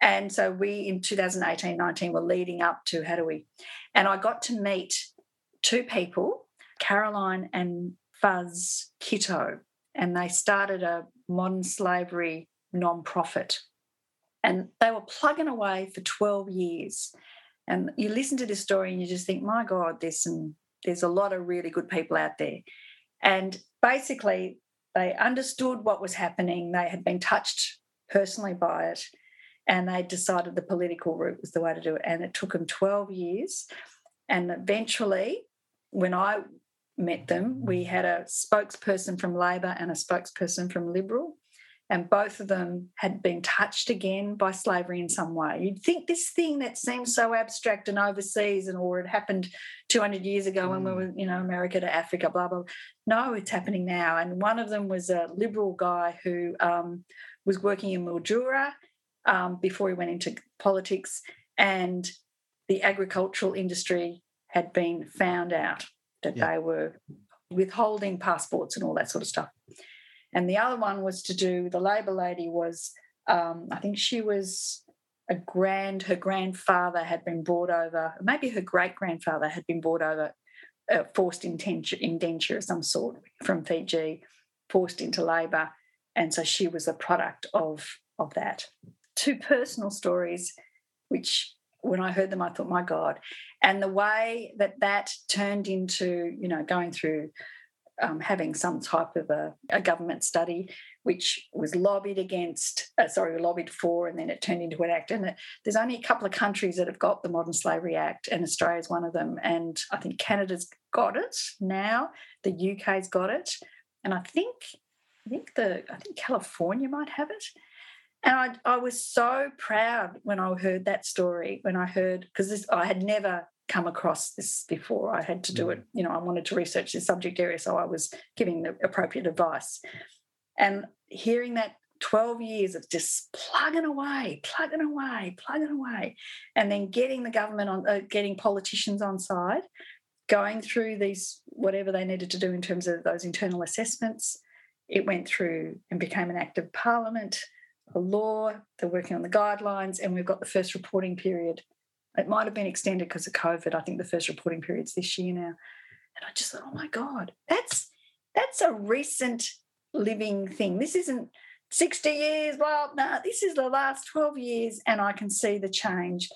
And 0.00 0.32
so 0.32 0.50
we 0.50 0.88
in 0.88 1.00
2018, 1.00 1.76
19 1.76 2.12
were 2.12 2.22
leading 2.22 2.62
up 2.62 2.84
to 2.86 3.02
how 3.02 3.16
do 3.16 3.24
we, 3.24 3.46
and 3.94 4.08
I 4.08 4.16
got 4.16 4.42
to 4.42 4.60
meet 4.60 4.94
two 5.62 5.82
people, 5.82 6.46
Caroline 6.78 7.50
and 7.52 7.92
Fuzz 8.20 8.90
Kitto, 8.98 9.60
and 9.94 10.16
they 10.16 10.28
started 10.28 10.82
a 10.82 11.06
modern 11.28 11.62
slavery 11.62 12.48
non-profit. 12.72 13.60
And 14.42 14.68
they 14.80 14.90
were 14.90 15.02
plugging 15.02 15.48
away 15.48 15.90
for 15.94 16.00
12 16.00 16.50
years. 16.50 17.12
And 17.68 17.90
you 17.96 18.08
listen 18.08 18.38
to 18.38 18.46
this 18.46 18.60
story 18.60 18.92
and 18.92 19.00
you 19.00 19.06
just 19.06 19.26
think, 19.26 19.42
my 19.42 19.64
God, 19.64 20.00
there's 20.00 20.22
some 20.22 20.54
there's 20.84 21.02
a 21.02 21.08
lot 21.08 21.32
of 21.32 21.46
really 21.46 21.70
good 21.70 21.88
people 21.88 22.16
out 22.16 22.38
there. 22.38 22.58
And 23.22 23.58
basically, 23.82 24.58
they 24.94 25.14
understood 25.14 25.80
what 25.82 26.00
was 26.00 26.14
happening. 26.14 26.72
They 26.72 26.88
had 26.88 27.04
been 27.04 27.20
touched 27.20 27.78
personally 28.08 28.54
by 28.54 28.86
it. 28.86 29.04
And 29.66 29.88
they 29.88 30.02
decided 30.02 30.56
the 30.56 30.62
political 30.62 31.16
route 31.16 31.40
was 31.40 31.52
the 31.52 31.60
way 31.60 31.74
to 31.74 31.80
do 31.80 31.96
it. 31.96 32.02
And 32.04 32.22
it 32.22 32.34
took 32.34 32.52
them 32.52 32.66
12 32.66 33.12
years. 33.12 33.66
And 34.28 34.50
eventually, 34.50 35.42
when 35.90 36.14
I 36.14 36.40
met 37.00 37.26
them. 37.26 37.64
We 37.64 37.84
had 37.84 38.04
a 38.04 38.24
spokesperson 38.28 39.20
from 39.20 39.34
Labor 39.34 39.74
and 39.78 39.90
a 39.90 39.94
spokesperson 39.94 40.70
from 40.70 40.92
Liberal, 40.92 41.36
and 41.88 42.08
both 42.08 42.38
of 42.38 42.46
them 42.46 42.90
had 42.96 43.20
been 43.20 43.42
touched 43.42 43.90
again 43.90 44.36
by 44.36 44.52
slavery 44.52 45.00
in 45.00 45.08
some 45.08 45.34
way. 45.34 45.60
You'd 45.60 45.82
think 45.82 46.06
this 46.06 46.30
thing 46.30 46.60
that 46.60 46.78
seems 46.78 47.14
so 47.14 47.34
abstract 47.34 47.88
and 47.88 47.98
overseas, 47.98 48.68
and 48.68 48.78
or 48.78 49.00
it 49.00 49.08
happened 49.08 49.48
200 49.88 50.24
years 50.24 50.46
ago 50.46 50.68
mm. 50.68 50.70
when 50.70 50.84
we 50.84 50.90
mm. 50.90 50.96
were, 50.96 51.12
you 51.16 51.26
know, 51.26 51.40
America 51.40 51.80
to 51.80 51.92
Africa, 51.92 52.30
blah 52.30 52.48
blah. 52.48 52.62
No, 53.06 53.34
it's 53.34 53.50
happening 53.50 53.84
now. 53.84 54.18
And 54.18 54.40
one 54.40 54.58
of 54.58 54.68
them 54.68 54.86
was 54.86 55.10
a 55.10 55.28
Liberal 55.34 55.72
guy 55.72 56.18
who 56.22 56.54
um, 56.60 57.04
was 57.44 57.60
working 57.62 57.92
in 57.92 58.04
Mildura 58.04 58.70
um, 59.26 59.58
before 59.60 59.88
he 59.88 59.94
went 59.94 60.10
into 60.10 60.36
politics, 60.58 61.22
and 61.58 62.10
the 62.68 62.82
agricultural 62.82 63.54
industry 63.54 64.22
had 64.48 64.72
been 64.72 65.08
found 65.18 65.52
out 65.52 65.86
that 66.22 66.36
yeah. 66.36 66.52
they 66.52 66.58
were 66.58 67.00
withholding 67.50 68.18
passports 68.18 68.76
and 68.76 68.84
all 68.84 68.94
that 68.94 69.10
sort 69.10 69.22
of 69.22 69.28
stuff. 69.28 69.48
And 70.32 70.48
the 70.48 70.58
other 70.58 70.76
one 70.76 71.02
was 71.02 71.22
to 71.24 71.34
do, 71.34 71.68
the 71.68 71.80
Labor 71.80 72.12
lady 72.12 72.48
was, 72.48 72.92
um, 73.26 73.68
I 73.72 73.80
think 73.80 73.98
she 73.98 74.20
was 74.20 74.84
a 75.28 75.34
grand, 75.34 76.04
her 76.04 76.16
grandfather 76.16 77.02
had 77.02 77.24
been 77.24 77.42
brought 77.42 77.70
over, 77.70 78.14
maybe 78.22 78.48
her 78.50 78.60
great 78.60 78.94
grandfather 78.94 79.48
had 79.48 79.66
been 79.66 79.80
brought 79.80 80.02
over, 80.02 80.34
uh, 80.92 81.04
forced 81.14 81.44
indenture, 81.44 81.96
indenture 82.00 82.56
of 82.56 82.64
some 82.64 82.82
sort 82.82 83.16
from 83.44 83.64
Fiji, 83.64 84.22
forced 84.68 85.00
into 85.00 85.24
labour. 85.24 85.70
And 86.14 86.32
so 86.32 86.44
she 86.44 86.68
was 86.68 86.86
a 86.86 86.92
product 86.92 87.46
of, 87.54 87.98
of 88.18 88.34
that. 88.34 88.66
Two 89.20 89.36
personal 89.36 89.90
stories, 89.90 90.54
which 91.08 91.54
when 91.82 92.00
I 92.00 92.10
heard 92.12 92.30
them, 92.30 92.42
I 92.42 92.50
thought, 92.50 92.68
my 92.68 92.82
God. 92.82 93.18
And 93.62 93.82
the 93.82 93.88
way 93.88 94.54
that 94.56 94.80
that 94.80 95.12
turned 95.28 95.68
into, 95.68 96.34
you 96.38 96.48
know, 96.48 96.62
going 96.62 96.90
through 96.90 97.30
um, 98.00 98.20
having 98.20 98.54
some 98.54 98.80
type 98.80 99.16
of 99.16 99.28
a, 99.28 99.54
a, 99.68 99.80
government 99.80 100.24
study, 100.24 100.70
which 101.02 101.48
was 101.52 101.74
lobbied 101.74 102.18
against, 102.18 102.90
uh, 102.96 103.08
sorry, 103.08 103.38
lobbied 103.38 103.68
for, 103.68 104.08
and 104.08 104.18
then 104.18 104.30
it 104.30 104.40
turned 104.40 104.62
into 104.62 104.82
an 104.82 104.88
act. 104.90 105.10
And 105.10 105.26
it, 105.26 105.36
there's 105.64 105.76
only 105.76 105.96
a 105.96 106.02
couple 106.02 106.26
of 106.26 106.32
countries 106.32 106.76
that 106.76 106.86
have 106.86 106.98
got 106.98 107.22
the 107.22 107.28
Modern 107.28 107.52
Slavery 107.52 107.96
Act, 107.96 108.28
and 108.28 108.42
Australia's 108.42 108.88
one 108.88 109.04
of 109.04 109.12
them. 109.12 109.36
And 109.42 109.78
I 109.92 109.98
think 109.98 110.18
Canada's 110.18 110.70
got 110.94 111.16
it 111.18 111.36
now. 111.60 112.08
The 112.42 112.78
UK's 112.78 113.08
got 113.08 113.28
it, 113.28 113.50
and 114.02 114.14
I 114.14 114.20
think 114.20 114.56
I 115.26 115.30
think 115.30 115.52
the 115.54 115.84
I 115.92 115.96
think 115.96 116.16
California 116.16 116.88
might 116.88 117.10
have 117.10 117.30
it. 117.30 117.44
And 118.22 118.36
I, 118.36 118.74
I 118.74 118.76
was 118.76 119.02
so 119.02 119.48
proud 119.58 120.16
when 120.22 120.38
I 120.38 120.54
heard 120.54 120.84
that 120.84 121.06
story, 121.06 121.60
when 121.62 121.76
I 121.76 121.86
heard, 121.86 122.26
because 122.26 122.66
I 122.70 122.84
had 122.84 123.02
never 123.02 123.48
come 123.70 123.86
across 123.86 124.32
this 124.32 124.64
before. 124.68 125.14
I 125.14 125.22
had 125.22 125.44
to 125.44 125.54
do 125.54 125.70
it, 125.70 125.78
mm. 125.78 125.84
you 125.94 126.02
know, 126.02 126.10
I 126.10 126.18
wanted 126.18 126.44
to 126.46 126.54
research 126.54 126.92
this 126.92 127.06
subject 127.06 127.38
area, 127.38 127.58
so 127.58 127.76
I 127.78 127.84
was 127.84 128.12
giving 128.36 128.62
the 128.62 128.76
appropriate 128.82 129.26
advice. 129.26 129.80
And 130.58 130.84
hearing 131.06 131.54
that 131.54 131.76
12 132.00 132.42
years 132.42 132.74
of 132.74 132.88
just 132.90 133.32
plugging 133.32 133.84
away, 133.84 134.40
plugging 134.42 134.80
away, 134.80 135.36
plugging 135.38 135.70
away, 135.70 136.16
and 136.56 136.70
then 136.70 136.90
getting 136.90 137.22
the 137.22 137.30
government 137.30 137.70
on, 137.70 137.88
uh, 137.88 138.00
getting 138.10 138.36
politicians 138.36 139.00
on 139.00 139.18
side, 139.18 139.62
going 140.28 140.60
through 140.60 140.98
these, 140.98 141.40
whatever 141.46 141.92
they 141.92 142.04
needed 142.04 142.30
to 142.30 142.38
do 142.38 142.52
in 142.52 142.62
terms 142.62 142.86
of 142.86 143.04
those 143.04 143.24
internal 143.24 143.62
assessments. 143.62 144.38
It 144.88 145.06
went 145.06 145.28
through 145.28 145.78
and 145.90 146.00
became 146.00 146.30
an 146.30 146.36
act 146.36 146.58
of 146.58 146.72
parliament 146.72 147.40
a 147.94 147.98
law, 147.98 148.52
they're 148.78 148.88
working 148.88 149.16
on 149.16 149.22
the 149.22 149.28
guidelines, 149.28 149.98
and 150.02 150.14
we've 150.14 150.24
got 150.24 150.40
the 150.40 150.46
first 150.46 150.74
reporting 150.74 151.16
period. 151.16 151.62
It 152.16 152.28
might 152.28 152.44
have 152.44 152.54
been 152.54 152.66
extended 152.66 153.08
because 153.08 153.26
of 153.26 153.32
COVID. 153.32 153.74
I 153.74 153.80
think 153.80 153.98
the 153.98 154.04
first 154.04 154.28
reporting 154.28 154.60
period's 154.60 154.94
this 154.94 155.16
year 155.18 155.34
now. 155.34 155.54
And 156.16 156.26
I 156.26 156.32
just 156.34 156.52
thought, 156.52 156.62
oh 156.66 156.74
my 156.74 156.88
God, 156.88 157.32
that's 157.48 157.88
that's 158.34 158.60
a 158.60 158.72
recent 158.72 159.44
living 159.92 160.48
thing. 160.48 160.78
This 160.78 160.94
isn't 160.94 161.28
60 161.70 162.10
years, 162.10 162.56
well, 162.58 162.92
no, 162.96 163.18
this 163.24 163.42
is 163.42 163.54
the 163.54 163.68
last 163.68 164.06
12 164.08 164.38
years, 164.38 164.80
and 164.86 165.00
I 165.00 165.12
can 165.12 165.30
see 165.30 165.58
the 165.58 165.68
change 165.68 166.28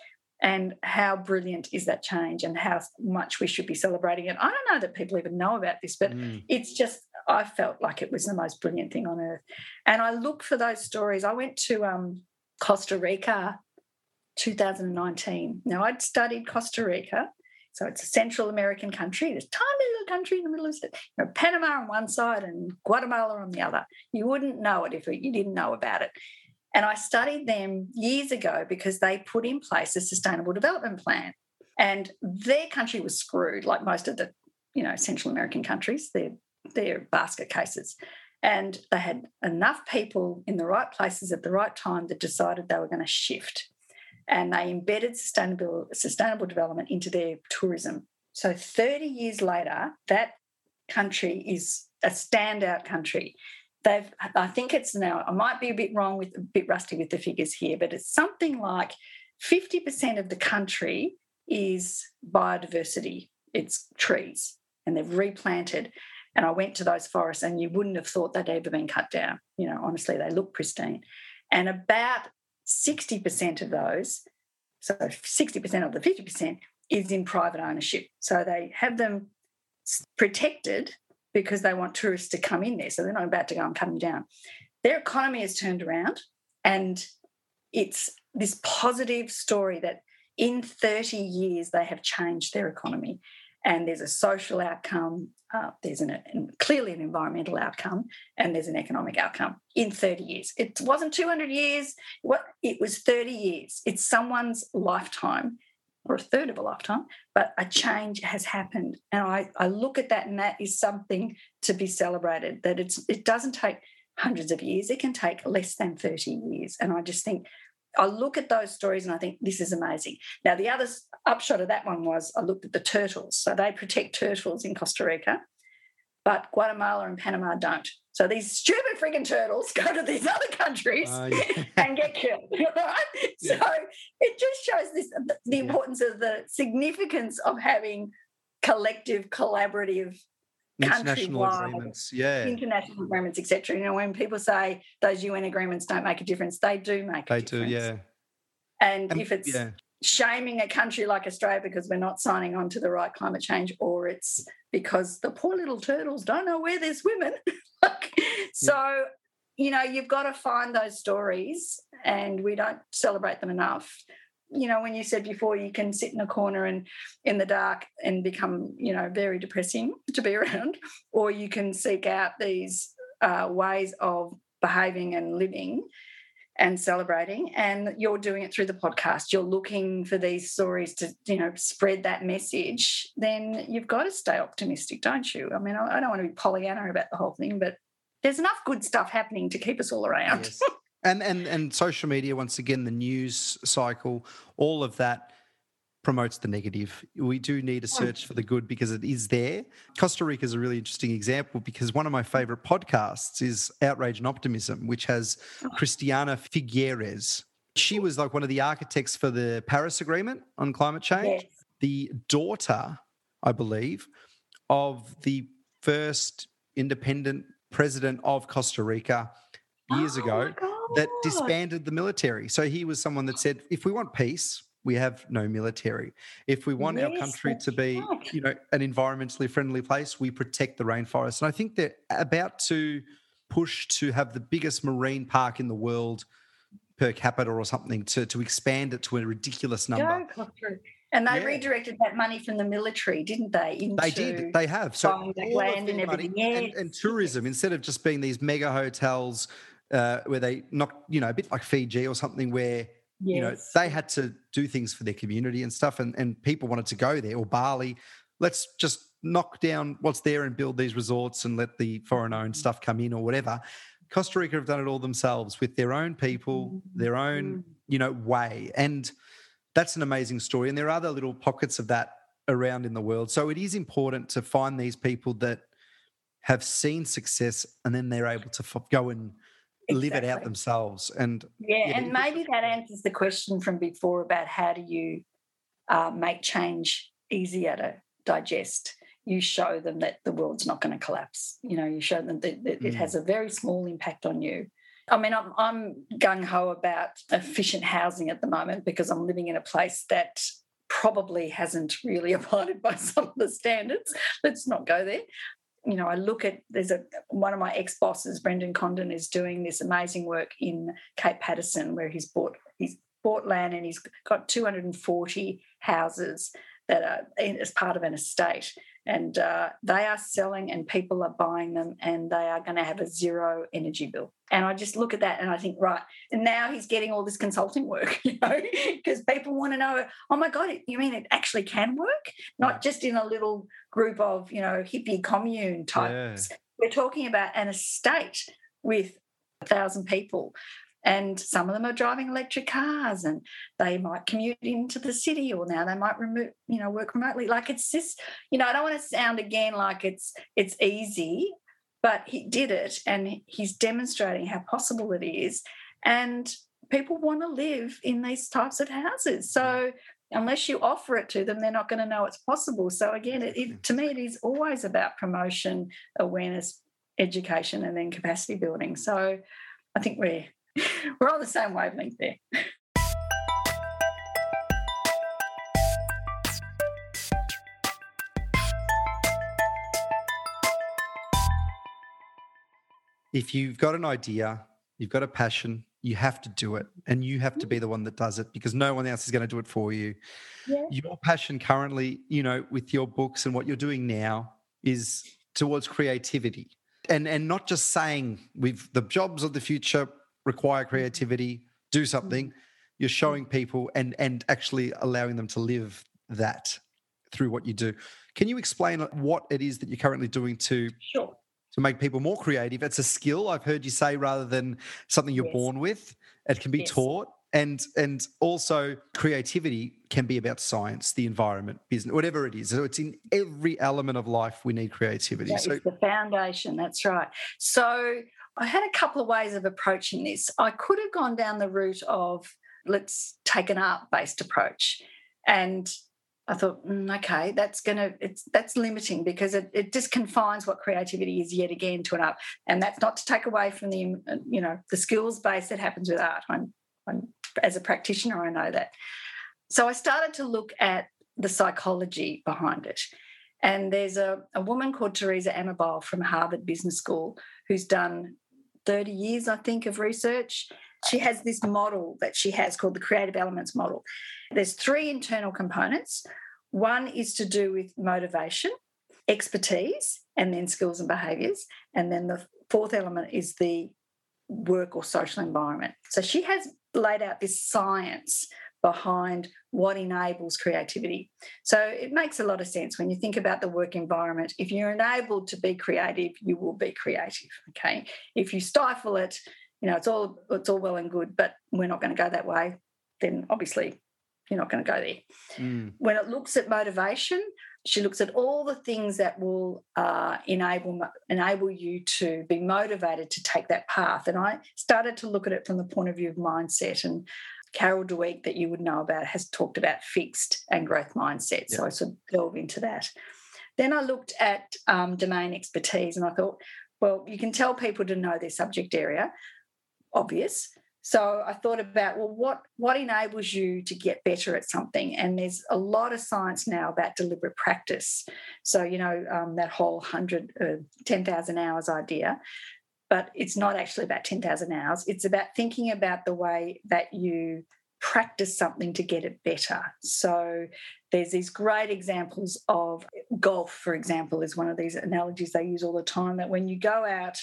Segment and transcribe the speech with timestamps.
[0.43, 4.36] and how brilliant is that change and how much we should be celebrating it.
[4.39, 6.43] I don't know that people even know about this, but mm.
[6.48, 9.40] it's just I felt like it was the most brilliant thing on earth.
[9.86, 11.24] And I look for those stories.
[11.24, 12.22] I went to um,
[12.60, 13.59] Costa Rica
[14.36, 15.62] 2019.
[15.64, 17.30] Now, I'd studied Costa Rica.
[17.72, 20.76] So it's a Central American country, this tiny little country in the middle of.
[20.82, 23.84] You know, Panama on one side and Guatemala on the other.
[24.12, 26.10] You wouldn't know it if you didn't know about it.
[26.74, 31.32] And I studied them years ago because they put in place a sustainable development plan.
[31.78, 34.30] And their country was screwed, like most of the,
[34.74, 36.10] you know, Central American countries.
[36.14, 36.32] They're
[36.74, 37.97] their basket cases.
[38.43, 42.69] And they had enough people in the right places at the right time that decided
[42.69, 43.69] they were going to shift.
[44.28, 48.07] And they embedded sustainable, sustainable development into their tourism.
[48.32, 50.32] So 30 years later, that
[50.91, 53.36] country is a standout country.
[53.82, 56.97] They've, I think it's now, I might be a bit wrong with a bit rusty
[56.97, 58.93] with the figures here, but it's something like
[59.43, 61.16] 50% of the country
[61.47, 65.93] is biodiversity, it's trees, and they've replanted.
[66.36, 69.11] And I went to those forests, and you wouldn't have thought they'd ever been cut
[69.11, 69.40] down.
[69.56, 71.02] You know, honestly, they look pristine.
[71.51, 72.28] And about
[72.66, 74.23] 60% of those,
[74.81, 76.59] so 60% of the 50%,
[76.90, 78.06] is in private ownership.
[78.20, 79.28] So they have them
[80.19, 80.94] protected
[81.32, 82.90] because they want tourists to come in there.
[82.90, 84.24] So they're not about to go and cut them down.
[84.82, 86.20] Their economy has turned around,
[86.62, 87.05] and
[87.73, 90.01] it's this positive story that
[90.36, 93.20] in 30 years they have changed their economy
[93.65, 98.05] and there's a social outcome, uh, there's an, clearly an environmental outcome,
[98.36, 100.53] and there's an economic outcome in 30 years.
[100.57, 103.81] It wasn't 200 years, what it was 30 years.
[103.86, 105.59] It's someone's lifetime
[106.05, 108.99] or a third of a lifetime, but a change has happened.
[109.11, 112.62] And I, I look at that, and that is something to be celebrated.
[112.62, 113.78] That it's it doesn't take
[114.19, 116.77] hundreds of years; it can take less than 30 years.
[116.81, 117.47] And I just think
[117.96, 120.16] I look at those stories and I think this is amazing.
[120.44, 120.86] Now, the other
[121.26, 123.36] upshot of that one was I looked at the turtles.
[123.36, 125.40] So they protect turtles in Costa Rica,
[126.24, 127.88] but Guatemala and Panama don't.
[128.12, 131.64] So these stupid frigging turtles go to these other countries uh, yeah.
[131.76, 132.42] and get killed.
[132.52, 133.04] Right?
[133.40, 133.58] Yeah.
[133.58, 133.66] So
[134.20, 135.10] it just shows this
[135.44, 136.14] the importance yeah.
[136.14, 138.12] of the significance of having
[138.62, 140.16] collective, collaborative
[140.80, 143.76] international agreements, yeah, international agreements, etc.
[143.76, 147.30] You know, when people say those UN agreements don't make a difference, they do make.
[147.30, 147.51] A difference.
[147.51, 147.96] They do, yeah.
[148.80, 149.70] And, and if it's yeah.
[150.02, 153.72] shaming a country like Australia because we're not signing on to the right climate change,
[153.78, 157.34] or it's because the poor little turtles don't know where they're swimming,
[158.52, 158.76] so.
[158.76, 159.02] Yeah.
[159.56, 163.88] You know, you've got to find those stories, and we don't celebrate them enough
[164.55, 166.86] you know, when you said before, you can sit in a corner and
[167.24, 170.78] in the dark and become, you know, very depressing to be around,
[171.12, 175.86] or you can seek out these uh, ways of behaving and living
[176.56, 179.32] and celebrating and you're doing it through the podcast.
[179.32, 184.12] You're looking for these stories to you know spread that message then you've got to
[184.12, 185.51] stay optimistic don't you?
[185.52, 187.78] I mean i, don't want to be pollyanna about the whole thing but
[188.24, 190.44] there's enough good stuff happening to keep us all around.
[190.44, 190.60] Yes.
[191.05, 194.24] And and and social media once again the news cycle
[194.56, 195.31] all of that
[196.05, 197.05] promotes the negative.
[197.16, 199.64] We do need a search for the good because it is there.
[199.98, 204.18] Costa Rica is a really interesting example because one of my favorite podcasts is Outrage
[204.18, 205.70] and Optimism, which has oh.
[205.70, 207.44] Christiana Figueres.
[207.74, 211.43] She was like one of the architects for the Paris Agreement on climate change.
[211.43, 211.64] Yes.
[211.81, 212.98] The daughter,
[213.43, 214.06] I believe,
[214.70, 215.48] of the
[215.81, 219.31] first independent president of Costa Rica
[219.90, 220.55] years oh ago
[220.94, 222.48] that oh, disbanded the military.
[222.48, 226.12] So he was someone that said, if we want peace, we have no military.
[226.47, 228.35] If we want yes, our country to be, right.
[228.35, 231.40] you know, an environmentally friendly place, we protect the rainforest.
[231.40, 233.02] And I think they're about to
[233.48, 236.24] push to have the biggest marine park in the world
[236.98, 240.05] per capita or something to to expand it to a ridiculous number.
[241.15, 241.44] and they yeah.
[241.44, 243.78] redirected that money from the military, didn't they?
[243.81, 244.52] Into they did.
[244.52, 244.97] They have.
[244.97, 246.32] So land and everything.
[246.36, 249.47] Money, and, and, tourism, instead of just being these mega hotels
[249.93, 252.89] uh, where they knock, you know, a bit like Fiji or something where
[253.20, 253.36] Yes.
[253.36, 256.69] You know, they had to do things for their community and stuff, and, and people
[256.69, 257.97] wanted to go there or Bali.
[258.40, 262.52] Let's just knock down what's there and build these resorts and let the foreign owned
[262.52, 262.59] mm-hmm.
[262.59, 263.61] stuff come in or whatever.
[264.11, 267.01] Costa Rica have done it all themselves with their own people, mm-hmm.
[267.01, 267.62] their own, mm.
[267.89, 268.70] you know, way.
[268.77, 269.11] And
[269.74, 270.69] that's an amazing story.
[270.69, 272.11] And there are other little pockets of that
[272.48, 273.31] around in the world.
[273.31, 275.62] So it is important to find these people that
[276.43, 279.32] have seen success and then they're able to go and
[279.89, 280.11] exactly.
[280.11, 281.11] live it out themselves.
[281.11, 285.23] And yeah, yeah and maybe that answers the question from before about how do you
[285.89, 287.94] uh, make change easier to
[288.24, 288.94] digest.
[289.24, 291.59] You show them that the world's not going to collapse.
[291.62, 292.85] You know, you show them that, that mm.
[292.85, 294.66] it has a very small impact on you.
[295.09, 299.48] I mean, I'm, I'm gung ho about efficient housing at the moment because I'm living
[299.48, 300.40] in a place that
[300.89, 304.15] probably hasn't really abided by some of the standards.
[304.43, 305.23] Let's not go there
[305.86, 309.28] you know, I look at there's a one of my ex bosses, Brendan Condon, is
[309.28, 314.01] doing this amazing work in Cape Paterson where he's bought he's bought land and he's
[314.24, 316.52] got 240 houses
[316.89, 318.74] that are in, as part of an estate
[319.06, 322.85] and uh, they are selling and people are buying them and they are going to
[322.85, 324.32] have a zero energy bill.
[324.51, 327.24] And i just look at that and i think right and now he's getting all
[327.24, 328.60] this consulting work you know
[328.94, 332.32] because people want to know oh my god you mean it actually can work?
[332.59, 336.48] Not just in a little group of you know hippie commune types.
[336.51, 336.56] Yeah.
[336.78, 338.44] we're talking about an estate
[338.82, 339.16] with
[339.60, 340.52] a thousand people
[341.05, 343.43] and some of them are driving electric cars and
[343.78, 347.47] they might commute into the city or now they might remove you know work remotely.
[347.47, 348.20] Like it's just
[348.51, 351.52] you know i don't want to sound again like it's it's easy
[352.02, 355.62] but he did it and he's demonstrating how possible it is
[356.05, 356.55] and
[356.90, 359.51] people want to live in these types of houses.
[359.51, 359.90] So
[360.31, 362.90] unless you offer it to them they're not going to know it's possible.
[362.90, 366.81] So again it, it, to me it is always about promotion awareness
[367.18, 368.97] education and then capacity building.
[368.97, 369.39] So
[369.97, 370.44] i think we're
[371.20, 372.36] We're on the same wavelength there.
[383.32, 384.64] If you've got an idea,
[384.98, 387.80] you've got a passion, you have to do it and you have to be mm.
[387.80, 389.92] the one that does it because no one else is going to do it for
[389.92, 390.14] you.
[390.68, 390.84] Yeah.
[390.90, 394.52] Your passion currently, you know, with your books and what you're doing now
[394.84, 395.24] is
[395.55, 396.68] towards creativity.
[397.09, 400.09] And and not just saying we've the jobs of the future
[400.44, 401.62] require creativity,
[401.92, 402.48] do something.
[402.48, 402.58] Mm-hmm.
[402.98, 406.78] You're showing people and and actually allowing them to live that
[407.32, 407.92] through what you do.
[408.34, 411.36] Can you explain what it is that you're currently doing to sure.
[411.72, 412.82] to make people more creative?
[412.82, 415.54] It's a skill I've heard you say rather than something you're yes.
[415.54, 416.16] born with.
[416.48, 416.90] It can be yes.
[416.90, 422.70] taught and and also creativity can be about science the environment business whatever it is
[422.70, 427.04] so it's in every element of life we need creativity that so the foundation that's
[427.04, 428.20] right so
[428.56, 430.51] I had a couple of ways of approaching this.
[430.59, 432.47] I could have gone down the route of
[432.86, 435.02] let's take an art based approach.
[435.47, 435.90] And
[436.47, 440.78] I thought, mm, okay, that's to, it's that's limiting because it, it just confines what
[440.78, 442.36] creativity is yet again to an art.
[442.66, 444.16] And that's not to take away from the,
[444.48, 446.44] you know, the skills base that happens with art.
[446.48, 446.72] I'm,
[447.09, 447.28] I'm,
[447.62, 448.90] as a practitioner, I know that.
[449.70, 451.06] So I started to look at
[451.36, 453.01] the psychology behind it.
[453.62, 458.36] And there's a, a woman called Teresa Amabile from Harvard Business School who's done
[458.86, 460.69] 30 years, I think, of research.
[461.09, 464.05] She has this model that she has called the creative elements model.
[464.51, 466.24] There's three internal components.
[466.70, 468.73] One is to do with motivation,
[469.28, 471.66] expertise, and then skills and behaviors.
[471.94, 473.90] And then the fourth element is the
[474.48, 475.94] work or social environment.
[476.11, 478.47] So she has laid out this science
[478.85, 481.31] behind what enables creativity.
[481.62, 484.52] So it makes a lot of sense when you think about the work environment.
[484.59, 487.48] If you're enabled to be creative, you will be creative.
[487.70, 488.05] Okay.
[488.35, 489.39] If you stifle it,
[489.81, 492.28] you know, it's all it's all well and good, but we're not going to go
[492.28, 492.77] that way,
[493.23, 494.02] then obviously
[494.51, 495.16] you're not going to go there.
[495.56, 495.93] Mm.
[495.97, 497.43] When it looks at motivation,
[497.86, 501.01] she looks at all the things that will uh, enable
[501.31, 504.28] enable you to be motivated to take that path.
[504.28, 507.05] And I started to look at it from the point of view of mindset.
[507.05, 507.27] And
[507.74, 511.68] Carol Dweck, that you would know about, has talked about fixed and growth mindset.
[511.68, 513.10] So I sort of delve into that.
[513.76, 516.60] Then I looked at um, domain expertise and I thought,
[517.01, 519.32] well, you can tell people to know their subject area,
[520.12, 520.68] obvious.
[521.06, 525.14] So I thought about well, what what enables you to get better at something?
[525.14, 528.24] And there's a lot of science now about deliberate practice.
[528.62, 532.40] So you know um, that whole hundred uh, ten thousand hours idea,
[533.15, 535.05] but it's not actually about ten thousand hours.
[535.07, 537.62] It's about thinking about the way that you
[538.01, 539.81] practice something to get it better.
[540.03, 540.66] So
[541.12, 543.07] there's these great examples of
[543.39, 546.39] golf, for example, is one of these analogies they use all the time.
[546.39, 547.39] That when you go out,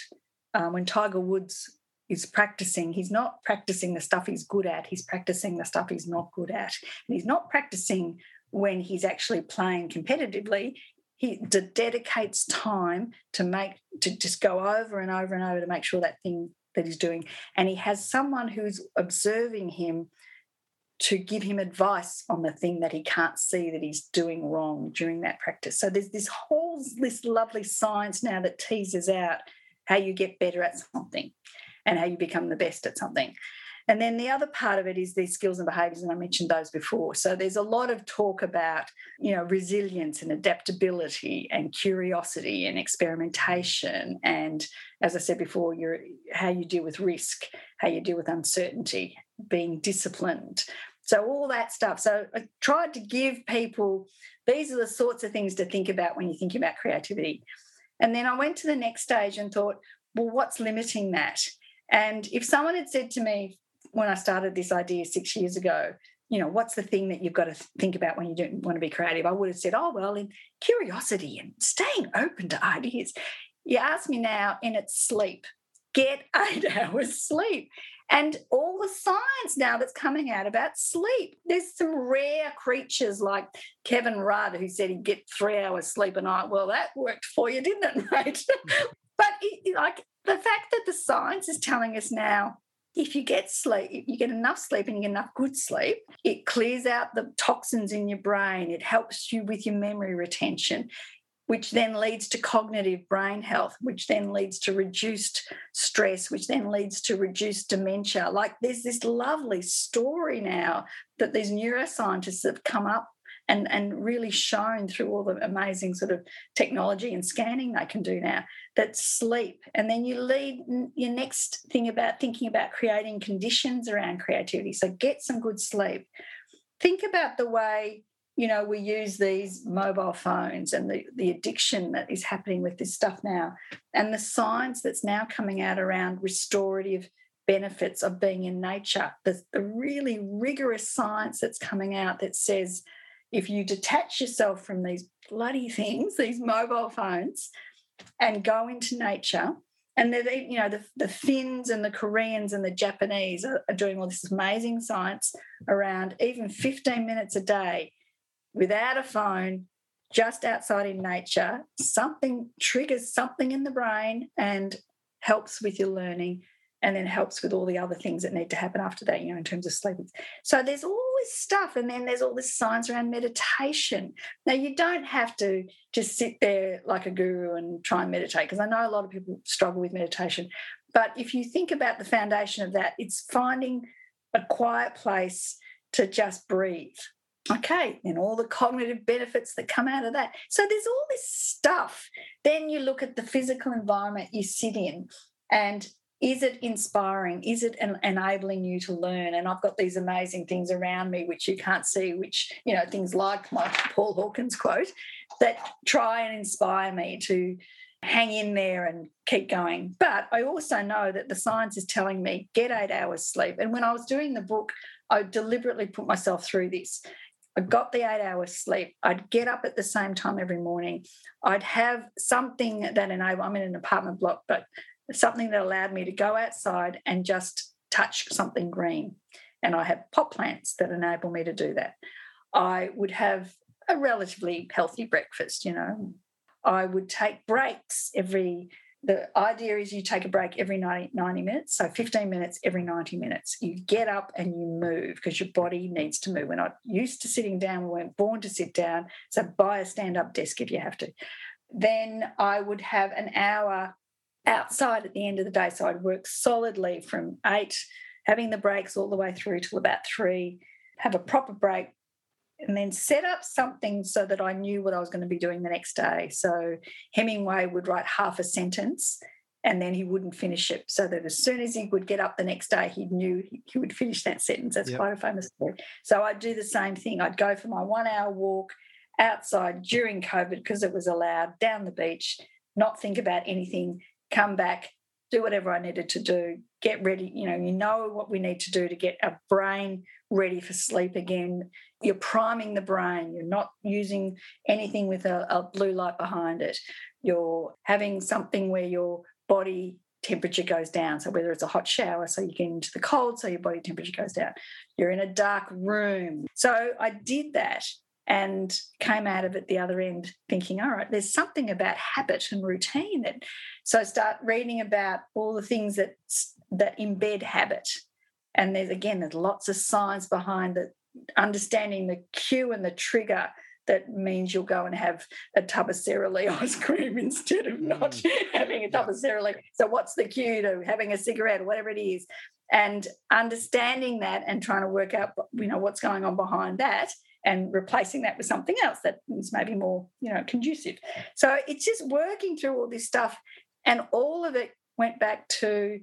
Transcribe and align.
um, 0.53 0.73
when 0.73 0.84
Tiger 0.84 1.22
Woods 1.22 1.56
is 2.10 2.26
practicing, 2.26 2.91
he's 2.91 3.11
not 3.19 3.41
practicing 3.45 3.93
the 3.93 4.02
stuff 4.02 4.27
he's 4.27 4.43
good 4.43 4.65
at, 4.65 4.88
he's 4.88 5.03
practicing 5.03 5.56
the 5.56 5.64
stuff 5.64 5.88
he's 5.89 6.10
not 6.15 6.34
good 6.34 6.52
at. 6.52 6.73
And 7.07 7.15
he's 7.15 7.26
not 7.34 7.49
practicing 7.49 8.19
when 8.49 8.81
he's 8.81 9.06
actually 9.06 9.41
playing 9.41 9.88
competitively. 9.88 10.73
He 11.22 11.38
d- 11.38 11.69
dedicates 11.76 12.48
time 12.48 13.11
to 13.34 13.43
make 13.43 13.73
to 13.99 14.18
just 14.18 14.41
go 14.41 14.57
over 14.57 14.99
and 14.99 15.11
over 15.11 15.35
and 15.35 15.43
over 15.43 15.61
to 15.61 15.68
make 15.68 15.84
sure 15.84 16.02
that 16.02 16.19
thing 16.23 16.49
that 16.73 16.88
he's 16.88 16.98
doing. 16.98 17.26
And 17.56 17.69
he 17.69 17.76
has 17.76 18.10
someone 18.10 18.48
who's 18.48 18.84
observing 18.98 19.69
him 19.69 20.07
to 21.02 21.19
give 21.19 21.43
him 21.43 21.60
advice 21.60 22.23
on 22.27 22.41
the 22.41 22.52
thing 22.52 22.80
that 22.80 22.91
he 22.91 23.03
can't 23.03 23.38
see 23.38 23.69
that 23.69 23.84
he's 23.84 24.02
doing 24.02 24.43
wrong 24.43 24.89
during 24.95 25.22
that 25.22 25.39
practice. 25.39 25.80
So 25.80 25.91
there's 25.91 26.10
this 26.10 26.27
whole 26.27 26.84
this 26.98 27.23
lovely 27.23 27.64
science 27.64 28.23
now 28.23 28.41
that 28.41 28.57
teases 28.57 29.07
out 29.07 29.41
how 29.85 29.98
you 29.98 30.14
get 30.14 30.39
better 30.39 30.64
at 30.64 30.80
something 30.91 31.34
and 31.85 31.99
how 31.99 32.06
you 32.06 32.18
become 32.18 32.49
the 32.49 32.56
best 32.56 32.88
at 32.88 32.98
something. 32.98 33.35
And 33.91 34.01
then 34.01 34.15
the 34.15 34.30
other 34.30 34.47
part 34.47 34.80
of 34.80 34.88
it 34.88 34.97
is 34.97 35.13
these 35.13 35.34
skills 35.34 35.59
and 35.59 35.65
behaviors, 35.65 36.01
and 36.01 36.09
I 36.13 36.15
mentioned 36.15 36.49
those 36.49 36.69
before. 36.69 37.13
So 37.13 37.35
there's 37.35 37.57
a 37.57 37.61
lot 37.61 37.91
of 37.91 38.05
talk 38.05 38.41
about, 38.41 38.85
you 39.19 39.35
know, 39.35 39.43
resilience 39.43 40.22
and 40.22 40.31
adaptability 40.31 41.49
and 41.51 41.73
curiosity 41.73 42.68
and 42.68 42.80
experimentation. 42.80 44.18
And 44.23 44.65
as 45.01 45.13
I 45.13 45.19
said 45.19 45.38
before, 45.38 45.73
your 45.73 45.97
how 46.31 46.47
you 46.47 46.63
deal 46.63 46.85
with 46.85 47.01
risk, 47.01 47.43
how 47.80 47.89
you 47.89 47.99
deal 47.99 48.15
with 48.15 48.30
uncertainty, 48.30 49.18
being 49.49 49.81
disciplined. 49.81 50.63
So 51.01 51.26
all 51.26 51.49
that 51.49 51.73
stuff. 51.73 51.99
So 51.99 52.27
I 52.34 52.47
tried 52.61 52.93
to 52.93 53.01
give 53.01 53.45
people 53.45 54.07
these 54.47 54.72
are 54.72 54.80
the 54.80 54.88
sorts 54.88 55.26
of 55.26 55.34
things 55.34 55.55
to 55.55 55.65
think 55.65 55.89
about 55.89 56.15
when 56.15 56.27
you're 56.27 56.38
thinking 56.38 56.63
about 56.63 56.77
creativity. 56.77 57.43
And 57.99 58.15
then 58.15 58.26
I 58.26 58.38
went 58.38 58.55
to 58.59 58.68
the 58.68 58.76
next 58.77 59.01
stage 59.01 59.38
and 59.38 59.51
thought, 59.51 59.81
well, 60.15 60.30
what's 60.30 60.61
limiting 60.61 61.11
that? 61.11 61.41
And 61.91 62.26
if 62.31 62.45
someone 62.45 62.76
had 62.76 62.89
said 62.89 63.11
to 63.11 63.22
me 63.22 63.57
when 63.91 64.09
I 64.09 64.15
started 64.15 64.55
this 64.55 64.72
idea 64.72 65.05
six 65.05 65.35
years 65.35 65.57
ago, 65.57 65.93
you 66.30 66.39
know, 66.39 66.47
what's 66.47 66.76
the 66.76 66.81
thing 66.81 67.09
that 67.09 67.22
you've 67.22 67.34
got 67.34 67.45
to 67.45 67.55
think 67.77 67.95
about 67.95 68.18
when 68.18 68.30
you 68.30 68.35
don't 68.35 68.63
want 68.63 68.77
to 68.77 68.80
be 68.80 68.89
creative? 68.89 69.26
I 69.26 69.31
would 69.31 69.49
have 69.49 69.57
said, 69.57 69.73
oh, 69.76 69.91
well, 69.93 70.15
in 70.15 70.30
curiosity 70.61 71.38
and 71.39 71.51
staying 71.59 72.07
open 72.15 72.47
to 72.49 72.65
ideas. 72.65 73.13
You 73.65 73.77
ask 73.77 74.09
me 74.09 74.18
now, 74.18 74.57
and 74.63 74.76
it's 74.76 74.97
sleep. 74.97 75.45
Get 75.93 76.23
eight 76.49 76.65
hours 76.77 77.22
sleep. 77.22 77.69
And 78.09 78.38
all 78.49 78.80
the 78.81 78.89
science 78.89 79.57
now 79.57 79.77
that's 79.77 79.93
coming 79.93 80.31
out 80.31 80.47
about 80.47 80.77
sleep. 80.77 81.38
There's 81.45 81.76
some 81.76 81.93
rare 81.93 82.53
creatures 82.57 83.22
like 83.22 83.47
Kevin 83.85 84.18
Rudd, 84.18 84.55
who 84.55 84.68
said 84.68 84.89
he'd 84.89 85.03
get 85.03 85.30
three 85.38 85.57
hours 85.57 85.88
sleep 85.88 86.18
a 86.18 86.22
night. 86.22 86.49
Well, 86.49 86.68
that 86.68 86.89
worked 86.95 87.26
for 87.26 87.49
you, 87.49 87.61
didn't 87.61 87.97
it, 87.97 88.05
mate? 88.11 88.45
Mm. 88.49 88.85
but 89.18 89.31
it, 89.41 89.76
like 89.76 90.05
the 90.26 90.38
fact 90.38 90.72
that 90.72 90.84
the 90.85 90.93
science 90.93 91.49
is 91.49 91.59
telling 91.59 91.95
us 91.95 92.11
now 92.11 92.57
if 92.95 93.15
you 93.15 93.23
get 93.23 93.49
sleep, 93.49 94.03
you 94.07 94.18
get 94.18 94.30
enough 94.30 94.57
sleep 94.57 94.88
and 94.88 94.97
you 94.97 95.03
get 95.03 95.11
enough 95.11 95.34
good 95.35 95.55
sleep, 95.55 95.99
it 96.23 96.45
clears 96.45 96.85
out 96.85 97.15
the 97.15 97.34
toxins 97.38 97.91
in 97.91 98.07
your 98.07 98.18
brain. 98.18 98.72
It 98.72 98.84
helps 98.84 99.31
you 99.31 99.43
with 99.43 99.65
your 99.65 99.76
memory 99.76 100.13
retention, 100.13 100.89
which 101.47 101.72
then 101.72 101.93
leads 101.93 102.27
to 102.30 102.38
cognitive 102.38 103.07
brain 103.07 103.41
health, 103.41 103.76
which 103.80 104.07
then 104.07 104.34
leads 104.34 104.59
to 104.59 104.73
reduced 104.73 105.43
stress, 105.73 106.30
which 106.30 106.47
then 106.47 106.69
leads 106.69 107.01
to 107.01 107.15
reduced 107.15 107.69
dementia. 107.69 108.30
Like 108.30 108.55
there's 108.61 108.84
this 108.84 109.03
lovely 109.05 109.61
story 109.61 110.41
now 110.41 110.85
that 111.18 111.34
these 111.34 111.51
neuroscientists 111.51 112.43
have 112.43 112.63
come 112.63 112.88
up 112.88 113.07
and, 113.51 113.69
and 113.69 114.01
really 114.01 114.31
shown 114.31 114.87
through 114.87 115.09
all 115.09 115.25
the 115.25 115.35
amazing 115.43 115.93
sort 115.93 116.09
of 116.09 116.25
technology 116.55 117.13
and 117.13 117.25
scanning 117.25 117.73
they 117.73 117.85
can 117.85 118.01
do 118.01 118.21
now 118.21 118.45
that 118.77 118.95
sleep. 118.95 119.59
And 119.75 119.89
then 119.89 120.05
you 120.05 120.21
lead 120.21 120.63
your 120.95 121.11
next 121.11 121.67
thing 121.69 121.89
about 121.89 122.21
thinking 122.21 122.47
about 122.47 122.71
creating 122.71 123.19
conditions 123.19 123.89
around 123.89 124.21
creativity. 124.21 124.71
So 124.71 124.89
get 124.91 125.21
some 125.21 125.41
good 125.41 125.59
sleep. 125.59 126.07
Think 126.79 127.01
about 127.07 127.35
the 127.35 127.49
way 127.49 128.05
you 128.37 128.47
know 128.47 128.63
we 128.63 128.79
use 128.79 129.17
these 129.17 129.65
mobile 129.65 130.13
phones 130.13 130.71
and 130.71 130.89
the, 130.89 131.05
the 131.17 131.31
addiction 131.31 131.91
that 131.91 132.09
is 132.09 132.23
happening 132.23 132.61
with 132.61 132.77
this 132.77 132.95
stuff 132.95 133.19
now 133.25 133.53
and 133.93 134.13
the 134.13 134.17
science 134.17 134.81
that's 134.81 135.03
now 135.03 135.27
coming 135.29 135.59
out 135.59 135.77
around 135.77 136.23
restorative 136.23 137.09
benefits 137.45 138.01
of 138.01 138.21
being 138.21 138.45
in 138.45 138.61
nature. 138.61 139.11
The, 139.25 139.41
the 139.51 139.61
really 139.61 140.19
rigorous 140.21 140.89
science 140.89 141.41
that's 141.41 141.57
coming 141.57 141.93
out 141.93 142.19
that 142.21 142.33
says 142.33 142.83
if 143.31 143.49
you 143.49 143.63
detach 143.63 144.21
yourself 144.21 144.65
from 144.65 144.83
these 144.83 145.09
bloody 145.29 145.69
things, 145.69 146.17
these 146.17 146.39
mobile 146.39 146.89
phones, 146.89 147.49
and 148.19 148.43
go 148.43 148.67
into 148.67 148.97
nature, 148.97 149.53
and 149.97 150.13
they're, 150.13 150.31
you 150.33 150.57
know, 150.57 150.69
the, 150.69 150.83
the 150.95 151.07
Finns 151.07 151.69
and 151.69 151.83
the 151.83 151.91
Koreans 151.91 152.53
and 152.53 152.63
the 152.63 152.71
Japanese 152.71 153.43
are, 153.43 153.63
are 153.69 153.75
doing 153.75 153.99
all 153.99 154.07
this 154.07 154.31
amazing 154.31 154.79
science 154.81 155.35
around 155.67 156.15
even 156.19 156.49
15 156.49 157.05
minutes 157.05 157.35
a 157.35 157.41
day 157.41 157.91
without 158.53 158.97
a 158.97 159.03
phone, 159.03 159.65
just 160.13 160.43
outside 160.43 160.87
in 160.87 161.01
nature, 161.01 161.61
something 161.79 162.49
triggers 162.59 163.13
something 163.13 163.51
in 163.51 163.63
the 163.63 163.71
brain 163.71 164.29
and 164.37 164.75
helps 165.19 165.61
with 165.61 165.79
your 165.79 165.89
learning 165.89 166.41
and 166.81 166.95
then 166.95 167.05
helps 167.05 167.43
with 167.43 167.53
all 167.53 167.65
the 167.65 167.77
other 167.77 167.95
things 167.95 168.23
that 168.23 168.33
need 168.33 168.49
to 168.49 168.55
happen 168.55 168.81
after 168.81 169.05
that, 169.05 169.21
you 169.21 169.31
know, 169.31 169.37
in 169.37 169.43
terms 169.43 169.67
of 169.67 169.73
sleep. 169.73 169.97
So 170.43 170.63
there's 170.63 170.83
all 170.83 171.10
this 171.22 171.38
stuff, 171.38 171.76
and 171.76 171.89
then 171.89 172.06
there's 172.06 172.22
all 172.22 172.35
this 172.35 172.57
science 172.57 172.89
around 172.89 173.11
meditation. 173.11 174.14
Now, 174.45 174.53
you 174.53 174.76
don't 174.76 175.06
have 175.06 175.35
to 175.38 175.64
just 175.93 176.18
sit 176.18 176.38
there 176.41 176.81
like 176.85 177.06
a 177.06 177.11
guru 177.11 177.56
and 177.56 177.84
try 177.84 178.02
and 178.02 178.11
meditate, 178.11 178.49
because 178.49 178.60
I 178.60 178.68
know 178.68 178.88
a 178.88 178.91
lot 178.91 179.06
of 179.06 179.11
people 179.11 179.39
struggle 179.45 179.81
with 179.81 179.93
meditation. 179.93 180.49
But 180.93 181.11
if 181.15 181.34
you 181.34 181.45
think 181.45 181.72
about 181.72 181.99
the 181.99 182.06
foundation 182.06 182.65
of 182.65 182.73
that, 182.73 182.93
it's 182.98 183.26
finding 183.31 183.84
a 184.34 184.41
quiet 184.49 184.95
place 184.95 185.57
to 185.93 186.07
just 186.07 186.48
breathe. 186.48 186.98
Okay, 187.49 187.99
and 188.03 188.18
all 188.18 188.35
the 188.35 188.45
cognitive 188.45 189.06
benefits 189.06 189.56
that 189.56 189.68
come 189.68 189.88
out 189.88 190.06
of 190.06 190.14
that. 190.14 190.35
So 190.49 190.65
there's 190.69 190.85
all 190.85 191.06
this 191.10 191.27
stuff. 191.27 192.10
Then 192.43 192.69
you 192.69 192.80
look 192.80 193.02
at 193.02 193.15
the 193.15 193.23
physical 193.23 193.72
environment 193.72 194.30
you 194.31 194.43
sit 194.43 194.76
in, 194.76 195.07
and 195.52 195.88
is 196.22 196.43
it 196.43 196.60
inspiring? 196.61 197.43
Is 197.43 197.64
it 197.64 197.76
en- 197.80 197.99
enabling 198.03 198.64
you 198.64 198.80
to 198.81 198.93
learn? 198.93 199.34
And 199.34 199.48
i've 199.48 199.61
got 199.61 199.77
these 199.77 199.98
amazing 199.98 200.45
things 200.45 200.72
around 200.72 201.10
me 201.11 201.26
which 201.26 201.48
you 201.48 201.57
can't 201.57 201.85
see 201.85 202.14
which 202.14 202.52
you 202.65 202.73
know 202.73 202.85
things 202.89 203.14
like 203.15 203.52
my 203.52 203.68
paul 203.95 204.14
hawkins 204.14 204.56
quote 204.56 204.91
that 205.39 205.57
try 205.85 206.22
and 206.22 206.38
inspire 206.38 206.93
me 206.93 207.18
to 207.23 207.57
hang 208.03 208.31
in 208.31 208.56
there 208.56 208.85
and 208.85 209.10
keep 209.26 209.49
going. 209.49 209.95
But 209.99 210.27
i 210.31 210.43
also 210.43 210.81
know 210.81 211.11
that 211.11 211.30
the 211.30 211.35
science 211.35 211.77
is 211.77 211.85
telling 211.85 212.22
me 212.22 212.49
get 212.53 212.72
eight 212.72 212.91
hours 212.91 213.26
sleep. 213.26 213.56
And 213.60 213.73
when 213.73 213.84
i 213.84 213.91
was 213.91 214.06
doing 214.06 214.34
the 214.34 214.41
book 214.41 214.73
i 215.10 215.23
deliberately 215.23 215.88
put 215.88 216.07
myself 216.07 216.45
through 216.45 216.69
this. 216.69 217.03
I 217.57 217.61
got 217.61 217.91
the 217.91 218.10
eight 218.10 218.22
hours 218.22 218.56
sleep. 218.56 218.95
I'd 219.03 219.30
get 219.30 219.49
up 219.49 219.65
at 219.65 219.76
the 219.76 219.84
same 219.84 220.15
time 220.15 220.39
every 220.39 220.57
morning. 220.57 221.06
I'd 221.43 221.64
have 221.64 222.07
something 222.18 222.81
that 222.81 223.11
enabled, 223.11 223.45
I'm 223.45 223.57
in 223.57 223.64
an 223.64 223.76
apartment 223.76 224.22
block, 224.22 224.43
but 224.48 224.64
something 225.13 225.51
that 225.51 225.61
allowed 225.61 225.93
me 225.93 226.05
to 226.05 226.11
go 226.11 226.35
outside 226.35 226.99
and 227.05 227.25
just 227.25 227.73
touch 227.89 228.27
something 228.31 228.69
green. 228.71 229.15
And 229.63 229.75
I 229.75 229.83
have 229.83 230.11
pot 230.11 230.31
plants 230.31 230.75
that 230.79 230.91
enable 230.91 231.29
me 231.29 231.43
to 231.43 231.53
do 231.53 231.73
that. 231.75 231.95
I 232.53 232.89
would 232.95 233.11
have 233.11 233.53
a 233.88 233.97
relatively 233.97 234.67
healthy 234.71 235.05
breakfast, 235.05 235.65
you 235.65 235.73
know. 235.73 236.13
I 236.63 236.85
would 236.85 237.09
take 237.09 237.45
breaks 237.47 238.11
every, 238.15 238.69
the 239.03 239.29
idea 239.38 239.77
is 239.77 239.91
you 239.91 240.03
take 240.03 240.25
a 240.25 240.29
break 240.29 240.57
every 240.57 240.77
90, 240.77 241.11
90 241.13 241.41
minutes, 241.41 241.77
so 241.77 241.89
15 241.89 242.29
minutes 242.29 242.59
every 242.63 242.83
90 242.83 243.17
minutes. 243.17 243.57
You 243.61 243.79
get 243.79 244.07
up 244.07 244.31
and 244.35 244.59
you 244.59 244.67
move 244.67 245.15
because 245.15 245.39
your 245.39 245.49
body 245.53 245.89
needs 245.91 246.19
to 246.19 246.31
move. 246.31 246.47
We're 246.47 246.55
not 246.55 246.75
used 246.85 247.21
to 247.23 247.27
sitting 247.27 247.57
down, 247.59 247.83
we 247.83 247.89
weren't 247.89 248.17
born 248.17 248.41
to 248.41 248.49
sit 248.49 248.73
down. 248.73 249.07
So 249.31 249.43
buy 249.43 249.79
a 249.79 249.85
stand 249.85 250.17
up 250.17 250.33
desk 250.33 250.61
if 250.61 250.71
you 250.71 250.79
have 250.79 250.97
to. 250.97 251.11
Then 251.71 252.31
I 252.38 252.61
would 252.61 252.81
have 252.81 253.11
an 253.11 253.31
hour 253.35 253.95
outside 254.45 255.05
at 255.05 255.13
the 255.13 255.27
end 255.27 255.39
of 255.39 255.45
the 255.45 255.51
day. 255.51 255.69
So 255.69 255.88
I'd 255.88 256.01
work 256.01 256.27
solidly 256.27 257.01
from 257.01 257.38
eight, 257.45 257.77
having 258.26 258.49
the 258.49 258.57
breaks 258.57 258.97
all 258.97 259.09
the 259.09 259.15
way 259.15 259.34
through 259.34 259.59
till 259.61 259.77
about 259.77 260.05
three, 260.05 260.59
have 260.97 261.15
a 261.15 261.19
proper 261.19 261.53
break, 261.53 261.88
and 262.59 262.77
then 262.77 262.91
set 262.91 263.26
up 263.26 263.43
something 263.43 264.03
so 264.03 264.26
that 264.26 264.41
I 264.41 264.53
knew 264.53 264.84
what 264.84 264.93
I 264.93 264.99
was 264.99 265.09
going 265.09 265.22
to 265.22 265.27
be 265.27 265.39
doing 265.39 265.63
the 265.63 265.69
next 265.69 265.95
day. 265.95 266.30
So 266.31 266.77
Hemingway 267.13 267.65
would 267.65 267.88
write 267.88 268.05
half 268.05 268.39
a 268.39 268.43
sentence 268.43 269.19
and 269.63 269.81
then 269.81 269.93
he 269.93 270.03
wouldn't 270.03 270.35
finish 270.35 270.72
it. 270.72 270.85
So 270.88 271.07
that 271.07 271.26
as 271.26 271.38
soon 271.38 271.59
as 271.59 271.76
he 271.76 271.88
would 271.91 272.07
get 272.07 272.19
up 272.19 272.38
the 272.38 272.43
next 272.43 272.69
day, 272.69 272.91
he 272.93 273.05
knew 273.05 273.43
he 273.65 273.80
would 273.80 273.95
finish 273.95 274.23
that 274.23 274.41
sentence. 274.41 274.76
That's 274.76 274.89
yep. 274.89 274.99
quite 274.99 275.13
a 275.13 275.18
famous 275.18 275.47
story. 275.47 275.76
So 276.03 276.22
I'd 276.23 276.39
do 276.39 276.53
the 276.53 276.63
same 276.63 276.95
thing. 276.95 277.22
I'd 277.22 277.38
go 277.38 277.55
for 277.55 277.68
my 277.68 277.84
one 277.84 278.07
hour 278.07 278.31
walk 278.31 278.73
outside 279.19 279.84
during 279.84 280.22
COVID 280.22 280.57
because 280.57 280.84
it 280.84 280.93
was 280.93 281.07
allowed 281.07 281.59
down 281.59 281.85
the 281.85 281.91
beach, 281.91 282.39
not 282.76 282.99
think 282.99 283.18
about 283.18 283.43
anything, 283.45 284.01
come 284.31 284.55
back, 284.55 284.89
do 285.29 285.41
whatever 285.41 285.71
I 285.71 285.79
needed 285.79 286.09
to 286.09 286.19
do, 286.19 286.57
get 286.81 287.03
ready. 287.03 287.31
You 287.33 287.49
know, 287.49 287.55
you 287.55 287.71
know 287.71 288.09
what 288.11 288.29
we 288.29 288.39
need 288.39 288.59
to 288.61 288.71
do 288.71 288.87
to 288.87 288.95
get 288.95 289.17
our 289.21 289.39
brain 289.49 290.03
ready 290.29 290.59
for 290.59 290.73
sleep 290.73 291.15
again. 291.15 291.69
You're 292.01 292.15
priming 292.15 292.73
the 292.73 292.81
brain. 292.81 293.33
You're 293.33 293.45
not 293.45 293.69
using 293.83 294.37
anything 294.67 295.07
with 295.07 295.25
a, 295.25 295.45
a 295.49 295.63
blue 295.63 295.91
light 295.91 296.17
behind 296.17 296.61
it. 296.61 296.77
You're 297.21 297.73
having 297.83 298.21
something 298.21 298.69
where 298.69 298.85
your 298.85 299.21
body 299.47 299.97
temperature 300.23 300.63
goes 300.63 300.89
down. 300.89 301.19
So 301.19 301.31
whether 301.31 301.51
it's 301.51 301.63
a 301.63 301.67
hot 301.67 301.87
shower, 301.87 302.27
so 302.27 302.41
you 302.41 302.53
get 302.53 302.67
into 302.67 302.91
the 302.93 302.99
cold, 302.99 303.39
so 303.39 303.47
your 303.47 303.59
body 303.59 303.81
temperature 303.81 304.13
goes 304.15 304.33
down. 304.33 304.53
You're 304.97 305.11
in 305.11 305.19
a 305.19 305.33
dark 305.33 305.65
room. 305.71 306.45
So 306.53 306.91
I 306.99 307.09
did 307.09 307.53
that 307.53 307.85
and 308.31 308.79
came 309.01 309.27
out 309.27 309.43
of 309.43 309.57
it 309.57 309.67
the 309.67 309.77
other 309.77 309.99
end 309.99 310.33
thinking, 310.47 310.79
all 310.79 310.89
right, 310.89 311.11
there's 311.11 311.33
something 311.33 311.69
about 311.69 311.97
habit 311.97 312.47
and 312.53 312.65
routine 312.65 313.23
that 313.23 313.43
so 313.83 313.99
I 313.99 314.03
start 314.03 314.37
reading 314.41 314.79
about 314.79 315.19
all 315.35 315.53
the 315.53 315.61
things 315.61 315.97
that 315.97 316.15
that 316.71 316.97
embed 316.97 317.43
habit. 317.43 317.89
And 318.55 318.73
there's 318.73 318.89
again, 318.89 319.19
there's 319.19 319.33
lots 319.33 319.67
of 319.67 319.75
science 319.75 320.27
behind 320.27 320.77
the 320.77 320.91
understanding 321.35 322.07
the 322.07 322.23
cue 322.31 322.71
and 322.71 322.85
the 322.85 322.91
trigger 322.91 323.49
that 323.87 324.07
means 324.07 324.53
you'll 324.53 324.63
go 324.63 324.85
and 324.85 324.95
have 324.95 325.25
a 325.57 325.61
tub 325.61 325.89
of 325.89 325.97
Sara 325.97 326.29
Lee 326.29 326.47
ice 326.61 326.77
cream 326.77 327.17
instead 327.17 327.67
of 327.67 327.81
not 327.81 328.11
mm. 328.11 328.31
having 328.53 328.85
a 328.85 328.89
tub 328.89 329.09
of 329.09 329.17
Sara 329.17 329.43
Lee. 329.43 329.55
So 329.73 329.87
what's 329.87 330.15
the 330.15 330.23
cue 330.23 330.61
to 330.61 330.81
having 330.85 331.11
a 331.11 331.17
cigarette 331.17 331.59
or 331.59 331.65
whatever 331.65 331.89
it 331.89 331.99
is? 331.99 332.25
And 332.71 333.05
understanding 333.29 334.19
that 334.19 334.45
and 334.47 334.63
trying 334.63 334.83
to 334.83 334.87
work 334.87 335.13
out, 335.13 335.31
you 335.51 335.67
know, 335.67 335.79
what's 335.79 335.99
going 335.99 336.23
on 336.23 336.37
behind 336.37 336.77
that 336.77 337.11
and 337.45 337.73
replacing 337.73 338.22
that 338.22 338.38
with 338.38 338.45
something 338.45 338.76
else 338.84 338.99
that 339.03 339.19
is 339.30 339.51
maybe 339.51 339.76
more, 339.76 340.07
you 340.19 340.34
know, 340.34 340.43
conducive. 340.45 340.97
So 341.35 341.57
it's 341.68 341.85
just 341.85 342.07
working 342.07 342.57
through 342.57 342.77
all 342.77 342.89
this 342.89 343.07
stuff. 343.07 343.38
And 343.85 344.01
all 344.11 344.45
of 344.45 344.55
it 344.55 344.72
went 344.97 345.19
back 345.19 345.47
to 345.47 345.99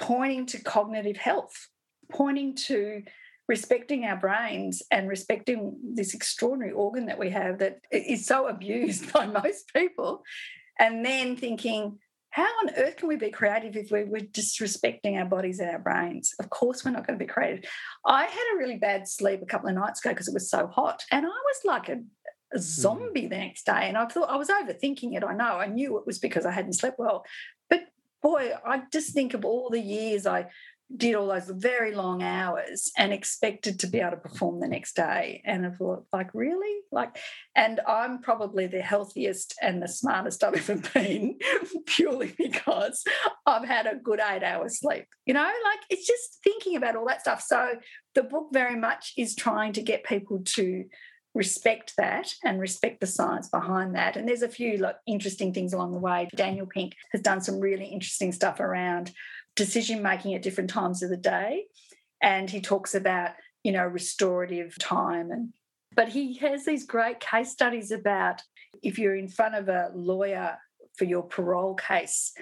pointing 0.00 0.46
to 0.46 0.62
cognitive 0.62 1.16
health, 1.16 1.68
pointing 2.10 2.54
to 2.54 3.02
respecting 3.48 4.04
our 4.04 4.16
brains 4.16 4.82
and 4.90 5.08
respecting 5.08 5.74
this 5.94 6.14
extraordinary 6.14 6.72
organ 6.72 7.06
that 7.06 7.18
we 7.18 7.30
have 7.30 7.58
that 7.58 7.78
is 7.90 8.26
so 8.26 8.46
abused 8.46 9.12
by 9.12 9.26
most 9.26 9.72
people. 9.74 10.22
And 10.78 11.04
then 11.04 11.36
thinking, 11.36 11.98
how 12.30 12.44
on 12.44 12.74
earth 12.76 12.96
can 12.96 13.08
we 13.08 13.16
be 13.16 13.30
creative 13.30 13.76
if 13.76 13.90
we're, 13.90 14.06
disrespecting 14.06 15.16
our 15.16 15.24
bodies 15.24 15.60
and 15.60 15.70
our 15.70 15.78
brains? 15.78 16.34
Of 16.38 16.50
course, 16.50 16.84
we're 16.84 16.90
not 16.90 17.06
going 17.06 17.18
to 17.18 17.24
be 17.24 17.28
creative. 17.28 17.64
I 18.04 18.24
had 18.24 18.54
a 18.54 18.58
really 18.58 18.76
bad 18.76 19.08
sleep 19.08 19.40
a 19.42 19.46
couple 19.46 19.68
of 19.68 19.74
nights 19.74 20.00
ago 20.00 20.10
because 20.10 20.28
it 20.28 20.34
was 20.34 20.50
so 20.50 20.66
hot, 20.66 21.04
and 21.10 21.24
I 21.24 21.28
was 21.28 21.60
like 21.64 21.88
a, 21.88 21.94
a 21.94 21.96
hmm. 22.54 22.58
zombie 22.58 23.22
mm. 23.22 23.30
the 23.30 23.38
next 23.38 23.66
day. 23.66 23.88
And 23.88 23.96
I 23.96 24.06
thought 24.06 24.30
I 24.30 24.36
was 24.36 24.48
overthinking 24.48 25.16
it. 25.16 25.24
I 25.24 25.34
know 25.34 25.58
I 25.58 25.66
knew 25.66 25.98
it 25.98 26.06
was 26.06 26.18
because 26.18 26.44
I 26.44 26.52
hadn't 26.52 26.74
slept 26.74 26.98
well, 26.98 27.24
but 27.70 27.86
boy, 28.22 28.52
I 28.64 28.82
just 28.92 29.14
think 29.14 29.34
of 29.34 29.44
all 29.44 29.70
the 29.70 29.80
years 29.80 30.26
I 30.26 30.46
did 30.96 31.14
all 31.14 31.28
those 31.28 31.50
very 31.50 31.94
long 31.94 32.22
hours 32.22 32.90
and 32.96 33.12
expected 33.12 33.78
to 33.80 33.86
be 33.86 33.98
mm. 33.98 34.06
able 34.06 34.12
to 34.12 34.16
perform 34.16 34.60
the 34.60 34.68
next 34.68 34.96
day. 34.96 35.42
And 35.44 35.66
I 35.66 35.70
thought, 35.70 36.06
like, 36.12 36.30
really? 36.32 36.80
Like, 36.90 37.18
and 37.54 37.80
I'm 37.86 38.22
probably 38.22 38.66
the 38.66 38.80
healthiest 38.80 39.54
and 39.60 39.82
the 39.82 39.88
smartest 39.88 40.42
I've 40.42 40.54
ever 40.70 40.76
been 40.94 41.38
purely 41.86 42.34
because 42.38 43.04
I've 43.46 43.68
had 43.68 43.86
a 43.86 43.96
good 43.96 44.20
eight 44.20 44.42
hours 44.42 44.80
sleep. 44.80 45.04
You 45.26 45.34
know, 45.34 45.42
like 45.42 45.80
it's 45.90 46.06
just 46.06 46.38
thinking 46.42 46.76
about 46.76 46.96
all 46.96 47.06
that 47.06 47.20
stuff. 47.20 47.42
So 47.42 47.74
the 48.14 48.22
book 48.22 48.48
very 48.52 48.76
much 48.76 49.12
is 49.18 49.34
trying 49.34 49.74
to 49.74 49.82
get 49.82 50.04
people 50.04 50.40
to 50.56 50.84
respect 51.34 51.92
that 51.98 52.32
and 52.44 52.58
respect 52.58 53.00
the 53.00 53.06
science 53.06 53.48
behind 53.48 53.94
that. 53.94 54.16
And 54.16 54.26
there's 54.26 54.42
a 54.42 54.48
few 54.48 54.78
like 54.78 54.96
interesting 55.06 55.52
things 55.52 55.72
along 55.72 55.92
the 55.92 55.98
way. 55.98 56.28
Daniel 56.34 56.66
Pink 56.66 56.94
has 57.12 57.20
done 57.20 57.40
some 57.40 57.60
really 57.60 57.86
interesting 57.86 58.32
stuff 58.32 58.58
around 58.58 59.12
decision 59.58 60.02
making 60.02 60.34
at 60.34 60.42
different 60.42 60.70
times 60.70 61.02
of 61.02 61.10
the 61.10 61.16
day. 61.16 61.66
And 62.22 62.48
he 62.48 62.60
talks 62.60 62.94
about, 62.94 63.32
you 63.62 63.72
know, 63.72 63.84
restorative 63.84 64.78
time 64.78 65.30
and 65.30 65.52
but 65.94 66.10
he 66.10 66.34
has 66.34 66.64
these 66.64 66.86
great 66.86 67.18
case 67.18 67.50
studies 67.50 67.90
about 67.90 68.42
if 68.84 68.98
you're 69.00 69.16
in 69.16 69.26
front 69.26 69.56
of 69.56 69.68
a 69.68 69.90
lawyer 69.94 70.56
for 70.96 71.04
your 71.04 71.24
parole 71.24 71.74
case 71.74 72.32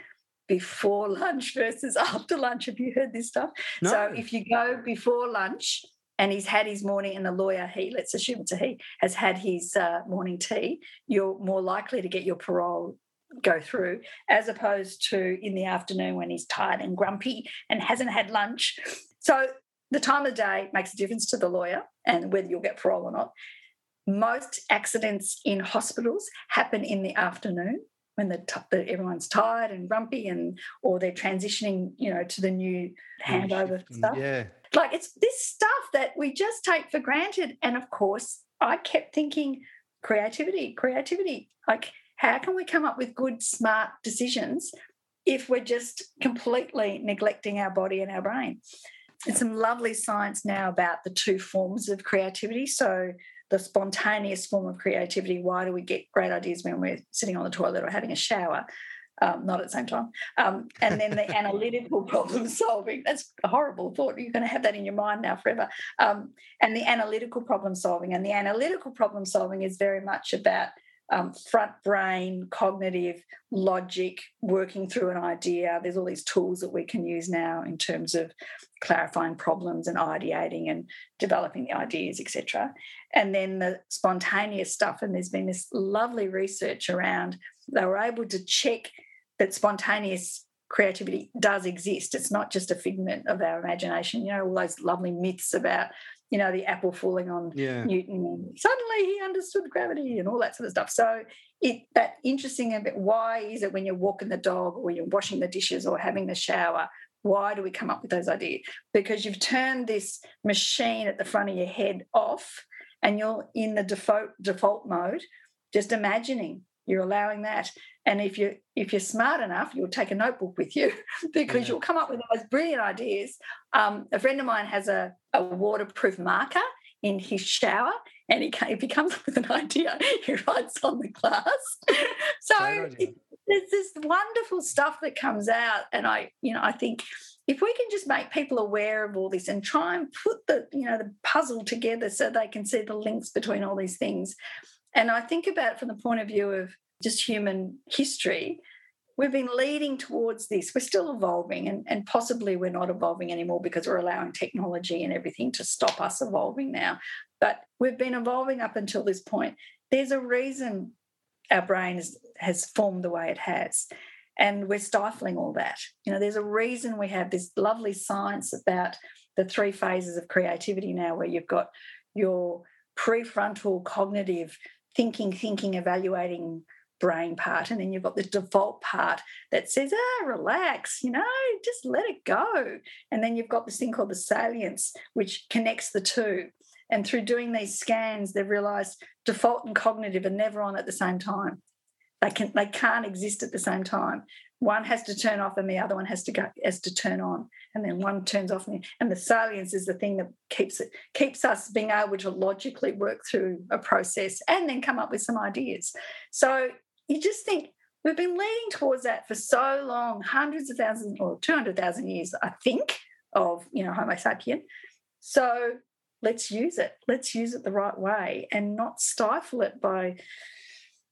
before 0.46 1.08
lunch 1.24 1.54
versus 1.54 1.96
after 1.96 2.36
lunch. 2.36 2.66
Have 2.66 2.78
you 2.78 2.92
heard 2.94 3.14
this 3.14 3.28
stuff? 3.28 3.50
No. 3.80 3.90
So 3.90 4.12
if 4.14 4.32
you 4.32 4.44
go 4.44 4.78
before 4.84 5.30
lunch 5.30 5.86
and 6.18 6.32
he's 6.32 6.46
had 6.46 6.66
his 6.66 6.84
morning, 6.84 7.16
and 7.16 7.24
the 7.24 7.32
lawyer, 7.32 7.66
he, 7.66 7.92
let's 7.94 8.12
assume 8.12 8.40
it's 8.40 8.52
a 8.52 8.56
he, 8.56 8.80
has 9.00 9.14
had 9.14 9.38
his 9.38 9.74
uh, 9.76 10.00
morning 10.06 10.38
tea, 10.38 10.80
you're 11.06 11.38
more 11.38 11.62
likely 11.62 12.02
to 12.02 12.08
get 12.08 12.24
your 12.24 12.36
parole 12.36 12.98
go 13.42 13.60
through, 13.60 14.00
as 14.28 14.48
opposed 14.48 15.08
to 15.10 15.38
in 15.40 15.54
the 15.54 15.64
afternoon 15.64 16.16
when 16.16 16.30
he's 16.30 16.46
tired 16.46 16.80
and 16.80 16.96
grumpy 16.96 17.48
and 17.68 17.82
hasn't 17.82 18.10
had 18.10 18.30
lunch. 18.30 18.78
So 19.20 19.48
the 19.90 20.00
time 20.00 20.26
of 20.26 20.34
day 20.34 20.68
makes 20.72 20.94
a 20.94 20.96
difference 20.96 21.26
to 21.30 21.36
the 21.36 21.48
lawyer 21.48 21.82
and 22.06 22.32
whether 22.32 22.48
you'll 22.48 22.60
get 22.60 22.76
parole 22.76 23.04
or 23.04 23.12
not. 23.12 23.32
Most 24.06 24.60
accidents 24.70 25.40
in 25.44 25.60
hospitals 25.60 26.28
happen 26.48 26.84
in 26.84 27.02
the 27.02 27.14
afternoon 27.16 27.80
when 28.16 28.28
the, 28.28 28.42
the, 28.70 28.88
everyone's 28.88 29.28
tired 29.28 29.70
and 29.70 29.88
grumpy 29.88 30.28
and 30.28 30.58
or 30.82 30.98
they're 30.98 31.12
transitioning 31.12 31.92
you 31.96 32.12
know 32.12 32.24
to 32.24 32.40
the 32.40 32.50
new 32.50 32.90
handover 33.24 33.82
stuff 33.92 34.16
yeah 34.16 34.44
like 34.74 34.92
it's 34.92 35.12
this 35.20 35.44
stuff 35.44 35.70
that 35.92 36.12
we 36.16 36.32
just 36.32 36.64
take 36.64 36.90
for 36.90 36.98
granted 36.98 37.56
and 37.62 37.76
of 37.76 37.88
course 37.90 38.40
i 38.60 38.76
kept 38.78 39.14
thinking 39.14 39.60
creativity 40.02 40.72
creativity 40.72 41.50
like 41.68 41.92
how 42.16 42.38
can 42.38 42.54
we 42.54 42.64
come 42.64 42.84
up 42.84 42.98
with 42.98 43.14
good, 43.14 43.42
smart 43.42 43.90
decisions 44.02 44.72
if 45.24 45.48
we're 45.48 45.60
just 45.60 46.04
completely 46.20 47.00
neglecting 47.02 47.58
our 47.58 47.70
body 47.70 48.00
and 48.00 48.10
our 48.10 48.22
brain? 48.22 48.60
There's 49.24 49.38
some 49.38 49.56
lovely 49.56 49.94
science 49.94 50.44
now 50.44 50.68
about 50.68 51.04
the 51.04 51.10
two 51.10 51.38
forms 51.38 51.88
of 51.88 52.04
creativity. 52.04 52.66
So, 52.66 53.12
the 53.48 53.58
spontaneous 53.60 54.46
form 54.46 54.66
of 54.66 54.78
creativity 54.78 55.40
why 55.40 55.64
do 55.64 55.72
we 55.72 55.80
get 55.80 56.10
great 56.12 56.32
ideas 56.32 56.64
when 56.64 56.80
we're 56.80 56.98
sitting 57.12 57.36
on 57.36 57.44
the 57.44 57.50
toilet 57.50 57.84
or 57.84 57.90
having 57.90 58.10
a 58.10 58.16
shower? 58.16 58.66
Um, 59.22 59.46
not 59.46 59.60
at 59.60 59.66
the 59.66 59.72
same 59.72 59.86
time. 59.86 60.10
Um, 60.36 60.68
and 60.82 61.00
then 61.00 61.12
the 61.12 61.30
analytical 61.36 62.02
problem 62.02 62.48
solving. 62.48 63.02
That's 63.06 63.32
a 63.44 63.48
horrible 63.48 63.94
thought. 63.94 64.18
You're 64.18 64.32
going 64.32 64.42
to 64.42 64.48
have 64.48 64.64
that 64.64 64.74
in 64.74 64.84
your 64.84 64.94
mind 64.94 65.22
now 65.22 65.36
forever. 65.36 65.68
Um, 65.98 66.32
and 66.60 66.76
the 66.76 66.82
analytical 66.82 67.40
problem 67.40 67.74
solving. 67.74 68.12
And 68.12 68.26
the 68.26 68.32
analytical 68.32 68.90
problem 68.90 69.24
solving 69.24 69.62
is 69.62 69.78
very 69.78 70.02
much 70.02 70.34
about 70.34 70.68
um, 71.12 71.32
front 71.32 71.72
brain, 71.84 72.48
cognitive, 72.50 73.22
logic, 73.50 74.20
working 74.42 74.88
through 74.88 75.10
an 75.10 75.16
idea. 75.16 75.78
There's 75.82 75.96
all 75.96 76.04
these 76.04 76.24
tools 76.24 76.60
that 76.60 76.72
we 76.72 76.84
can 76.84 77.06
use 77.06 77.28
now 77.28 77.62
in 77.62 77.78
terms 77.78 78.14
of 78.14 78.32
clarifying 78.80 79.36
problems 79.36 79.86
and 79.86 79.96
ideating 79.96 80.70
and 80.70 80.88
developing 81.18 81.64
the 81.64 81.72
ideas, 81.72 82.20
etc. 82.20 82.74
And 83.14 83.34
then 83.34 83.60
the 83.60 83.80
spontaneous 83.88 84.72
stuff. 84.72 85.00
And 85.02 85.14
there's 85.14 85.28
been 85.28 85.46
this 85.46 85.68
lovely 85.72 86.28
research 86.28 86.90
around 86.90 87.38
they 87.72 87.84
were 87.84 87.98
able 87.98 88.26
to 88.26 88.44
check 88.44 88.90
that 89.38 89.54
spontaneous 89.54 90.44
creativity 90.68 91.30
does 91.38 91.66
exist. 91.66 92.14
It's 92.14 92.30
not 92.30 92.50
just 92.50 92.70
a 92.70 92.74
figment 92.74 93.28
of 93.28 93.40
our 93.40 93.60
imagination. 93.60 94.24
You 94.24 94.32
know, 94.32 94.46
all 94.46 94.54
those 94.54 94.80
lovely 94.80 95.12
myths 95.12 95.54
about 95.54 95.88
you 96.30 96.38
know, 96.38 96.50
the 96.50 96.64
apple 96.64 96.92
falling 96.92 97.30
on 97.30 97.52
yeah. 97.54 97.84
Newton. 97.84 98.52
Suddenly 98.56 99.04
he 99.04 99.20
understood 99.22 99.62
gravity 99.70 100.18
and 100.18 100.28
all 100.28 100.40
that 100.40 100.56
sort 100.56 100.66
of 100.66 100.72
stuff. 100.72 100.90
So 100.90 101.22
it 101.60 101.82
that 101.94 102.14
interesting 102.24 102.74
a 102.74 102.80
bit. 102.80 102.96
Why 102.96 103.38
is 103.38 103.62
it 103.62 103.72
when 103.72 103.86
you're 103.86 103.94
walking 103.94 104.28
the 104.28 104.36
dog 104.36 104.74
or 104.76 104.90
you're 104.90 105.04
washing 105.06 105.40
the 105.40 105.48
dishes 105.48 105.86
or 105.86 105.98
having 105.98 106.26
the 106.26 106.34
shower? 106.34 106.88
Why 107.22 107.54
do 107.54 107.62
we 107.62 107.70
come 107.70 107.90
up 107.90 108.02
with 108.02 108.10
those 108.10 108.28
ideas? 108.28 108.62
Because 108.92 109.24
you've 109.24 109.40
turned 109.40 109.86
this 109.86 110.20
machine 110.44 111.08
at 111.08 111.18
the 111.18 111.24
front 111.24 111.50
of 111.50 111.56
your 111.56 111.66
head 111.66 112.04
off 112.12 112.64
and 113.02 113.18
you're 113.18 113.48
in 113.54 113.74
the 113.74 113.82
default 113.82 114.30
default 114.40 114.86
mode, 114.88 115.22
just 115.72 115.92
imagining. 115.92 116.62
You're 116.86 117.02
allowing 117.02 117.42
that. 117.42 117.70
And 118.06 118.20
if 118.20 118.38
you 118.38 118.54
if 118.76 118.92
you're 118.92 119.00
smart 119.00 119.40
enough, 119.40 119.72
you'll 119.74 119.88
take 119.88 120.12
a 120.12 120.14
notebook 120.14 120.56
with 120.56 120.76
you 120.76 120.92
because 121.32 121.62
yeah. 121.62 121.68
you'll 121.68 121.80
come 121.80 121.98
up 121.98 122.08
with 122.08 122.20
the 122.20 122.36
most 122.36 122.48
brilliant 122.48 122.80
ideas. 122.80 123.36
Um, 123.72 124.06
a 124.12 124.18
friend 124.18 124.38
of 124.38 124.46
mine 124.46 124.66
has 124.66 124.88
a, 124.88 125.12
a 125.32 125.42
waterproof 125.42 126.18
marker 126.18 126.60
in 127.02 127.18
his 127.18 127.40
shower, 127.40 127.92
and 128.28 128.42
he 128.42 128.52
if 128.68 128.80
he 128.80 128.88
comes 128.88 129.12
up 129.12 129.26
with 129.26 129.36
an 129.36 129.50
idea, 129.50 129.98
he 130.24 130.34
writes 130.46 130.82
on 130.82 131.00
the 131.00 131.08
glass. 131.08 131.78
so 132.40 132.88
it, 132.98 133.16
there's 133.46 133.70
this 133.70 133.92
wonderful 134.02 134.62
stuff 134.62 134.98
that 135.02 135.18
comes 135.18 135.48
out, 135.48 135.82
and 135.92 136.06
I, 136.06 136.30
you 136.42 136.54
know, 136.54 136.60
I 136.62 136.72
think 136.72 137.02
if 137.46 137.60
we 137.60 137.72
can 137.74 137.86
just 137.90 138.08
make 138.08 138.32
people 138.32 138.58
aware 138.58 139.04
of 139.04 139.16
all 139.16 139.28
this 139.28 139.48
and 139.48 139.62
try 139.62 139.96
and 139.96 140.12
put 140.24 140.46
the, 140.48 140.66
you 140.72 140.84
know, 140.84 140.98
the 140.98 141.12
puzzle 141.22 141.64
together 141.64 142.10
so 142.10 142.28
they 142.28 142.48
can 142.48 142.66
see 142.66 142.82
the 142.82 142.96
links 142.96 143.30
between 143.30 143.62
all 143.62 143.76
these 143.76 143.98
things. 143.98 144.34
And 144.94 145.10
I 145.10 145.20
think 145.20 145.46
about 145.46 145.74
it 145.74 145.78
from 145.78 145.88
the 145.88 145.94
point 145.94 146.20
of 146.20 146.26
view 146.26 146.50
of 146.50 146.74
just 147.02 147.28
human 147.28 147.78
history, 147.90 148.60
we've 149.16 149.32
been 149.32 149.48
leading 149.54 149.98
towards 149.98 150.48
this. 150.48 150.72
We're 150.74 150.80
still 150.80 151.14
evolving, 151.14 151.68
and, 151.68 151.84
and 151.86 152.06
possibly 152.06 152.56
we're 152.56 152.70
not 152.70 152.90
evolving 152.90 153.32
anymore 153.32 153.60
because 153.60 153.86
we're 153.86 153.96
allowing 153.96 154.32
technology 154.32 155.02
and 155.02 155.12
everything 155.12 155.52
to 155.52 155.64
stop 155.64 156.00
us 156.00 156.20
evolving 156.20 156.72
now. 156.72 156.98
But 157.40 157.60
we've 157.78 157.98
been 157.98 158.14
evolving 158.14 158.60
up 158.60 158.76
until 158.76 159.04
this 159.04 159.20
point. 159.20 159.56
There's 159.90 160.10
a 160.10 160.20
reason 160.20 160.92
our 161.50 161.62
brain 161.62 161.96
is, 161.96 162.18
has 162.38 162.66
formed 162.70 163.04
the 163.04 163.10
way 163.10 163.30
it 163.30 163.38
has. 163.38 163.86
And 164.38 164.68
we're 164.68 164.78
stifling 164.78 165.38
all 165.38 165.54
that. 165.54 165.78
You 166.04 166.12
know, 166.12 166.18
there's 166.18 166.36
a 166.36 166.44
reason 166.44 166.98
we 166.98 167.08
have 167.08 167.30
this 167.30 167.52
lovely 167.56 167.94
science 167.94 168.52
about 168.52 168.96
the 169.36 169.44
three 169.44 169.72
phases 169.72 170.16
of 170.16 170.28
creativity 170.28 170.92
now, 170.92 171.14
where 171.14 171.26
you've 171.26 171.46
got 171.46 171.68
your 172.14 172.62
prefrontal 172.98 173.82
cognitive 173.84 174.58
thinking, 174.94 175.32
thinking, 175.32 175.74
evaluating 175.74 176.62
brain 177.00 177.36
part. 177.36 177.70
And 177.70 177.80
then 177.80 177.92
you've 177.92 178.02
got 178.02 178.16
the 178.16 178.22
default 178.22 178.80
part 178.80 179.20
that 179.52 179.70
says, 179.70 179.92
ah, 179.94 180.26
relax, 180.26 181.00
you 181.02 181.10
know, 181.10 181.24
just 181.64 181.84
let 181.84 182.04
it 182.06 182.24
go. 182.24 182.78
And 183.10 183.22
then 183.22 183.36
you've 183.36 183.48
got 183.48 183.66
this 183.66 183.78
thing 183.78 183.92
called 183.92 184.10
the 184.10 184.14
salience, 184.14 184.92
which 185.14 185.46
connects 185.50 185.90
the 185.90 186.00
two. 186.00 186.48
And 186.90 187.06
through 187.06 187.22
doing 187.22 187.52
these 187.52 187.78
scans, 187.78 188.32
they've 188.32 188.48
realized 188.48 189.02
default 189.24 189.64
and 189.64 189.74
cognitive 189.74 190.24
are 190.24 190.30
never 190.30 190.62
on 190.62 190.76
at 190.76 190.86
the 190.86 190.92
same 190.92 191.18
time. 191.18 191.62
They 192.22 192.30
can 192.30 192.52
they 192.54 192.66
can't 192.66 193.06
exist 193.06 193.42
at 193.42 193.52
the 193.52 193.58
same 193.58 193.84
time. 193.84 194.22
One 194.58 194.84
has 194.84 195.02
to 195.02 195.14
turn 195.14 195.40
off 195.40 195.58
and 195.58 195.68
the 195.68 195.78
other 195.78 195.94
one 195.94 196.06
has 196.06 196.22
to 196.24 196.32
go 196.32 196.46
has 196.64 196.80
to 196.80 196.94
turn 196.94 197.20
on. 197.20 197.48
And 197.74 197.84
then 197.84 197.98
one 197.98 198.24
turns 198.24 198.50
off 198.50 198.68
and, 198.68 198.84
and 199.00 199.12
the 199.12 199.16
salience 199.16 199.74
is 199.74 199.84
the 199.84 199.94
thing 199.94 200.16
that 200.16 200.28
keeps 200.48 200.80
it 200.80 200.90
keeps 201.12 201.44
us 201.44 201.68
being 201.70 201.90
able 201.90 202.16
to 202.18 202.30
logically 202.30 202.92
work 202.92 203.20
through 203.30 203.58
a 203.70 203.78
process 203.78 204.40
and 204.48 204.68
then 204.68 204.80
come 204.80 204.98
up 204.98 205.10
with 205.10 205.20
some 205.20 205.36
ideas. 205.36 205.92
So 206.30 206.68
you 207.08 207.20
just 207.20 207.44
think 207.44 207.70
we've 208.04 208.16
been 208.16 208.38
leaning 208.38 208.70
towards 208.70 209.02
that 209.02 209.26
for 209.26 209.34
so 209.34 209.84
long, 209.86 210.22
hundreds 210.22 210.70
of 210.70 210.76
thousands 210.76 211.18
or 211.20 211.38
200,000 211.40 212.06
years, 212.06 212.34
I 212.42 212.50
think, 212.62 212.98
of, 213.32 213.66
you 213.72 213.84
know, 213.84 213.92
Homo 213.92 214.14
sapien. 214.14 214.62
So 215.20 215.72
let's 216.22 216.50
use 216.50 216.78
it. 216.78 216.92
Let's 217.08 217.34
use 217.34 217.54
it 217.54 217.64
the 217.64 217.72
right 217.72 217.98
way 217.98 218.48
and 218.52 218.76
not 218.76 219.00
stifle 219.00 219.62
it 219.62 219.80
by, 219.80 220.16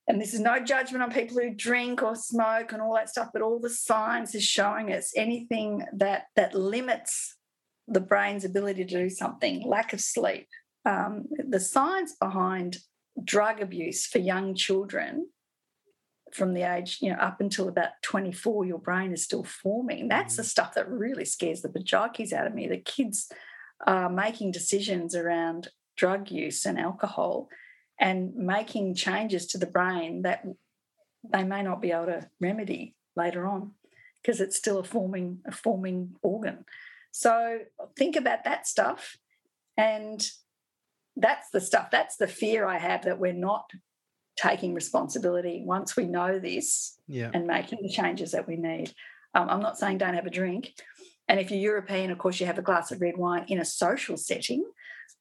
and 0.06 0.20
this 0.20 0.34
is 0.34 0.40
no 0.40 0.60
judgment 0.60 1.02
on 1.02 1.10
people 1.10 1.38
who 1.38 1.50
drink 1.50 2.02
or 2.02 2.14
smoke 2.14 2.72
and 2.72 2.80
all 2.80 2.94
that 2.94 3.10
stuff, 3.10 3.30
but 3.32 3.42
all 3.42 3.58
the 3.58 3.70
science 3.70 4.34
is 4.34 4.44
showing 4.44 4.92
us 4.92 5.12
anything 5.16 5.84
that 5.94 6.26
that 6.36 6.54
limits 6.54 7.36
the 7.88 8.00
brain's 8.00 8.44
ability 8.44 8.84
to 8.84 8.98
do 8.98 9.10
something, 9.10 9.66
lack 9.66 9.92
of 9.92 10.00
sleep. 10.00 10.48
Um, 10.86 11.24
the 11.48 11.60
science 11.60 12.14
behind 12.20 12.78
drug 13.22 13.60
abuse 13.60 14.06
for 14.06 14.18
young 14.18 14.54
children 14.54 15.26
from 16.34 16.52
the 16.52 16.62
age, 16.62 16.98
you 17.00 17.10
know, 17.10 17.18
up 17.18 17.40
until 17.40 17.68
about 17.68 17.90
24, 18.02 18.64
your 18.64 18.78
brain 18.78 19.12
is 19.12 19.22
still 19.22 19.44
forming. 19.44 20.08
That's 20.08 20.36
the 20.36 20.42
mm. 20.42 20.46
stuff 20.46 20.74
that 20.74 20.88
really 20.88 21.24
scares 21.24 21.62
the 21.62 21.68
bajakis 21.68 22.32
out 22.32 22.46
of 22.46 22.54
me. 22.54 22.66
The 22.66 22.78
kids 22.78 23.30
are 23.86 24.10
making 24.10 24.50
decisions 24.50 25.14
around 25.14 25.68
drug 25.96 26.30
use 26.30 26.66
and 26.66 26.78
alcohol 26.78 27.48
and 28.00 28.34
making 28.34 28.94
changes 28.96 29.46
to 29.46 29.58
the 29.58 29.66
brain 29.66 30.22
that 30.22 30.44
they 31.32 31.44
may 31.44 31.62
not 31.62 31.80
be 31.80 31.92
able 31.92 32.06
to 32.06 32.28
remedy 32.40 32.96
later 33.14 33.46
on 33.46 33.72
because 34.20 34.40
it's 34.40 34.56
still 34.56 34.78
a 34.78 34.84
forming 34.84 35.38
a 35.46 35.52
forming 35.52 36.16
organ. 36.22 36.64
So 37.12 37.60
think 37.96 38.16
about 38.16 38.42
that 38.44 38.66
stuff 38.66 39.16
and 39.76 40.28
that's 41.16 41.50
the 41.50 41.60
stuff 41.60 41.90
that's 41.92 42.16
the 42.16 42.26
fear 42.26 42.66
I 42.66 42.78
have 42.78 43.04
that 43.04 43.20
we're 43.20 43.32
not 43.32 43.70
taking 44.36 44.74
responsibility 44.74 45.62
once 45.64 45.96
we 45.96 46.06
know 46.06 46.38
this 46.38 46.98
yeah. 47.06 47.30
and 47.32 47.46
making 47.46 47.80
the 47.82 47.88
changes 47.88 48.32
that 48.32 48.48
we 48.48 48.56
need. 48.56 48.92
Um, 49.34 49.48
I'm 49.48 49.62
not 49.62 49.78
saying 49.78 49.98
don't 49.98 50.14
have 50.14 50.26
a 50.26 50.30
drink. 50.30 50.72
And 51.28 51.40
if 51.40 51.50
you're 51.50 51.60
European, 51.60 52.10
of 52.10 52.18
course, 52.18 52.40
you 52.40 52.46
have 52.46 52.58
a 52.58 52.62
glass 52.62 52.90
of 52.90 53.00
red 53.00 53.16
wine 53.16 53.44
in 53.48 53.58
a 53.58 53.64
social 53.64 54.16
setting. 54.16 54.64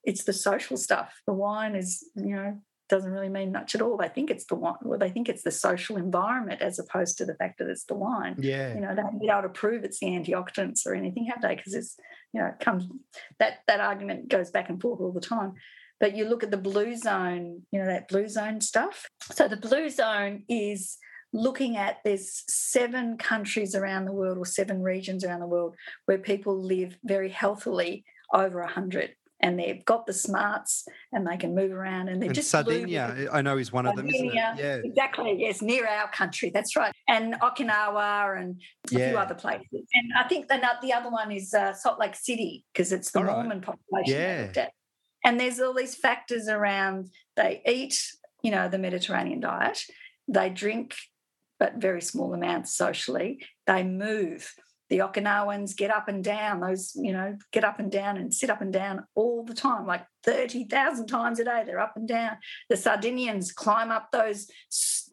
It's 0.03 0.23
the 0.23 0.33
social 0.33 0.77
stuff. 0.77 1.21
The 1.25 1.33
wine 1.33 1.75
is, 1.75 2.05
you 2.15 2.35
know, 2.35 2.59
doesn't 2.89 3.11
really 3.11 3.29
mean 3.29 3.51
much 3.51 3.73
at 3.75 3.81
all. 3.81 3.97
They 3.97 4.09
think 4.09 4.29
it's 4.29 4.45
the 4.45 4.55
wine, 4.55 4.75
well, 4.81 4.99
they 4.99 5.09
think 5.09 5.29
it's 5.29 5.43
the 5.43 5.51
social 5.51 5.95
environment 5.97 6.61
as 6.61 6.77
opposed 6.79 7.17
to 7.17 7.25
the 7.25 7.35
fact 7.35 7.59
that 7.59 7.69
it's 7.69 7.85
the 7.85 7.95
wine. 7.95 8.35
Yeah. 8.39 8.73
You 8.73 8.81
know, 8.81 8.93
they 8.93 9.01
haven't 9.01 9.19
been 9.19 9.29
able 9.29 9.43
to 9.43 9.49
prove 9.49 9.83
it's 9.83 9.99
the 9.99 10.07
antioxidants 10.07 10.85
or 10.85 10.93
anything, 10.93 11.25
have 11.27 11.41
they? 11.41 11.55
Because 11.55 11.73
it's, 11.73 11.95
you 12.33 12.41
know, 12.41 12.47
it 12.47 12.59
comes 12.63 12.85
that 13.39 13.59
that 13.67 13.79
argument 13.79 14.27
goes 14.27 14.51
back 14.51 14.69
and 14.69 14.81
forth 14.81 14.99
all 14.99 15.13
the 15.13 15.21
time. 15.21 15.53
But 16.03 16.17
you 16.17 16.25
look 16.25 16.43
at 16.43 16.51
the 16.51 16.57
blue 16.57 16.97
zone, 16.97 17.61
you 17.71 17.79
know, 17.79 17.85
that 17.85 18.09
blue 18.09 18.27
zone 18.27 18.59
stuff. 18.59 19.07
So 19.31 19.47
the 19.47 19.55
blue 19.55 19.89
zone 19.89 20.43
is 20.49 20.97
looking 21.31 21.77
at 21.77 21.99
there's 22.03 22.43
seven 22.49 23.17
countries 23.17 23.73
around 23.73 24.03
the 24.03 24.11
world 24.11 24.37
or 24.37 24.45
seven 24.45 24.81
regions 24.81 25.23
around 25.23 25.39
the 25.39 25.47
world 25.47 25.75
where 26.05 26.17
people 26.17 26.61
live 26.61 26.97
very 27.05 27.29
healthily 27.29 28.03
over 28.33 28.59
100 28.59 29.15
and 29.39 29.57
they've 29.57 29.85
got 29.85 30.05
the 30.05 30.11
smarts 30.11 30.85
and 31.13 31.25
they 31.25 31.37
can 31.37 31.55
move 31.55 31.71
around 31.71 32.09
and 32.09 32.21
they're 32.21 32.27
and 32.27 32.35
just 32.35 32.51
Sardinia. 32.51 33.29
I 33.31 33.41
know 33.41 33.57
is 33.57 33.71
one 33.71 33.85
of 33.85 33.95
them, 33.95 34.09
isn't 34.09 34.27
it? 34.27 34.33
Yeah, 34.33 34.81
exactly. 34.83 35.37
Yes, 35.39 35.61
near 35.61 35.87
our 35.87 36.11
country. 36.11 36.51
That's 36.53 36.75
right. 36.75 36.91
And 37.07 37.35
Okinawa 37.35 38.41
and 38.41 38.61
a 38.91 38.99
yeah. 38.99 39.07
few 39.07 39.17
other 39.17 39.35
places. 39.35 39.67
And 39.71 40.11
I 40.19 40.27
think 40.27 40.49
the, 40.49 40.61
the 40.81 40.91
other 40.91 41.09
one 41.09 41.31
is 41.31 41.53
uh, 41.53 41.73
Salt 41.73 41.97
Lake 41.97 42.15
City 42.15 42.65
because 42.73 42.91
it's 42.91 43.11
the 43.11 43.19
All 43.19 43.25
Mormon 43.25 43.61
right. 43.61 43.77
population. 44.01 44.51
Yeah. 44.53 44.67
And 45.23 45.39
there's 45.39 45.59
all 45.59 45.73
these 45.73 45.95
factors 45.95 46.47
around 46.47 47.09
they 47.35 47.61
eat, 47.65 48.11
you 48.41 48.51
know, 48.51 48.67
the 48.67 48.77
Mediterranean 48.77 49.39
diet, 49.39 49.85
they 50.27 50.49
drink, 50.49 50.95
but 51.59 51.75
very 51.75 52.01
small 52.01 52.33
amounts 52.33 52.75
socially, 52.75 53.45
they 53.67 53.83
move. 53.83 54.53
The 54.89 54.99
Okinawans 54.99 55.75
get 55.75 55.89
up 55.89 56.07
and 56.07 56.23
down, 56.23 56.59
those, 56.59 56.91
you 56.95 57.13
know, 57.13 57.37
get 57.51 57.63
up 57.63 57.79
and 57.79 57.91
down 57.91 58.17
and 58.17 58.33
sit 58.33 58.49
up 58.49 58.61
and 58.61 58.71
down 58.71 59.05
all 59.15 59.43
the 59.43 59.53
time, 59.53 59.87
like 59.87 60.05
30,000 60.23 61.07
times 61.07 61.39
a 61.39 61.45
day. 61.45 61.63
They're 61.65 61.79
up 61.79 61.93
and 61.95 62.07
down. 62.07 62.37
The 62.69 62.77
Sardinians 62.77 63.51
climb 63.51 63.91
up 63.91 64.11
those, 64.11 64.47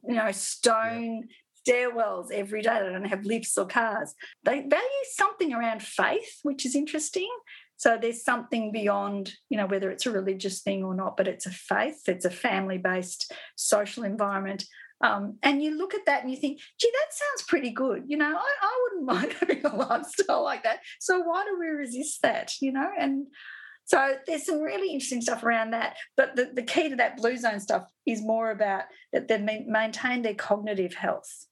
you 0.07 0.17
know, 0.17 0.33
stone 0.33 1.29
stairwells 1.67 2.31
every 2.33 2.63
day. 2.63 2.81
They 2.83 2.93
don't 2.93 3.05
have 3.05 3.25
lifts 3.25 3.57
or 3.57 3.67
cars. 3.67 4.15
They 4.45 4.61
value 4.61 5.05
something 5.13 5.53
around 5.53 5.83
faith, 5.83 6.41
which 6.43 6.67
is 6.67 6.75
interesting. 6.75 7.31
So 7.81 7.97
there's 7.97 8.23
something 8.23 8.73
beyond, 8.73 9.33
you 9.49 9.57
know, 9.57 9.65
whether 9.65 9.91
it's 9.91 10.05
a 10.05 10.11
religious 10.11 10.61
thing 10.61 10.85
or 10.85 10.95
not, 10.95 11.17
but 11.17 11.27
it's 11.27 11.47
a 11.47 11.51
faith, 11.51 12.03
it's 12.09 12.27
a 12.27 12.31
family 12.31 12.77
based 12.77 13.33
social 13.57 14.05
environment. 14.05 14.67
Um, 15.01 15.39
and 15.43 15.63
you 15.63 15.79
look 15.79 15.95
at 15.95 16.05
that 16.05 16.21
and 16.23 16.31
you 16.31 16.37
think, 16.37 16.61
gee, 16.79 16.93
that 16.93 17.15
sounds 17.15 17.49
pretty 17.49 17.71
good. 17.71 18.03
You 18.07 18.19
know, 18.19 18.37
I, 18.37 18.51
I 18.61 18.81
wouldn't 18.83 19.07
mind 19.07 19.33
having 19.41 19.65
a 19.65 19.75
lifestyle 19.75 20.45
like 20.45 20.63
that. 20.65 20.81
So 20.99 21.21
why 21.21 21.47
do 21.47 21.59
we 21.59 21.69
resist 21.69 22.21
that? 22.21 22.53
You 22.61 22.73
know, 22.73 22.87
and 22.99 23.29
so 23.87 24.17
there's 24.27 24.45
some 24.45 24.61
really 24.61 24.93
interesting 24.93 25.23
stuff 25.23 25.43
around 25.43 25.71
that. 25.71 25.97
But 26.19 26.37
the, 26.37 26.51
the 26.53 26.63
key 26.63 26.91
to 26.91 26.97
that 26.97 27.17
blue 27.17 27.39
zone 27.39 27.61
stuff 27.61 27.85
is 28.05 28.21
more 28.21 28.51
about 28.51 28.83
that 29.15 29.27
they've 29.27 29.41
maintained 29.41 30.27
their 30.27 30.35
cognitive 30.35 30.93
health 30.93 31.47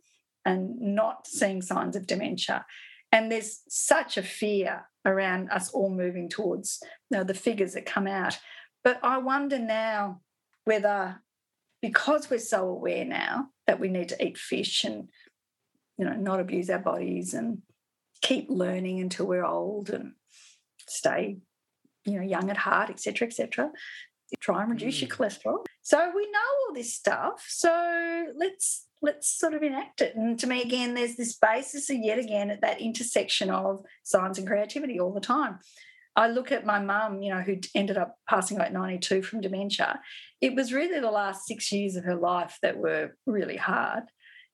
and 0.45 0.79
not 0.79 1.27
seeing 1.27 1.63
signs 1.63 1.97
of 1.97 2.07
dementia. 2.07 2.67
And 3.13 3.33
there's 3.33 3.63
such 3.71 4.19
a 4.19 4.23
fear 4.23 4.83
around 5.09 5.51
us 5.51 5.71
all 5.71 5.91
moving 5.91 6.29
towards 6.29 6.81
you 7.11 7.19
know, 7.19 7.25
the 7.25 7.35
figures 7.35 7.75
that 7.75 7.87
come 7.87 8.07
out. 8.07 8.39
But 8.85 9.01
I 9.03 9.19
wonder 9.19 9.59
now 9.59 10.21
whether, 10.65 11.21
because 11.83 12.31
we're 12.31 12.39
so 12.39 12.69
aware 12.69 13.05
now 13.05 13.49
that 13.67 13.81
we 13.81 13.89
need 13.89 14.09
to 14.11 14.25
eat 14.25 14.39
fish 14.39 14.85
and 14.85 15.09
you 15.99 16.05
know 16.05 16.15
not 16.15 16.41
abuse 16.41 16.71
our 16.71 16.79
bodies 16.79 17.35
and 17.35 17.59
keep 18.23 18.47
learning 18.49 19.01
until 19.01 19.27
we're 19.27 19.45
old 19.45 19.91
and 19.91 20.13
stay 20.87 21.39
you 22.05 22.15
know 22.15 22.23
young 22.23 22.51
at 22.51 22.57
heart 22.57 22.89
etc 22.89 23.29
etc 23.29 23.71
try 24.41 24.63
and 24.63 24.71
reduce 24.71 24.99
mm. 24.99 25.03
your 25.03 25.11
cholesterol 25.11 25.65
so 25.83 26.11
we 26.15 26.25
know 26.31 26.39
all 26.69 26.75
this 26.75 26.95
stuff 26.95 27.45
so 27.49 28.27
let's 28.37 28.87
let's 29.03 29.39
sort 29.39 29.55
of 29.55 29.63
enact 29.63 30.01
it. 30.01 30.17
And 30.17 30.39
to 30.41 30.47
me, 30.47 30.63
again, 30.63 30.95
there's 30.95 31.17
this 31.17 31.37
basis 31.37 31.91
of 31.91 31.99
yet 31.99 32.19
again 32.19 32.51
at 32.51 32.61
that 32.63 32.81
intersection 32.81 33.51
of 33.51 33.81
science 34.03 34.39
and 34.39 34.47
creativity 34.47 34.99
all 34.99 35.13
the 35.13 35.21
time. 35.21 35.59
I 36.17 36.27
look 36.27 36.51
at 36.51 36.67
my 36.67 36.81
mum, 36.81 37.23
you 37.23 37.33
know, 37.33 37.41
who 37.41 37.59
ended 37.77 37.97
up 37.97 38.17
passing 38.29 38.57
away 38.57 38.67
at 38.67 38.73
92 38.73 39.23
from 39.23 39.41
dementia. 39.41 40.01
It 40.41 40.55
was 40.55 40.73
really 40.73 40.99
the 40.99 41.13
last 41.13 41.47
six 41.47 41.71
years 41.71 41.95
of 41.95 42.05
her 42.05 42.17
life 42.17 42.59
that 42.63 42.77
were 42.77 43.15
really 43.25 43.57
hard. 43.57 44.05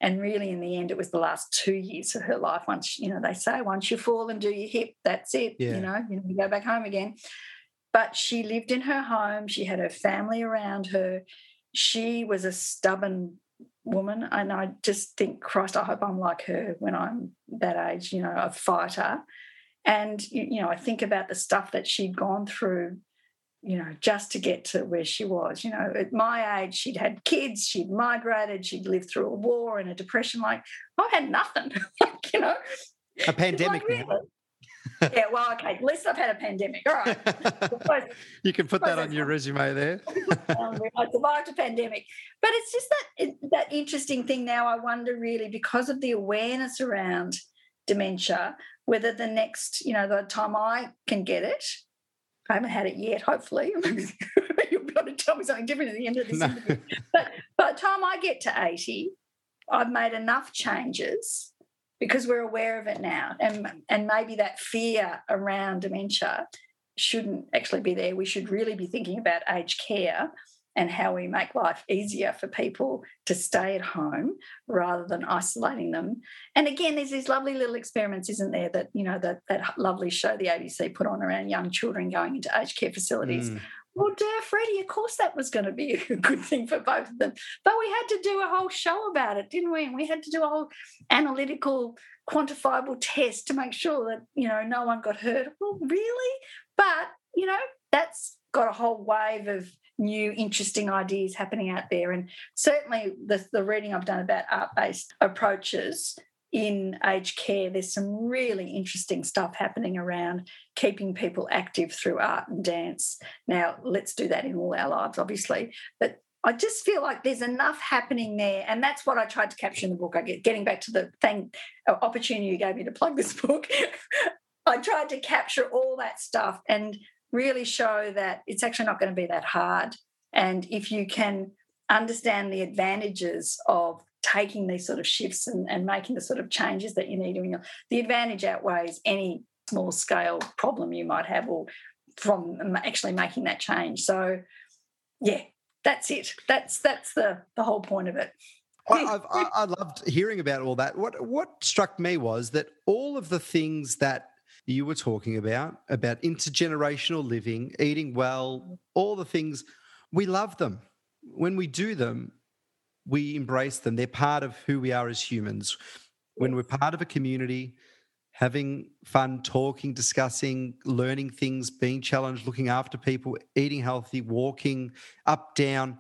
And 0.00 0.20
really, 0.20 0.50
in 0.50 0.60
the 0.60 0.76
end, 0.76 0.90
it 0.90 0.98
was 0.98 1.10
the 1.10 1.18
last 1.18 1.58
two 1.64 1.72
years 1.72 2.14
of 2.14 2.22
her 2.22 2.36
life. 2.36 2.64
Once, 2.68 2.98
you 2.98 3.08
know, 3.08 3.20
they 3.22 3.32
say 3.32 3.62
once 3.62 3.90
you 3.90 3.96
fall 3.96 4.28
and 4.28 4.40
do 4.40 4.50
your 4.50 4.68
hip, 4.68 4.90
that's 5.04 5.34
it. 5.34 5.56
Yeah. 5.58 5.76
You 5.76 5.80
know, 5.80 6.04
you, 6.10 6.16
know, 6.16 6.22
you 6.26 6.36
go 6.36 6.48
back 6.48 6.64
home 6.64 6.84
again. 6.84 7.14
But 7.94 8.14
she 8.14 8.42
lived 8.42 8.70
in 8.70 8.82
her 8.82 9.00
home. 9.00 9.48
She 9.48 9.64
had 9.64 9.78
her 9.78 9.88
family 9.88 10.42
around 10.42 10.88
her. 10.88 11.22
She 11.72 12.24
was 12.24 12.44
a 12.44 12.52
stubborn 12.52 13.38
woman. 13.85 14.28
And 14.31 14.52
I 14.52 14.70
just 14.82 15.16
think, 15.16 15.40
Christ, 15.40 15.76
I 15.76 15.85
hope 15.85 16.02
I'm 16.02 16.18
like 16.18 16.43
her 16.43 16.76
when 16.78 16.94
I'm 16.94 17.32
that 17.59 17.93
age, 17.93 18.12
you 18.12 18.22
know, 18.22 18.35
a 18.36 18.51
fighter. 18.51 19.20
And, 19.85 20.22
you 20.31 20.62
know, 20.62 20.68
I 20.68 20.76
think 20.76 21.02
about 21.02 21.28
the 21.28 21.35
stuff 21.35 21.72
that 21.72 21.86
she'd 21.86 22.16
gone 22.16 22.47
through 22.47 22.98
you 23.64 23.78
know, 23.78 23.97
just 23.98 24.32
to 24.32 24.39
get 24.39 24.66
to 24.66 24.85
where 24.85 25.06
she 25.06 25.24
was. 25.24 25.64
You 25.64 25.70
know, 25.70 25.93
at 25.97 26.12
my 26.12 26.62
age, 26.62 26.74
she'd 26.74 26.98
had 26.98 27.24
kids, 27.24 27.66
she'd 27.66 27.90
migrated, 27.90 28.66
she'd 28.66 28.86
lived 28.86 29.09
through 29.09 29.26
a 29.26 29.35
war 29.35 29.78
and 29.78 29.89
a 29.89 29.94
depression. 29.94 30.43
Like, 30.43 30.62
I 30.98 31.09
had 31.10 31.31
nothing, 31.31 31.72
like, 32.01 32.32
you 32.32 32.40
know. 32.40 32.55
A 33.26 33.32
pandemic. 33.32 33.82
Like, 33.82 33.89
really? 33.89 34.20
Yeah, 35.12 35.24
well, 35.32 35.52
okay. 35.52 35.74
At 35.74 35.85
least 35.85 36.06
I've 36.06 36.16
had 36.16 36.35
a 36.35 36.39
pandemic. 36.39 36.82
All 36.89 36.94
right. 36.94 38.12
you 38.43 38.52
can 38.52 38.66
put 38.66 38.82
that 38.82 38.98
on 38.98 39.12
your 39.12 39.26
resume 39.26 39.74
there. 39.74 40.01
I 40.09 41.06
survived 41.12 41.48
a 41.48 41.55
pandemic, 41.56 42.06
but 42.40 42.51
it's 42.52 42.72
just 42.72 42.89
that 42.90 43.35
that 43.52 43.72
interesting 43.72 44.24
thing. 44.24 44.44
Now, 44.44 44.66
I 44.66 44.76
wonder 44.78 45.16
really 45.16 45.48
because 45.48 45.89
of 45.89 46.01
the 46.01 46.12
awareness 46.12 46.81
around 46.81 47.36
dementia, 47.86 48.56
whether 48.86 49.12
the 49.12 49.26
next, 49.26 49.85
you 49.85 49.93
know, 49.93 50.09
the 50.09 50.22
time 50.22 50.56
I 50.56 50.90
can 51.06 51.24
get 51.24 51.43
it, 51.43 51.64
I 52.51 52.55
haven't 52.55 52.70
had 52.70 52.86
it 52.86 52.97
yet. 52.97 53.22
Hopefully, 53.22 53.72
you'll 54.70 54.85
be 54.85 54.94
able 54.98 55.06
to 55.06 55.14
tell 55.16 55.36
me 55.36 55.44
something 55.44 55.66
different 55.66 55.90
at 55.90 55.97
the 55.97 56.06
end 56.06 56.16
of 56.18 56.28
this 56.28 56.39
no. 56.39 56.47
interview. 56.47 56.76
But 57.12 57.31
by 57.56 57.72
the 57.72 57.78
time 57.78 58.05
I 58.05 58.18
get 58.20 58.40
to 58.43 58.64
eighty, 58.64 59.12
I've 59.70 59.90
made 59.90 60.12
enough 60.12 60.52
changes 60.52 61.53
because 62.06 62.26
we're 62.26 62.40
aware 62.40 62.81
of 62.81 62.86
it 62.86 63.01
now 63.01 63.35
and 63.40 63.66
and 63.89 64.06
maybe 64.06 64.36
that 64.36 64.59
fear 64.59 65.22
around 65.31 65.81
dementia 65.81 66.47
shouldn't 66.97 67.47
actually 67.55 67.81
be 67.81 67.94
there 67.94 68.14
we 68.14 68.24
should 68.24 68.51
really 68.51 68.74
be 68.74 68.86
thinking 68.86 69.18
about 69.18 69.43
aged 69.48 69.81
care 69.86 70.31
and 70.76 70.90
how 70.90 71.14
we 71.14 71.26
make 71.26 71.55
life 71.55 71.85
easier 71.89 72.32
for 72.32 72.48
people 72.48 73.05
to 73.26 73.35
stay 73.35 73.76
at 73.76 73.82
home 73.82 74.35
rather 74.66 75.06
than 75.06 75.24
isolating 75.24 75.93
them. 75.93 76.20
And 76.56 76.66
again, 76.66 76.97
there's 76.97 77.10
these 77.10 77.28
lovely 77.28 77.55
little 77.55 77.76
experiments, 77.76 78.28
isn't 78.28 78.51
there, 78.51 78.70
that, 78.70 78.89
you 78.93 79.05
know, 79.05 79.18
that, 79.20 79.40
that 79.48 79.78
lovely 79.78 80.10
show 80.10 80.36
the 80.36 80.47
ABC 80.47 80.93
put 80.94 81.06
on 81.06 81.22
around 81.22 81.48
young 81.48 81.70
children 81.70 82.10
going 82.10 82.36
into 82.36 82.51
aged 82.59 82.76
care 82.76 82.93
facilities. 82.93 83.51
Mm. 83.51 83.60
Well, 83.94 84.14
dear 84.16 84.42
Freddie, 84.42 84.80
of 84.80 84.86
course 84.88 85.16
that 85.16 85.36
was 85.36 85.50
going 85.50 85.66
to 85.66 85.72
be 85.72 85.92
a 86.10 86.16
good 86.16 86.40
thing 86.40 86.66
for 86.66 86.80
both 86.80 87.10
of 87.10 87.18
them. 87.18 87.32
But 87.64 87.74
we 87.78 87.86
had 87.88 88.06
to 88.08 88.20
do 88.22 88.40
a 88.40 88.48
whole 88.48 88.68
show 88.68 89.10
about 89.10 89.36
it, 89.36 89.50
didn't 89.50 89.72
we? 89.72 89.84
And 89.84 89.94
we 89.94 90.06
had 90.06 90.22
to 90.22 90.30
do 90.30 90.42
a 90.42 90.48
whole 90.48 90.68
analytical, 91.10 91.96
quantifiable 92.28 92.96
test 93.00 93.46
to 93.48 93.54
make 93.54 93.72
sure 93.72 94.10
that, 94.10 94.24
you 94.34 94.48
know, 94.48 94.62
no 94.62 94.84
one 94.84 95.00
got 95.00 95.18
hurt. 95.18 95.48
Well, 95.60 95.78
really? 95.80 96.38
But, 96.76 97.08
you 97.36 97.46
know, 97.46 97.58
that's 97.92 98.36
got 98.52 98.68
a 98.68 98.72
whole 98.72 99.04
wave 99.04 99.48
of 99.48 99.70
new 99.98 100.32
interesting 100.36 100.90
ideas 100.90 101.36
happening 101.36 101.70
out 101.70 101.84
there 101.88 102.10
and 102.10 102.28
certainly 102.56 103.12
the, 103.26 103.46
the 103.52 103.62
reading 103.62 103.94
i've 103.94 104.04
done 104.04 104.18
about 104.18 104.42
art-based 104.50 105.14
approaches 105.20 106.18
in 106.55 106.97
aged 107.05 107.36
care, 107.36 107.68
there's 107.68 107.93
some 107.93 108.14
really 108.28 108.70
interesting 108.70 109.24
stuff 109.24 109.56
happening 109.56 109.98
around 109.98 110.48
keeping 110.76 111.12
people 111.12 111.48
active 111.51 111.93
through 111.93 112.20
art 112.20 112.44
and 112.48 112.64
dance. 112.64 113.18
Now, 113.48 113.74
let's 113.82 114.14
do 114.14 114.28
that 114.28 114.44
in 114.44 114.55
all 114.55 114.72
our 114.72 114.89
lives, 114.89 115.18
obviously. 115.18 115.74
But 115.98 116.20
I 116.44 116.52
just 116.52 116.85
feel 116.85 117.02
like 117.02 117.24
there's 117.24 117.43
enough 117.43 117.81
happening 117.81 118.36
there. 118.36 118.64
And 118.68 118.81
that's 118.81 119.05
what 119.05 119.18
I 119.18 119.24
tried 119.24 119.51
to 119.51 119.56
capture 119.56 119.86
in 119.86 119.90
the 119.90 119.98
book. 119.98 120.14
I 120.16 120.22
get 120.22 120.44
getting 120.44 120.62
back 120.62 120.81
to 120.82 120.93
the 120.93 121.10
thing 121.20 121.51
uh, 121.89 121.97
opportunity 122.02 122.47
you 122.47 122.56
gave 122.56 122.76
me 122.76 122.85
to 122.85 122.93
plug 122.93 123.16
this 123.16 123.32
book. 123.40 123.66
I 124.64 124.78
tried 124.78 125.09
to 125.09 125.18
capture 125.18 125.64
all 125.64 125.97
that 125.98 126.20
stuff 126.20 126.60
and 126.68 126.97
really 127.32 127.64
show 127.64 128.12
that 128.14 128.43
it's 128.47 128.62
actually 128.62 128.86
not 128.86 129.01
going 129.01 129.10
to 129.10 129.20
be 129.20 129.26
that 129.26 129.44
hard. 129.44 129.97
And 130.32 130.64
if 130.70 130.93
you 130.93 131.09
can 131.09 131.51
understand 131.90 132.52
the 132.52 132.62
advantages 132.62 133.59
of 133.66 134.02
taking 134.24 134.66
these 134.66 134.86
sort 134.86 134.98
of 134.98 135.06
shifts 135.06 135.46
and, 135.46 135.68
and 135.70 135.84
making 135.84 136.14
the 136.14 136.20
sort 136.20 136.40
of 136.40 136.48
changes 136.48 136.94
that 136.94 137.09
you 137.09 137.18
need 137.18 137.36
in 137.36 137.51
your 137.51 137.62
the 137.90 138.01
advantage 138.01 138.42
outweighs 138.42 139.01
any 139.05 139.44
small 139.68 139.92
scale 139.92 140.38
problem 140.56 140.92
you 140.92 141.05
might 141.05 141.26
have 141.26 141.48
or 141.48 141.66
from 142.16 142.59
actually 142.76 143.12
making 143.12 143.44
that 143.44 143.60
change 143.60 144.01
so 144.02 144.40
yeah 145.20 145.42
that's 145.84 146.10
it 146.10 146.34
that's 146.48 146.80
that's 146.80 147.12
the 147.12 147.38
the 147.56 147.62
whole 147.62 147.80
point 147.80 148.09
of 148.09 148.16
it 148.16 148.32
I, 148.90 149.18
I, 149.30 149.48
I 149.55 149.64
loved 149.64 150.06
hearing 150.06 150.40
about 150.40 150.60
all 150.60 150.76
that. 150.76 150.98
What 150.98 151.18
what 151.26 151.64
struck 151.64 151.98
me 151.98 152.18
was 152.18 152.51
that 152.51 152.66
all 152.84 153.16
of 153.16 153.30
the 153.30 153.40
things 153.40 153.96
that 153.96 154.28
you 154.66 154.84
were 154.84 154.94
talking 154.94 155.38
about 155.38 155.78
about 155.88 156.20
intergenerational 156.20 157.26
living, 157.26 157.72
eating 157.80 158.12
well, 158.12 158.78
all 158.94 159.16
the 159.16 159.24
things 159.24 159.64
we 160.12 160.26
love 160.26 160.59
them. 160.59 160.80
When 161.22 161.56
we 161.56 161.66
do 161.66 161.94
them, 161.94 162.32
we 163.06 163.36
embrace 163.36 163.78
them. 163.78 163.97
They're 163.97 164.06
part 164.06 164.43
of 164.43 164.56
who 164.66 164.81
we 164.81 164.93
are 164.93 165.09
as 165.09 165.20
humans. 165.20 165.76
When 166.36 166.56
we're 166.56 166.62
part 166.62 166.94
of 166.94 167.01
a 167.01 167.05
community, 167.05 167.74
having 168.32 168.90
fun, 169.05 169.43
talking, 169.43 169.94
discussing, 169.94 170.74
learning 170.85 171.31
things, 171.31 171.70
being 171.70 172.01
challenged, 172.01 172.47
looking 172.47 172.68
after 172.68 172.98
people, 172.98 173.36
eating 173.55 173.81
healthy, 173.81 174.20
walking 174.20 174.90
up, 175.26 175.55
down, 175.55 175.98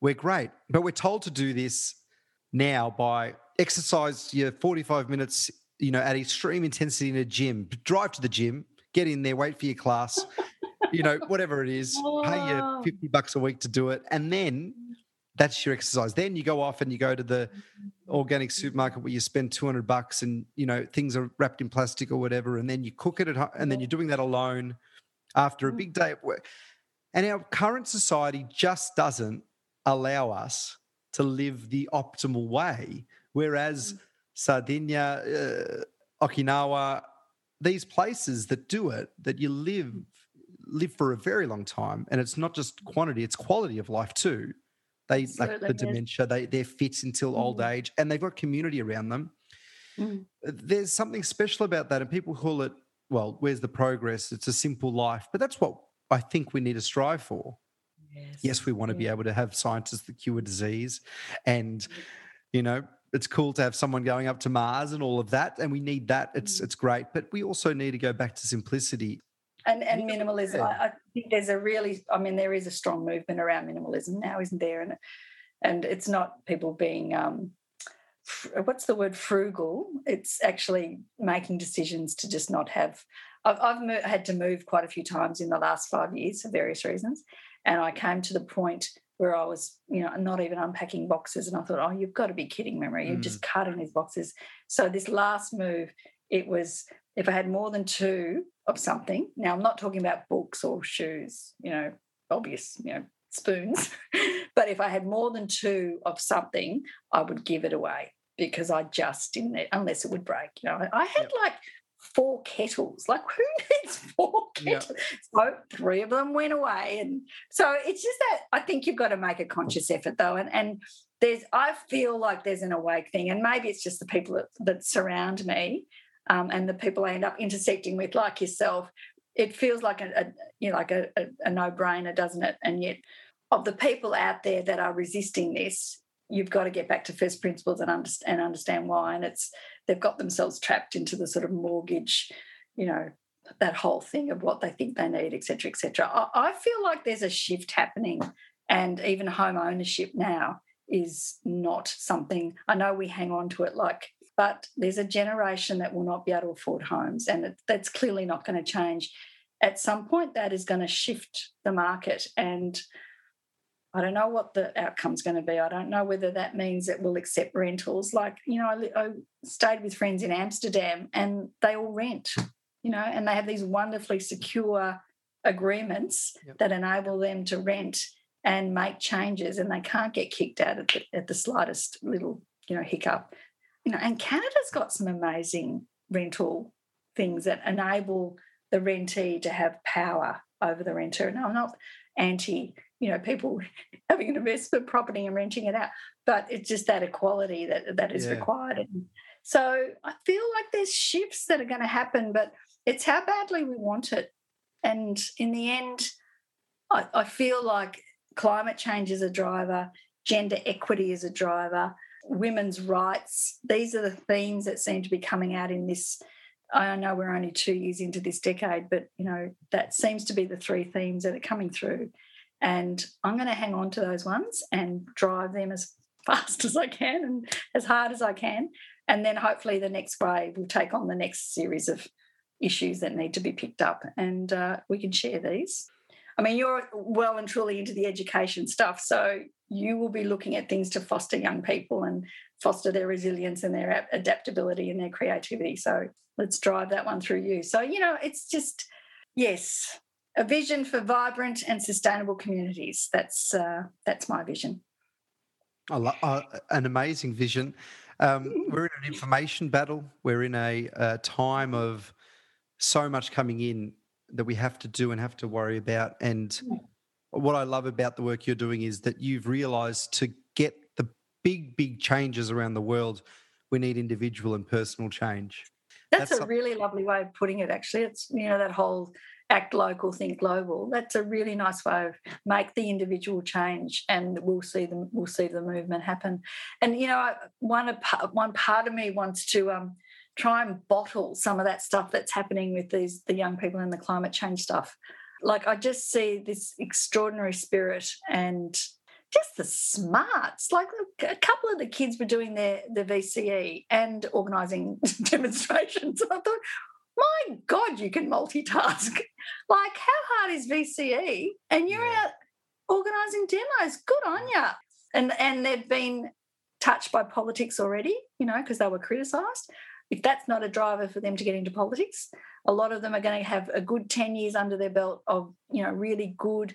we're 0.00 0.14
great. 0.14 0.50
But 0.68 0.82
we're 0.82 0.90
told 0.90 1.22
to 1.22 1.30
do 1.30 1.54
this 1.54 1.94
now 2.52 2.90
by 2.90 3.36
exercise 3.58 4.34
your 4.34 4.52
45 4.52 5.08
minutes, 5.08 5.50
you 5.78 5.90
know, 5.90 6.00
at 6.00 6.16
extreme 6.16 6.62
intensity 6.64 7.08
in 7.08 7.16
a 7.16 7.24
gym, 7.24 7.68
drive 7.84 8.12
to 8.12 8.20
the 8.20 8.28
gym, 8.28 8.66
get 8.92 9.08
in 9.08 9.22
there, 9.22 9.36
wait 9.36 9.58
for 9.58 9.64
your 9.64 9.74
class, 9.74 10.26
you 10.92 11.02
know, 11.02 11.18
whatever 11.28 11.62
it 11.62 11.70
is, 11.70 11.94
pay 12.24 12.48
you 12.48 12.82
50 12.84 13.08
bucks 13.08 13.34
a 13.34 13.38
week 13.38 13.60
to 13.60 13.68
do 13.68 13.88
it. 13.88 14.02
And 14.10 14.30
then 14.30 14.74
that's 15.36 15.64
your 15.64 15.74
exercise. 15.74 16.14
Then 16.14 16.36
you 16.36 16.42
go 16.42 16.60
off 16.60 16.80
and 16.80 16.90
you 16.90 16.98
go 16.98 17.14
to 17.14 17.22
the 17.22 17.48
organic 18.08 18.50
supermarket 18.50 19.02
where 19.02 19.12
you 19.12 19.20
spend 19.20 19.52
200 19.52 19.86
bucks 19.86 20.22
and, 20.22 20.46
you 20.56 20.66
know, 20.66 20.86
things 20.92 21.16
are 21.16 21.30
wrapped 21.38 21.60
in 21.60 21.68
plastic 21.68 22.10
or 22.10 22.16
whatever. 22.16 22.58
And 22.58 22.68
then 22.68 22.84
you 22.84 22.92
cook 22.92 23.20
it 23.20 23.28
at 23.28 23.36
home 23.36 23.50
and 23.58 23.70
then 23.70 23.80
you're 23.80 23.86
doing 23.86 24.08
that 24.08 24.18
alone 24.18 24.76
after 25.34 25.68
a 25.68 25.72
big 25.72 25.92
day 25.92 26.10
at 26.10 26.24
work. 26.24 26.46
And 27.14 27.26
our 27.26 27.40
current 27.40 27.88
society 27.88 28.46
just 28.52 28.96
doesn't 28.96 29.42
allow 29.84 30.30
us 30.30 30.76
to 31.14 31.22
live 31.22 31.70
the 31.70 31.88
optimal 31.92 32.48
way. 32.48 33.06
Whereas 33.32 33.94
mm. 33.94 33.98
Sardinia, 34.34 35.84
uh, 36.20 36.26
Okinawa, 36.26 37.02
these 37.60 37.84
places 37.84 38.46
that 38.48 38.68
do 38.68 38.90
it, 38.90 39.10
that 39.22 39.38
you 39.38 39.48
live 39.48 39.92
live 40.68 40.92
for 40.92 41.12
a 41.12 41.16
very 41.16 41.46
long 41.46 41.64
time, 41.64 42.06
and 42.10 42.20
it's 42.20 42.36
not 42.36 42.54
just 42.54 42.84
quantity; 42.84 43.22
it's 43.22 43.36
quality 43.36 43.78
of 43.78 43.88
life 43.88 44.12
too. 44.12 44.52
They 45.08 45.22
Absolutely, 45.22 45.58
like 45.58 45.68
the 45.68 45.74
dementia, 45.74 46.26
they 46.26 46.46
they're 46.46 46.64
fit 46.64 47.02
until 47.04 47.32
mm. 47.32 47.38
old 47.38 47.60
age 47.60 47.92
and 47.96 48.10
they've 48.10 48.20
got 48.20 48.36
community 48.36 48.82
around 48.82 49.08
them. 49.08 49.30
Mm. 49.98 50.24
Uh, 50.46 50.52
there's 50.54 50.92
something 50.92 51.22
special 51.22 51.64
about 51.64 51.88
that. 51.90 52.02
And 52.02 52.10
people 52.10 52.34
call 52.34 52.62
it, 52.62 52.72
well, 53.08 53.36
where's 53.40 53.60
the 53.60 53.68
progress? 53.68 54.32
It's 54.32 54.48
a 54.48 54.52
simple 54.52 54.92
life. 54.92 55.28
But 55.30 55.40
that's 55.40 55.60
what 55.60 55.78
I 56.10 56.18
think 56.18 56.52
we 56.52 56.60
need 56.60 56.74
to 56.74 56.80
strive 56.80 57.22
for. 57.22 57.56
Yes, 58.14 58.38
yes 58.42 58.66
we 58.66 58.72
want 58.72 58.90
to 58.90 58.94
be 58.94 59.06
able 59.06 59.24
to 59.24 59.32
have 59.32 59.54
scientists 59.54 60.02
that 60.02 60.18
cure 60.18 60.40
disease. 60.40 61.00
And, 61.44 61.86
you 62.52 62.62
know, 62.62 62.82
it's 63.12 63.26
cool 63.26 63.52
to 63.54 63.62
have 63.62 63.74
someone 63.74 64.02
going 64.02 64.26
up 64.26 64.40
to 64.40 64.48
Mars 64.48 64.92
and 64.92 65.02
all 65.02 65.20
of 65.20 65.30
that. 65.30 65.58
And 65.58 65.70
we 65.70 65.80
need 65.80 66.08
that. 66.08 66.32
It's 66.34 66.60
mm. 66.60 66.64
it's 66.64 66.74
great. 66.74 67.06
But 67.14 67.26
we 67.32 67.44
also 67.44 67.72
need 67.72 67.92
to 67.92 67.98
go 67.98 68.12
back 68.12 68.34
to 68.34 68.46
simplicity 68.46 69.20
and 69.66 69.82
and 69.82 70.08
minimalism. 70.08 70.60
I, 70.60 70.86
I, 70.86 70.92
think 71.12 71.26
there's 71.30 71.48
a 71.48 71.58
really, 71.58 72.04
I 72.10 72.18
mean, 72.18 72.36
there 72.36 72.54
is 72.54 72.66
a 72.66 72.70
strong 72.70 73.04
movement 73.04 73.40
around 73.40 73.66
minimalism 73.66 74.20
now, 74.20 74.40
isn't 74.40 74.60
there? 74.60 74.80
And 74.82 74.94
and 75.62 75.84
it's 75.84 76.08
not 76.08 76.44
people 76.46 76.72
being 76.72 77.14
um, 77.14 77.50
what's 78.64 78.86
the 78.86 78.94
word 78.94 79.16
frugal. 79.16 79.88
It's 80.06 80.42
actually 80.42 81.00
making 81.18 81.58
decisions 81.58 82.14
to 82.16 82.28
just 82.28 82.50
not 82.50 82.68
have. 82.70 83.02
I've, 83.44 83.60
I've 83.60 83.82
mo- 83.82 84.00
had 84.02 84.24
to 84.26 84.32
move 84.32 84.66
quite 84.66 84.84
a 84.84 84.88
few 84.88 85.04
times 85.04 85.40
in 85.40 85.48
the 85.48 85.58
last 85.58 85.88
five 85.88 86.16
years 86.16 86.42
for 86.42 86.50
various 86.50 86.84
reasons, 86.84 87.22
and 87.64 87.80
I 87.80 87.90
came 87.90 88.22
to 88.22 88.32
the 88.32 88.40
point 88.40 88.88
where 89.18 89.34
I 89.34 89.44
was, 89.44 89.78
you 89.88 90.02
know, 90.02 90.14
not 90.16 90.42
even 90.42 90.58
unpacking 90.58 91.08
boxes, 91.08 91.48
and 91.48 91.56
I 91.56 91.62
thought, 91.64 91.78
oh, 91.78 91.90
you've 91.90 92.12
got 92.12 92.26
to 92.26 92.34
be 92.34 92.46
kidding, 92.46 92.78
Memory. 92.78 93.08
You're 93.08 93.16
mm. 93.16 93.22
just 93.22 93.42
cutting 93.42 93.78
these 93.78 93.92
boxes. 93.92 94.34
So 94.66 94.88
this 94.88 95.08
last 95.08 95.54
move, 95.54 95.90
it 96.30 96.46
was 96.46 96.84
if 97.16 97.28
I 97.28 97.32
had 97.32 97.48
more 97.48 97.70
than 97.70 97.84
two 97.84 98.44
of 98.66 98.78
something. 98.78 99.30
Now, 99.36 99.54
I'm 99.54 99.62
not 99.62 99.78
talking 99.78 100.00
about 100.00 100.28
books 100.28 100.64
or 100.64 100.82
shoes, 100.82 101.54
you 101.60 101.70
know, 101.70 101.92
obvious, 102.30 102.80
you 102.84 102.94
know, 102.94 103.04
spoons. 103.30 103.90
but 104.54 104.68
if 104.68 104.80
I 104.80 104.88
had 104.88 105.06
more 105.06 105.30
than 105.30 105.46
two 105.46 105.98
of 106.04 106.20
something, 106.20 106.82
I 107.12 107.22
would 107.22 107.44
give 107.44 107.64
it 107.64 107.72
away 107.72 108.12
because 108.36 108.70
I 108.70 108.84
just 108.84 109.32
didn't, 109.34 109.58
unless 109.72 110.04
it 110.04 110.10
would 110.10 110.24
break. 110.24 110.50
You 110.62 110.70
know, 110.70 110.88
I 110.92 111.04
had 111.04 111.22
yep. 111.22 111.32
like 111.42 111.54
four 112.14 112.42
kettles. 112.42 113.08
Like, 113.08 113.22
who 113.36 113.44
needs 113.84 113.96
four 113.96 114.50
kettles? 114.54 114.92
Yep. 114.98 115.20
So 115.34 115.54
three 115.72 116.02
of 116.02 116.10
them 116.10 116.34
went 116.34 116.52
away. 116.52 116.98
And 117.00 117.22
so 117.50 117.74
it's 117.84 118.02
just 118.02 118.18
that 118.30 118.40
I 118.52 118.60
think 118.60 118.86
you've 118.86 118.96
got 118.96 119.08
to 119.08 119.16
make 119.16 119.40
a 119.40 119.44
conscious 119.44 119.90
effort 119.90 120.18
though. 120.18 120.36
And 120.36 120.52
and 120.52 120.82
there's 121.20 121.42
I 121.52 121.74
feel 121.88 122.18
like 122.18 122.44
there's 122.44 122.62
an 122.62 122.72
awake 122.72 123.10
thing. 123.10 123.30
And 123.30 123.42
maybe 123.42 123.68
it's 123.68 123.82
just 123.82 124.00
the 124.00 124.06
people 124.06 124.34
that, 124.34 124.48
that 124.60 124.84
surround 124.84 125.44
me 125.46 125.86
um, 126.28 126.50
and 126.50 126.68
the 126.68 126.74
people 126.74 127.04
I 127.04 127.12
end 127.12 127.24
up 127.24 127.38
intersecting 127.38 127.96
with, 127.96 128.14
like 128.14 128.40
yourself, 128.40 128.88
it 129.34 129.54
feels 129.54 129.82
like 129.82 130.00
a, 130.00 130.10
a 130.16 130.26
you 130.58 130.70
know 130.70 130.76
like 130.76 130.90
a, 130.90 131.08
a, 131.16 131.26
a 131.44 131.50
no-brainer, 131.50 132.14
doesn't 132.14 132.42
it? 132.42 132.56
And 132.62 132.82
yet, 132.82 132.98
of 133.50 133.64
the 133.64 133.72
people 133.72 134.14
out 134.14 134.42
there 134.42 134.62
that 134.62 134.80
are 134.80 134.92
resisting 134.92 135.54
this, 135.54 136.00
you've 136.28 136.50
got 136.50 136.64
to 136.64 136.70
get 136.70 136.88
back 136.88 137.04
to 137.04 137.12
first 137.12 137.40
principles 137.40 137.80
and 137.80 137.90
understand, 137.90 138.38
and 138.38 138.44
understand 138.44 138.88
why. 138.88 139.14
And 139.14 139.24
it's 139.24 139.50
they've 139.86 140.00
got 140.00 140.18
themselves 140.18 140.58
trapped 140.58 140.96
into 140.96 141.16
the 141.16 141.26
sort 141.26 141.44
of 141.44 141.52
mortgage, 141.52 142.30
you 142.74 142.86
know, 142.86 143.10
that 143.60 143.76
whole 143.76 144.00
thing 144.00 144.30
of 144.30 144.42
what 144.42 144.60
they 144.60 144.70
think 144.70 144.96
they 144.96 145.08
need, 145.08 145.34
etc., 145.34 145.70
etc. 145.70 146.10
I, 146.12 146.48
I 146.48 146.52
feel 146.52 146.82
like 146.82 147.04
there's 147.04 147.22
a 147.22 147.30
shift 147.30 147.70
happening, 147.72 148.20
and 148.68 149.00
even 149.00 149.26
home 149.26 149.56
ownership 149.56 150.12
now 150.14 150.60
is 150.88 151.38
not 151.44 151.88
something. 151.88 152.54
I 152.68 152.74
know 152.74 152.94
we 152.94 153.08
hang 153.08 153.32
on 153.32 153.48
to 153.50 153.64
it 153.64 153.74
like, 153.74 154.08
but 154.36 154.66
there's 154.76 154.98
a 154.98 155.04
generation 155.04 155.78
that 155.78 155.94
will 155.94 156.04
not 156.04 156.24
be 156.24 156.32
able 156.32 156.42
to 156.42 156.48
afford 156.50 156.82
homes, 156.82 157.28
and 157.28 157.44
it, 157.44 157.60
that's 157.66 157.88
clearly 157.88 158.24
not 158.24 158.44
going 158.44 158.62
to 158.62 158.72
change. 158.72 159.12
At 159.62 159.78
some 159.78 160.06
point, 160.06 160.34
that 160.34 160.52
is 160.52 160.64
going 160.64 160.80
to 160.80 160.86
shift 160.86 161.50
the 161.64 161.72
market, 161.72 162.28
and 162.36 162.80
I 163.94 164.02
don't 164.02 164.14
know 164.14 164.28
what 164.28 164.54
the 164.54 164.78
outcome's 164.78 165.22
going 165.22 165.36
to 165.36 165.42
be. 165.42 165.58
I 165.58 165.70
don't 165.70 165.88
know 165.88 166.04
whether 166.04 166.30
that 166.30 166.54
means 166.54 166.88
it 166.88 167.00
will 167.00 167.16
accept 167.16 167.54
rentals. 167.54 168.12
Like, 168.12 168.36
you 168.46 168.60
know, 168.60 168.68
I, 168.68 169.04
I 169.04 169.08
stayed 169.44 169.82
with 169.82 169.94
friends 169.94 170.22
in 170.22 170.30
Amsterdam, 170.30 171.08
and 171.14 171.48
they 171.62 171.76
all 171.76 171.92
rent 171.92 172.30
you 172.86 172.92
know, 172.92 172.98
and 172.98 173.26
they 173.26 173.34
have 173.34 173.48
these 173.48 173.64
wonderfully 173.64 174.20
secure 174.20 175.00
agreements 175.42 176.36
yep. 176.46 176.58
that 176.58 176.70
enable 176.70 177.18
them 177.18 177.44
to 177.46 177.58
rent 177.58 178.06
and 178.44 178.74
make 178.74 179.00
changes, 179.00 179.58
and 179.58 179.68
they 179.68 179.80
can't 179.80 180.14
get 180.14 180.30
kicked 180.30 180.60
out 180.60 180.78
at 180.78 180.86
the, 180.86 181.02
at 181.12 181.26
the 181.26 181.34
slightest 181.34 181.98
little, 182.04 182.42
you 182.68 182.76
know, 182.76 182.84
hiccup. 182.84 183.34
You 183.86 183.92
know, 183.92 183.98
and 184.02 184.18
Canada's 184.18 184.70
got 184.72 184.92
some 184.92 185.06
amazing 185.06 185.86
rental 186.10 186.74
things 187.14 187.44
that 187.44 187.62
enable 187.64 188.36
the 188.72 188.80
rentee 188.80 189.40
to 189.42 189.48
have 189.48 189.82
power 189.84 190.42
over 190.60 190.82
the 190.82 190.92
renter. 190.92 191.28
And 191.28 191.38
I'm 191.38 191.54
not 191.54 191.76
anti, 192.18 192.74
you 192.98 193.10
know, 193.10 193.18
people 193.18 193.60
having 194.10 194.30
an 194.30 194.36
investment 194.36 194.88
property 194.88 195.24
and 195.24 195.36
renting 195.36 195.66
it 195.66 195.74
out, 195.76 195.90
but 196.26 196.46
it's 196.50 196.68
just 196.68 196.88
that 196.88 197.04
equality 197.04 197.66
that 197.66 197.96
that 197.96 198.12
is 198.12 198.26
yeah. 198.26 198.32
required. 198.32 198.78
And 198.78 199.06
so 199.42 199.86
I 200.04 200.14
feel 200.26 200.42
like 200.56 200.72
there's 200.72 200.92
shifts 200.92 201.46
that 201.46 201.60
are 201.60 201.64
going 201.64 201.80
to 201.80 201.86
happen, 201.86 202.32
but 202.32 202.52
it's 202.84 203.04
how 203.04 203.24
badly 203.24 203.62
we 203.62 203.76
want 203.76 204.12
it. 204.12 204.32
And 204.82 205.16
in 205.38 205.52
the 205.52 205.70
end, 205.70 206.08
I, 206.90 207.06
I 207.14 207.22
feel 207.22 207.64
like 207.64 208.02
climate 208.34 208.78
change 208.78 209.12
is 209.12 209.22
a 209.22 209.30
driver, 209.30 209.92
gender 210.24 210.58
equity 210.66 211.12
is 211.12 211.22
a 211.22 211.30
driver, 211.30 211.94
women's 212.28 212.80
rights. 212.80 213.58
These 213.68 213.94
are 213.94 214.02
the 214.02 214.10
themes 214.10 214.64
that 214.64 214.78
seem 214.78 215.02
to 215.02 215.10
be 215.10 215.18
coming 215.18 215.54
out 215.54 215.70
in 215.70 215.86
this. 215.86 216.20
I 216.72 216.96
know 216.96 217.14
we're 217.14 217.34
only 217.34 217.52
two 217.52 217.74
years 217.74 218.00
into 218.00 218.20
this 218.20 218.40
decade, 218.40 218.90
but 218.90 219.08
you 219.16 219.24
know 219.24 219.50
that 219.72 219.94
seems 219.94 220.24
to 220.26 220.32
be 220.32 220.44
the 220.44 220.56
three 220.56 220.84
themes 220.84 221.22
that 221.22 221.34
are 221.34 221.40
coming 221.40 221.70
through. 221.70 222.10
And 222.60 223.04
I'm 223.22 223.36
going 223.36 223.48
to 223.48 223.54
hang 223.54 223.74
on 223.74 223.90
to 223.92 224.00
those 224.00 224.24
ones 224.24 224.62
and 224.72 225.06
drive 225.14 225.52
them 225.52 225.72
as 225.72 225.92
fast 226.26 226.64
as 226.64 226.76
I 226.76 226.88
can 226.88 227.24
and 227.24 227.48
as 227.74 227.84
hard 227.84 228.10
as 228.10 228.22
I 228.22 228.32
can. 228.32 228.70
And 229.06 229.24
then 229.24 229.36
hopefully 229.36 229.78
the 229.78 229.88
next 229.88 230.20
wave 230.20 230.56
will 230.56 230.66
take 230.66 230.92
on 230.92 231.06
the 231.06 231.14
next 231.14 231.54
series 231.54 231.88
of 231.88 232.06
issues 232.60 233.00
that 233.00 233.14
need 233.14 233.34
to 233.34 233.40
be 233.40 233.52
picked 233.52 233.82
up, 233.82 234.02
and 234.16 234.52
uh, 234.52 234.78
we 234.88 234.98
can 234.98 235.12
share 235.12 235.38
these. 235.38 235.86
I 236.38 236.42
mean, 236.42 236.56
you're 236.56 236.88
well 236.92 237.38
and 237.38 237.48
truly 237.48 237.78
into 237.78 237.94
the 237.94 238.06
education 238.06 238.66
stuff, 238.66 239.00
so 239.00 239.40
you 239.68 239.98
will 239.98 240.08
be 240.08 240.24
looking 240.24 240.56
at 240.56 240.68
things 240.68 240.90
to 240.90 241.00
foster 241.00 241.36
young 241.36 241.62
people 241.62 242.04
and 242.04 242.24
foster 242.62 242.92
their 242.92 243.06
resilience 243.06 243.62
and 243.62 243.74
their 243.74 244.06
adaptability 244.12 244.90
and 244.90 245.00
their 245.00 245.10
creativity. 245.10 245.76
So 245.76 246.08
let's 246.38 246.58
drive 246.58 246.90
that 246.90 247.06
one 247.06 247.20
through 247.20 247.42
you. 247.42 247.62
So, 247.62 247.80
you 247.80 247.98
know, 247.98 248.16
it's 248.22 248.48
just, 248.48 248.86
yes, 249.34 249.98
a 250.36 250.44
vision 250.44 250.84
for 250.84 251.00
vibrant 251.00 251.64
and 251.66 251.82
sustainable 251.82 252.34
communities. 252.34 253.08
That's 253.12 253.54
uh, 253.54 253.84
that's 254.04 254.28
my 254.28 254.44
vision. 254.44 254.82
I 255.90 255.96
love, 255.96 256.16
uh, 256.22 256.42
an 256.70 256.86
amazing 256.86 257.34
vision. 257.34 257.74
Um, 258.20 258.66
we're 258.70 258.86
in 258.86 258.90
an 259.02 259.12
information 259.12 259.68
battle. 259.68 260.04
We're 260.22 260.42
in 260.42 260.54
a, 260.54 260.88
a, 260.94 261.18
time 261.18 261.74
of 261.74 262.12
so 262.78 263.08
much 263.08 263.30
coming 263.30 263.60
in 263.60 263.92
that 264.32 264.44
we 264.44 264.54
have 264.54 264.78
to 264.80 264.88
do 264.88 265.12
and 265.12 265.20
have 265.20 265.36
to 265.38 265.48
worry 265.48 265.76
about. 265.76 266.14
And 266.20 266.58
what 267.30 267.54
I 267.54 267.64
love 267.64 267.86
about 267.86 268.16
the 268.16 268.22
work 268.22 268.46
you're 268.46 268.56
doing 268.56 268.82
is 268.82 269.00
that 269.02 269.20
you've 269.20 269.46
realized 269.46 270.12
to 270.14 270.32
get 270.54 270.74
the 270.96 271.08
big, 271.42 271.76
big 271.76 272.00
changes 272.00 272.50
around 272.50 272.74
the 272.74 272.80
world, 272.80 273.22
we 273.70 273.78
need 273.78 273.96
individual 273.96 274.54
and 274.54 274.66
personal 274.66 275.10
change. 275.10 275.64
That's, 276.10 276.30
That's 276.30 276.42
a 276.42 276.46
really 276.46 276.74
lovely 276.74 277.04
way 277.04 277.22
of 277.22 277.34
putting 277.34 277.58
it, 277.58 277.70
actually. 277.70 278.04
It's, 278.04 278.28
you 278.30 278.48
know, 278.48 278.58
that 278.58 278.70
whole 278.70 279.12
act 279.50 279.74
local, 279.74 280.12
think 280.12 280.40
global. 280.40 280.88
That's 280.90 281.14
a 281.14 281.22
really 281.22 281.54
nice 281.54 281.84
way 281.84 282.06
of 282.06 282.14
make 282.44 282.74
the 282.74 282.88
individual 282.90 283.42
change, 283.42 284.04
and 284.08 284.38
we'll 284.40 284.62
see 284.62 284.86
them. 284.86 285.08
We'll 285.12 285.26
see 285.26 285.48
the 285.48 285.60
movement 285.60 286.02
happen. 286.02 286.42
And 286.80 286.98
you 286.98 287.06
know, 287.06 287.32
one 287.58 287.96
one 288.32 288.52
part 288.52 288.86
of 288.86 288.94
me 288.94 289.10
wants 289.10 289.46
to 289.52 289.70
um, 289.70 289.96
try 290.36 290.62
and 290.62 290.86
bottle 290.88 291.34
some 291.34 291.58
of 291.58 291.66
that 291.66 291.82
stuff 291.82 292.10
that's 292.10 292.32
happening 292.32 292.74
with 292.74 292.90
these 292.90 293.22
the 293.22 293.34
young 293.34 293.56
people 293.56 293.80
and 293.80 293.92
the 293.92 293.98
climate 293.98 294.32
change 294.32 294.62
stuff. 294.62 294.96
Like 295.42 295.66
I 295.66 295.76
just 295.76 296.10
see 296.10 296.42
this 296.44 296.74
extraordinary 296.78 297.52
spirit 297.52 298.10
and 298.28 298.74
just 299.32 299.56
the 299.56 299.64
smarts. 299.64 300.72
Like 300.72 300.88
a 301.22 301.36
couple 301.36 301.70
of 301.70 301.78
the 301.78 301.86
kids 301.86 302.18
were 302.18 302.26
doing 302.26 302.54
their 302.54 302.82
the 302.92 303.04
VCE 303.04 303.86
and 303.90 304.26
organising 304.32 304.98
demonstrations. 305.22 306.20
And 306.20 306.32
I 306.32 306.40
thought, 306.40 306.58
my 307.16 307.56
God, 307.66 308.00
you 308.00 308.10
can 308.10 308.30
multitask. 308.30 309.10
like, 309.68 309.96
how 309.96 310.20
hard 310.30 310.52
is 310.52 310.68
VCE? 310.68 311.48
And 311.70 311.88
you're 311.88 312.04
out 312.04 312.32
organising 312.88 313.46
demos. 313.48 313.98
Good 314.06 314.26
on 314.26 314.48
you. 314.48 314.64
And 315.14 315.32
and 315.38 315.64
they've 315.64 315.88
been 315.88 316.30
touched 316.80 317.10
by 317.10 317.22
politics 317.22 317.80
already, 317.80 318.16
you 318.38 318.46
know, 318.46 318.60
because 318.60 318.78
they 318.78 318.88
were 318.88 318.98
criticised 318.98 319.70
if 320.10 320.22
that's 320.22 320.46
not 320.48 320.64
a 320.64 320.68
driver 320.68 321.08
for 321.08 321.20
them 321.20 321.36
to 321.36 321.44
get 321.44 321.54
into 321.54 321.70
politics, 321.70 322.30
a 322.66 322.72
lot 322.72 322.92
of 322.92 323.02
them 323.02 323.14
are 323.14 323.20
going 323.20 323.42
to 323.42 323.48
have 323.48 323.70
a 323.74 323.80
good 323.80 324.08
10 324.08 324.36
years 324.36 324.54
under 324.54 324.76
their 324.76 324.90
belt 324.90 325.22
of, 325.26 325.52
you 325.70 325.82
know, 325.82 325.90
really 325.90 326.34
good 326.36 326.74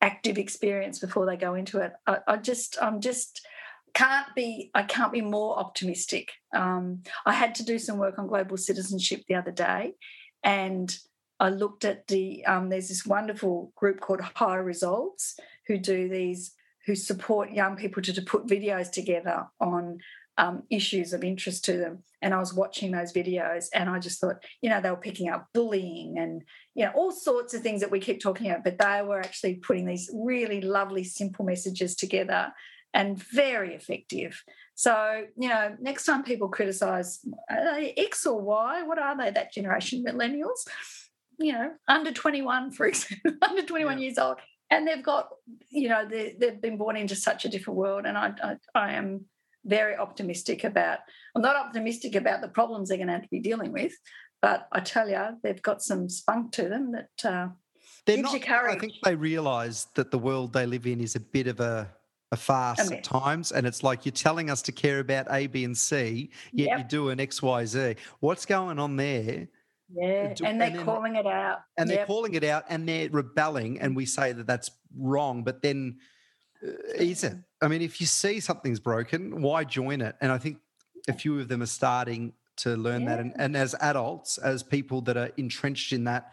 active 0.00 0.38
experience 0.38 0.98
before 0.98 1.26
they 1.26 1.36
go 1.36 1.54
into 1.54 1.78
it. 1.78 1.92
I, 2.06 2.18
I 2.26 2.36
just, 2.36 2.76
I'm 2.80 3.00
just 3.00 3.46
can't 3.94 4.26
be, 4.34 4.70
I 4.74 4.82
can't 4.82 5.12
be 5.12 5.20
more 5.20 5.58
optimistic. 5.58 6.32
Um, 6.54 7.02
I 7.24 7.32
had 7.32 7.54
to 7.56 7.64
do 7.64 7.78
some 7.78 7.98
work 7.98 8.18
on 8.18 8.26
global 8.26 8.56
citizenship 8.56 9.22
the 9.28 9.36
other 9.36 9.52
day, 9.52 9.94
and 10.42 10.94
I 11.40 11.50
looked 11.50 11.84
at 11.84 12.06
the, 12.06 12.44
um, 12.46 12.68
there's 12.68 12.88
this 12.88 13.06
wonderful 13.06 13.72
group 13.76 14.00
called 14.00 14.20
High 14.20 14.56
Resolves 14.56 15.38
who 15.66 15.78
do 15.78 16.08
these, 16.08 16.52
who 16.86 16.94
support 16.94 17.50
young 17.50 17.76
people 17.76 18.02
to, 18.02 18.12
to 18.12 18.22
put 18.22 18.46
videos 18.46 18.90
together 18.90 19.46
on 19.60 19.98
um, 20.38 20.64
issues 20.70 21.12
of 21.12 21.22
interest 21.22 21.64
to 21.66 21.76
them. 21.76 22.02
And 22.22 22.34
I 22.34 22.38
was 22.38 22.54
watching 22.54 22.90
those 22.90 23.12
videos 23.12 23.66
and 23.72 23.88
I 23.88 23.98
just 23.98 24.20
thought, 24.20 24.42
you 24.60 24.70
know, 24.70 24.80
they 24.80 24.90
were 24.90 24.96
picking 24.96 25.28
up 25.28 25.48
bullying 25.52 26.18
and, 26.18 26.42
you 26.74 26.84
know, 26.84 26.92
all 26.94 27.12
sorts 27.12 27.54
of 27.54 27.62
things 27.62 27.80
that 27.80 27.90
we 27.90 28.00
keep 28.00 28.20
talking 28.20 28.50
about, 28.50 28.64
but 28.64 28.78
they 28.78 29.02
were 29.02 29.20
actually 29.20 29.56
putting 29.56 29.86
these 29.86 30.10
really 30.12 30.60
lovely, 30.60 31.04
simple 31.04 31.44
messages 31.44 31.94
together 31.94 32.52
and 32.92 33.22
very 33.22 33.74
effective. 33.74 34.42
So, 34.74 35.24
you 35.36 35.48
know, 35.48 35.76
next 35.80 36.04
time 36.04 36.24
people 36.24 36.48
criticize 36.48 37.20
X 37.50 38.26
or 38.26 38.40
Y, 38.40 38.82
what 38.82 38.98
are 38.98 39.16
they, 39.16 39.30
that 39.30 39.52
generation, 39.52 40.04
millennials? 40.04 40.66
You 41.38 41.52
know, 41.52 41.72
under 41.88 42.12
21, 42.12 42.72
for 42.72 42.86
example, 42.88 43.32
under 43.42 43.62
21 43.62 43.98
yeah. 43.98 44.02
years 44.02 44.18
old. 44.18 44.38
And 44.70 44.88
they've 44.88 45.02
got, 45.02 45.28
you 45.70 45.88
know, 45.88 46.08
they've 46.08 46.60
been 46.60 46.78
born 46.78 46.96
into 46.96 47.14
such 47.14 47.44
a 47.44 47.48
different 47.48 47.78
world. 47.78 48.06
And 48.06 48.16
I, 48.16 48.32
I, 48.42 48.56
I 48.74 48.92
am 48.94 49.26
very 49.64 49.96
optimistic 49.96 50.64
about. 50.64 50.98
I'm 51.34 51.42
not 51.42 51.56
optimistic 51.56 52.14
about 52.14 52.40
the 52.40 52.48
problems 52.48 52.88
they're 52.88 52.98
going 52.98 53.08
to 53.08 53.14
have 53.14 53.22
to 53.22 53.28
be 53.28 53.40
dealing 53.40 53.72
with, 53.72 53.92
but 54.42 54.68
I 54.72 54.80
tell 54.80 55.08
you, 55.08 55.38
they've 55.42 55.62
got 55.62 55.82
some 55.82 56.08
spunk 56.08 56.52
to 56.52 56.68
them 56.68 56.92
that 56.92 57.24
uh, 57.24 57.48
they're 58.06 58.16
gives 58.16 58.32
not, 58.32 58.34
you 58.34 58.40
courage. 58.40 58.76
I 58.76 58.78
think 58.78 58.94
they 59.02 59.14
realise 59.14 59.84
that 59.94 60.10
the 60.10 60.18
world 60.18 60.52
they 60.52 60.66
live 60.66 60.86
in 60.86 61.00
is 61.00 61.16
a 61.16 61.20
bit 61.20 61.46
of 61.46 61.60
a 61.60 61.90
a 62.32 62.36
farce 62.36 62.90
at 62.90 63.04
times, 63.04 63.52
and 63.52 63.66
it's 63.66 63.82
like 63.82 64.04
you're 64.04 64.12
telling 64.12 64.50
us 64.50 64.60
to 64.62 64.72
care 64.72 64.98
about 64.98 65.26
A, 65.30 65.46
B, 65.46 65.64
and 65.64 65.76
C, 65.76 66.30
yet 66.52 66.68
yep. 66.68 66.78
you 66.78 66.84
do 66.84 67.08
an 67.10 67.20
X, 67.20 67.40
Y, 67.40 67.64
Z. 67.64 67.96
What's 68.20 68.44
going 68.44 68.78
on 68.78 68.96
there? 68.96 69.48
Yeah, 69.94 70.04
and 70.04 70.36
they're 70.36 70.48
and 70.48 70.60
then, 70.60 70.84
calling 70.84 71.14
it 71.14 71.26
out. 71.26 71.60
And 71.78 71.88
yep. 71.88 71.98
they're 71.98 72.06
calling 72.06 72.34
it 72.34 72.42
out, 72.42 72.64
and 72.68 72.88
they're 72.88 73.08
rebelling, 73.08 73.80
and 73.80 73.94
we 73.94 74.04
say 74.04 74.32
that 74.32 74.46
that's 74.46 74.70
wrong, 74.96 75.44
but 75.44 75.62
then 75.62 75.98
is 76.96 77.24
it? 77.24 77.36
I 77.60 77.68
mean, 77.68 77.82
if 77.82 78.00
you 78.00 78.06
see 78.06 78.40
something's 78.40 78.80
broken, 78.80 79.42
why 79.42 79.64
join 79.64 80.00
it? 80.00 80.16
And 80.20 80.32
I 80.32 80.38
think 80.38 80.58
a 81.08 81.12
few 81.12 81.38
of 81.40 81.48
them 81.48 81.62
are 81.62 81.66
starting 81.66 82.32
to 82.58 82.76
learn 82.76 83.02
yeah. 83.02 83.08
that. 83.08 83.20
And, 83.20 83.32
and 83.36 83.56
as 83.56 83.74
adults, 83.80 84.38
as 84.38 84.62
people 84.62 85.00
that 85.02 85.16
are 85.16 85.30
entrenched 85.36 85.92
in 85.92 86.04
that, 86.04 86.32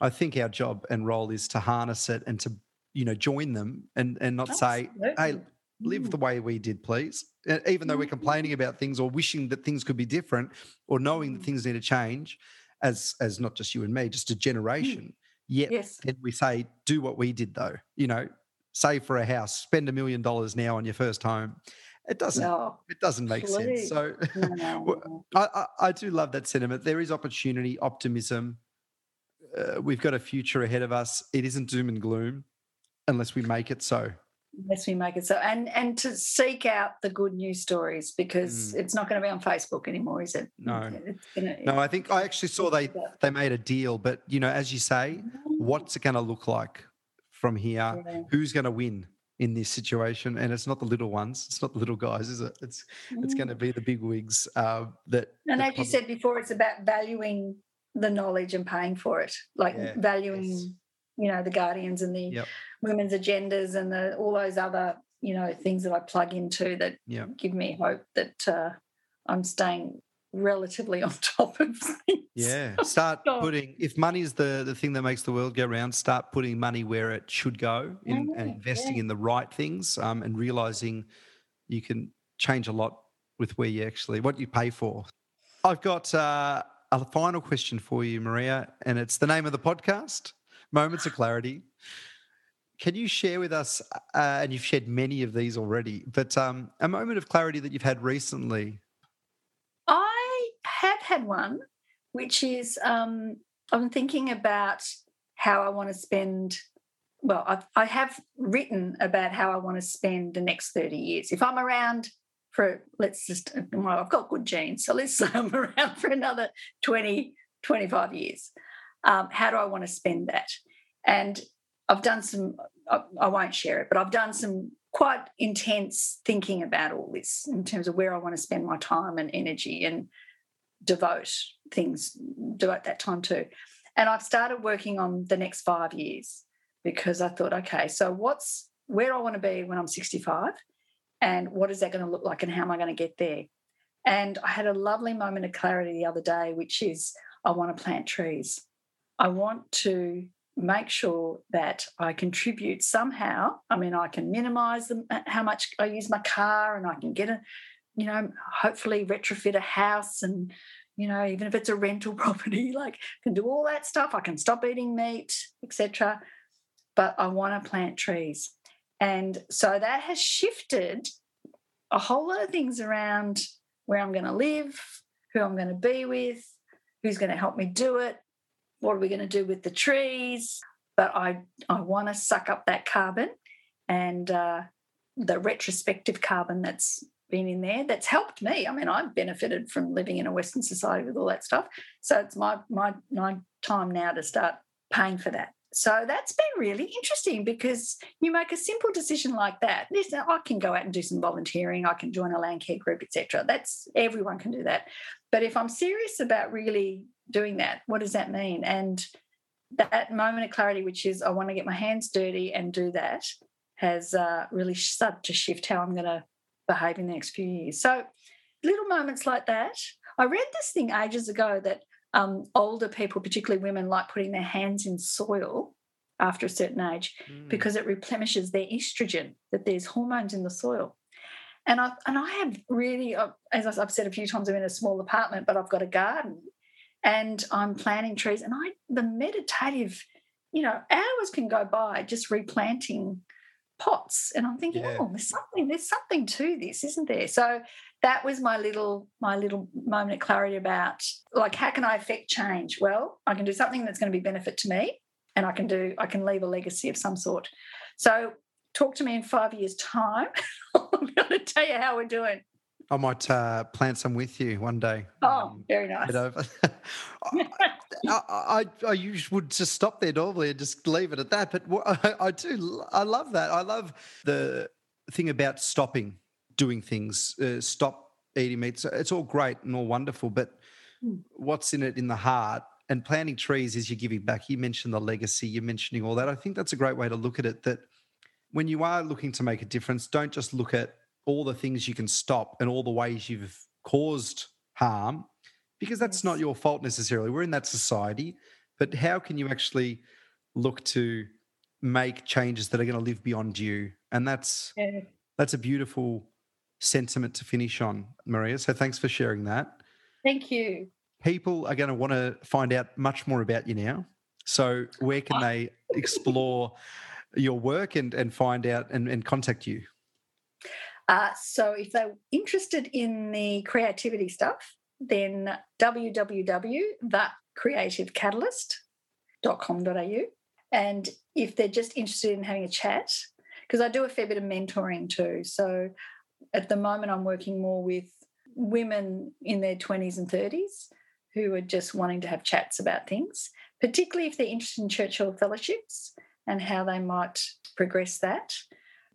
I 0.00 0.10
think 0.10 0.36
our 0.36 0.48
job 0.48 0.84
and 0.90 1.06
role 1.06 1.30
is 1.30 1.48
to 1.48 1.60
harness 1.60 2.08
it 2.08 2.22
and 2.26 2.38
to, 2.40 2.52
you 2.92 3.04
know, 3.04 3.14
join 3.14 3.52
them 3.52 3.84
and, 3.96 4.18
and 4.20 4.36
not 4.36 4.50
Absolutely. 4.50 4.90
say, 5.00 5.14
hey, 5.18 5.40
live 5.80 6.10
the 6.10 6.18
mm. 6.18 6.22
way 6.22 6.40
we 6.40 6.58
did, 6.58 6.82
please. 6.82 7.24
Even 7.66 7.88
though 7.88 7.96
we're 7.96 8.04
mm-hmm. 8.04 8.10
complaining 8.10 8.52
about 8.52 8.78
things 8.78 9.00
or 9.00 9.10
wishing 9.10 9.48
that 9.48 9.64
things 9.64 9.84
could 9.84 9.96
be 9.96 10.06
different 10.06 10.50
or 10.88 10.98
knowing 10.98 11.34
that 11.34 11.42
mm. 11.42 11.44
things 11.44 11.66
need 11.66 11.72
to 11.72 11.80
change, 11.80 12.38
as 12.82 13.14
as 13.20 13.38
not 13.38 13.54
just 13.54 13.74
you 13.74 13.84
and 13.84 13.94
me, 13.94 14.08
just 14.08 14.30
a 14.30 14.34
generation. 14.34 15.12
Yet 15.48 15.70
yes. 15.70 16.00
then 16.02 16.16
we 16.22 16.30
say, 16.32 16.66
do 16.86 17.00
what 17.00 17.18
we 17.18 17.32
did 17.32 17.54
though. 17.54 17.76
You 17.96 18.06
know, 18.06 18.28
save 18.72 19.04
for 19.04 19.18
a 19.18 19.26
house, 19.26 19.58
spend 19.58 19.88
a 19.88 19.92
million 19.92 20.22
dollars 20.22 20.56
now 20.56 20.76
on 20.76 20.84
your 20.84 20.94
first 20.94 21.22
home. 21.22 21.56
It 22.08 22.18
doesn't. 22.18 22.42
No, 22.42 22.78
it 22.88 22.98
doesn't 23.00 23.28
make 23.28 23.46
sense. 23.46 23.88
So, 23.88 24.14
no, 24.36 24.82
no, 24.84 25.24
I, 25.34 25.48
I, 25.54 25.66
I 25.80 25.92
do 25.92 26.10
love 26.10 26.32
that 26.32 26.46
sentiment. 26.48 26.84
There 26.84 27.00
is 27.00 27.12
opportunity, 27.12 27.78
optimism. 27.78 28.58
uh, 29.56 29.80
we've 29.80 30.00
got 30.00 30.14
a 30.14 30.18
future 30.18 30.64
ahead 30.64 30.82
of 30.82 30.90
us. 30.90 31.24
It 31.32 31.44
isn't 31.44 31.70
doom 31.70 31.88
and 31.88 32.00
gloom 32.00 32.44
unless 33.06 33.34
we 33.34 33.42
make 33.42 33.70
it 33.70 33.82
so. 33.82 34.10
Unless 34.64 34.86
we 34.86 34.94
make 34.94 35.16
it 35.16 35.24
so, 35.24 35.36
and 35.36 35.68
and 35.70 35.96
to 35.98 36.14
seek 36.14 36.66
out 36.66 37.00
the 37.00 37.08
good 37.08 37.32
news 37.32 37.62
stories 37.62 38.10
because 38.10 38.74
mm. 38.74 38.80
it's 38.80 38.94
not 38.94 39.08
going 39.08 39.20
to 39.20 39.26
be 39.26 39.30
on 39.30 39.40
Facebook 39.40 39.88
anymore, 39.88 40.20
is 40.20 40.34
it? 40.34 40.50
No, 40.58 40.90
gonna, 41.34 41.56
no. 41.64 41.78
I 41.78 41.88
think 41.88 42.10
I 42.10 42.22
actually 42.22 42.48
saw 42.48 42.68
they 42.68 42.90
they 43.20 43.30
made 43.30 43.52
a 43.52 43.58
deal, 43.58 43.96
but 43.96 44.22
you 44.26 44.40
know, 44.40 44.50
as 44.50 44.70
you 44.70 44.78
say, 44.78 45.22
what's 45.44 45.96
it 45.96 46.02
going 46.02 46.14
to 46.14 46.20
look 46.20 46.48
like 46.48 46.84
from 47.42 47.56
here? 47.56 48.02
Yeah. 48.06 48.22
Who's 48.30 48.52
going 48.54 48.64
to 48.64 48.70
win? 48.70 49.06
in 49.38 49.54
this 49.54 49.68
situation, 49.68 50.38
and 50.38 50.52
it's 50.52 50.68
not 50.68 50.78
the 50.78 50.84
little 50.84 51.10
ones. 51.10 51.46
It's 51.48 51.60
not 51.60 51.72
the 51.72 51.78
little 51.80 51.96
guys, 51.96 52.28
is 52.28 52.40
it? 52.40 52.56
It's 52.62 52.84
mm. 53.10 53.24
it's 53.24 53.34
going 53.34 53.48
to 53.48 53.56
be 53.56 53.72
the 53.72 53.80
big 53.80 54.00
wigs 54.00 54.46
uh, 54.54 54.84
that. 55.08 55.34
And 55.48 55.60
as 55.60 55.76
you 55.76 55.84
said 55.84 56.06
before, 56.06 56.38
it's 56.38 56.52
about 56.52 56.82
valuing 56.82 57.56
the 57.96 58.08
knowledge 58.08 58.54
and 58.54 58.64
paying 58.64 58.94
for 58.94 59.20
it, 59.20 59.34
like 59.56 59.74
yeah, 59.76 59.94
valuing, 59.96 60.44
yes. 60.44 60.66
you 61.16 61.28
know, 61.32 61.42
the 61.42 61.50
guardians 61.50 62.02
and 62.02 62.14
the 62.14 62.28
yep. 62.38 62.46
women's 62.82 63.14
agendas 63.14 63.74
and 63.74 63.90
the 63.90 64.14
all 64.16 64.32
those 64.32 64.58
other 64.58 64.96
you 65.22 65.34
know 65.34 65.52
things 65.52 65.82
that 65.84 65.92
I 65.92 66.00
plug 66.00 66.34
into 66.34 66.76
that 66.76 66.98
yep. 67.08 67.36
give 67.36 67.54
me 67.54 67.76
hope 67.80 68.04
that 68.14 68.46
uh, 68.46 68.70
I'm 69.26 69.42
staying 69.42 70.00
relatively 70.32 71.02
on 71.02 71.12
top 71.20 71.60
of 71.60 71.76
things. 71.76 72.26
Yeah, 72.34 72.76
start 72.82 73.24
putting 73.26 73.74
if 73.78 73.96
money 73.98 74.20
is 74.20 74.32
the 74.32 74.62
the 74.64 74.74
thing 74.74 74.92
that 74.94 75.02
makes 75.02 75.22
the 75.22 75.32
world 75.32 75.54
go 75.54 75.66
round. 75.66 75.94
Start 75.94 76.32
putting 76.32 76.58
money 76.58 76.84
where 76.84 77.10
it 77.12 77.30
should 77.30 77.58
go 77.58 77.96
in, 78.04 78.34
and 78.36 78.50
investing 78.50 78.94
yeah. 78.94 79.00
in 79.00 79.06
the 79.06 79.16
right 79.16 79.52
things, 79.52 79.98
um, 79.98 80.22
and 80.22 80.36
realizing 80.38 81.04
you 81.68 81.82
can 81.82 82.10
change 82.38 82.68
a 82.68 82.72
lot 82.72 82.98
with 83.38 83.56
where 83.58 83.68
you 83.68 83.84
actually 83.84 84.20
what 84.20 84.38
you 84.38 84.46
pay 84.46 84.70
for. 84.70 85.04
I've 85.64 85.80
got 85.80 86.12
uh, 86.14 86.62
a 86.90 87.04
final 87.04 87.40
question 87.40 87.78
for 87.78 88.04
you, 88.04 88.20
Maria, 88.20 88.72
and 88.84 88.98
it's 88.98 89.18
the 89.18 89.26
name 89.26 89.46
of 89.46 89.52
the 89.52 89.58
podcast, 89.58 90.32
Moments 90.72 91.06
of 91.06 91.14
Clarity. 91.14 91.62
Can 92.80 92.96
you 92.96 93.06
share 93.06 93.38
with 93.38 93.52
us, 93.52 93.80
uh, 94.14 94.40
and 94.42 94.52
you've 94.52 94.64
shared 94.64 94.88
many 94.88 95.22
of 95.22 95.32
these 95.32 95.56
already, 95.56 96.04
but 96.12 96.36
um, 96.36 96.70
a 96.80 96.88
moment 96.88 97.16
of 97.16 97.28
clarity 97.28 97.60
that 97.60 97.70
you've 97.70 97.82
had 97.82 98.02
recently 98.02 98.81
have 101.02 101.20
had 101.20 101.26
one, 101.26 101.60
which 102.12 102.42
is 102.42 102.78
um, 102.82 103.36
I'm 103.70 103.90
thinking 103.90 104.30
about 104.30 104.82
how 105.36 105.62
I 105.62 105.68
want 105.70 105.88
to 105.88 105.94
spend. 105.94 106.56
Well, 107.20 107.44
I've, 107.46 107.64
I 107.76 107.84
have 107.84 108.18
written 108.36 108.96
about 109.00 109.32
how 109.32 109.52
I 109.52 109.56
want 109.56 109.76
to 109.76 109.82
spend 109.82 110.34
the 110.34 110.40
next 110.40 110.72
30 110.72 110.96
years. 110.96 111.30
If 111.30 111.40
I'm 111.42 111.58
around 111.58 112.08
for, 112.50 112.84
let's 112.98 113.26
just, 113.26 113.52
well, 113.72 113.98
I've 113.98 114.10
got 114.10 114.28
good 114.28 114.44
genes, 114.44 114.84
so 114.84 114.92
let's 114.92 115.16
say 115.18 115.28
I'm 115.32 115.54
around 115.54 115.96
for 115.98 116.08
another 116.10 116.48
20, 116.84 117.34
25 117.62 118.14
years. 118.14 118.50
Um, 119.04 119.28
how 119.30 119.50
do 119.50 119.56
I 119.56 119.64
want 119.66 119.84
to 119.84 119.92
spend 119.92 120.28
that? 120.28 120.48
And 121.06 121.40
I've 121.88 122.02
done 122.02 122.22
some, 122.22 122.56
I, 122.90 123.02
I 123.20 123.28
won't 123.28 123.54
share 123.54 123.80
it, 123.80 123.88
but 123.88 123.98
I've 123.98 124.10
done 124.10 124.32
some 124.32 124.72
quite 124.92 125.24
intense 125.38 126.20
thinking 126.24 126.62
about 126.62 126.92
all 126.92 127.10
this 127.12 127.46
in 127.48 127.64
terms 127.64 127.88
of 127.88 127.94
where 127.94 128.14
I 128.14 128.18
want 128.18 128.36
to 128.36 128.42
spend 128.42 128.66
my 128.66 128.76
time 128.76 129.18
and 129.18 129.30
energy 129.32 129.84
and 129.84 130.08
devote 130.84 131.32
things, 131.70 132.16
devote 132.56 132.84
that 132.84 132.98
time 132.98 133.22
to. 133.22 133.46
And 133.96 134.08
I've 134.08 134.22
started 134.22 134.62
working 134.62 134.98
on 134.98 135.26
the 135.28 135.36
next 135.36 135.62
five 135.62 135.92
years 135.92 136.44
because 136.84 137.20
I 137.20 137.28
thought, 137.28 137.52
okay, 137.52 137.88
so 137.88 138.10
what's 138.12 138.68
where 138.86 139.14
I 139.14 139.20
want 139.20 139.34
to 139.34 139.40
be 139.40 139.64
when 139.64 139.78
I'm 139.78 139.86
65 139.86 140.52
and 141.20 141.50
what 141.50 141.70
is 141.70 141.80
that 141.80 141.92
going 141.92 142.04
to 142.04 142.10
look 142.10 142.24
like 142.24 142.42
and 142.42 142.52
how 142.52 142.62
am 142.62 142.70
I 142.70 142.76
going 142.76 142.94
to 142.94 143.00
get 143.00 143.16
there? 143.18 143.44
And 144.04 144.38
I 144.42 144.48
had 144.48 144.66
a 144.66 144.74
lovely 144.74 145.14
moment 145.14 145.44
of 145.44 145.52
clarity 145.52 145.92
the 145.92 146.06
other 146.06 146.20
day, 146.20 146.52
which 146.54 146.82
is 146.82 147.14
I 147.44 147.52
want 147.52 147.76
to 147.76 147.82
plant 147.82 148.06
trees. 148.06 148.60
I 149.18 149.28
want 149.28 149.70
to 149.72 150.26
make 150.56 150.88
sure 150.88 151.40
that 151.50 151.86
I 151.98 152.12
contribute 152.12 152.82
somehow. 152.82 153.56
I 153.70 153.76
mean, 153.76 153.94
I 153.94 154.08
can 154.08 154.30
minimize 154.30 154.88
them, 154.88 155.06
uh, 155.10 155.20
how 155.26 155.42
much 155.42 155.70
I 155.78 155.86
use 155.86 156.10
my 156.10 156.18
car 156.18 156.76
and 156.76 156.86
I 156.86 156.94
can 156.94 157.12
get 157.12 157.30
a, 157.30 157.40
you 157.96 158.06
know, 158.06 158.30
hopefully 158.60 159.04
retrofit 159.04 159.54
a 159.54 159.60
house 159.60 160.22
and, 160.22 160.52
you 160.96 161.08
know, 161.08 161.26
even 161.26 161.46
if 161.46 161.54
it's 161.54 161.68
a 161.68 161.76
rental 161.76 162.14
property, 162.22 162.72
like 162.72 162.98
can 163.22 163.34
do 163.34 163.44
all 163.44 163.64
that 163.66 163.86
stuff. 163.86 164.14
I 164.14 164.20
can 164.20 164.38
stop 164.38 164.64
eating 164.64 164.96
meat, 164.96 165.34
etc. 165.64 166.20
But 166.96 167.14
I 167.18 167.28
want 167.28 167.62
to 167.62 167.70
plant 167.70 167.96
trees. 167.96 168.52
And 169.00 169.42
so 169.50 169.78
that 169.78 170.02
has 170.02 170.20
shifted 170.20 171.08
a 171.90 171.98
whole 171.98 172.28
lot 172.28 172.42
of 172.42 172.50
things 172.50 172.80
around 172.80 173.40
where 173.86 174.00
I'm 174.00 174.12
going 174.12 174.24
to 174.24 174.32
live, 174.32 174.80
who 175.34 175.40
I'm 175.40 175.56
going 175.56 175.68
to 175.68 175.74
be 175.74 176.04
with, 176.04 176.42
who's 177.02 177.18
going 177.18 177.30
to 177.30 177.36
help 177.36 177.56
me 177.56 177.66
do 177.66 177.98
it, 177.98 178.16
what 178.80 178.96
are 178.96 179.00
we 179.00 179.08
going 179.08 179.20
to 179.20 179.26
do 179.26 179.44
with 179.44 179.62
the 179.62 179.70
trees. 179.70 180.60
But 180.96 181.16
I, 181.16 181.40
I 181.68 181.80
want 181.80 182.08
to 182.08 182.14
suck 182.14 182.48
up 182.48 182.66
that 182.66 182.84
carbon 182.84 183.30
and 183.88 184.30
uh, 184.30 184.62
the 185.16 185.38
retrospective 185.38 186.20
carbon 186.20 186.62
that's 186.62 187.04
been 187.32 187.48
in 187.48 187.62
there 187.62 187.84
that's 187.84 188.06
helped 188.06 188.42
me. 188.42 188.68
I 188.68 188.72
mean, 188.72 188.86
I've 188.86 189.14
benefited 189.16 189.70
from 189.70 189.92
living 189.92 190.18
in 190.18 190.28
a 190.28 190.32
Western 190.32 190.62
society 190.62 191.04
with 191.04 191.16
all 191.16 191.26
that 191.26 191.42
stuff. 191.42 191.66
So 192.00 192.20
it's 192.20 192.36
my 192.36 192.58
my 192.70 192.94
my 193.10 193.38
time 193.62 193.90
now 193.90 194.12
to 194.12 194.22
start 194.22 194.54
paying 194.92 195.18
for 195.18 195.30
that. 195.30 195.48
So 195.74 196.04
that's 196.06 196.32
been 196.32 196.60
really 196.60 196.84
interesting 196.84 197.44
because 197.44 197.96
you 198.20 198.30
make 198.30 198.52
a 198.52 198.56
simple 198.58 198.90
decision 198.92 199.32
like 199.32 199.58
that. 199.60 199.86
Listen, 199.90 200.22
I 200.28 200.38
can 200.44 200.58
go 200.58 200.74
out 200.74 200.84
and 200.84 200.92
do 200.92 201.00
some 201.00 201.20
volunteering. 201.20 201.86
I 201.86 201.94
can 201.94 202.12
join 202.12 202.34
a 202.34 202.38
land 202.38 202.62
care 202.64 202.78
group, 202.78 203.02
etc. 203.02 203.44
That's 203.48 203.88
everyone 203.96 204.38
can 204.38 204.50
do 204.50 204.64
that. 204.64 204.88
But 205.32 205.42
if 205.42 205.56
I'm 205.56 205.70
serious 205.70 206.20
about 206.20 206.52
really 206.52 207.04
doing 207.30 207.56
that, 207.56 207.80
what 207.86 208.00
does 208.00 208.12
that 208.12 208.30
mean? 208.30 208.64
And 208.64 209.04
that 209.78 210.12
moment 210.12 210.44
of 210.44 210.50
clarity, 210.50 210.82
which 210.82 211.06
is 211.06 211.22
I 211.22 211.30
want 211.30 211.48
to 211.48 211.54
get 211.54 211.64
my 211.64 211.72
hands 211.72 212.10
dirty 212.10 212.52
and 212.52 212.72
do 212.72 212.92
that, 212.92 213.24
has 213.76 214.12
uh, 214.12 214.44
really 214.52 214.74
started 214.74 215.24
to 215.24 215.32
shift 215.32 215.64
how 215.66 215.80
I'm 215.80 215.94
going 215.94 216.04
to 216.04 216.24
behave 216.68 216.98
in 216.98 217.06
the 217.06 217.12
next 217.12 217.30
few 217.30 217.46
years. 217.46 217.80
So 217.80 218.04
little 218.62 218.86
moments 218.86 219.26
like 219.26 219.46
that. 219.46 219.76
I 220.18 220.24
read 220.24 220.44
this 220.52 220.70
thing 220.72 220.90
ages 220.90 221.28
ago 221.28 221.60
that 221.64 221.82
um, 222.14 222.44
older 222.54 222.88
people, 222.88 223.20
particularly 223.20 223.62
women, 223.62 223.88
like 223.88 224.08
putting 224.08 224.32
their 224.32 224.42
hands 224.42 224.86
in 224.86 224.98
soil 224.98 225.74
after 226.20 226.46
a 226.46 226.50
certain 226.50 226.80
age 226.80 227.14
mm. 227.30 227.48
because 227.48 227.76
it 227.76 227.86
replenishes 227.86 228.50
their 228.50 228.66
estrogen, 228.66 229.32
that 229.50 229.64
there's 229.64 229.86
hormones 229.86 230.34
in 230.34 230.42
the 230.42 230.50
soil. 230.50 230.96
And 231.66 231.80
I 231.80 231.92
and 232.06 232.18
I 232.18 232.28
have 232.30 232.60
really, 232.68 233.14
uh, 233.14 233.28
as 233.52 233.78
I've 233.78 233.90
said 233.90 234.06
a 234.06 234.10
few 234.10 234.26
times, 234.26 234.48
I'm 234.48 234.56
in 234.56 234.64
a 234.64 234.70
small 234.70 235.00
apartment, 235.00 235.46
but 235.46 235.56
I've 235.56 235.68
got 235.68 235.82
a 235.82 235.86
garden, 235.86 236.38
and 237.04 237.44
I'm 237.52 237.74
planting 237.74 238.16
trees. 238.16 238.42
And 238.42 238.52
I 238.54 238.72
the 238.88 239.04
meditative, 239.04 240.04
you 240.52 240.62
know, 240.62 240.80
hours 240.90 241.30
can 241.32 241.48
go 241.48 241.64
by 241.64 242.02
just 242.02 242.32
replanting 242.32 243.20
pots 243.82 244.32
and 244.34 244.46
i'm 244.46 244.58
thinking 244.58 244.82
yeah. 244.82 244.96
oh 245.00 245.08
there's 245.10 245.28
something 245.28 245.66
there's 245.66 245.88
something 245.88 246.26
to 246.26 246.56
this 246.60 246.84
isn't 246.84 247.08
there? 247.08 247.26
So 247.26 247.60
that 248.02 248.24
was 248.24 248.40
my 248.40 248.56
little 248.58 249.08
my 249.20 249.36
little 249.36 249.68
moment 249.74 250.14
of 250.14 250.20
clarity 250.20 250.56
about 250.56 251.02
like 251.32 251.54
how 251.54 251.70
can 251.70 251.84
i 251.84 251.96
affect 251.96 252.28
change? 252.28 252.78
Well 252.80 253.20
i 253.26 253.34
can 253.34 253.44
do 253.44 253.52
something 253.52 253.84
that's 253.84 253.98
going 253.98 254.12
to 254.12 254.16
be 254.16 254.22
benefit 254.22 254.56
to 254.58 254.68
me 254.68 255.00
and 255.34 255.46
i 255.46 255.52
can 255.52 255.66
do 255.66 255.94
i 255.98 256.06
can 256.06 256.24
leave 256.24 256.42
a 256.42 256.46
legacy 256.46 256.88
of 256.88 256.96
some 256.96 257.16
sort. 257.16 257.48
So 257.96 258.32
talk 258.74 258.94
to 258.96 259.04
me 259.04 259.16
in 259.16 259.22
five 259.22 259.52
years 259.54 259.74
time. 259.76 260.28
I'm 260.74 261.06
going 261.14 261.28
to 261.28 261.38
tell 261.40 261.66
you 261.66 261.74
how 261.74 261.96
we're 261.96 262.06
doing 262.06 262.40
I 262.92 262.98
might 262.98 263.30
uh, 263.30 263.64
plant 263.64 263.96
some 263.96 264.12
with 264.12 264.38
you 264.38 264.60
one 264.60 264.78
day. 264.78 265.06
Oh, 265.22 265.26
um, 265.26 265.64
very 265.66 265.88
nice. 265.88 266.14
Over. 266.14 266.44
I, 268.06 268.20
I, 268.28 268.64
I, 268.86 268.92
usually 268.92 269.34
would 269.34 269.50
just 269.50 269.72
stop 269.72 269.98
there 269.98 270.12
normally 270.12 270.50
and 270.50 270.58
just 270.58 270.86
leave 270.86 271.14
it 271.14 271.18
at 271.18 271.30
that. 271.30 271.52
But 271.52 271.62
I, 272.04 272.26
I 272.26 272.30
do, 272.32 272.84
I 272.92 273.04
love 273.04 273.32
that. 273.32 273.50
I 273.50 273.62
love 273.62 273.94
the 274.26 274.68
thing 275.10 275.30
about 275.30 275.58
stopping 275.58 276.16
doing 276.58 276.82
things, 276.82 277.34
uh, 277.38 277.62
stop 277.62 278.10
eating 278.36 278.60
meat. 278.60 278.78
So 278.78 278.90
it's 278.92 279.10
all 279.10 279.22
great 279.22 279.56
and 279.62 279.74
all 279.74 279.86
wonderful, 279.86 280.28
but 280.28 280.58
mm. 281.02 281.18
what's 281.36 281.72
in 281.72 281.82
it 281.82 281.96
in 281.96 282.08
the 282.08 282.16
heart? 282.16 282.62
And 282.90 283.02
planting 283.02 283.36
trees 283.36 283.74
is 283.74 283.88
you're 283.88 283.96
giving 283.96 284.20
back. 284.20 284.50
You 284.50 284.58
mentioned 284.58 284.92
the 284.92 285.00
legacy, 285.00 285.48
you're 285.48 285.62
mentioning 285.62 286.04
all 286.04 286.14
that. 286.16 286.28
I 286.28 286.34
think 286.34 286.56
that's 286.56 286.74
a 286.74 286.76
great 286.76 286.98
way 286.98 287.08
to 287.08 287.16
look 287.16 287.38
at 287.38 287.46
it. 287.46 287.62
That 287.62 287.78
when 288.50 288.68
you 288.68 288.84
are 288.84 289.02
looking 289.02 289.32
to 289.32 289.42
make 289.42 289.62
a 289.62 289.64
difference, 289.64 290.08
don't 290.08 290.30
just 290.30 290.52
look 290.52 290.74
at 290.74 290.94
all 291.24 291.44
the 291.44 291.54
things 291.54 291.86
you 291.86 291.94
can 291.94 292.08
stop 292.08 292.56
and 292.60 292.68
all 292.68 292.82
the 292.82 292.90
ways 292.90 293.28
you've 293.28 293.58
caused 293.84 294.46
harm 294.74 295.24
because 295.82 295.98
that's 295.98 296.22
not 296.22 296.38
your 296.38 296.54
fault 296.54 296.80
necessarily. 296.80 297.28
We're 297.28 297.42
in 297.42 297.50
that 297.50 297.66
society, 297.66 298.36
but 298.78 298.94
how 298.94 299.18
can 299.18 299.36
you 299.36 299.48
actually 299.48 300.00
look 300.54 300.84
to 300.84 301.26
make 301.82 302.24
changes 302.24 302.68
that 302.68 302.80
are 302.80 302.84
going 302.84 302.96
to 302.96 303.04
live 303.04 303.22
beyond 303.24 303.58
you? 303.58 303.90
And 304.12 304.26
that's 304.26 304.72
yeah. 304.76 305.00
that's 305.36 305.54
a 305.54 305.58
beautiful 305.58 306.28
sentiment 306.80 307.34
to 307.34 307.44
finish 307.44 307.80
on, 307.80 308.06
Maria. 308.26 308.58
So 308.58 308.72
thanks 308.72 308.96
for 308.96 309.08
sharing 309.08 309.42
that. 309.44 309.80
Thank 310.24 310.52
you. 310.52 310.86
People 311.24 311.66
are 311.66 311.74
going 311.74 311.88
to 311.88 311.94
want 311.94 312.12
to 312.12 312.36
find 312.44 312.72
out 312.72 312.96
much 312.96 313.26
more 313.26 313.40
about 313.40 313.66
you 313.66 313.74
now. 313.74 314.06
So 314.44 314.86
where 315.00 315.20
can 315.20 315.38
ah. 315.38 315.40
they 315.40 315.70
explore 315.94 316.74
your 317.34 317.58
work 317.58 317.96
and, 317.96 318.14
and 318.14 318.32
find 318.32 318.66
out 318.68 318.90
and, 318.90 319.08
and 319.08 319.24
contact 319.24 319.66
you? 319.66 319.82
Uh, 321.12 321.30
so 321.40 321.72
if 321.72 321.92
they're 321.92 322.16
interested 322.30 322.90
in 322.92 323.32
the 323.32 323.62
creativity 323.62 324.28
stuff, 324.28 324.76
then 324.98 325.58
www.thecreativecatalyst 325.80 328.74
maria.com.au. 329.44 330.22
And 330.70 331.08
if 331.34 331.56
they're 331.56 331.68
just 331.68 331.96
interested 331.96 332.32
in 332.32 332.44
having 332.44 332.64
a 332.64 332.68
chat, 332.68 333.10
because 333.66 333.80
I 333.80 333.88
do 333.88 334.04
a 334.04 334.08
fair 334.08 334.26
bit 334.26 334.38
of 334.38 334.44
mentoring 334.44 335.08
too. 335.08 335.44
So 335.44 335.90
at 336.54 336.68
the 336.68 336.76
moment, 336.76 337.12
I'm 337.12 337.24
working 337.24 337.60
more 337.60 337.82
with 337.82 338.04
women 338.54 339.32
in 339.42 339.60
their 339.60 339.76
20s 339.76 340.18
and 340.18 340.28
30s 340.28 340.88
who 341.34 341.54
are 341.54 341.60
just 341.60 341.94
wanting 341.94 342.20
to 342.22 342.28
have 342.28 342.44
chats 342.44 342.78
about 342.78 343.08
things, 343.08 343.50
particularly 343.80 344.28
if 344.28 344.36
they're 344.36 344.46
interested 344.46 344.82
in 344.82 344.88
Churchill 344.88 345.32
fellowships 345.32 346.12
and 346.46 346.60
how 346.60 346.84
they 346.84 346.98
might 346.98 347.42
progress 347.76 348.18
that. 348.18 348.54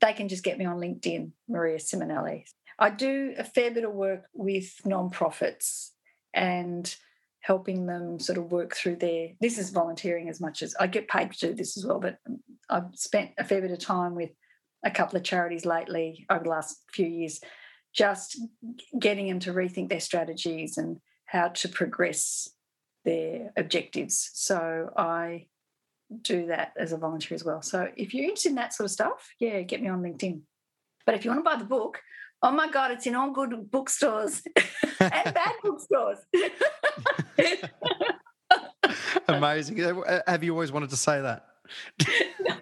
They 0.02 0.14
can 0.14 0.28
just 0.28 0.44
get 0.44 0.58
me 0.58 0.66
on 0.66 0.78
LinkedIn, 0.78 1.32
Maria 1.48 1.78
Simonelli. 1.78 2.46
I 2.80 2.90
do 2.92 3.34
a 3.38 3.44
fair 3.44 3.72
bit 3.72 3.84
of 3.84 3.94
work 3.94 4.26
with 4.34 4.80
nonprofits 4.86 5.92
and 6.34 6.96
helping 7.42 7.86
them 7.86 8.20
sort 8.20 8.38
of 8.38 8.52
work 8.52 8.76
through 8.76 8.98
their 8.98 9.30
this 9.40 9.58
is 9.58 9.70
volunteering 9.70 10.28
as 10.28 10.42
much 10.42 10.62
as 10.62 10.76
I 10.80 10.88
get 10.88 11.08
paid 11.08 11.32
to 11.32 11.48
do 11.48 11.54
this 11.54 11.78
as 11.78 11.86
well, 11.86 12.00
but 12.00 12.18
I've 12.70 12.94
spent 12.94 13.32
a 13.38 13.44
fair 13.44 13.62
bit 13.62 13.72
of 13.72 13.80
time 13.80 14.16
with 14.16 14.32
a 14.84 14.92
couple 14.92 15.18
of 15.18 15.24
charities 15.24 15.66
lately 15.66 16.26
over 16.30 16.44
the 16.44 16.50
last 16.50 16.84
few 16.92 17.08
years, 17.08 17.40
just 17.94 18.40
getting 19.00 19.28
them 19.28 19.40
to 19.40 19.54
rethink 19.54 19.90
their 19.90 20.00
strategies 20.00 20.78
and 20.78 20.98
how 21.26 21.48
to 21.50 21.70
progress 21.70 22.50
their 23.06 23.52
objectives. 23.58 24.30
So 24.34 24.90
I 24.96 25.48
do 26.22 26.48
that 26.48 26.74
as 26.78 26.92
a 26.94 26.98
volunteer 26.98 27.36
as 27.36 27.44
well. 27.44 27.62
So 27.62 27.90
if 27.96 28.14
you're 28.14 28.24
interested 28.24 28.50
in 28.50 28.56
that 28.56 28.74
sort 28.74 28.86
of 28.86 28.92
stuff, 28.92 29.30
yeah, 29.40 29.62
get 29.62 29.82
me 29.82 29.90
on 29.90 30.02
LinkedIn. 30.02 30.42
But 31.06 31.16
if 31.16 31.26
you 31.26 31.32
want 31.32 31.44
to 31.44 31.50
buy 31.50 31.58
the 31.58 31.66
book, 31.66 32.02
oh 32.42 32.52
my 32.52 32.70
God, 32.70 32.92
it's 32.92 33.08
in 33.08 33.16
all 33.16 33.32
good 33.32 33.72
bookstores 33.72 34.42
and 35.00 35.34
bad 35.34 35.54
bookstores. 35.64 36.20
Amazing. 39.28 39.84
Uh, 39.84 40.22
have 40.28 40.44
you 40.44 40.54
always 40.54 40.72
wanted 40.72 40.90
to 40.92 40.98
say 40.98 41.22
that? 41.22 41.46
you 42.08 42.16
know 42.46 42.56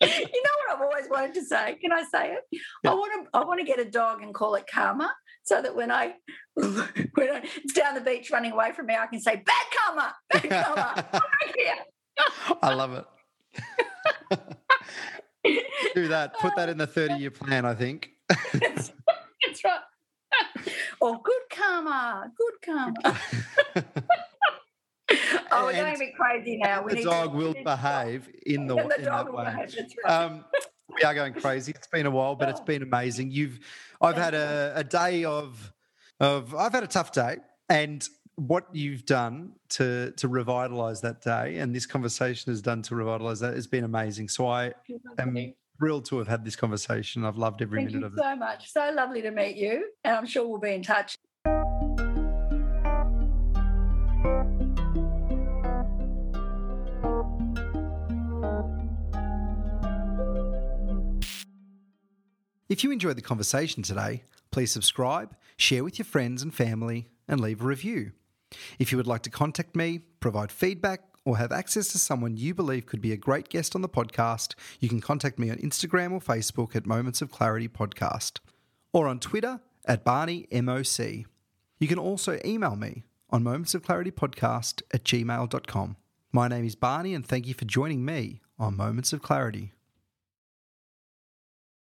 what 0.00 0.74
I've 0.74 0.80
always 0.80 1.08
wanted 1.08 1.34
to 1.34 1.44
say? 1.44 1.78
Can 1.80 1.92
I 1.92 2.04
say 2.04 2.32
it? 2.32 2.60
Yeah. 2.82 2.90
I 2.90 2.94
want 2.94 3.24
to 3.24 3.38
I 3.38 3.44
want 3.44 3.60
to 3.60 3.66
get 3.66 3.78
a 3.78 3.84
dog 3.84 4.22
and 4.22 4.34
call 4.34 4.54
it 4.56 4.64
Karma 4.70 5.12
so 5.44 5.62
that 5.62 5.74
when 5.74 5.90
I 5.90 6.14
when 6.54 6.80
I, 7.18 7.42
it's 7.56 7.72
down 7.72 7.94
the 7.94 8.00
beach 8.00 8.30
running 8.30 8.52
away 8.52 8.72
from 8.72 8.86
me, 8.86 8.94
I 8.94 9.06
can 9.06 9.20
say 9.20 9.36
bad 9.36 9.64
karma, 9.74 10.14
bad 10.30 10.50
karma. 10.50 11.22
I 12.62 12.74
love 12.74 12.92
it. 12.94 13.04
Do 15.94 16.08
that. 16.08 16.38
Put 16.38 16.56
that 16.56 16.68
in 16.68 16.78
the 16.78 16.86
30 16.86 17.14
year 17.14 17.30
plan, 17.30 17.64
I 17.64 17.74
think. 17.74 18.10
that's, 18.28 18.92
that's 19.44 19.64
right. 19.64 19.80
Or 21.00 21.20
good 21.22 21.42
karma, 21.50 22.30
good 22.36 22.54
karma. 22.64 23.18
oh, 25.50 25.66
we're 25.66 25.72
going 25.72 25.94
a 25.94 25.98
bit 25.98 26.14
crazy 26.14 26.56
now. 26.56 26.82
We 26.82 26.94
the 26.94 27.02
dog 27.04 27.32
to, 27.32 27.36
will 27.36 27.54
behave 27.64 28.28
in 28.46 28.66
the, 28.66 28.76
the 28.76 28.98
in 28.98 29.04
that 29.04 29.32
way. 29.32 29.44
Behave, 29.44 29.74
right. 30.04 30.12
um, 30.12 30.44
we 30.88 31.02
are 31.02 31.14
going 31.14 31.34
crazy. 31.34 31.72
It's 31.74 31.88
been 31.88 32.06
a 32.06 32.10
while, 32.10 32.36
but 32.36 32.48
it's 32.48 32.60
been 32.60 32.82
amazing. 32.82 33.30
You've, 33.30 33.58
I've 34.00 34.16
had 34.16 34.34
a, 34.34 34.72
a 34.76 34.84
day 34.84 35.24
of, 35.24 35.72
of, 36.20 36.54
I've 36.54 36.72
had 36.72 36.84
a 36.84 36.88
tough 36.88 37.12
day, 37.12 37.38
and 37.68 38.06
what 38.36 38.66
you've 38.72 39.04
done 39.04 39.52
to 39.68 40.12
to 40.12 40.28
revitalize 40.28 41.00
that 41.02 41.20
day 41.20 41.58
and 41.58 41.74
this 41.74 41.86
conversation 41.86 42.50
has 42.50 42.62
done 42.62 42.82
to 42.82 42.94
revitalize 42.94 43.40
that 43.40 43.54
has 43.54 43.66
been 43.66 43.84
amazing. 43.84 44.28
So 44.28 44.46
I 44.46 44.72
am 45.18 45.54
thrilled 45.78 46.04
to 46.06 46.18
have 46.18 46.28
had 46.28 46.44
this 46.44 46.56
conversation. 46.56 47.24
I've 47.24 47.36
loved 47.36 47.60
every 47.60 47.80
Thank 47.80 47.92
minute 47.92 48.06
of 48.06 48.14
it. 48.14 48.20
so 48.20 48.36
much. 48.36 48.72
So 48.72 48.90
lovely 48.94 49.22
to 49.22 49.30
meet 49.30 49.56
you, 49.56 49.90
and 50.04 50.16
I'm 50.16 50.26
sure 50.26 50.46
we'll 50.46 50.60
be 50.60 50.74
in 50.74 50.82
touch. 50.82 51.14
If 62.68 62.82
you 62.82 62.90
enjoyed 62.90 63.18
the 63.18 63.22
conversation 63.22 63.82
today, 63.82 64.22
please 64.50 64.70
subscribe, 64.70 65.36
share 65.58 65.84
with 65.84 65.98
your 65.98 66.06
friends 66.06 66.42
and 66.42 66.54
family, 66.54 67.08
and 67.28 67.38
leave 67.38 67.60
a 67.60 67.64
review. 67.64 68.12
If 68.78 68.92
you 68.92 68.98
would 68.98 69.06
like 69.06 69.22
to 69.22 69.30
contact 69.30 69.76
me, 69.76 70.00
provide 70.20 70.52
feedback, 70.52 71.02
or 71.24 71.38
have 71.38 71.52
access 71.52 71.88
to 71.88 71.98
someone 71.98 72.36
you 72.36 72.54
believe 72.54 72.86
could 72.86 73.00
be 73.00 73.12
a 73.12 73.16
great 73.16 73.48
guest 73.48 73.74
on 73.74 73.82
the 73.82 73.88
podcast, 73.88 74.54
you 74.80 74.88
can 74.88 75.00
contact 75.00 75.38
me 75.38 75.50
on 75.50 75.56
Instagram 75.58 76.12
or 76.12 76.20
Facebook 76.20 76.74
at 76.74 76.86
Moments 76.86 77.22
of 77.22 77.30
Clarity 77.30 77.68
Podcast, 77.68 78.40
or 78.92 79.06
on 79.06 79.20
Twitter 79.20 79.60
at 79.86 80.04
Barney 80.04 80.46
MOC. 80.52 81.24
You 81.78 81.88
can 81.88 81.98
also 81.98 82.38
email 82.44 82.76
me 82.76 83.04
on 83.30 83.42
Moments 83.42 83.74
of 83.74 83.82
Clarity 83.82 84.10
Podcast 84.10 84.82
at 84.92 85.04
gmail.com. 85.04 85.96
My 86.32 86.48
name 86.48 86.64
is 86.64 86.74
Barney, 86.74 87.14
and 87.14 87.26
thank 87.26 87.46
you 87.46 87.54
for 87.54 87.64
joining 87.64 88.04
me 88.04 88.40
on 88.58 88.76
Moments 88.76 89.12
of 89.12 89.22
Clarity. 89.22 89.72